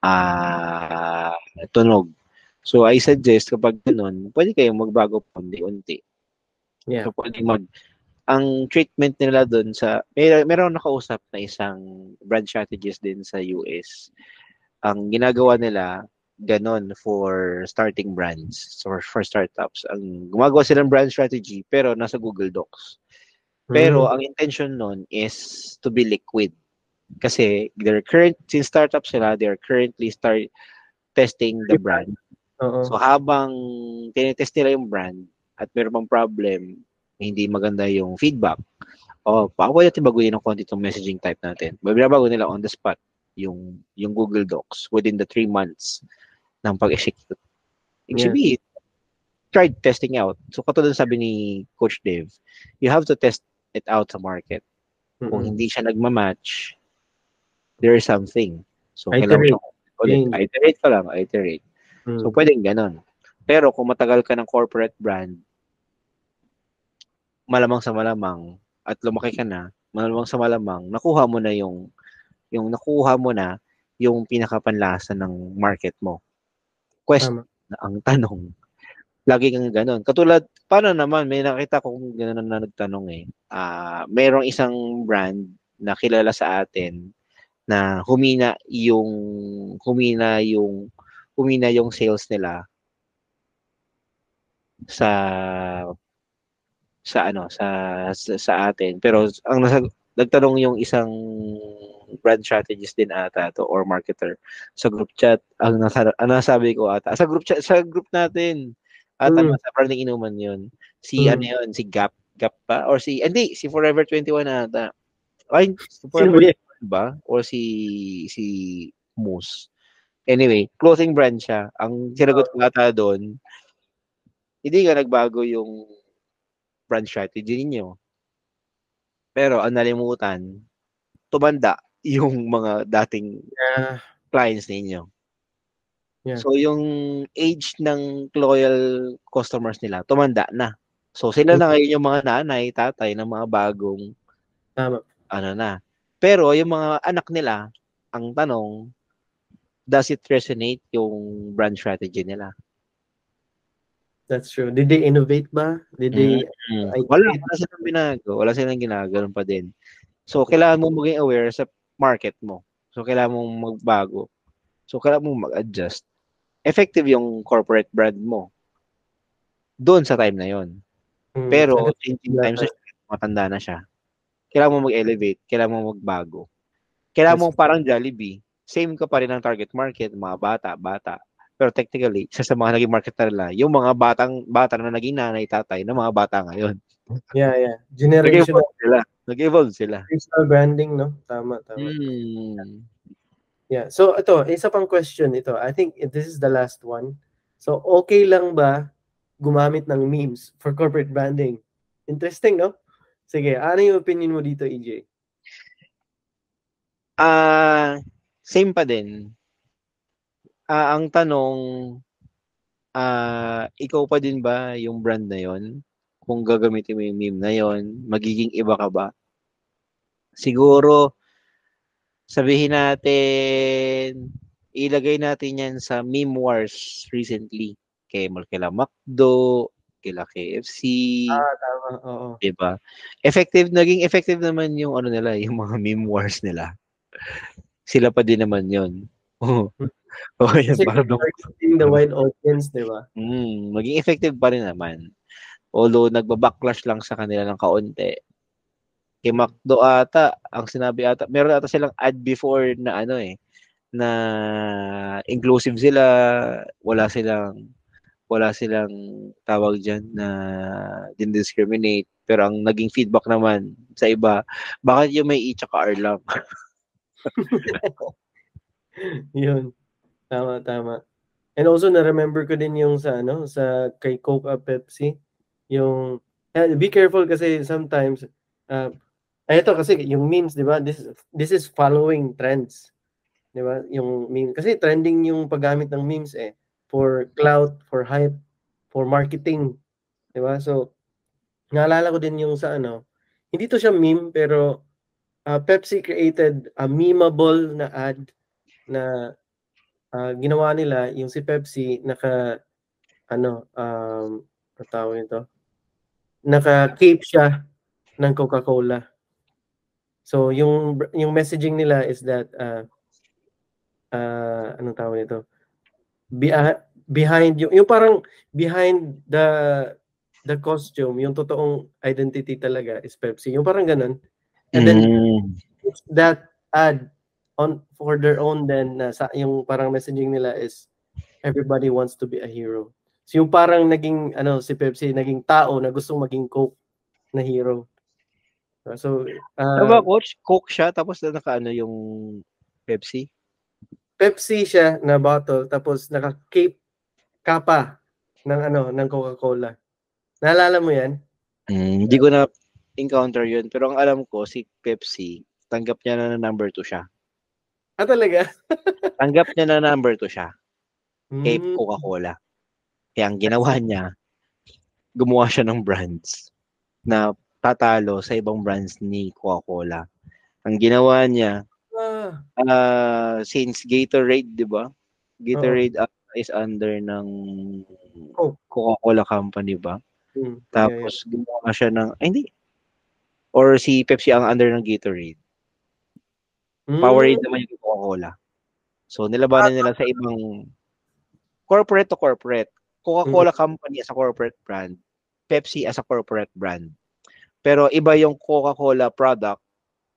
ah 0.00 1.36
tunog. 1.76 2.08
So 2.64 2.88
I 2.88 3.00
suggest 3.00 3.52
kapag 3.52 3.80
ganun, 3.84 4.32
pwede 4.32 4.56
kayong 4.56 4.80
magbago 4.80 5.20
pa 5.20 5.44
unti-unti. 5.44 6.00
Yeah. 6.88 7.04
So 7.08 7.12
pwede 7.16 7.44
mag 7.44 7.64
ang 8.30 8.70
treatment 8.70 9.18
nila 9.18 9.42
doon 9.42 9.74
sa 9.74 10.06
may 10.14 10.30
meron 10.46 10.76
nakausap 10.76 11.18
na 11.34 11.42
isang 11.42 12.12
brand 12.22 12.46
strategist 12.46 13.02
din 13.02 13.26
sa 13.26 13.42
US. 13.42 14.14
Ang 14.86 15.10
ginagawa 15.12 15.58
nila 15.58 16.04
ganon 16.44 16.92
for 16.96 17.62
starting 17.66 18.14
brands 18.14 18.80
or 18.86 19.00
for 19.00 19.22
startups. 19.24 19.84
Ang 19.92 20.32
gumagawa 20.32 20.64
sila 20.64 20.82
ng 20.84 20.92
brand 20.92 21.10
strategy 21.12 21.64
pero 21.68 21.92
nasa 21.94 22.16
Google 22.20 22.48
Docs. 22.50 22.98
Pero 23.70 24.08
Mm, 24.08 24.12
ang 24.12 24.20
intention 24.24 24.70
nun 24.80 24.98
is 25.12 25.76
to 25.84 25.90
be 25.90 26.04
liquid. 26.04 26.50
Kasi 27.22 27.70
they're 27.76 28.02
current 28.02 28.38
since 28.48 28.66
startup 28.66 29.06
sila, 29.06 29.36
they're 29.36 29.58
currently 29.60 30.10
start 30.10 30.46
testing 31.14 31.62
the 31.68 31.78
brand. 31.78 32.14
oo. 32.62 32.82
So 32.86 32.96
habang 32.96 33.52
tinetest 34.14 34.54
nila 34.56 34.74
yung 34.78 34.86
brand 34.90 35.26
at 35.58 35.68
meron 35.74 35.92
pang 35.92 36.08
problem, 36.08 36.82
hindi 37.20 37.46
maganda 37.46 37.84
yung 37.90 38.16
feedback. 38.16 38.58
O, 39.28 39.52
baka 39.52 39.70
pwede 39.74 39.92
natin 39.92 40.06
baguhin 40.08 40.32
ng 40.32 40.42
konti 40.42 40.64
itong 40.64 40.80
messaging 40.80 41.20
type 41.20 41.38
natin. 41.44 41.76
Binabago 41.84 42.26
nila 42.26 42.48
on 42.48 42.64
the 42.64 42.70
spot 42.70 42.96
yung 43.36 43.78
yung 43.94 44.12
Google 44.16 44.44
Docs 44.44 44.90
within 44.90 45.16
the 45.20 45.28
three 45.28 45.46
months 45.46 46.02
ng 46.64 46.76
pag-execute. 46.76 47.38
Ibig 48.10 48.20
Yeah. 48.20 48.26
sabihin, 48.30 48.60
tried 49.50 49.74
testing 49.82 50.14
out. 50.20 50.38
So 50.54 50.62
katulad 50.62 50.94
sabi 50.94 51.18
ni 51.18 51.32
Coach 51.74 51.98
Dave, 52.06 52.30
you 52.78 52.90
have 52.90 53.06
to 53.06 53.18
test 53.18 53.42
it 53.74 53.86
out 53.90 54.10
sa 54.10 54.18
market. 54.18 54.62
Kung 55.20 55.44
Mm-mm. 55.44 55.52
hindi 55.52 55.68
siya 55.68 55.84
nagma-match, 55.84 56.74
there 57.80 57.92
is 57.96 58.08
something. 58.08 58.64
So, 58.96 59.12
Iterate. 59.12 59.52
kailangan 59.52 59.52
mo 59.52 59.58
ulit. 60.00 60.16
Change. 60.28 60.32
Iterate 60.48 60.78
ka 60.80 60.88
lang, 60.88 61.04
iterate. 61.12 61.64
Mm. 62.08 62.20
So, 62.24 62.32
pwedeng 62.32 62.64
ganon. 62.64 62.94
Pero 63.44 63.68
kung 63.68 63.92
matagal 63.92 64.24
ka 64.24 64.32
ng 64.32 64.48
corporate 64.48 64.96
brand, 64.96 65.36
malamang 67.44 67.84
sa 67.84 67.92
malamang, 67.92 68.56
at 68.86 68.96
lumaki 69.04 69.36
ka 69.36 69.44
na, 69.44 69.68
malamang 69.92 70.24
sa 70.24 70.40
malamang, 70.40 70.88
nakuha 70.88 71.28
mo 71.28 71.36
na 71.36 71.52
yung, 71.52 71.92
yung 72.48 72.72
nakuha 72.72 73.20
mo 73.20 73.36
na 73.36 73.60
yung 74.00 74.24
pinakapanlasa 74.24 75.12
ng 75.12 75.58
market 75.60 75.92
mo. 76.00 76.24
Question, 77.10 77.42
Tama. 77.42 77.74
ang 77.82 77.94
tanong, 78.06 78.54
lagi 79.26 79.50
kang 79.50 79.74
ganon. 79.74 80.06
Katulad, 80.06 80.46
paano 80.70 80.94
naman, 80.94 81.26
may 81.26 81.42
nakita 81.42 81.82
kong 81.82 82.14
ganon 82.14 82.46
na 82.46 82.62
nagtanong 82.62 83.06
eh. 83.10 83.24
Ah, 83.50 84.06
mayroong 84.06 84.46
isang 84.46 85.02
brand 85.02 85.50
na 85.82 85.98
kilala 85.98 86.30
sa 86.30 86.62
atin 86.62 87.10
na 87.66 88.02
humina 88.06 88.58
yung 88.66 89.10
humina 89.82 90.42
yung 90.42 90.90
humina 91.38 91.70
yung 91.70 91.94
sales 91.94 92.26
nila 92.26 92.66
sa 94.90 95.10
sa 97.06 97.18
ano 97.30 97.46
sa 97.46 97.66
sa, 98.10 98.34
sa 98.36 98.52
atin 98.74 98.98
pero 98.98 99.30
ang 99.46 99.62
nasa 99.62 99.86
nagtanong 100.18 100.56
yung 100.58 100.76
isang 100.82 101.08
brand 102.18 102.42
strategist 102.42 102.98
din 102.98 103.14
ata 103.14 103.54
to 103.54 103.62
or 103.66 103.86
marketer 103.86 104.34
sa 104.74 104.90
group 104.90 105.10
chat 105.14 105.38
ang 105.62 105.78
nasa 105.78 106.10
ang 106.18 106.30
nasabi 106.34 106.74
ko 106.74 106.90
ata 106.90 107.14
sa 107.14 107.24
group 107.30 107.46
chat 107.46 107.62
sa 107.62 107.80
group 107.86 108.10
natin 108.10 108.74
ata 109.22 109.38
Mm. 109.46 109.54
sa 109.54 109.70
branding 109.78 110.02
inuman 110.02 110.34
yun 110.34 110.60
si 111.04 111.28
Mm. 111.28 111.32
ano 111.38 111.44
yun 111.46 111.68
si 111.70 111.84
Gap 111.86 112.10
Gap 112.40 112.56
pa 112.66 112.88
or 112.90 112.98
si 112.98 113.20
hindi 113.22 113.54
si 113.54 113.68
Forever 113.70 114.02
21 114.02 114.48
ata 114.48 114.90
ay 115.54 115.70
si 115.90 116.06
Forever 116.10 116.40
ba? 116.80 117.12
Or 117.28 117.44
si 117.44 118.24
si 118.32 118.44
Moose. 119.20 119.68
Anyway, 120.24 120.70
clothing 120.80 121.12
brand 121.12 121.36
siya. 121.36 121.68
Ang 121.76 122.16
sinagot 122.16 122.48
ko 122.48 122.56
ata 122.64 122.88
doon, 122.88 123.36
hindi 124.64 124.78
nga 124.84 124.96
nagbago 124.96 125.44
yung 125.44 125.84
brand 126.88 127.04
strategy 127.04 127.60
ninyo. 127.60 127.92
Pero 129.36 129.60
ang 129.60 129.76
nalimutan, 129.76 130.56
tumanda 131.28 131.76
yung 132.02 132.48
mga 132.48 132.88
dating 132.88 133.44
Yeah. 133.50 134.00
clients 134.32 134.66
ninyo. 134.66 135.04
Yeah. 136.22 136.36
So 136.36 136.52
yung 136.52 136.82
age 137.32 137.76
ng 137.80 138.28
loyal 138.36 138.76
customers 139.32 139.80
nila, 139.80 140.04
tumanda 140.04 140.44
na. 140.52 140.76
So 141.16 141.32
sila 141.32 141.56
na 141.56 141.72
ngayon 141.72 141.96
yung 141.96 142.04
mga 142.04 142.20
nanay, 142.24 142.70
tatay 142.70 143.16
ng 143.16 143.26
mga 143.26 143.46
bagong 143.48 144.12
Tama. 144.76 145.00
ano 145.28 145.50
na. 145.56 145.80
Pero 146.20 146.52
yung 146.52 146.70
mga 146.70 147.00
anak 147.02 147.26
nila, 147.32 147.72
ang 148.12 148.36
tanong, 148.36 148.92
does 149.88 150.12
it 150.12 150.20
resonate 150.28 150.84
yung 150.92 151.50
brand 151.56 151.74
strategy 151.74 152.22
nila? 152.22 152.52
That's 154.30 154.52
true. 154.54 154.70
Did 154.70 154.86
they 154.86 155.02
innovate 155.02 155.50
ba? 155.50 155.82
Did 155.98 156.14
they 156.14 156.46
Mm. 156.70 156.94
I- 156.94 157.08
Wala, 157.10 157.34
wala 157.34 157.54
silang 157.58 157.82
binago. 157.82 158.30
Wala 158.38 158.54
silang 158.54 158.78
ginagawa 158.78 159.26
pa 159.26 159.42
din. 159.42 159.74
So, 160.22 160.46
kailangan 160.46 160.78
mo 160.78 160.94
maging 160.94 161.18
aware 161.18 161.50
sa 161.50 161.66
market 162.00 162.34
mo. 162.40 162.64
So, 162.90 163.04
kailangan 163.04 163.36
mong 163.36 163.52
magbago. 163.60 164.32
So, 164.88 164.98
kailangan 164.98 165.24
mong 165.28 165.42
mag-adjust. 165.52 166.02
Effective 166.64 167.06
yung 167.06 167.44
corporate 167.44 167.92
brand 167.92 168.18
mo. 168.18 168.50
Doon 169.76 170.08
sa 170.08 170.16
time 170.16 170.36
na 170.36 170.48
yon. 170.48 170.80
Hmm, 171.36 171.52
Pero, 171.52 171.92
changing 172.02 172.34
wala 172.34 172.44
times, 172.50 172.66
matanda 173.06 173.44
na 173.46 173.60
siya. 173.60 173.84
Kailangan 174.50 174.72
mo 174.74 174.88
mag-elevate. 174.90 175.40
Kailangan 175.46 175.72
mo 175.76 175.94
magbago. 175.94 176.40
Kailangan 177.14 177.38
mo 177.38 177.46
parang 177.54 177.84
Jollibee. 177.84 178.42
Same 178.66 178.94
ka 178.94 179.06
pa 179.06 179.22
rin 179.22 179.30
ang 179.30 179.42
target 179.42 179.70
market, 179.74 180.14
mga 180.14 180.36
bata, 180.38 180.70
bata. 180.78 181.18
Pero 181.58 181.74
technically, 181.74 182.24
isa 182.30 182.40
sa 182.40 182.56
mga 182.56 182.78
naging 182.78 182.88
market 182.88 183.14
na 183.18 183.26
nila, 183.28 183.46
yung 183.52 183.68
mga 183.68 183.92
batang 183.92 184.46
bata 184.48 184.80
na 184.80 184.94
naging 184.94 185.18
nanay, 185.18 185.44
tatay 185.44 185.84
ng 185.84 185.92
mga 185.92 186.12
bata 186.14 186.36
ngayon. 186.48 186.78
yeah, 187.36 187.52
yeah. 187.52 187.76
Generational 187.92 188.64
sila. 188.78 189.04
Nag-evolve 189.30 189.70
sila. 189.70 190.02
personal 190.10 190.44
branding, 190.50 190.98
no? 190.98 191.14
Tama, 191.30 191.62
tama. 191.62 191.86
Hmm. 191.86 192.82
Yeah. 193.70 193.86
So 193.86 194.18
ito, 194.18 194.42
isa 194.50 194.66
pang 194.66 194.90
question 194.90 195.30
ito. 195.38 195.54
I 195.54 195.70
think 195.70 195.94
this 196.10 196.26
is 196.26 196.42
the 196.42 196.50
last 196.50 196.82
one. 196.82 197.14
So 197.62 197.78
okay 198.02 198.26
lang 198.26 198.58
ba 198.58 198.90
gumamit 199.38 199.86
ng 199.86 200.02
memes 200.10 200.50
for 200.58 200.74
corporate 200.74 201.14
branding? 201.14 201.62
Interesting, 202.10 202.58
no? 202.58 202.74
Sige, 203.30 203.54
ano 203.54 203.78
yung 203.78 204.02
opinion 204.02 204.34
mo 204.34 204.42
dito, 204.42 204.66
EJ? 204.66 205.06
Ah, 207.14 208.02
same 208.42 208.74
pa 208.74 208.82
din. 208.82 209.30
Ah, 210.66 210.98
ang 210.98 211.06
tanong, 211.06 211.58
ah, 212.90 213.70
ikaw 213.78 214.02
pa 214.10 214.18
din 214.18 214.42
ba 214.42 214.74
yung 214.74 214.98
brand 214.98 215.30
na 215.30 215.38
yon? 215.38 215.78
Kung 216.26 216.42
gagamitin 216.42 216.98
mo 216.98 217.02
yung 217.06 217.18
meme 217.22 217.38
na 217.38 217.52
yon, 217.54 218.02
magiging 218.10 218.50
iba 218.50 218.74
ka 218.74 218.90
ba? 218.90 219.06
Siguro, 220.40 221.12
sabihin 222.24 222.72
natin, 222.72 224.32
ilagay 224.72 225.20
natin 225.20 225.60
yan 225.60 225.74
sa 225.76 226.00
meme 226.00 226.32
wars 226.32 227.04
recently. 227.12 227.76
Kay 228.08 228.32
kila 228.48 228.72
McDo, 228.72 229.68
kila 230.00 230.24
KFC, 230.32 230.80
Ah, 231.28 231.52
tama. 231.60 231.88
Oo. 232.08 232.28
'di 232.40 232.50
ba? 232.56 232.80
Effective 233.22 233.68
naging 233.70 234.00
effective 234.02 234.40
naman 234.40 234.72
yung 234.80 234.96
ano 234.96 235.12
nila, 235.12 235.36
yung 235.36 235.60
mga 235.60 235.76
meme 235.76 236.08
wars 236.08 236.40
nila. 236.40 236.72
Sila 237.84 238.08
pa 238.12 238.24
din 238.24 238.40
naman 238.44 238.68
'yon. 238.72 238.92
Oo. 239.44 239.72
Oh, 240.42 240.54
yan 240.58 240.74
Kasi 240.74 240.84
para 240.84 241.06
dong, 241.06 241.20
targeting 241.22 241.78
the 241.78 241.86
wide 241.86 242.10
audience, 242.16 242.66
di 242.74 242.82
ba? 242.82 243.06
mm, 243.14 243.70
maging 243.76 243.96
effective 244.00 244.34
pa 244.34 244.50
rin 244.50 244.66
naman. 244.66 245.12
Although 245.70 246.10
nagba-backlash 246.10 246.82
lang 246.88 246.98
sa 247.04 247.14
kanila 247.18 247.46
ng 247.46 247.60
kaunti. 247.60 248.16
Kay 249.20 249.36
McDo 249.36 249.84
ata, 249.84 250.32
ang 250.48 250.64
sinabi 250.64 251.04
ata, 251.04 251.28
meron 251.28 251.52
ata 251.52 251.68
silang 251.68 251.92
ad 252.00 252.16
before 252.24 252.72
na 252.80 253.04
ano 253.04 253.20
eh, 253.20 253.36
na 253.92 254.08
inclusive 255.28 255.76
sila, 255.76 256.00
wala 256.80 257.04
silang 257.12 257.68
wala 258.30 258.54
silang 258.54 258.94
tawag 259.42 259.82
diyan 259.82 260.14
na 260.14 260.28
din-discriminate. 261.18 262.06
Pero 262.30 262.46
ang 262.46 262.62
naging 262.62 262.94
feedback 262.94 263.26
naman 263.26 263.74
sa 263.98 264.06
iba, 264.06 264.46
bakit 264.86 265.18
yung 265.18 265.26
may 265.26 265.42
E 265.42 265.50
tsaka 265.50 265.90
R 265.90 265.98
lang? 265.98 266.22
Yun. 269.34 269.74
Tama, 270.30 270.62
tama. 270.62 271.02
And 271.58 271.66
also 271.66 271.90
na-remember 271.90 272.46
ko 272.46 272.54
din 272.54 272.78
yung 272.78 273.02
sa 273.02 273.18
ano, 273.18 273.50
sa 273.50 273.90
kay 273.98 274.22
Coke 274.22 274.46
at 274.46 274.62
Pepsi, 274.62 275.18
yung 275.66 276.22
eh, 276.54 276.78
be 276.78 276.86
careful 276.86 277.26
kasi 277.26 277.66
sometimes 277.66 278.22
uh, 278.70 278.94
ito 279.58 279.72
kasi 279.74 279.98
yung 280.06 280.30
memes, 280.30 280.54
'di 280.54 280.66
ba? 280.66 280.78
This 280.78 281.06
this 281.34 281.50
is 281.50 281.66
following 281.66 282.36
trends. 282.38 282.92
'Di 283.54 283.62
ba? 283.64 283.82
Yung 283.90 284.30
meme 284.30 284.54
kasi 284.54 284.78
trending 284.78 285.26
yung 285.26 285.50
paggamit 285.50 285.90
ng 285.90 286.02
memes 286.04 286.34
eh 286.38 286.54
for 286.90 287.30
clout, 287.38 287.78
for 287.90 288.06
hype, 288.06 288.34
for 288.92 289.06
marketing. 289.06 289.74
'Di 290.34 290.40
ba? 290.42 290.58
So 290.62 290.94
naalala 291.74 292.10
ko 292.14 292.18
din 292.22 292.38
yung 292.42 292.58
sa 292.58 292.78
ano, 292.78 293.06
hindi 293.54 293.66
to 293.70 293.78
siya 293.78 293.94
meme 293.94 294.30
pero 294.34 294.82
uh, 295.46 295.60
Pepsi 295.62 296.02
created 296.04 296.70
a 296.78 296.86
memeable 296.90 297.74
na 297.74 297.88
ad 297.94 298.20
na 298.90 299.34
ah, 300.14 300.32
ginawa 300.38 300.74
nila 300.74 301.10
yung 301.14 301.30
si 301.30 301.40
Pepsi 301.42 302.02
naka 302.02 302.58
ano 303.30 303.70
um 303.78 304.42
tawag 304.90 305.22
nito 305.22 305.46
naka-cape 306.44 307.20
siya 307.20 307.64
ng 308.16 308.32
Coca-Cola. 308.32 309.09
So 310.30 310.54
yung 310.54 311.02
yung 311.10 311.34
messaging 311.34 311.74
nila 311.74 312.06
is 312.06 312.22
that 312.22 312.46
uh, 312.54 312.86
uh 314.14 314.78
anong 314.78 314.94
tawag 314.94 315.26
nito? 315.26 315.42
Be, 316.30 316.54
behind 317.10 317.58
yung 317.58 317.74
yung 317.74 317.88
parang 317.90 318.22
behind 318.54 319.18
the 319.26 319.46
the 320.46 320.54
costume, 320.54 321.18
yung 321.18 321.34
totoong 321.34 321.90
identity 322.06 322.54
talaga 322.54 323.02
is 323.02 323.18
Pepsi. 323.18 323.50
Yung 323.58 323.66
parang 323.66 323.90
ganun. 323.90 324.22
And 324.70 324.86
then 324.86 325.02
Mm. 325.02 325.58
that 326.14 326.46
ad 326.70 327.10
on 327.58 327.82
for 327.98 328.14
their 328.14 328.38
own 328.38 328.70
then 328.70 329.02
na 329.02 329.10
sa 329.10 329.26
yung 329.34 329.66
parang 329.66 329.90
messaging 329.90 330.30
nila 330.30 330.54
is 330.54 330.86
everybody 331.42 331.90
wants 331.90 332.14
to 332.14 332.30
be 332.30 332.38
a 332.38 332.46
hero. 332.46 332.94
So 333.26 333.42
yung 333.42 333.50
parang 333.50 333.90
naging 333.90 334.38
ano 334.38 334.62
si 334.62 334.78
Pepsi 334.78 335.10
naging 335.10 335.42
tao 335.42 335.82
na 335.82 335.90
gustong 335.90 336.22
maging 336.22 336.46
Coke 336.46 336.78
na 337.34 337.42
hero. 337.42 337.90
So 338.96 339.28
Ano 339.60 339.84
uh, 339.84 339.88
ba, 339.88 339.98
coach? 340.00 340.40
Coke 340.40 340.72
siya, 340.72 340.88
tapos 340.90 341.20
na 341.20 341.36
naka 341.36 341.60
ano 341.60 341.68
yung 341.68 341.94
Pepsi? 342.88 343.28
Pepsi 344.16 344.64
siya 344.64 345.00
na 345.04 345.20
bottle 345.20 345.68
tapos 345.68 346.08
naka-cape 346.08 346.80
kapa 347.44 348.00
ng 348.44 348.60
ano 348.72 348.80
ng 348.92 349.08
Coca-Cola. 349.08 349.76
Naalala 350.40 350.80
mo 350.80 350.92
'yan? 350.92 351.20
Mm, 351.68 352.08
hindi 352.08 352.16
ko 352.16 352.32
na 352.32 352.48
encounter 352.96 353.44
yun. 353.44 353.68
Pero 353.68 353.92
ang 353.92 353.96
alam 354.00 354.24
ko, 354.28 354.44
si 354.48 354.64
Pepsi, 354.80 355.44
tanggap 355.68 356.00
niya 356.04 356.16
na 356.16 356.26
na 356.34 356.38
number 356.40 356.72
2 356.72 356.84
siya. 356.84 357.04
Ah 358.00 358.08
talaga? 358.08 358.48
Tanggap 359.20 359.52
niya 359.52 359.68
na 359.68 359.84
number 359.84 360.16
2 360.16 360.28
siya. 360.28 360.48
Kay 361.44 361.60
Mm, 361.60 361.76
Coca-Cola. 361.76 362.34
Kaya 363.14 363.26
ang 363.28 363.38
ginawa 363.38 363.76
niya, 363.78 364.10
gumawa 365.14 365.46
siya 365.46 365.68
ng 365.68 365.84
brands 365.84 366.48
na 367.04 367.34
tatalo 367.60 368.24
sa 368.24 368.36
ibang 368.36 368.64
brands 368.64 368.98
ni 369.04 369.30
Coca-Cola. 369.36 370.08
Ang 370.64 370.76
ginawa 370.80 371.28
niya, 371.28 371.64
ah, 372.64 373.40
since 373.44 373.84
Gatorade, 373.84 374.48
di 374.56 374.64
ba? 374.64 374.88
Gatorade 375.40 375.96
ah, 376.00 376.08
is 376.36 376.52
under 376.52 377.00
ng 377.00 377.26
Coke. 378.32 378.56
Coca-Cola 378.68 379.24
company 379.28 379.76
ba? 379.76 380.00
mm, 380.36 380.40
yeah, 380.40 380.48
yeah. 380.48 380.60
Tapos 380.72 381.12
gumawa 381.28 381.68
siya 381.72 381.88
ng, 381.92 382.10
ay 382.20 382.26
hindi. 382.32 382.44
Or 383.50 383.76
si 383.82 384.06
Pepsi 384.06 384.30
ang 384.30 384.46
under 384.46 384.70
ng 384.72 384.84
Gatorade. 384.86 385.40
Mm, 386.86 387.02
Powerade 387.02 387.42
naman 387.44 387.66
yung 387.66 387.80
Coca-Cola. 387.82 388.30
So 389.10 389.26
nilabanan 389.26 389.74
nila 389.74 389.92
sa 389.92 390.06
ibang 390.06 390.70
corporate 391.66 392.08
to 392.08 392.18
corporate. 392.18 392.70
Coca-Cola 393.02 393.50
company 393.50 393.98
as 393.98 394.10
a 394.12 394.14
corporate 394.14 394.54
brand. 394.62 394.94
Pepsi 395.50 395.82
as 395.82 395.98
a 395.98 396.06
corporate 396.06 396.52
brand. 396.54 396.94
Pero 397.60 397.92
iba 397.92 398.16
yung 398.16 398.36
Coca-Cola 398.40 399.12
product 399.12 399.60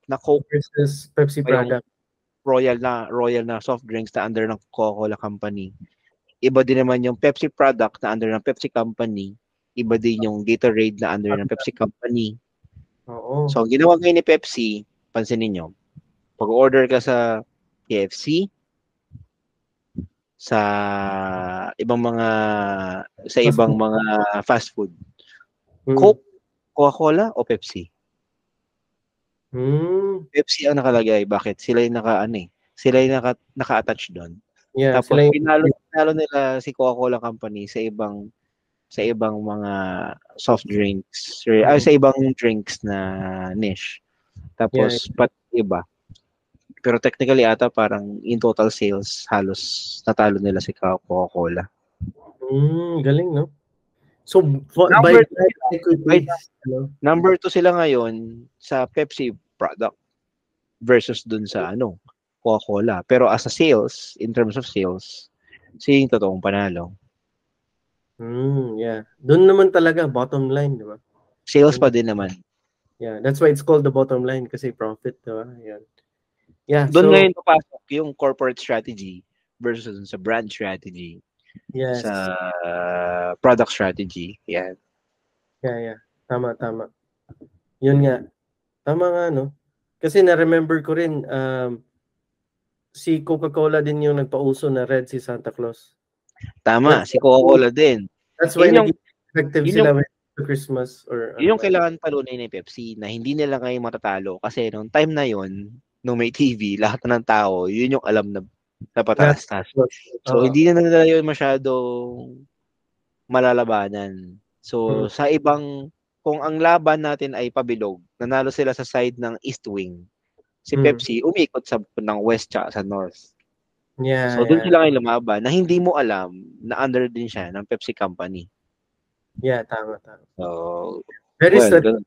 na 0.08 0.16
Coke 0.20 0.48
versus 0.52 1.12
Pepsi 1.16 1.44
product. 1.44 1.84
Royal 2.44 2.76
na 2.76 3.08
Royal 3.08 3.48
na 3.48 3.64
soft 3.64 3.88
drinks 3.88 4.12
na 4.16 4.28
under 4.28 4.48
ng 4.48 4.60
Coca-Cola 4.72 5.16
company. 5.16 5.72
Iba 6.44 6.64
din 6.68 6.84
naman 6.84 7.04
yung 7.08 7.16
Pepsi 7.16 7.48
product 7.48 8.04
na 8.04 8.12
under 8.12 8.32
ng 8.32 8.44
Pepsi 8.44 8.68
company. 8.68 9.36
Iba 9.80 9.96
din 9.96 10.28
yung 10.28 10.44
Gatorade 10.44 11.00
na 11.00 11.16
under 11.16 11.36
ng 11.40 11.48
Pepsi 11.48 11.72
company. 11.72 12.36
Oo. 13.08 13.48
So, 13.48 13.64
ang 13.64 13.72
ginawa 13.72 13.96
ngayon 14.00 14.20
ni 14.20 14.26
Pepsi, 14.28 14.84
pansinin 15.16 15.56
nyo, 15.56 15.68
pag-order 16.40 16.88
ka 16.88 17.00
sa 17.00 17.44
KFC, 17.88 18.48
sa 20.40 20.60
ibang 21.80 22.04
mga 22.04 22.28
sa 23.32 23.40
ibang 23.40 23.80
mga 23.80 24.04
fast 24.44 24.76
food, 24.76 24.92
Mm. 25.84 26.00
Coke, 26.00 26.24
Coca-Cola 26.74 27.32
o 27.38 27.46
Pepsi? 27.46 27.88
Mm. 29.54 30.28
Pepsi 30.34 30.66
ang 30.66 30.82
nakalagay. 30.82 31.24
Bakit? 31.30 31.62
Sila 31.62 31.86
yung 31.86 31.96
naka 32.02 32.26
ano 32.26 32.42
eh. 32.44 32.48
Sila 32.74 32.98
yung 33.06 33.14
naka, 33.22 33.38
naka-attach 33.54 34.10
doon. 34.10 34.34
Yeah, 34.74 34.98
Tapos 34.98 35.14
sila 35.14 35.30
yung- 35.30 35.38
pinalo, 35.38 35.66
pinalo 35.70 36.12
nila 36.18 36.58
si 36.58 36.74
Coca-Cola 36.74 37.22
Company 37.22 37.70
sa 37.70 37.80
ibang 37.80 38.34
sa 38.94 39.02
ibang 39.02 39.42
mga 39.42 39.74
soft 40.38 40.70
drinks 40.70 41.42
or 41.50 41.66
ah, 41.66 41.82
sa 41.82 41.90
ibang 41.90 42.14
drinks 42.38 42.86
na 42.86 43.50
niche. 43.58 44.06
Tapos 44.54 45.10
pat 45.18 45.34
iba. 45.50 45.82
Pero 46.86 47.02
technically 47.02 47.42
ata 47.42 47.74
parang 47.74 48.22
in 48.22 48.38
total 48.38 48.70
sales, 48.70 49.26
halos 49.34 49.98
natalo 50.06 50.38
nila 50.38 50.62
si 50.62 50.78
Coca-Cola. 50.78 51.66
Mm, 52.54 53.02
galing, 53.02 53.30
no? 53.34 53.50
So, 54.24 54.40
for, 54.72 54.88
by 55.04 55.20
Number- 55.20 55.28
that 55.28 55.54
equity, 55.76 56.28
ano? 56.68 56.88
Number 57.04 57.36
two 57.36 57.52
sila 57.52 57.76
ngayon 57.76 58.48
sa 58.56 58.88
Pepsi 58.88 59.36
product 59.60 60.00
versus 60.80 61.24
dun 61.28 61.44
sa 61.44 61.76
ano, 61.76 62.00
Coca-Cola. 62.44 63.04
Pero 63.08 63.28
as 63.28 63.48
a 63.48 63.52
sales, 63.52 64.16
in 64.20 64.32
terms 64.32 64.56
of 64.56 64.68
sales, 64.68 65.28
siya 65.80 66.04
yung 66.04 66.12
totoong 66.12 66.44
panalo. 66.44 66.96
Mm, 68.20 68.80
yeah. 68.80 69.00
Doon 69.20 69.44
naman 69.44 69.76
talaga, 69.76 70.08
bottom 70.08 70.48
line, 70.48 70.80
di 70.80 70.86
ba? 70.88 70.96
Sales 71.44 71.76
pa 71.76 71.92
din 71.92 72.08
naman. 72.08 72.32
Yeah, 73.02 73.20
that's 73.20 73.44
why 73.44 73.52
it's 73.52 73.66
called 73.66 73.84
the 73.84 73.92
bottom 73.92 74.24
line 74.24 74.48
kasi 74.48 74.72
profit, 74.72 75.20
di 75.24 75.32
ba? 75.32 75.44
Yan. 75.60 75.84
Yeah, 76.64 76.88
Doon 76.88 77.08
so, 77.08 77.12
ngayon 77.12 77.34
papasok 77.36 77.84
yung 77.92 78.10
corporate 78.16 78.60
strategy 78.60 79.28
versus 79.60 80.00
dun 80.00 80.08
sa 80.08 80.16
brand 80.16 80.48
strategy, 80.48 81.20
yes. 81.74 82.04
sa 82.04 82.14
product 83.40 83.72
strategy. 83.72 84.40
Yan. 84.48 84.76
Yeah, 85.64 85.80
yeah. 85.80 86.00
Tama, 86.28 86.56
tama. 86.60 86.92
Yun 87.80 88.04
nga. 88.04 88.24
Tama 88.84 89.06
nga, 89.12 89.26
no? 89.32 89.56
Kasi 90.00 90.20
na-remember 90.20 90.84
ko 90.84 90.96
rin, 91.00 91.24
um, 91.28 91.80
si 92.94 93.24
Coca-Cola 93.24 93.82
din 93.82 94.06
yung 94.06 94.20
nagpauso 94.22 94.70
na 94.70 94.86
red 94.86 95.10
si 95.10 95.18
Santa 95.18 95.50
Claus. 95.50 95.96
Tama, 96.62 97.08
si 97.08 97.18
Coca-Cola 97.18 97.74
din. 97.74 98.06
That's 98.38 98.54
why 98.60 98.70
Yun 98.70 98.86
yung- 98.86 99.00
effective 99.34 99.66
yun 99.66 99.76
sila 99.82 99.92
with 99.98 100.10
Christmas 100.46 101.08
or 101.10 101.34
Yun 101.42 101.58
yung 101.58 101.64
kailangan 101.64 101.98
talunin 101.98 102.38
ni 102.38 102.48
Pepsi 102.50 102.94
na 103.02 103.10
hindi 103.10 103.34
nila 103.34 103.58
ngayon 103.58 103.82
matatalo 103.82 104.38
kasi 104.38 104.70
nung 104.70 104.94
time 104.94 105.10
na 105.10 105.26
yon 105.26 105.74
nung 106.06 106.20
may 106.20 106.30
TV, 106.30 106.76
lahat 106.84 107.02
ng 107.02 107.24
tao, 107.26 107.66
yun 107.66 107.98
yung 107.98 108.06
alam 108.06 108.30
na 108.30 108.42
napataas-taas. 108.92 109.72
So, 110.28 110.40
Oo. 110.40 110.44
hindi 110.44 110.68
na 110.68 110.84
nila 110.84 111.08
yun 111.08 111.24
masyadong 111.24 112.36
malalabanan. 113.26 114.36
So, 114.60 115.08
Hmm. 115.08 115.10
sa 115.10 115.32
ibang, 115.32 115.90
kung 116.24 116.40
ang 116.40 116.60
laban 116.60 117.04
natin 117.04 117.36
ay 117.36 117.52
pabilog, 117.52 118.00
nanalo 118.16 118.52
sila 118.52 118.72
sa 118.72 118.88
side 118.88 119.20
ng 119.20 119.36
East 119.44 119.64
Wing. 119.68 120.04
Si 120.64 120.76
Hmm. 120.76 120.84
Pepsi, 120.84 121.20
umikot 121.20 121.68
sa 121.68 121.80
ng 121.80 122.20
West 122.24 122.52
tsaka 122.52 122.72
sa 122.72 122.84
North. 122.84 123.36
Yeah, 124.00 124.34
So, 124.34 124.48
doon 124.48 124.64
yeah. 124.64 124.66
sila 124.66 124.78
ngayon 124.82 124.98
lumaban 125.04 125.40
na 125.46 125.52
hindi 125.54 125.78
mo 125.78 125.94
alam 125.94 126.34
na 126.64 126.80
under 126.82 127.06
din 127.06 127.30
siya 127.30 127.54
ng 127.54 127.68
Pepsi 127.68 127.94
Company. 127.94 128.50
Yeah, 129.44 129.62
tama, 129.68 130.00
tama. 130.02 130.24
So, 130.40 131.04
Very 131.38 131.60
well, 131.60 131.68
strategic. 131.70 132.06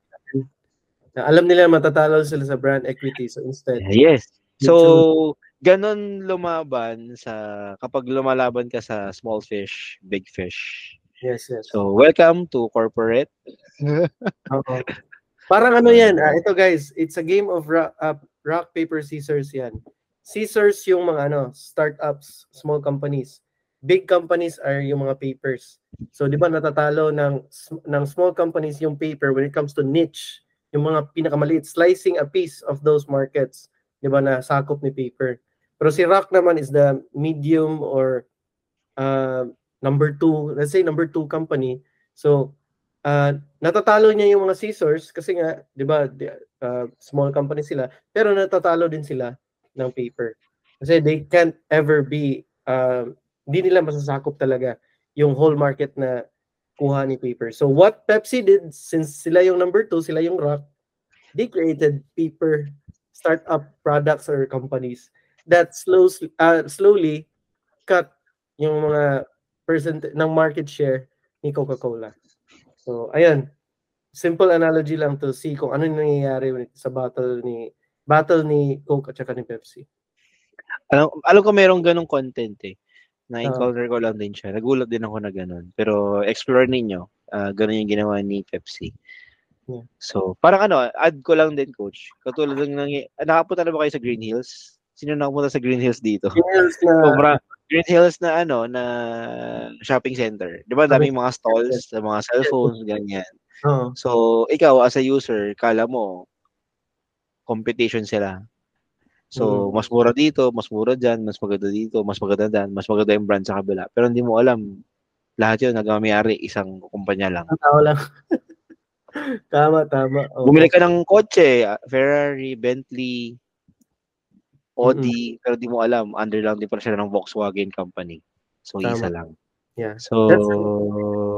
Na 1.15 1.25
alam 1.25 1.47
nila 1.47 1.65
matatalo 1.65 2.21
sila 2.21 2.45
sa 2.45 2.57
brand 2.59 2.85
equity. 2.85 3.25
So 3.25 3.41
instead, 3.41 3.81
Yes. 3.89 4.27
So, 4.61 5.37
ganun 5.63 6.25
lumaban 6.25 7.17
sa 7.17 7.73
kapag 7.81 8.05
lumalaban 8.05 8.69
ka 8.69 8.81
sa 8.81 9.09
small 9.09 9.41
fish, 9.41 9.97
big 10.05 10.29
fish. 10.29 10.93
yes, 11.25 11.49
yes. 11.49 11.65
So, 11.73 11.91
welcome 11.93 12.45
to 12.53 12.69
corporate. 12.69 13.29
Parang 15.47 15.79
ano 15.79 15.89
yan, 15.95 16.19
ah, 16.19 16.35
ito 16.35 16.51
guys, 16.51 16.91
it's 16.99 17.15
a 17.15 17.23
game 17.23 17.47
of 17.47 17.71
rock, 17.71 17.95
uh, 18.03 18.19
rock 18.43 18.75
paper, 18.75 18.99
scissors 18.99 19.55
yan. 19.55 19.79
Scissors 20.19 20.83
yung 20.91 21.07
mga 21.07 21.31
ano, 21.31 21.55
startups, 21.55 22.51
small 22.51 22.83
companies. 22.83 23.39
Big 23.79 24.11
companies 24.11 24.59
are 24.59 24.83
yung 24.83 25.07
mga 25.07 25.15
papers. 25.15 25.79
So, 26.11 26.27
di 26.27 26.35
ba 26.35 26.51
natatalo 26.51 27.15
ng, 27.15 27.47
ng 27.87 28.03
small 28.03 28.35
companies 28.35 28.83
yung 28.83 28.99
paper 28.99 29.31
when 29.31 29.47
it 29.47 29.55
comes 29.55 29.71
to 29.79 29.87
niche, 29.87 30.43
yung 30.75 30.83
mga 30.83 31.15
pinakamaliit, 31.15 31.63
slicing 31.63 32.19
a 32.19 32.27
piece 32.27 32.59
of 32.67 32.83
those 32.83 33.07
markets, 33.07 33.71
di 34.03 34.11
ba, 34.11 34.19
na 34.19 34.43
sakop 34.43 34.83
ni 34.83 34.91
paper. 34.91 35.39
Pero 35.77 35.89
si 35.93 36.01
rock 36.03 36.33
naman 36.33 36.57
is 36.57 36.73
the 36.73 37.01
medium 37.13 37.85
or 37.85 38.25
uh, 38.97 39.45
number 39.81 40.13
two, 40.17 40.57
let's 40.57 40.73
say 40.73 40.81
number 40.81 41.05
two 41.05 41.29
company. 41.29 41.81
So, 42.17 42.57
uh, 43.05 43.37
natatalo 43.61 44.09
niya 44.09 44.33
yung 44.33 44.49
mga 44.49 44.57
scissors 44.57 45.13
kasi 45.13 45.37
nga, 45.37 45.61
'di 45.77 45.85
ba, 45.85 46.09
di- 46.09 46.33
uh, 46.65 46.89
small 46.97 47.29
company 47.29 47.61
sila, 47.61 47.87
pero 48.09 48.33
natatalo 48.33 48.89
din 48.89 49.05
sila 49.05 49.37
ng 49.77 49.93
paper. 49.93 50.33
Kasi 50.81 50.97
they 51.01 51.25
can't 51.29 51.53
ever 51.69 52.01
be 52.01 52.41
uh, 52.65 53.05
hindi 53.45 53.69
nila 53.69 53.85
masasakop 53.85 54.37
talaga 54.41 54.81
yung 55.13 55.37
whole 55.37 55.57
market 55.57 55.93
na 55.97 56.25
kuha 56.77 57.05
ni 57.05 57.17
paper. 57.17 57.49
So 57.49 57.65
what 57.69 58.05
Pepsi 58.05 58.45
did 58.45 58.69
since 58.73 59.17
sila 59.17 59.41
yung 59.41 59.57
number 59.57 59.85
two, 59.85 60.01
sila 60.01 60.21
yung 60.21 60.37
rock, 60.37 60.61
they 61.33 61.49
created 61.49 62.05
paper 62.13 62.69
startup 63.13 63.73
products 63.81 64.29
or 64.29 64.45
companies 64.45 65.09
that 65.47 65.73
slows 65.73 66.19
uh, 66.37 66.67
slowly 66.67 67.25
cut 67.87 68.11
yung 68.59 68.91
mga 68.91 69.23
percent 69.63 70.03
ng 70.11 70.31
market 70.31 70.67
share 70.67 71.07
ni 71.43 71.51
Coca-Cola. 71.51 72.11
So, 72.79 73.11
ayun. 73.11 73.51
Simple 74.15 74.49
analogy 74.55 74.97
lang 74.97 75.19
to 75.21 75.29
see 75.35 75.53
kung 75.53 75.75
ano 75.75 75.85
nangyayari 75.85 76.71
sa 76.73 76.89
battle 76.89 77.43
ni 77.45 77.69
battle 78.07 78.47
ni 78.47 78.81
Coke 78.81 79.11
at 79.11 79.19
saka 79.19 79.35
ni 79.35 79.43
Pepsi. 79.43 79.83
Alam, 80.89 81.11
alam 81.27 81.41
ko 81.43 81.51
merong 81.51 81.83
ganong 81.83 82.09
content 82.09 82.55
eh. 82.63 82.73
Ah. 82.73 83.43
Na-encounter 83.43 83.85
ko 83.91 83.99
lang 83.99 84.15
din 84.15 84.31
siya. 84.31 84.55
Nagulat 84.55 84.87
din 84.87 85.03
ako 85.03 85.19
na 85.19 85.29
ganon. 85.35 85.67
Pero 85.75 86.23
explore 86.23 86.65
ninyo. 86.65 87.03
Uh, 87.27 87.51
ganon 87.51 87.83
yung 87.83 87.91
ginawa 87.91 88.23
ni 88.23 88.41
Pepsi. 88.47 88.95
Yeah. 89.67 89.83
So, 89.99 90.39
parang 90.39 90.71
ano, 90.71 90.87
add 90.95 91.19
ko 91.27 91.35
lang 91.35 91.59
din, 91.59 91.75
coach. 91.75 92.07
Katulad 92.23 92.55
ng 92.55 93.03
ah, 93.19 93.27
nakapunta 93.27 93.67
na 93.67 93.75
ba 93.75 93.83
kayo 93.83 93.91
sa 93.91 94.01
Green 94.01 94.23
Hills? 94.23 94.76
Sino 94.97 95.13
nakapunta 95.13 95.53
sa 95.53 95.61
Green 95.61 95.77
Hills 95.77 96.01
dito? 96.01 96.33
Yes, 96.33 96.73
na, 96.81 96.93
Sobra. 97.05 97.31
Green 97.69 97.85
Hills 97.85 98.17
na 98.17 98.41
ano, 98.41 98.65
na 98.65 98.83
shopping 99.85 100.17
center. 100.17 100.65
Di 100.65 100.73
ba 100.73 100.89
daming 100.89 101.13
mga 101.13 101.37
stalls, 101.37 101.93
mga 101.93 102.19
cellphones, 102.25 102.81
ganyan. 102.81 103.27
So, 103.93 104.43
ikaw 104.49 104.81
as 104.81 104.97
a 104.97 105.03
user, 105.05 105.53
kala 105.53 105.85
mo, 105.85 106.25
competition 107.45 108.09
sila. 108.09 108.41
So, 109.29 109.69
Mm. 109.69 109.75
mas 109.75 109.87
mura 109.91 110.11
dito, 110.15 110.49
mas 110.49 110.71
mura 110.73 110.95
dyan, 110.97 111.21
mas 111.21 111.37
maganda 111.37 111.69
dito, 111.69 112.01
mas 112.01 112.17
maganda 112.17 112.47
dyan, 112.49 112.69
mas 112.73 112.87
maganda 112.89 113.13
yung 113.13 113.27
brand 113.27 113.45
sa 113.45 113.59
kabila. 113.61 113.85
Pero 113.93 114.07
hindi 114.09 114.23
mo 114.23 114.39
alam, 114.41 114.81
lahat 115.37 115.67
yun 115.67 115.75
nagamayari 115.77 116.39
isang 116.41 116.81
kumpanya 116.89 117.29
lang. 117.29 117.45
Ang 117.51 117.61
tao 117.61 117.77
lang. 117.83 117.99
tama, 119.53 119.83
tama. 119.91 120.31
Oo. 120.33 120.47
Bumili 120.47 120.71
ka 120.71 120.79
ng 120.79 121.03
kotse, 121.03 121.67
Ferrari, 121.91 122.55
Bentley, 122.55 123.35
Audi, 124.77 125.41
pero 125.41 125.57
di 125.57 125.67
mo 125.67 125.81
alam, 125.81 126.13
under 126.13 126.39
lang 126.45 126.61
din 126.61 126.69
pala 126.69 126.79
siya 126.79 126.95
ng 126.95 127.09
Volkswagen 127.09 127.73
company. 127.73 128.21
So, 128.61 128.77
Tama. 128.77 128.93
isa 128.93 129.09
lang. 129.09 129.33
Yeah. 129.77 129.97
So, 129.97 130.29
That's 130.29 130.49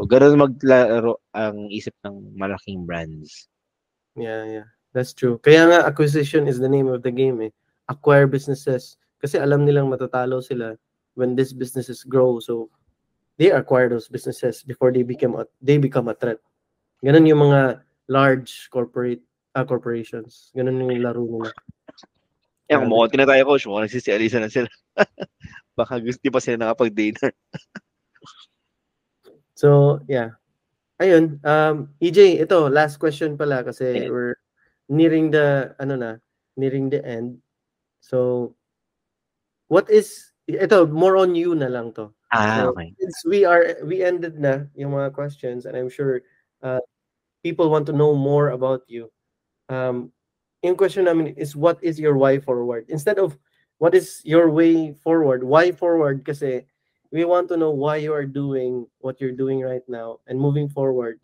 ganun 0.07 0.39
maglaro 0.39 1.19
ang 1.35 1.67
isip 1.71 1.91
ng 2.07 2.35
malaking 2.39 2.87
brands. 2.87 3.51
Yeah, 4.15 4.47
yeah. 4.47 4.67
That's 4.95 5.13
true. 5.13 5.37
Kaya 5.43 5.69
nga 5.69 5.79
acquisition 5.85 6.47
is 6.47 6.57
the 6.57 6.71
name 6.71 6.87
of 6.87 7.03
the 7.03 7.11
game 7.11 7.43
eh. 7.43 7.51
Acquire 7.91 8.25
businesses. 8.25 8.97
Kasi 9.19 9.37
alam 9.37 9.67
nilang 9.67 9.91
matatalo 9.91 10.41
sila 10.41 10.73
when 11.13 11.35
these 11.35 11.53
businesses 11.53 12.07
grow. 12.07 12.39
So 12.39 12.71
they 13.37 13.51
acquire 13.51 13.91
those 13.91 14.07
businesses 14.07 14.63
before 14.63 14.91
they 14.91 15.03
become 15.03 15.35
a, 15.35 15.45
they 15.61 15.77
become 15.77 16.07
a 16.07 16.15
threat. 16.15 16.39
Ganun 17.03 17.27
yung 17.27 17.51
mga 17.51 17.83
large 18.09 18.71
corporate 18.71 19.21
ah, 19.53 19.67
corporations. 19.67 20.49
Ganun 20.55 20.79
yung 20.79 21.03
laro 21.03 21.27
nila. 21.27 21.51
Yan, 22.69 22.85
Grabe. 22.85 22.85
kumakonti 22.85 23.17
na 23.17 23.25
tayo, 23.25 23.41
coach. 23.49 23.65
Mukhang 23.65 23.85
nagsisialisa 23.89 24.37
na 24.37 24.49
sila. 24.49 24.69
Baka 25.79 25.97
gusto 25.97 26.21
pa 26.29 26.39
sila 26.39 26.61
nakapag-dinner. 26.61 27.33
So, 29.59 29.99
yeah. 30.07 30.39
Ayun, 31.03 31.43
um, 31.43 31.91
EJ, 31.99 32.39
ito, 32.39 32.71
last 32.71 32.95
question 32.95 33.35
pala 33.35 33.59
kasi 33.59 33.91
Sige. 33.91 34.07
we're 34.07 34.39
nearing 34.87 35.35
the, 35.35 35.75
ano 35.83 35.99
na, 35.99 36.11
nearing 36.55 36.87
the 36.87 37.03
end. 37.03 37.43
So, 37.99 38.55
what 39.67 39.91
is, 39.91 40.31
ito, 40.47 40.87
more 40.87 41.19
on 41.19 41.35
you 41.35 41.59
na 41.59 41.67
lang 41.67 41.91
to. 41.99 42.15
Ah, 42.31 42.63
So, 42.63 42.71
okay. 42.71 42.95
Since 43.03 43.27
we 43.27 43.43
are, 43.43 43.75
we 43.83 43.99
ended 43.99 44.39
na 44.39 44.63
yung 44.79 44.95
mga 44.95 45.11
questions 45.11 45.67
and 45.67 45.75
I'm 45.75 45.91
sure 45.91 46.23
uh, 46.63 46.79
people 47.43 47.67
want 47.67 47.83
to 47.91 47.95
know 47.95 48.15
more 48.15 48.55
about 48.55 48.87
you. 48.87 49.11
Um, 49.67 50.15
yung 50.63 50.75
question 50.75 51.05
namin 51.05 51.35
is, 51.37 51.55
what 51.55 51.79
is 51.81 51.99
your 51.99 52.17
why 52.17 52.39
forward? 52.39 52.85
Instead 52.89 53.19
of, 53.19 53.37
what 53.79 53.95
is 53.95 54.21
your 54.23 54.49
way 54.49 54.93
forward? 54.93 55.43
Why 55.43 55.71
forward? 55.71 56.25
Kasi 56.25 56.65
we 57.11 57.23
want 57.25 57.47
to 57.49 57.57
know 57.57 57.71
why 57.71 57.97
you 57.97 58.13
are 58.13 58.25
doing 58.27 58.85
what 58.99 59.19
you're 59.21 59.35
doing 59.35 59.61
right 59.61 59.85
now 59.87 60.19
and 60.27 60.39
moving 60.39 60.67
forward. 60.69 61.19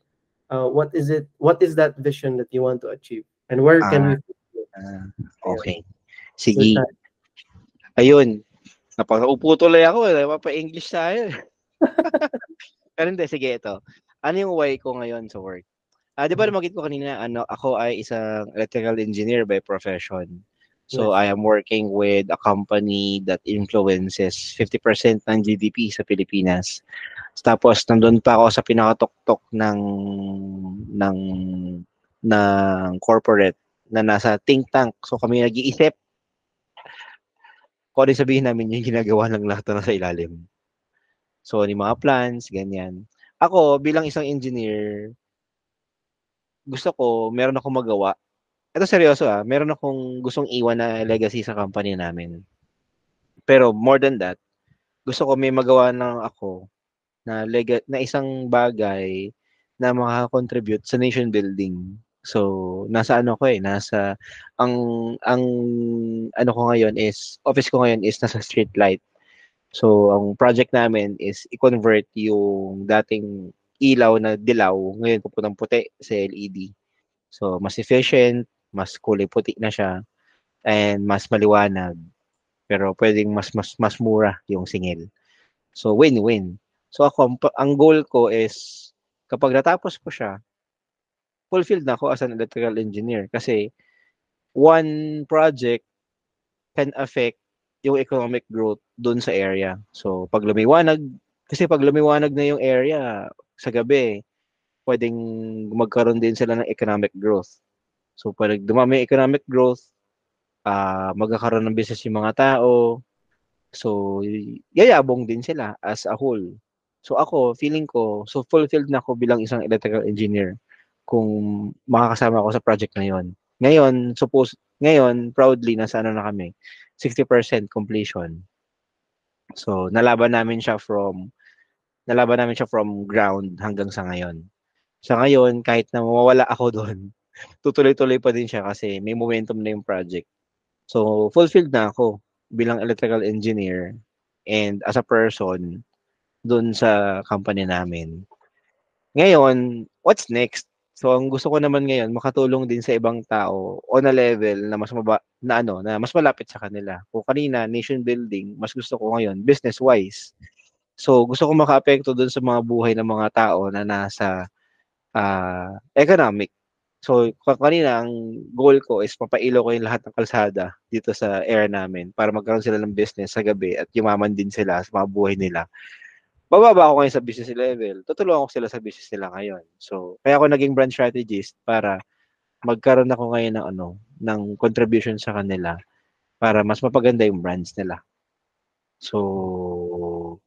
Uh, 0.49 0.69
what 0.69 0.93
is 0.93 1.09
it? 1.09 1.27
What 1.37 1.61
is 1.61 1.75
that 1.75 1.97
vision 1.97 2.37
that 2.37 2.47
you 2.53 2.61
want 2.61 2.79
to 2.81 2.95
achieve? 2.95 3.25
And 3.49 3.61
where 3.61 3.81
can 3.89 4.01
we? 4.07 4.15
Ah, 4.77 5.03
okay. 5.57 5.83
Sige. 6.37 6.77
Ayun. 7.97 8.43
Napaupo 8.95 9.59
tuloy 9.59 9.83
ako. 9.83 10.07
eh. 10.07 10.13
Napapa-English 10.15 10.87
tayo. 10.91 11.27
eh. 11.27 11.35
Pero 12.95 13.07
hindi, 13.11 13.27
sige 13.27 13.59
ito. 13.59 13.83
Ano 14.23 14.35
yung 14.39 14.53
why 14.55 14.79
ko 14.79 14.95
ngayon 14.95 15.27
sa 15.27 15.43
work? 15.43 15.67
Ah, 16.17 16.31
di 16.31 16.35
ba 16.39 16.47
Mhm. 16.47 16.55
nabanggit 16.55 16.71
ko 16.71 16.87
kanina, 16.87 17.19
ano, 17.19 17.43
ako 17.51 17.75
ay 17.75 17.99
isang 17.99 18.47
electrical 18.55 18.95
engineer 19.03 19.43
by 19.43 19.59
profession. 19.59 20.39
So 20.87 21.11
Yes. 21.11 21.19
I 21.19 21.25
am 21.27 21.43
working 21.43 21.91
with 21.91 22.31
a 22.31 22.39
company 22.39 23.19
that 23.27 23.41
influences 23.43 24.37
50% 24.55 25.19
ng 25.27 25.43
GDP 25.43 25.91
sa 25.91 26.07
Pilipinas. 26.07 26.79
Tapos 27.43 27.83
nandun 27.89 28.19
pa 28.23 28.39
ako 28.39 28.47
sa 28.53 28.63
pinakatuktok 28.63 29.41
ng 29.55 29.79
ng 30.95 31.17
ng 32.25 32.89
corporate 33.03 33.57
na 33.91 34.03
nasa 34.05 34.39
think 34.47 34.67
tank. 34.71 34.95
So 35.03 35.17
kami 35.19 35.43
nag-iisip 35.43 35.95
kung 37.95 38.11
ano 38.11 38.11
sabihin 38.11 38.43
namin 38.43 38.75
yung 38.75 38.83
ginagawa 38.83 39.31
ng 39.31 39.47
lahat 39.47 39.63
na 39.71 39.79
nasa 39.79 39.95
ilalim. 39.95 40.35
So, 41.45 41.61
yung 41.63 41.79
mga 41.85 42.01
plans, 42.01 42.49
ganyan. 42.51 43.05
Ako, 43.39 43.77
bilang 43.79 44.03
isang 44.09 44.25
engineer, 44.27 45.13
gusto 46.65 46.89
ko, 46.97 47.05
meron 47.29 47.57
akong 47.57 47.77
magawa. 47.77 48.17
Ito 48.75 48.83
seryoso 48.89 49.29
ah, 49.29 49.45
meron 49.47 49.71
akong 49.71 50.19
gustong 50.19 50.49
iwan 50.51 50.81
na 50.81 51.05
legacy 51.07 51.45
sa 51.45 51.55
company 51.55 51.95
namin. 51.95 52.43
Pero 53.47 53.71
more 53.71 54.01
than 54.01 54.19
that, 54.19 54.35
gusto 55.05 55.23
ko 55.29 55.37
may 55.37 55.53
magawa 55.53 55.93
ng 55.93 56.25
ako 56.25 56.67
na 57.23 57.45
lega, 57.45 57.79
na 57.87 58.01
isang 58.01 58.49
bagay 58.49 59.29
na 59.77 59.93
makaka-contribute 59.93 60.83
sa 60.83 60.97
nation 60.97 61.29
building. 61.29 61.97
So, 62.25 62.85
nasa 62.89 63.21
ano 63.21 63.37
ko 63.37 63.45
eh, 63.45 63.61
nasa 63.61 64.17
ang 64.57 64.73
ang 65.29 65.43
ano 66.33 66.51
ko 66.51 66.61
ngayon 66.73 66.97
is 66.97 67.37
office 67.45 67.69
ko 67.69 67.85
ngayon 67.85 68.01
is 68.01 68.17
nasa 68.17 68.41
street 68.41 68.73
light. 68.73 69.01
So, 69.75 70.09
ang 70.15 70.25
project 70.39 70.73
namin 70.73 71.19
is 71.21 71.45
i-convert 71.53 72.07
yung 72.17 72.87
dating 72.89 73.53
ilaw 73.79 74.17
na 74.21 74.39
dilaw 74.39 74.75
ngayon 75.01 75.23
pupuntang 75.23 75.57
puti 75.57 75.87
sa 75.99 76.15
LED. 76.15 76.71
So, 77.31 77.59
mas 77.59 77.75
efficient, 77.79 78.47
mas 78.71 78.95
kulay 78.99 79.27
puti 79.27 79.55
na 79.59 79.71
siya 79.71 80.03
and 80.65 81.03
mas 81.03 81.27
maliwanag. 81.29 81.97
Pero 82.67 82.95
pwedeng 82.97 83.31
mas 83.35 83.53
mas 83.53 83.75
mas 83.77 83.99
mura 84.01 84.39
yung 84.49 84.65
singil. 84.65 85.07
So, 85.75 85.93
win-win. 85.93 86.57
So, 86.89 87.05
ako 87.07 87.37
ang 87.59 87.75
goal 87.75 88.07
ko 88.07 88.31
is 88.31 88.55
kapag 89.27 89.53
natapos 89.53 89.99
ko 89.99 90.09
siya, 90.09 90.39
fulfilled 91.51 91.85
na 91.85 91.95
ako 91.99 92.11
as 92.11 92.23
an 92.25 92.33
electrical 92.33 92.75
engineer 92.79 93.29
kasi 93.29 93.69
one 94.55 95.23
project 95.29 95.85
can 96.75 96.91
affect 96.95 97.37
yung 97.85 98.01
economic 98.01 98.43
growth 98.49 98.81
doon 98.97 99.21
sa 99.21 99.29
area. 99.31 99.77
So, 99.93 100.25
pag 100.33 100.41
lumiwanag, 100.41 100.99
kasi 101.45 101.69
pag 101.69 101.83
lumiwanag 101.85 102.33
na 102.33 102.45
yung 102.49 102.61
area 102.63 103.29
sa 103.55 103.71
gabi, 103.71 104.21
pwedeng 104.85 105.17
magkaroon 105.73 106.21
din 106.21 106.37
sila 106.37 106.61
ng 106.61 106.69
economic 106.69 107.11
growth. 107.17 107.59
So, 108.15 108.31
pag 108.31 108.63
dumami 108.63 109.03
economic 109.03 109.43
growth, 109.49 109.81
uh, 110.63 111.11
magkakaroon 111.17 111.67
ng 111.67 111.77
business 111.77 112.05
yung 112.07 112.21
mga 112.21 112.33
tao. 112.35 113.01
So, 113.75 114.21
yayabong 114.71 115.27
din 115.27 115.43
sila 115.43 115.75
as 115.83 116.07
a 116.07 116.15
whole. 116.15 116.55
So, 117.05 117.19
ako, 117.19 117.53
feeling 117.53 117.85
ko, 117.85 118.25
so 118.25 118.47
fulfilled 118.49 118.89
na 118.89 119.03
ako 119.03 119.13
bilang 119.19 119.43
isang 119.43 119.61
electrical 119.61 120.01
engineer 120.07 120.57
kung 121.05 121.29
makakasama 121.85 122.41
ako 122.41 122.49
sa 122.55 122.63
project 122.65 122.93
na 122.97 123.05
yon. 123.05 123.25
Ngayon, 123.61 124.17
suppose, 124.17 124.57
ngayon, 124.81 125.31
proudly, 125.31 125.77
nasa 125.77 126.01
ano 126.01 126.17
na 126.17 126.25
kami, 126.25 126.51
60% 126.97 127.69
completion. 127.69 128.41
So, 129.53 129.87
nalaban 129.93 130.33
namin 130.33 130.59
siya 130.59 130.81
from, 130.81 131.29
nalaban 132.09 132.41
namin 132.41 132.57
siya 132.57 132.69
from 132.69 133.05
ground 133.09 133.57
hanggang 133.61 133.89
sa 133.93 134.05
ngayon. 134.07 134.45
Sa 135.05 135.19
ngayon, 135.21 135.61
kahit 135.65 135.89
na 135.93 136.01
mawawala 136.01 136.45
ako 136.53 136.71
doon, 136.73 136.97
tutuloy-tuloy 137.65 138.17
pa 138.21 138.31
din 138.31 138.47
siya 138.49 138.65
kasi 138.65 138.99
may 139.03 139.13
momentum 139.17 139.59
na 139.61 139.73
yung 139.75 139.85
project. 139.85 140.27
So, 140.89 141.29
fulfilled 141.33 141.73
na 141.73 141.91
ako 141.91 142.21
bilang 142.53 142.81
electrical 142.81 143.25
engineer 143.25 143.97
and 144.45 144.81
as 144.85 144.97
a 144.97 145.05
person 145.05 145.83
doon 146.45 146.73
sa 146.77 147.21
company 147.25 147.65
namin. 147.65 148.23
Ngayon, 149.17 149.87
what's 150.05 150.29
next? 150.29 150.69
So 150.95 151.11
ang 151.11 151.27
gusto 151.27 151.51
ko 151.51 151.59
naman 151.59 151.91
ngayon 151.91 152.15
makatulong 152.15 152.71
din 152.71 152.79
sa 152.79 152.95
ibang 152.95 153.19
tao 153.27 153.83
on 153.91 154.07
a 154.07 154.15
level 154.15 154.71
na 154.71 154.79
mas 154.79 154.95
maba, 154.95 155.19
na 155.43 155.59
ano 155.59 155.83
na 155.83 155.99
mas 155.99 156.15
malapit 156.15 156.47
sa 156.47 156.63
kanila. 156.63 157.03
Kung 157.11 157.27
kanina 157.27 157.67
nation 157.67 157.99
building, 157.99 158.55
mas 158.55 158.71
gusto 158.71 158.95
ko 158.95 159.11
ngayon 159.11 159.43
business 159.43 159.83
wise. 159.83 160.31
So 160.95 161.27
gusto 161.27 161.47
ko 161.47 161.53
makaapekto 161.55 162.15
doon 162.15 162.31
sa 162.31 162.39
mga 162.43 162.59
buhay 162.63 162.93
ng 162.95 163.07
mga 163.07 163.27
tao 163.35 163.67
na 163.71 163.83
nasa 163.83 164.47
uh, 165.15 165.71
economic. 165.95 166.51
So 167.03 167.29
kanina 167.45 168.01
ang 168.01 168.41
goal 168.55 168.81
ko 168.81 169.05
is 169.05 169.13
papailo 169.13 169.61
ko 169.61 169.69
yung 169.75 169.85
lahat 169.85 170.01
ng 170.07 170.15
kalsada 170.15 170.73
dito 170.89 171.13
sa 171.13 171.45
area 171.45 171.69
namin 171.69 172.09
para 172.15 172.33
magkaroon 172.33 172.65
sila 172.65 172.81
ng 172.81 172.95
business 172.95 173.37
sa 173.37 173.45
gabi 173.45 173.77
at 173.77 173.91
yumaman 173.93 174.33
din 174.33 174.49
sila 174.49 174.81
sa 174.81 174.89
mga 174.89 175.07
buhay 175.11 175.35
nila 175.37 175.69
bababa 176.49 176.89
ako 176.89 176.93
ngayon 177.01 177.15
sa 177.15 177.25
business 177.25 177.51
level, 177.51 178.05
tutulungan 178.05 178.45
ko 178.45 178.49
sila 178.53 178.67
sa 178.69 178.79
business 178.81 179.09
nila 179.09 179.33
ngayon. 179.33 179.63
So, 179.81 180.21
kaya 180.21 180.37
ako 180.37 180.45
naging 180.53 180.73
brand 180.77 180.93
strategist 180.93 181.57
para 181.65 181.97
magkaroon 182.61 183.09
ako 183.09 183.33
ngayon 183.33 183.53
ng 183.57 183.65
ano, 183.75 183.97
ng 184.21 184.41
contribution 184.57 185.17
sa 185.17 185.33
kanila 185.35 185.77
para 186.37 186.61
mas 186.61 186.81
mapaganda 186.85 187.25
yung 187.25 187.41
brands 187.41 187.73
nila. 187.73 188.01
So, 189.01 190.39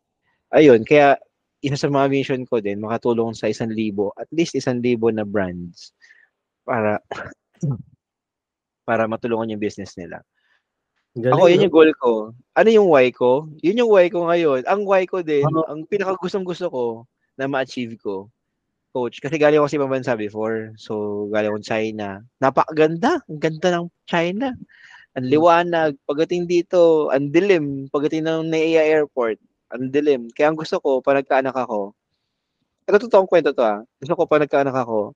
ayun, 0.55 0.83
kaya 0.85 1.19
isa 1.59 1.75
sa 1.75 1.91
mga 1.91 2.07
mission 2.11 2.43
ko 2.47 2.63
din, 2.63 2.79
makatulong 2.79 3.35
sa 3.35 3.51
isang 3.51 3.71
libo, 3.71 4.15
at 4.15 4.31
least 4.31 4.55
isang 4.55 4.79
libo 4.79 5.11
na 5.11 5.27
brands 5.27 5.91
para 6.63 7.03
para 8.89 9.05
matulungan 9.11 9.53
yung 9.53 9.63
business 9.63 9.99
nila. 9.99 10.23
Galing, 11.19 11.35
ako, 11.35 11.45
yun 11.51 11.65
yung 11.67 11.75
goal 11.75 11.93
ko. 11.99 12.13
Ano 12.55 12.69
yung 12.71 12.89
why 12.89 13.11
ko? 13.11 13.51
Yun 13.59 13.81
yung 13.83 13.91
why 13.91 14.07
ko 14.07 14.31
ngayon. 14.31 14.63
Ang 14.71 14.87
why 14.87 15.03
ko 15.03 15.25
din, 15.25 15.43
uh 15.51 15.67
ang 15.67 15.83
pinaka 15.91 16.15
gustong 16.21 16.47
gusto 16.47 16.71
ko 16.71 16.85
na 17.35 17.51
ma-achieve 17.51 17.99
ko, 17.99 18.31
coach, 18.95 19.19
kasi 19.19 19.35
galing 19.35 19.59
ako 19.59 19.67
sa 19.67 19.79
ibang 19.83 19.93
bansa 19.93 20.13
before. 20.15 20.75
So, 20.79 21.27
galing 21.35 21.51
ako 21.51 21.59
China. 21.67 22.23
Napakaganda. 22.39 23.19
Ang 23.27 23.41
ganda 23.43 23.69
ng 23.75 23.87
China. 24.07 24.55
Ang 25.19 25.27
hmm. 25.27 25.33
liwanag. 25.33 25.93
Pagdating 26.07 26.47
dito, 26.47 27.11
ang 27.11 27.35
dilim. 27.35 27.91
Pagdating 27.91 28.25
ng 28.27 28.51
NAIA 28.55 28.87
Airport, 28.87 29.43
ang 29.73 29.93
dilim. 29.93 30.29
Kaya 30.33 30.53
ang 30.53 30.59
gusto 30.59 30.81
ko, 30.81 31.01
pa 31.05 31.17
nagkaanak 31.17 31.55
ako, 31.55 31.93
ito 32.89 32.97
totoong 33.05 33.29
kwento 33.29 33.53
to 33.53 33.61
ah. 33.61 33.85
Gusto 34.01 34.15
ko 34.17 34.25
pa 34.25 34.41
nagkaanak 34.41 34.73
ako, 34.73 35.13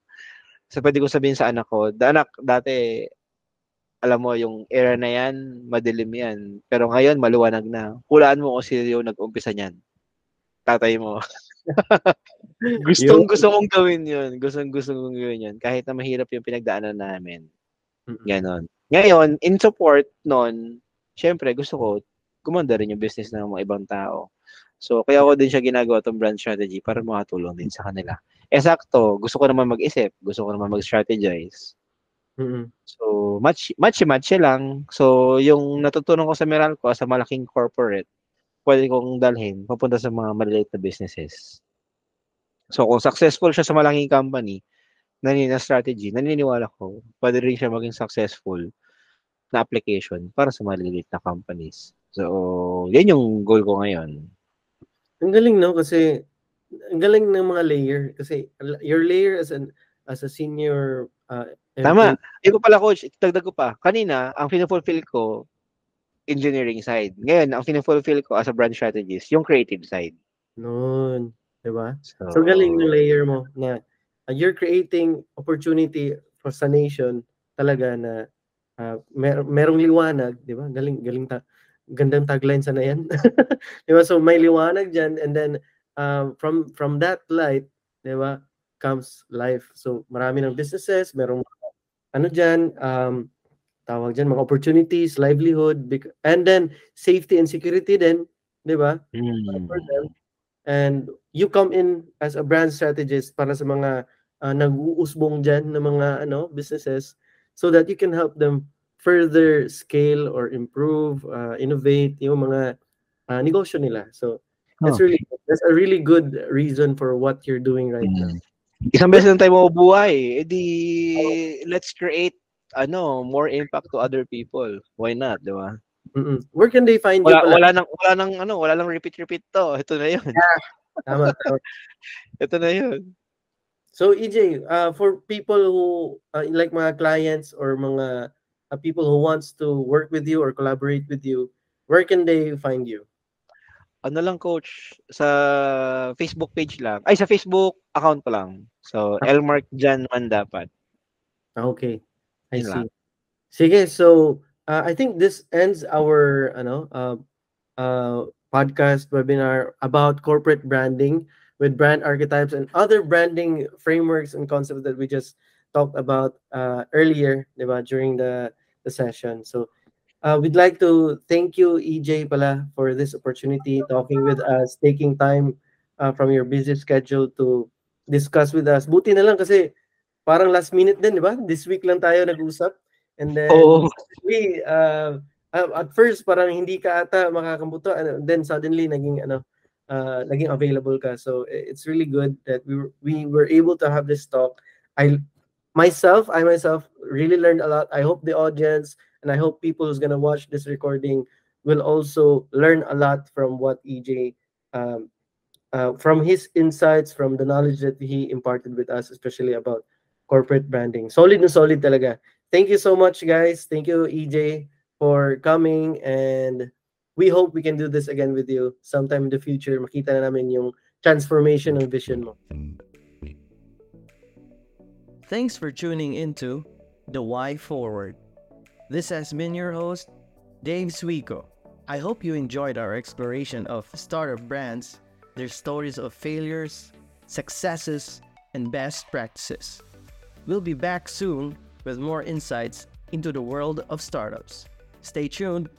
so 0.68 0.78
pwede 0.84 1.00
ko 1.00 1.08
sabihin 1.08 1.36
sa 1.38 1.48
anak 1.48 1.64
ko, 1.72 1.88
anak, 1.88 2.28
dati, 2.40 3.04
alam 4.02 4.18
mo, 4.18 4.34
yung 4.34 4.66
era 4.66 4.98
na 4.98 5.06
yan, 5.06 5.64
madilim 5.70 6.10
yan. 6.10 6.38
Pero 6.66 6.90
ngayon, 6.90 7.22
maluwanag 7.22 7.62
na. 7.64 7.96
Hulaan 8.10 8.42
mo 8.42 8.58
kung 8.58 8.66
sino 8.66 8.82
yung 8.82 9.06
nag-umpisa 9.06 9.54
niyan. 9.54 9.78
Tatay 10.66 10.98
mo. 10.98 11.22
gustong 12.86 13.30
gusto 13.30 13.46
kong 13.54 13.70
gawin 13.70 14.02
yun. 14.02 14.42
Gustong 14.42 14.74
gusto 14.74 14.90
kong 14.90 15.14
gawin 15.14 15.46
yun. 15.46 15.56
Kahit 15.62 15.86
na 15.86 15.94
mahirap 15.94 16.26
yung 16.34 16.42
pinagdaanan 16.42 16.98
namin. 16.98 17.46
Ganon. 18.26 18.66
Ngayon, 18.90 19.38
in 19.38 19.56
support 19.62 20.10
nun, 20.26 20.82
syempre, 21.14 21.54
gusto 21.54 21.78
ko, 21.78 21.88
gumanda 22.42 22.74
rin 22.74 22.90
yung 22.90 23.02
business 23.02 23.30
ng 23.30 23.54
mga 23.54 23.62
ibang 23.62 23.86
tao. 23.86 24.34
So, 24.82 25.06
kaya 25.06 25.22
ako 25.22 25.38
din 25.38 25.46
siya 25.46 25.62
ginagawa 25.62 26.02
itong 26.02 26.18
brand 26.18 26.34
strategy 26.34 26.82
para 26.82 27.06
makatulong 27.06 27.54
din 27.54 27.70
sa 27.70 27.86
kanila. 27.86 28.18
Eh, 28.50 28.58
sakto, 28.58 29.14
gusto 29.22 29.38
ko 29.38 29.46
naman 29.46 29.70
mag-isip, 29.70 30.10
gusto 30.18 30.42
ko 30.42 30.50
naman 30.50 30.74
mag-strategize. 30.74 31.78
Mm-hmm. 32.34 32.64
So, 32.82 33.04
match 33.38 33.70
match 33.78 34.02
match 34.02 34.34
lang. 34.42 34.88
So, 34.90 35.36
yung 35.38 35.86
natutunan 35.86 36.26
ko 36.26 36.34
sa 36.34 36.50
Meralco 36.50 36.90
sa 36.90 37.06
malaking 37.06 37.46
corporate, 37.46 38.10
pwede 38.66 38.90
kong 38.90 39.22
dalhin 39.22 39.62
papunta 39.70 40.02
sa 40.02 40.10
mga 40.10 40.34
maliliit 40.34 40.70
na 40.74 40.80
businesses. 40.82 41.62
So, 42.74 42.88
kung 42.90 42.98
successful 42.98 43.54
siya 43.54 43.62
sa 43.68 43.76
malaking 43.76 44.10
company, 44.10 44.66
nanina 45.22 45.62
strategy, 45.62 46.10
naniniwala 46.10 46.66
ko, 46.80 47.04
pwede 47.22 47.38
rin 47.38 47.54
siya 47.54 47.70
maging 47.70 47.94
successful 47.94 48.58
na 49.54 49.62
application 49.62 50.32
para 50.34 50.48
sa 50.50 50.64
maliliit 50.66 51.06
na 51.12 51.20
companies. 51.22 51.94
So, 52.16 52.88
yan 52.90 53.12
yung 53.12 53.44
goal 53.44 53.62
ko 53.62 53.84
ngayon. 53.84 54.31
Ang 55.22 55.32
galing, 55.32 55.56
no? 55.62 55.72
Kasi, 55.72 56.20
ang 56.90 57.00
galing 57.00 57.30
ng 57.30 57.46
mga 57.46 57.62
layer. 57.64 58.02
Kasi, 58.18 58.50
your 58.82 59.06
layer 59.06 59.38
as 59.38 59.54
an 59.54 59.70
as 60.10 60.26
a 60.26 60.28
senior 60.28 61.06
uh, 61.30 61.46
Tama. 61.78 62.20
Ito 62.44 62.60
pala 62.60 62.76
coach, 62.76 63.08
itagdag 63.08 63.48
ko 63.48 63.52
pa. 63.54 63.72
Kanina, 63.80 64.36
ang 64.36 64.52
fina-fulfill 64.52 65.00
ko 65.08 65.48
engineering 66.28 66.84
side. 66.84 67.16
Ngayon, 67.16 67.56
ang 67.56 67.64
fina-fulfill 67.64 68.20
ko 68.20 68.36
as 68.36 68.46
a 68.46 68.52
brand 68.52 68.76
strategist, 68.76 69.32
yung 69.32 69.40
creative 69.40 69.80
side. 69.88 70.12
Noon, 70.60 71.32
'di 71.64 71.72
ba? 71.72 71.96
So, 72.04 72.28
so 72.28 72.44
galing 72.44 72.76
yung 72.76 72.92
layer 72.92 73.24
mo 73.24 73.48
na 73.56 73.80
uh, 74.28 74.34
you're 74.34 74.52
creating 74.52 75.24
opportunity 75.40 76.12
for 76.38 76.52
sa 76.52 76.68
nation 76.68 77.24
talaga 77.56 77.96
na 77.96 78.12
uh, 78.76 79.00
mer- 79.16 79.48
merong 79.48 79.80
liwanag, 79.80 80.36
'di 80.44 80.54
ba? 80.54 80.68
Galing 80.68 81.00
galing 81.00 81.24
ta 81.24 81.40
gandang 81.90 82.28
tagline 82.28 82.62
sana 82.62 82.86
'yan. 82.86 83.10
'Di 83.84 83.92
ba? 83.92 84.02
So 84.06 84.22
may 84.22 84.38
liwanag 84.38 84.94
diyan 84.94 85.18
and 85.18 85.34
then 85.34 85.50
um, 85.98 86.38
from 86.38 86.70
from 86.70 87.02
that 87.02 87.26
light, 87.26 87.66
'di 88.06 88.14
ba? 88.14 88.38
comes 88.82 89.22
life. 89.30 89.70
So 89.78 90.02
marami 90.10 90.42
ng 90.42 90.58
businesses, 90.58 91.14
merong 91.14 91.46
ano 92.10 92.26
diyan, 92.26 92.74
um 92.82 93.30
tawag 93.86 94.18
dyan, 94.18 94.34
mga 94.34 94.42
opportunities, 94.42 95.22
livelihood, 95.22 95.86
and 96.26 96.42
then 96.42 96.74
safety 96.98 97.38
and 97.38 97.46
security 97.46 97.94
din, 97.94 98.26
di 98.66 98.74
ba? 98.74 98.98
Mm. 99.14 99.66
For 99.70 99.78
them. 99.78 100.04
And 100.66 101.10
you 101.34 101.50
come 101.50 101.74
in 101.74 102.06
as 102.22 102.38
a 102.38 102.46
brand 102.46 102.70
strategist 102.70 103.34
para 103.34 103.54
sa 103.54 103.66
mga 103.66 104.06
uh, 104.42 104.54
nag-uusbong 104.54 105.42
dyan 105.42 105.74
ng 105.74 105.82
mga 105.82 106.26
ano 106.26 106.46
businesses 106.50 107.18
so 107.58 107.74
that 107.74 107.90
you 107.90 107.98
can 107.98 108.14
help 108.14 108.38
them 108.38 108.70
further 109.02 109.66
scale 109.66 110.30
or 110.30 110.54
improve, 110.54 111.26
uh, 111.26 111.58
innovate 111.58 112.14
yung 112.22 112.46
mga 112.46 112.78
uh, 113.26 113.40
negosyo 113.42 113.82
nila. 113.82 114.06
So 114.14 114.38
that's 114.78 115.02
Oh. 115.02 115.04
really 115.10 115.20
that's 115.50 115.62
a 115.66 115.74
really 115.74 115.98
good 115.98 116.38
reason 116.48 116.94
for 116.94 117.18
what 117.18 117.42
you're 117.44 117.62
doing 117.62 117.90
right 117.90 118.06
now. 118.06 118.30
Mm. 118.30 118.40
Isang 118.94 119.10
beses 119.10 119.30
lang 119.30 119.42
tayo 119.42 119.58
mabubuhay. 119.58 120.42
Eh 120.42 120.46
di, 120.46 120.64
let's 121.66 121.90
create 121.90 122.34
ano, 122.78 123.22
more 123.22 123.50
impact 123.50 123.90
to 123.92 123.98
other 123.98 124.24
people. 124.24 124.80
Why 124.96 125.12
not, 125.12 125.42
di 125.42 125.52
ba? 125.52 125.76
Mm-mm. 126.16 126.42
Where 126.50 126.70
can 126.70 126.84
they 126.84 126.98
find 126.98 127.22
you? 127.22 127.30
Wala, 127.30 127.46
pala? 127.46 127.54
wala 127.54 127.68
nang 127.72 127.88
wala 127.88 128.12
nang 128.18 128.32
ano, 128.42 128.54
wala 128.58 128.74
nang 128.74 128.90
repeat 128.90 129.18
repeat 129.18 129.42
to. 129.54 129.78
Ito 129.78 129.98
na 129.98 130.08
'yun. 130.10 130.26
Tama, 131.06 131.30
tama. 131.30 131.58
Ito 132.44 132.56
na 132.58 132.70
'yun. 132.74 133.00
So 133.92 134.16
EJ, 134.16 134.66
uh, 134.66 134.90
for 134.96 135.22
people 135.28 135.62
who 135.62 135.86
uh, 136.34 136.48
like 136.48 136.72
mga 136.72 136.98
clients 136.98 137.54
or 137.54 137.76
mga 137.76 138.34
uh, 138.72 138.76
people 138.80 139.04
who 139.04 139.20
wants 139.20 139.52
to 139.60 139.76
work 139.76 140.08
with 140.10 140.26
you 140.26 140.40
or 140.42 140.50
collaborate 140.52 141.04
with 141.08 141.20
you, 141.24 141.52
where 141.86 142.02
can 142.02 142.24
they 142.24 142.56
find 142.56 142.88
you? 142.88 143.04
Ano 144.02 144.18
lang 144.18 144.40
coach 144.40 144.96
sa 145.12 146.16
Facebook 146.18 146.50
page 146.56 146.80
lang. 146.82 147.04
Ay 147.06 147.14
sa 147.14 147.28
Facebook 147.28 147.78
account 147.94 148.24
ko 148.26 148.34
lang. 148.34 148.66
So 148.82 149.20
Elmark 149.22 149.68
Jan 149.76 150.08
man 150.10 150.26
dapat. 150.26 150.66
Ah, 151.54 151.68
Okay, 151.68 152.00
I 152.50 152.58
Yun 152.58 152.66
see. 152.66 152.72
lang. 152.72 152.86
Sige, 153.52 153.80
so 153.86 154.40
uh, 154.66 154.82
I 154.82 154.96
think 154.96 155.20
this 155.20 155.44
ends 155.52 155.84
our 155.86 156.50
ano 156.56 156.88
uh, 156.90 157.14
uh, 157.76 158.26
podcast 158.50 159.12
webinar 159.12 159.76
about 159.84 160.24
corporate 160.24 160.64
branding 160.66 161.28
with 161.62 161.78
brand 161.78 162.02
archetypes 162.02 162.56
and 162.56 162.66
other 162.74 163.04
branding 163.04 163.68
frameworks 163.78 164.34
and 164.34 164.48
concepts 164.48 164.82
that 164.82 164.98
we 164.98 165.06
just 165.06 165.38
talked 165.72 165.94
about 165.94 166.40
uh, 166.50 166.84
earlier, 166.92 167.46
diba, 167.54 167.84
during 167.86 168.16
the 168.16 168.50
the 168.84 168.90
session. 168.90 169.44
So 169.44 169.68
uh, 170.22 170.38
we'd 170.40 170.56
like 170.56 170.78
to 170.80 171.20
thank 171.28 171.58
you, 171.58 171.78
EJ, 171.82 172.30
pala, 172.30 172.66
for 172.74 172.94
this 172.94 173.14
opportunity, 173.14 173.82
talking 173.88 174.22
with 174.22 174.40
us, 174.40 174.76
taking 174.82 175.18
time 175.18 175.56
uh, 175.98 176.12
from 176.12 176.30
your 176.30 176.44
busy 176.44 176.74
schedule 176.74 177.28
to 177.38 177.68
discuss 178.08 178.52
with 178.52 178.68
us. 178.68 178.86
Buti 178.86 179.14
na 179.14 179.22
lang 179.22 179.36
kasi 179.38 179.74
parang 180.26 180.50
last 180.50 180.72
minute 180.72 181.02
din, 181.02 181.18
di 181.18 181.22
ba? 181.22 181.34
This 181.38 181.66
week 181.66 181.82
lang 181.82 181.98
tayo 181.98 182.22
nag-usap. 182.26 182.74
And 183.18 183.36
then 183.36 183.50
Oo. 183.52 183.90
we 184.24 184.62
uh, 184.64 185.20
uh, 185.52 185.68
at 185.76 185.92
first 185.92 186.24
parang 186.24 186.48
hindi 186.50 186.80
ka 186.80 187.04
ata 187.04 187.28
makakambuto 187.28 187.92
and 187.92 188.24
then 188.24 188.40
suddenly 188.40 188.88
naging 188.88 189.20
ano 189.20 189.44
uh, 189.92 190.24
naging 190.24 190.48
available 190.48 190.96
ka. 190.96 191.14
So 191.20 191.44
it's 191.48 191.84
really 191.86 192.08
good 192.08 192.36
that 192.48 192.64
we 192.64 192.76
were, 192.76 192.90
we 193.04 193.26
were 193.28 193.46
able 193.46 193.76
to 193.84 193.92
have 193.92 194.08
this 194.08 194.24
talk. 194.24 194.58
I 194.96 195.20
myself, 195.74 196.28
I 196.30 196.42
myself 196.42 196.88
really 197.00 197.36
learned 197.36 197.60
a 197.60 197.66
lot. 197.66 197.88
I 197.92 198.02
hope 198.02 198.24
the 198.24 198.36
audience 198.36 198.96
and 199.22 199.30
I 199.30 199.36
hope 199.36 199.60
people 199.60 199.86
who's 199.86 199.98
gonna 199.98 200.18
watch 200.18 200.48
this 200.48 200.66
recording 200.66 201.24
will 201.64 201.80
also 201.80 202.46
learn 202.52 202.84
a 202.88 202.94
lot 202.94 203.28
from 203.30 203.58
what 203.58 203.84
EJ 203.86 204.34
um, 204.72 205.10
uh, 205.72 205.92
from 205.94 206.24
his 206.24 206.48
insights, 206.54 207.12
from 207.12 207.36
the 207.36 207.44
knowledge 207.44 207.80
that 207.80 208.00
he 208.00 208.30
imparted 208.30 208.76
with 208.76 208.90
us, 208.90 209.10
especially 209.10 209.54
about 209.54 209.84
corporate 210.28 210.70
branding. 210.70 211.08
Solid 211.08 211.40
na 211.40 211.48
solid 211.48 211.80
talaga. 211.80 212.18
Thank 212.52 212.68
you 212.68 212.76
so 212.76 212.94
much, 212.94 213.24
guys. 213.26 213.64
Thank 213.64 213.88
you, 213.88 214.04
EJ, 214.04 214.68
for 214.98 215.36
coming. 215.40 215.96
And 216.04 216.70
we 217.16 217.28
hope 217.28 217.54
we 217.54 217.62
can 217.62 217.76
do 217.76 217.88
this 217.88 218.08
again 218.08 218.32
with 218.32 218.48
you 218.48 218.76
sometime 218.82 219.24
in 219.24 219.32
the 219.32 219.40
future. 219.40 219.80
Makita 219.80 220.12
na 220.12 220.28
namin 220.28 220.52
yung 220.52 220.72
transformation 221.00 221.80
ng 221.80 221.88
vision 221.88 222.24
mo. 222.28 222.36
Thanks 225.32 225.56
for 225.56 225.72
tuning 225.72 226.12
into 226.12 226.62
The 227.08 227.22
Why 227.22 227.56
Forward. 227.56 228.16
This 228.90 229.08
has 229.08 229.32
been 229.32 229.54
your 229.54 229.72
host, 229.72 230.10
Dave 230.62 230.88
Suico. 230.88 231.46
I 231.88 231.96
hope 231.96 232.22
you 232.22 232.34
enjoyed 232.34 232.76
our 232.76 232.94
exploration 232.94 233.66
of 233.68 233.88
startup 233.94 234.46
brands, 234.46 235.00
their 235.34 235.48
stories 235.48 235.96
of 235.96 236.12
failures, 236.12 236.92
successes, 237.26 238.20
and 238.52 238.70
best 238.70 239.10
practices. 239.10 239.82
We'll 240.44 240.60
be 240.60 240.74
back 240.74 241.08
soon 241.08 241.56
with 241.84 241.98
more 241.98 242.22
insights 242.22 242.86
into 243.12 243.32
the 243.32 243.40
world 243.40 243.86
of 243.88 244.02
startups. 244.02 244.66
Stay 245.00 245.28
tuned 245.28 245.70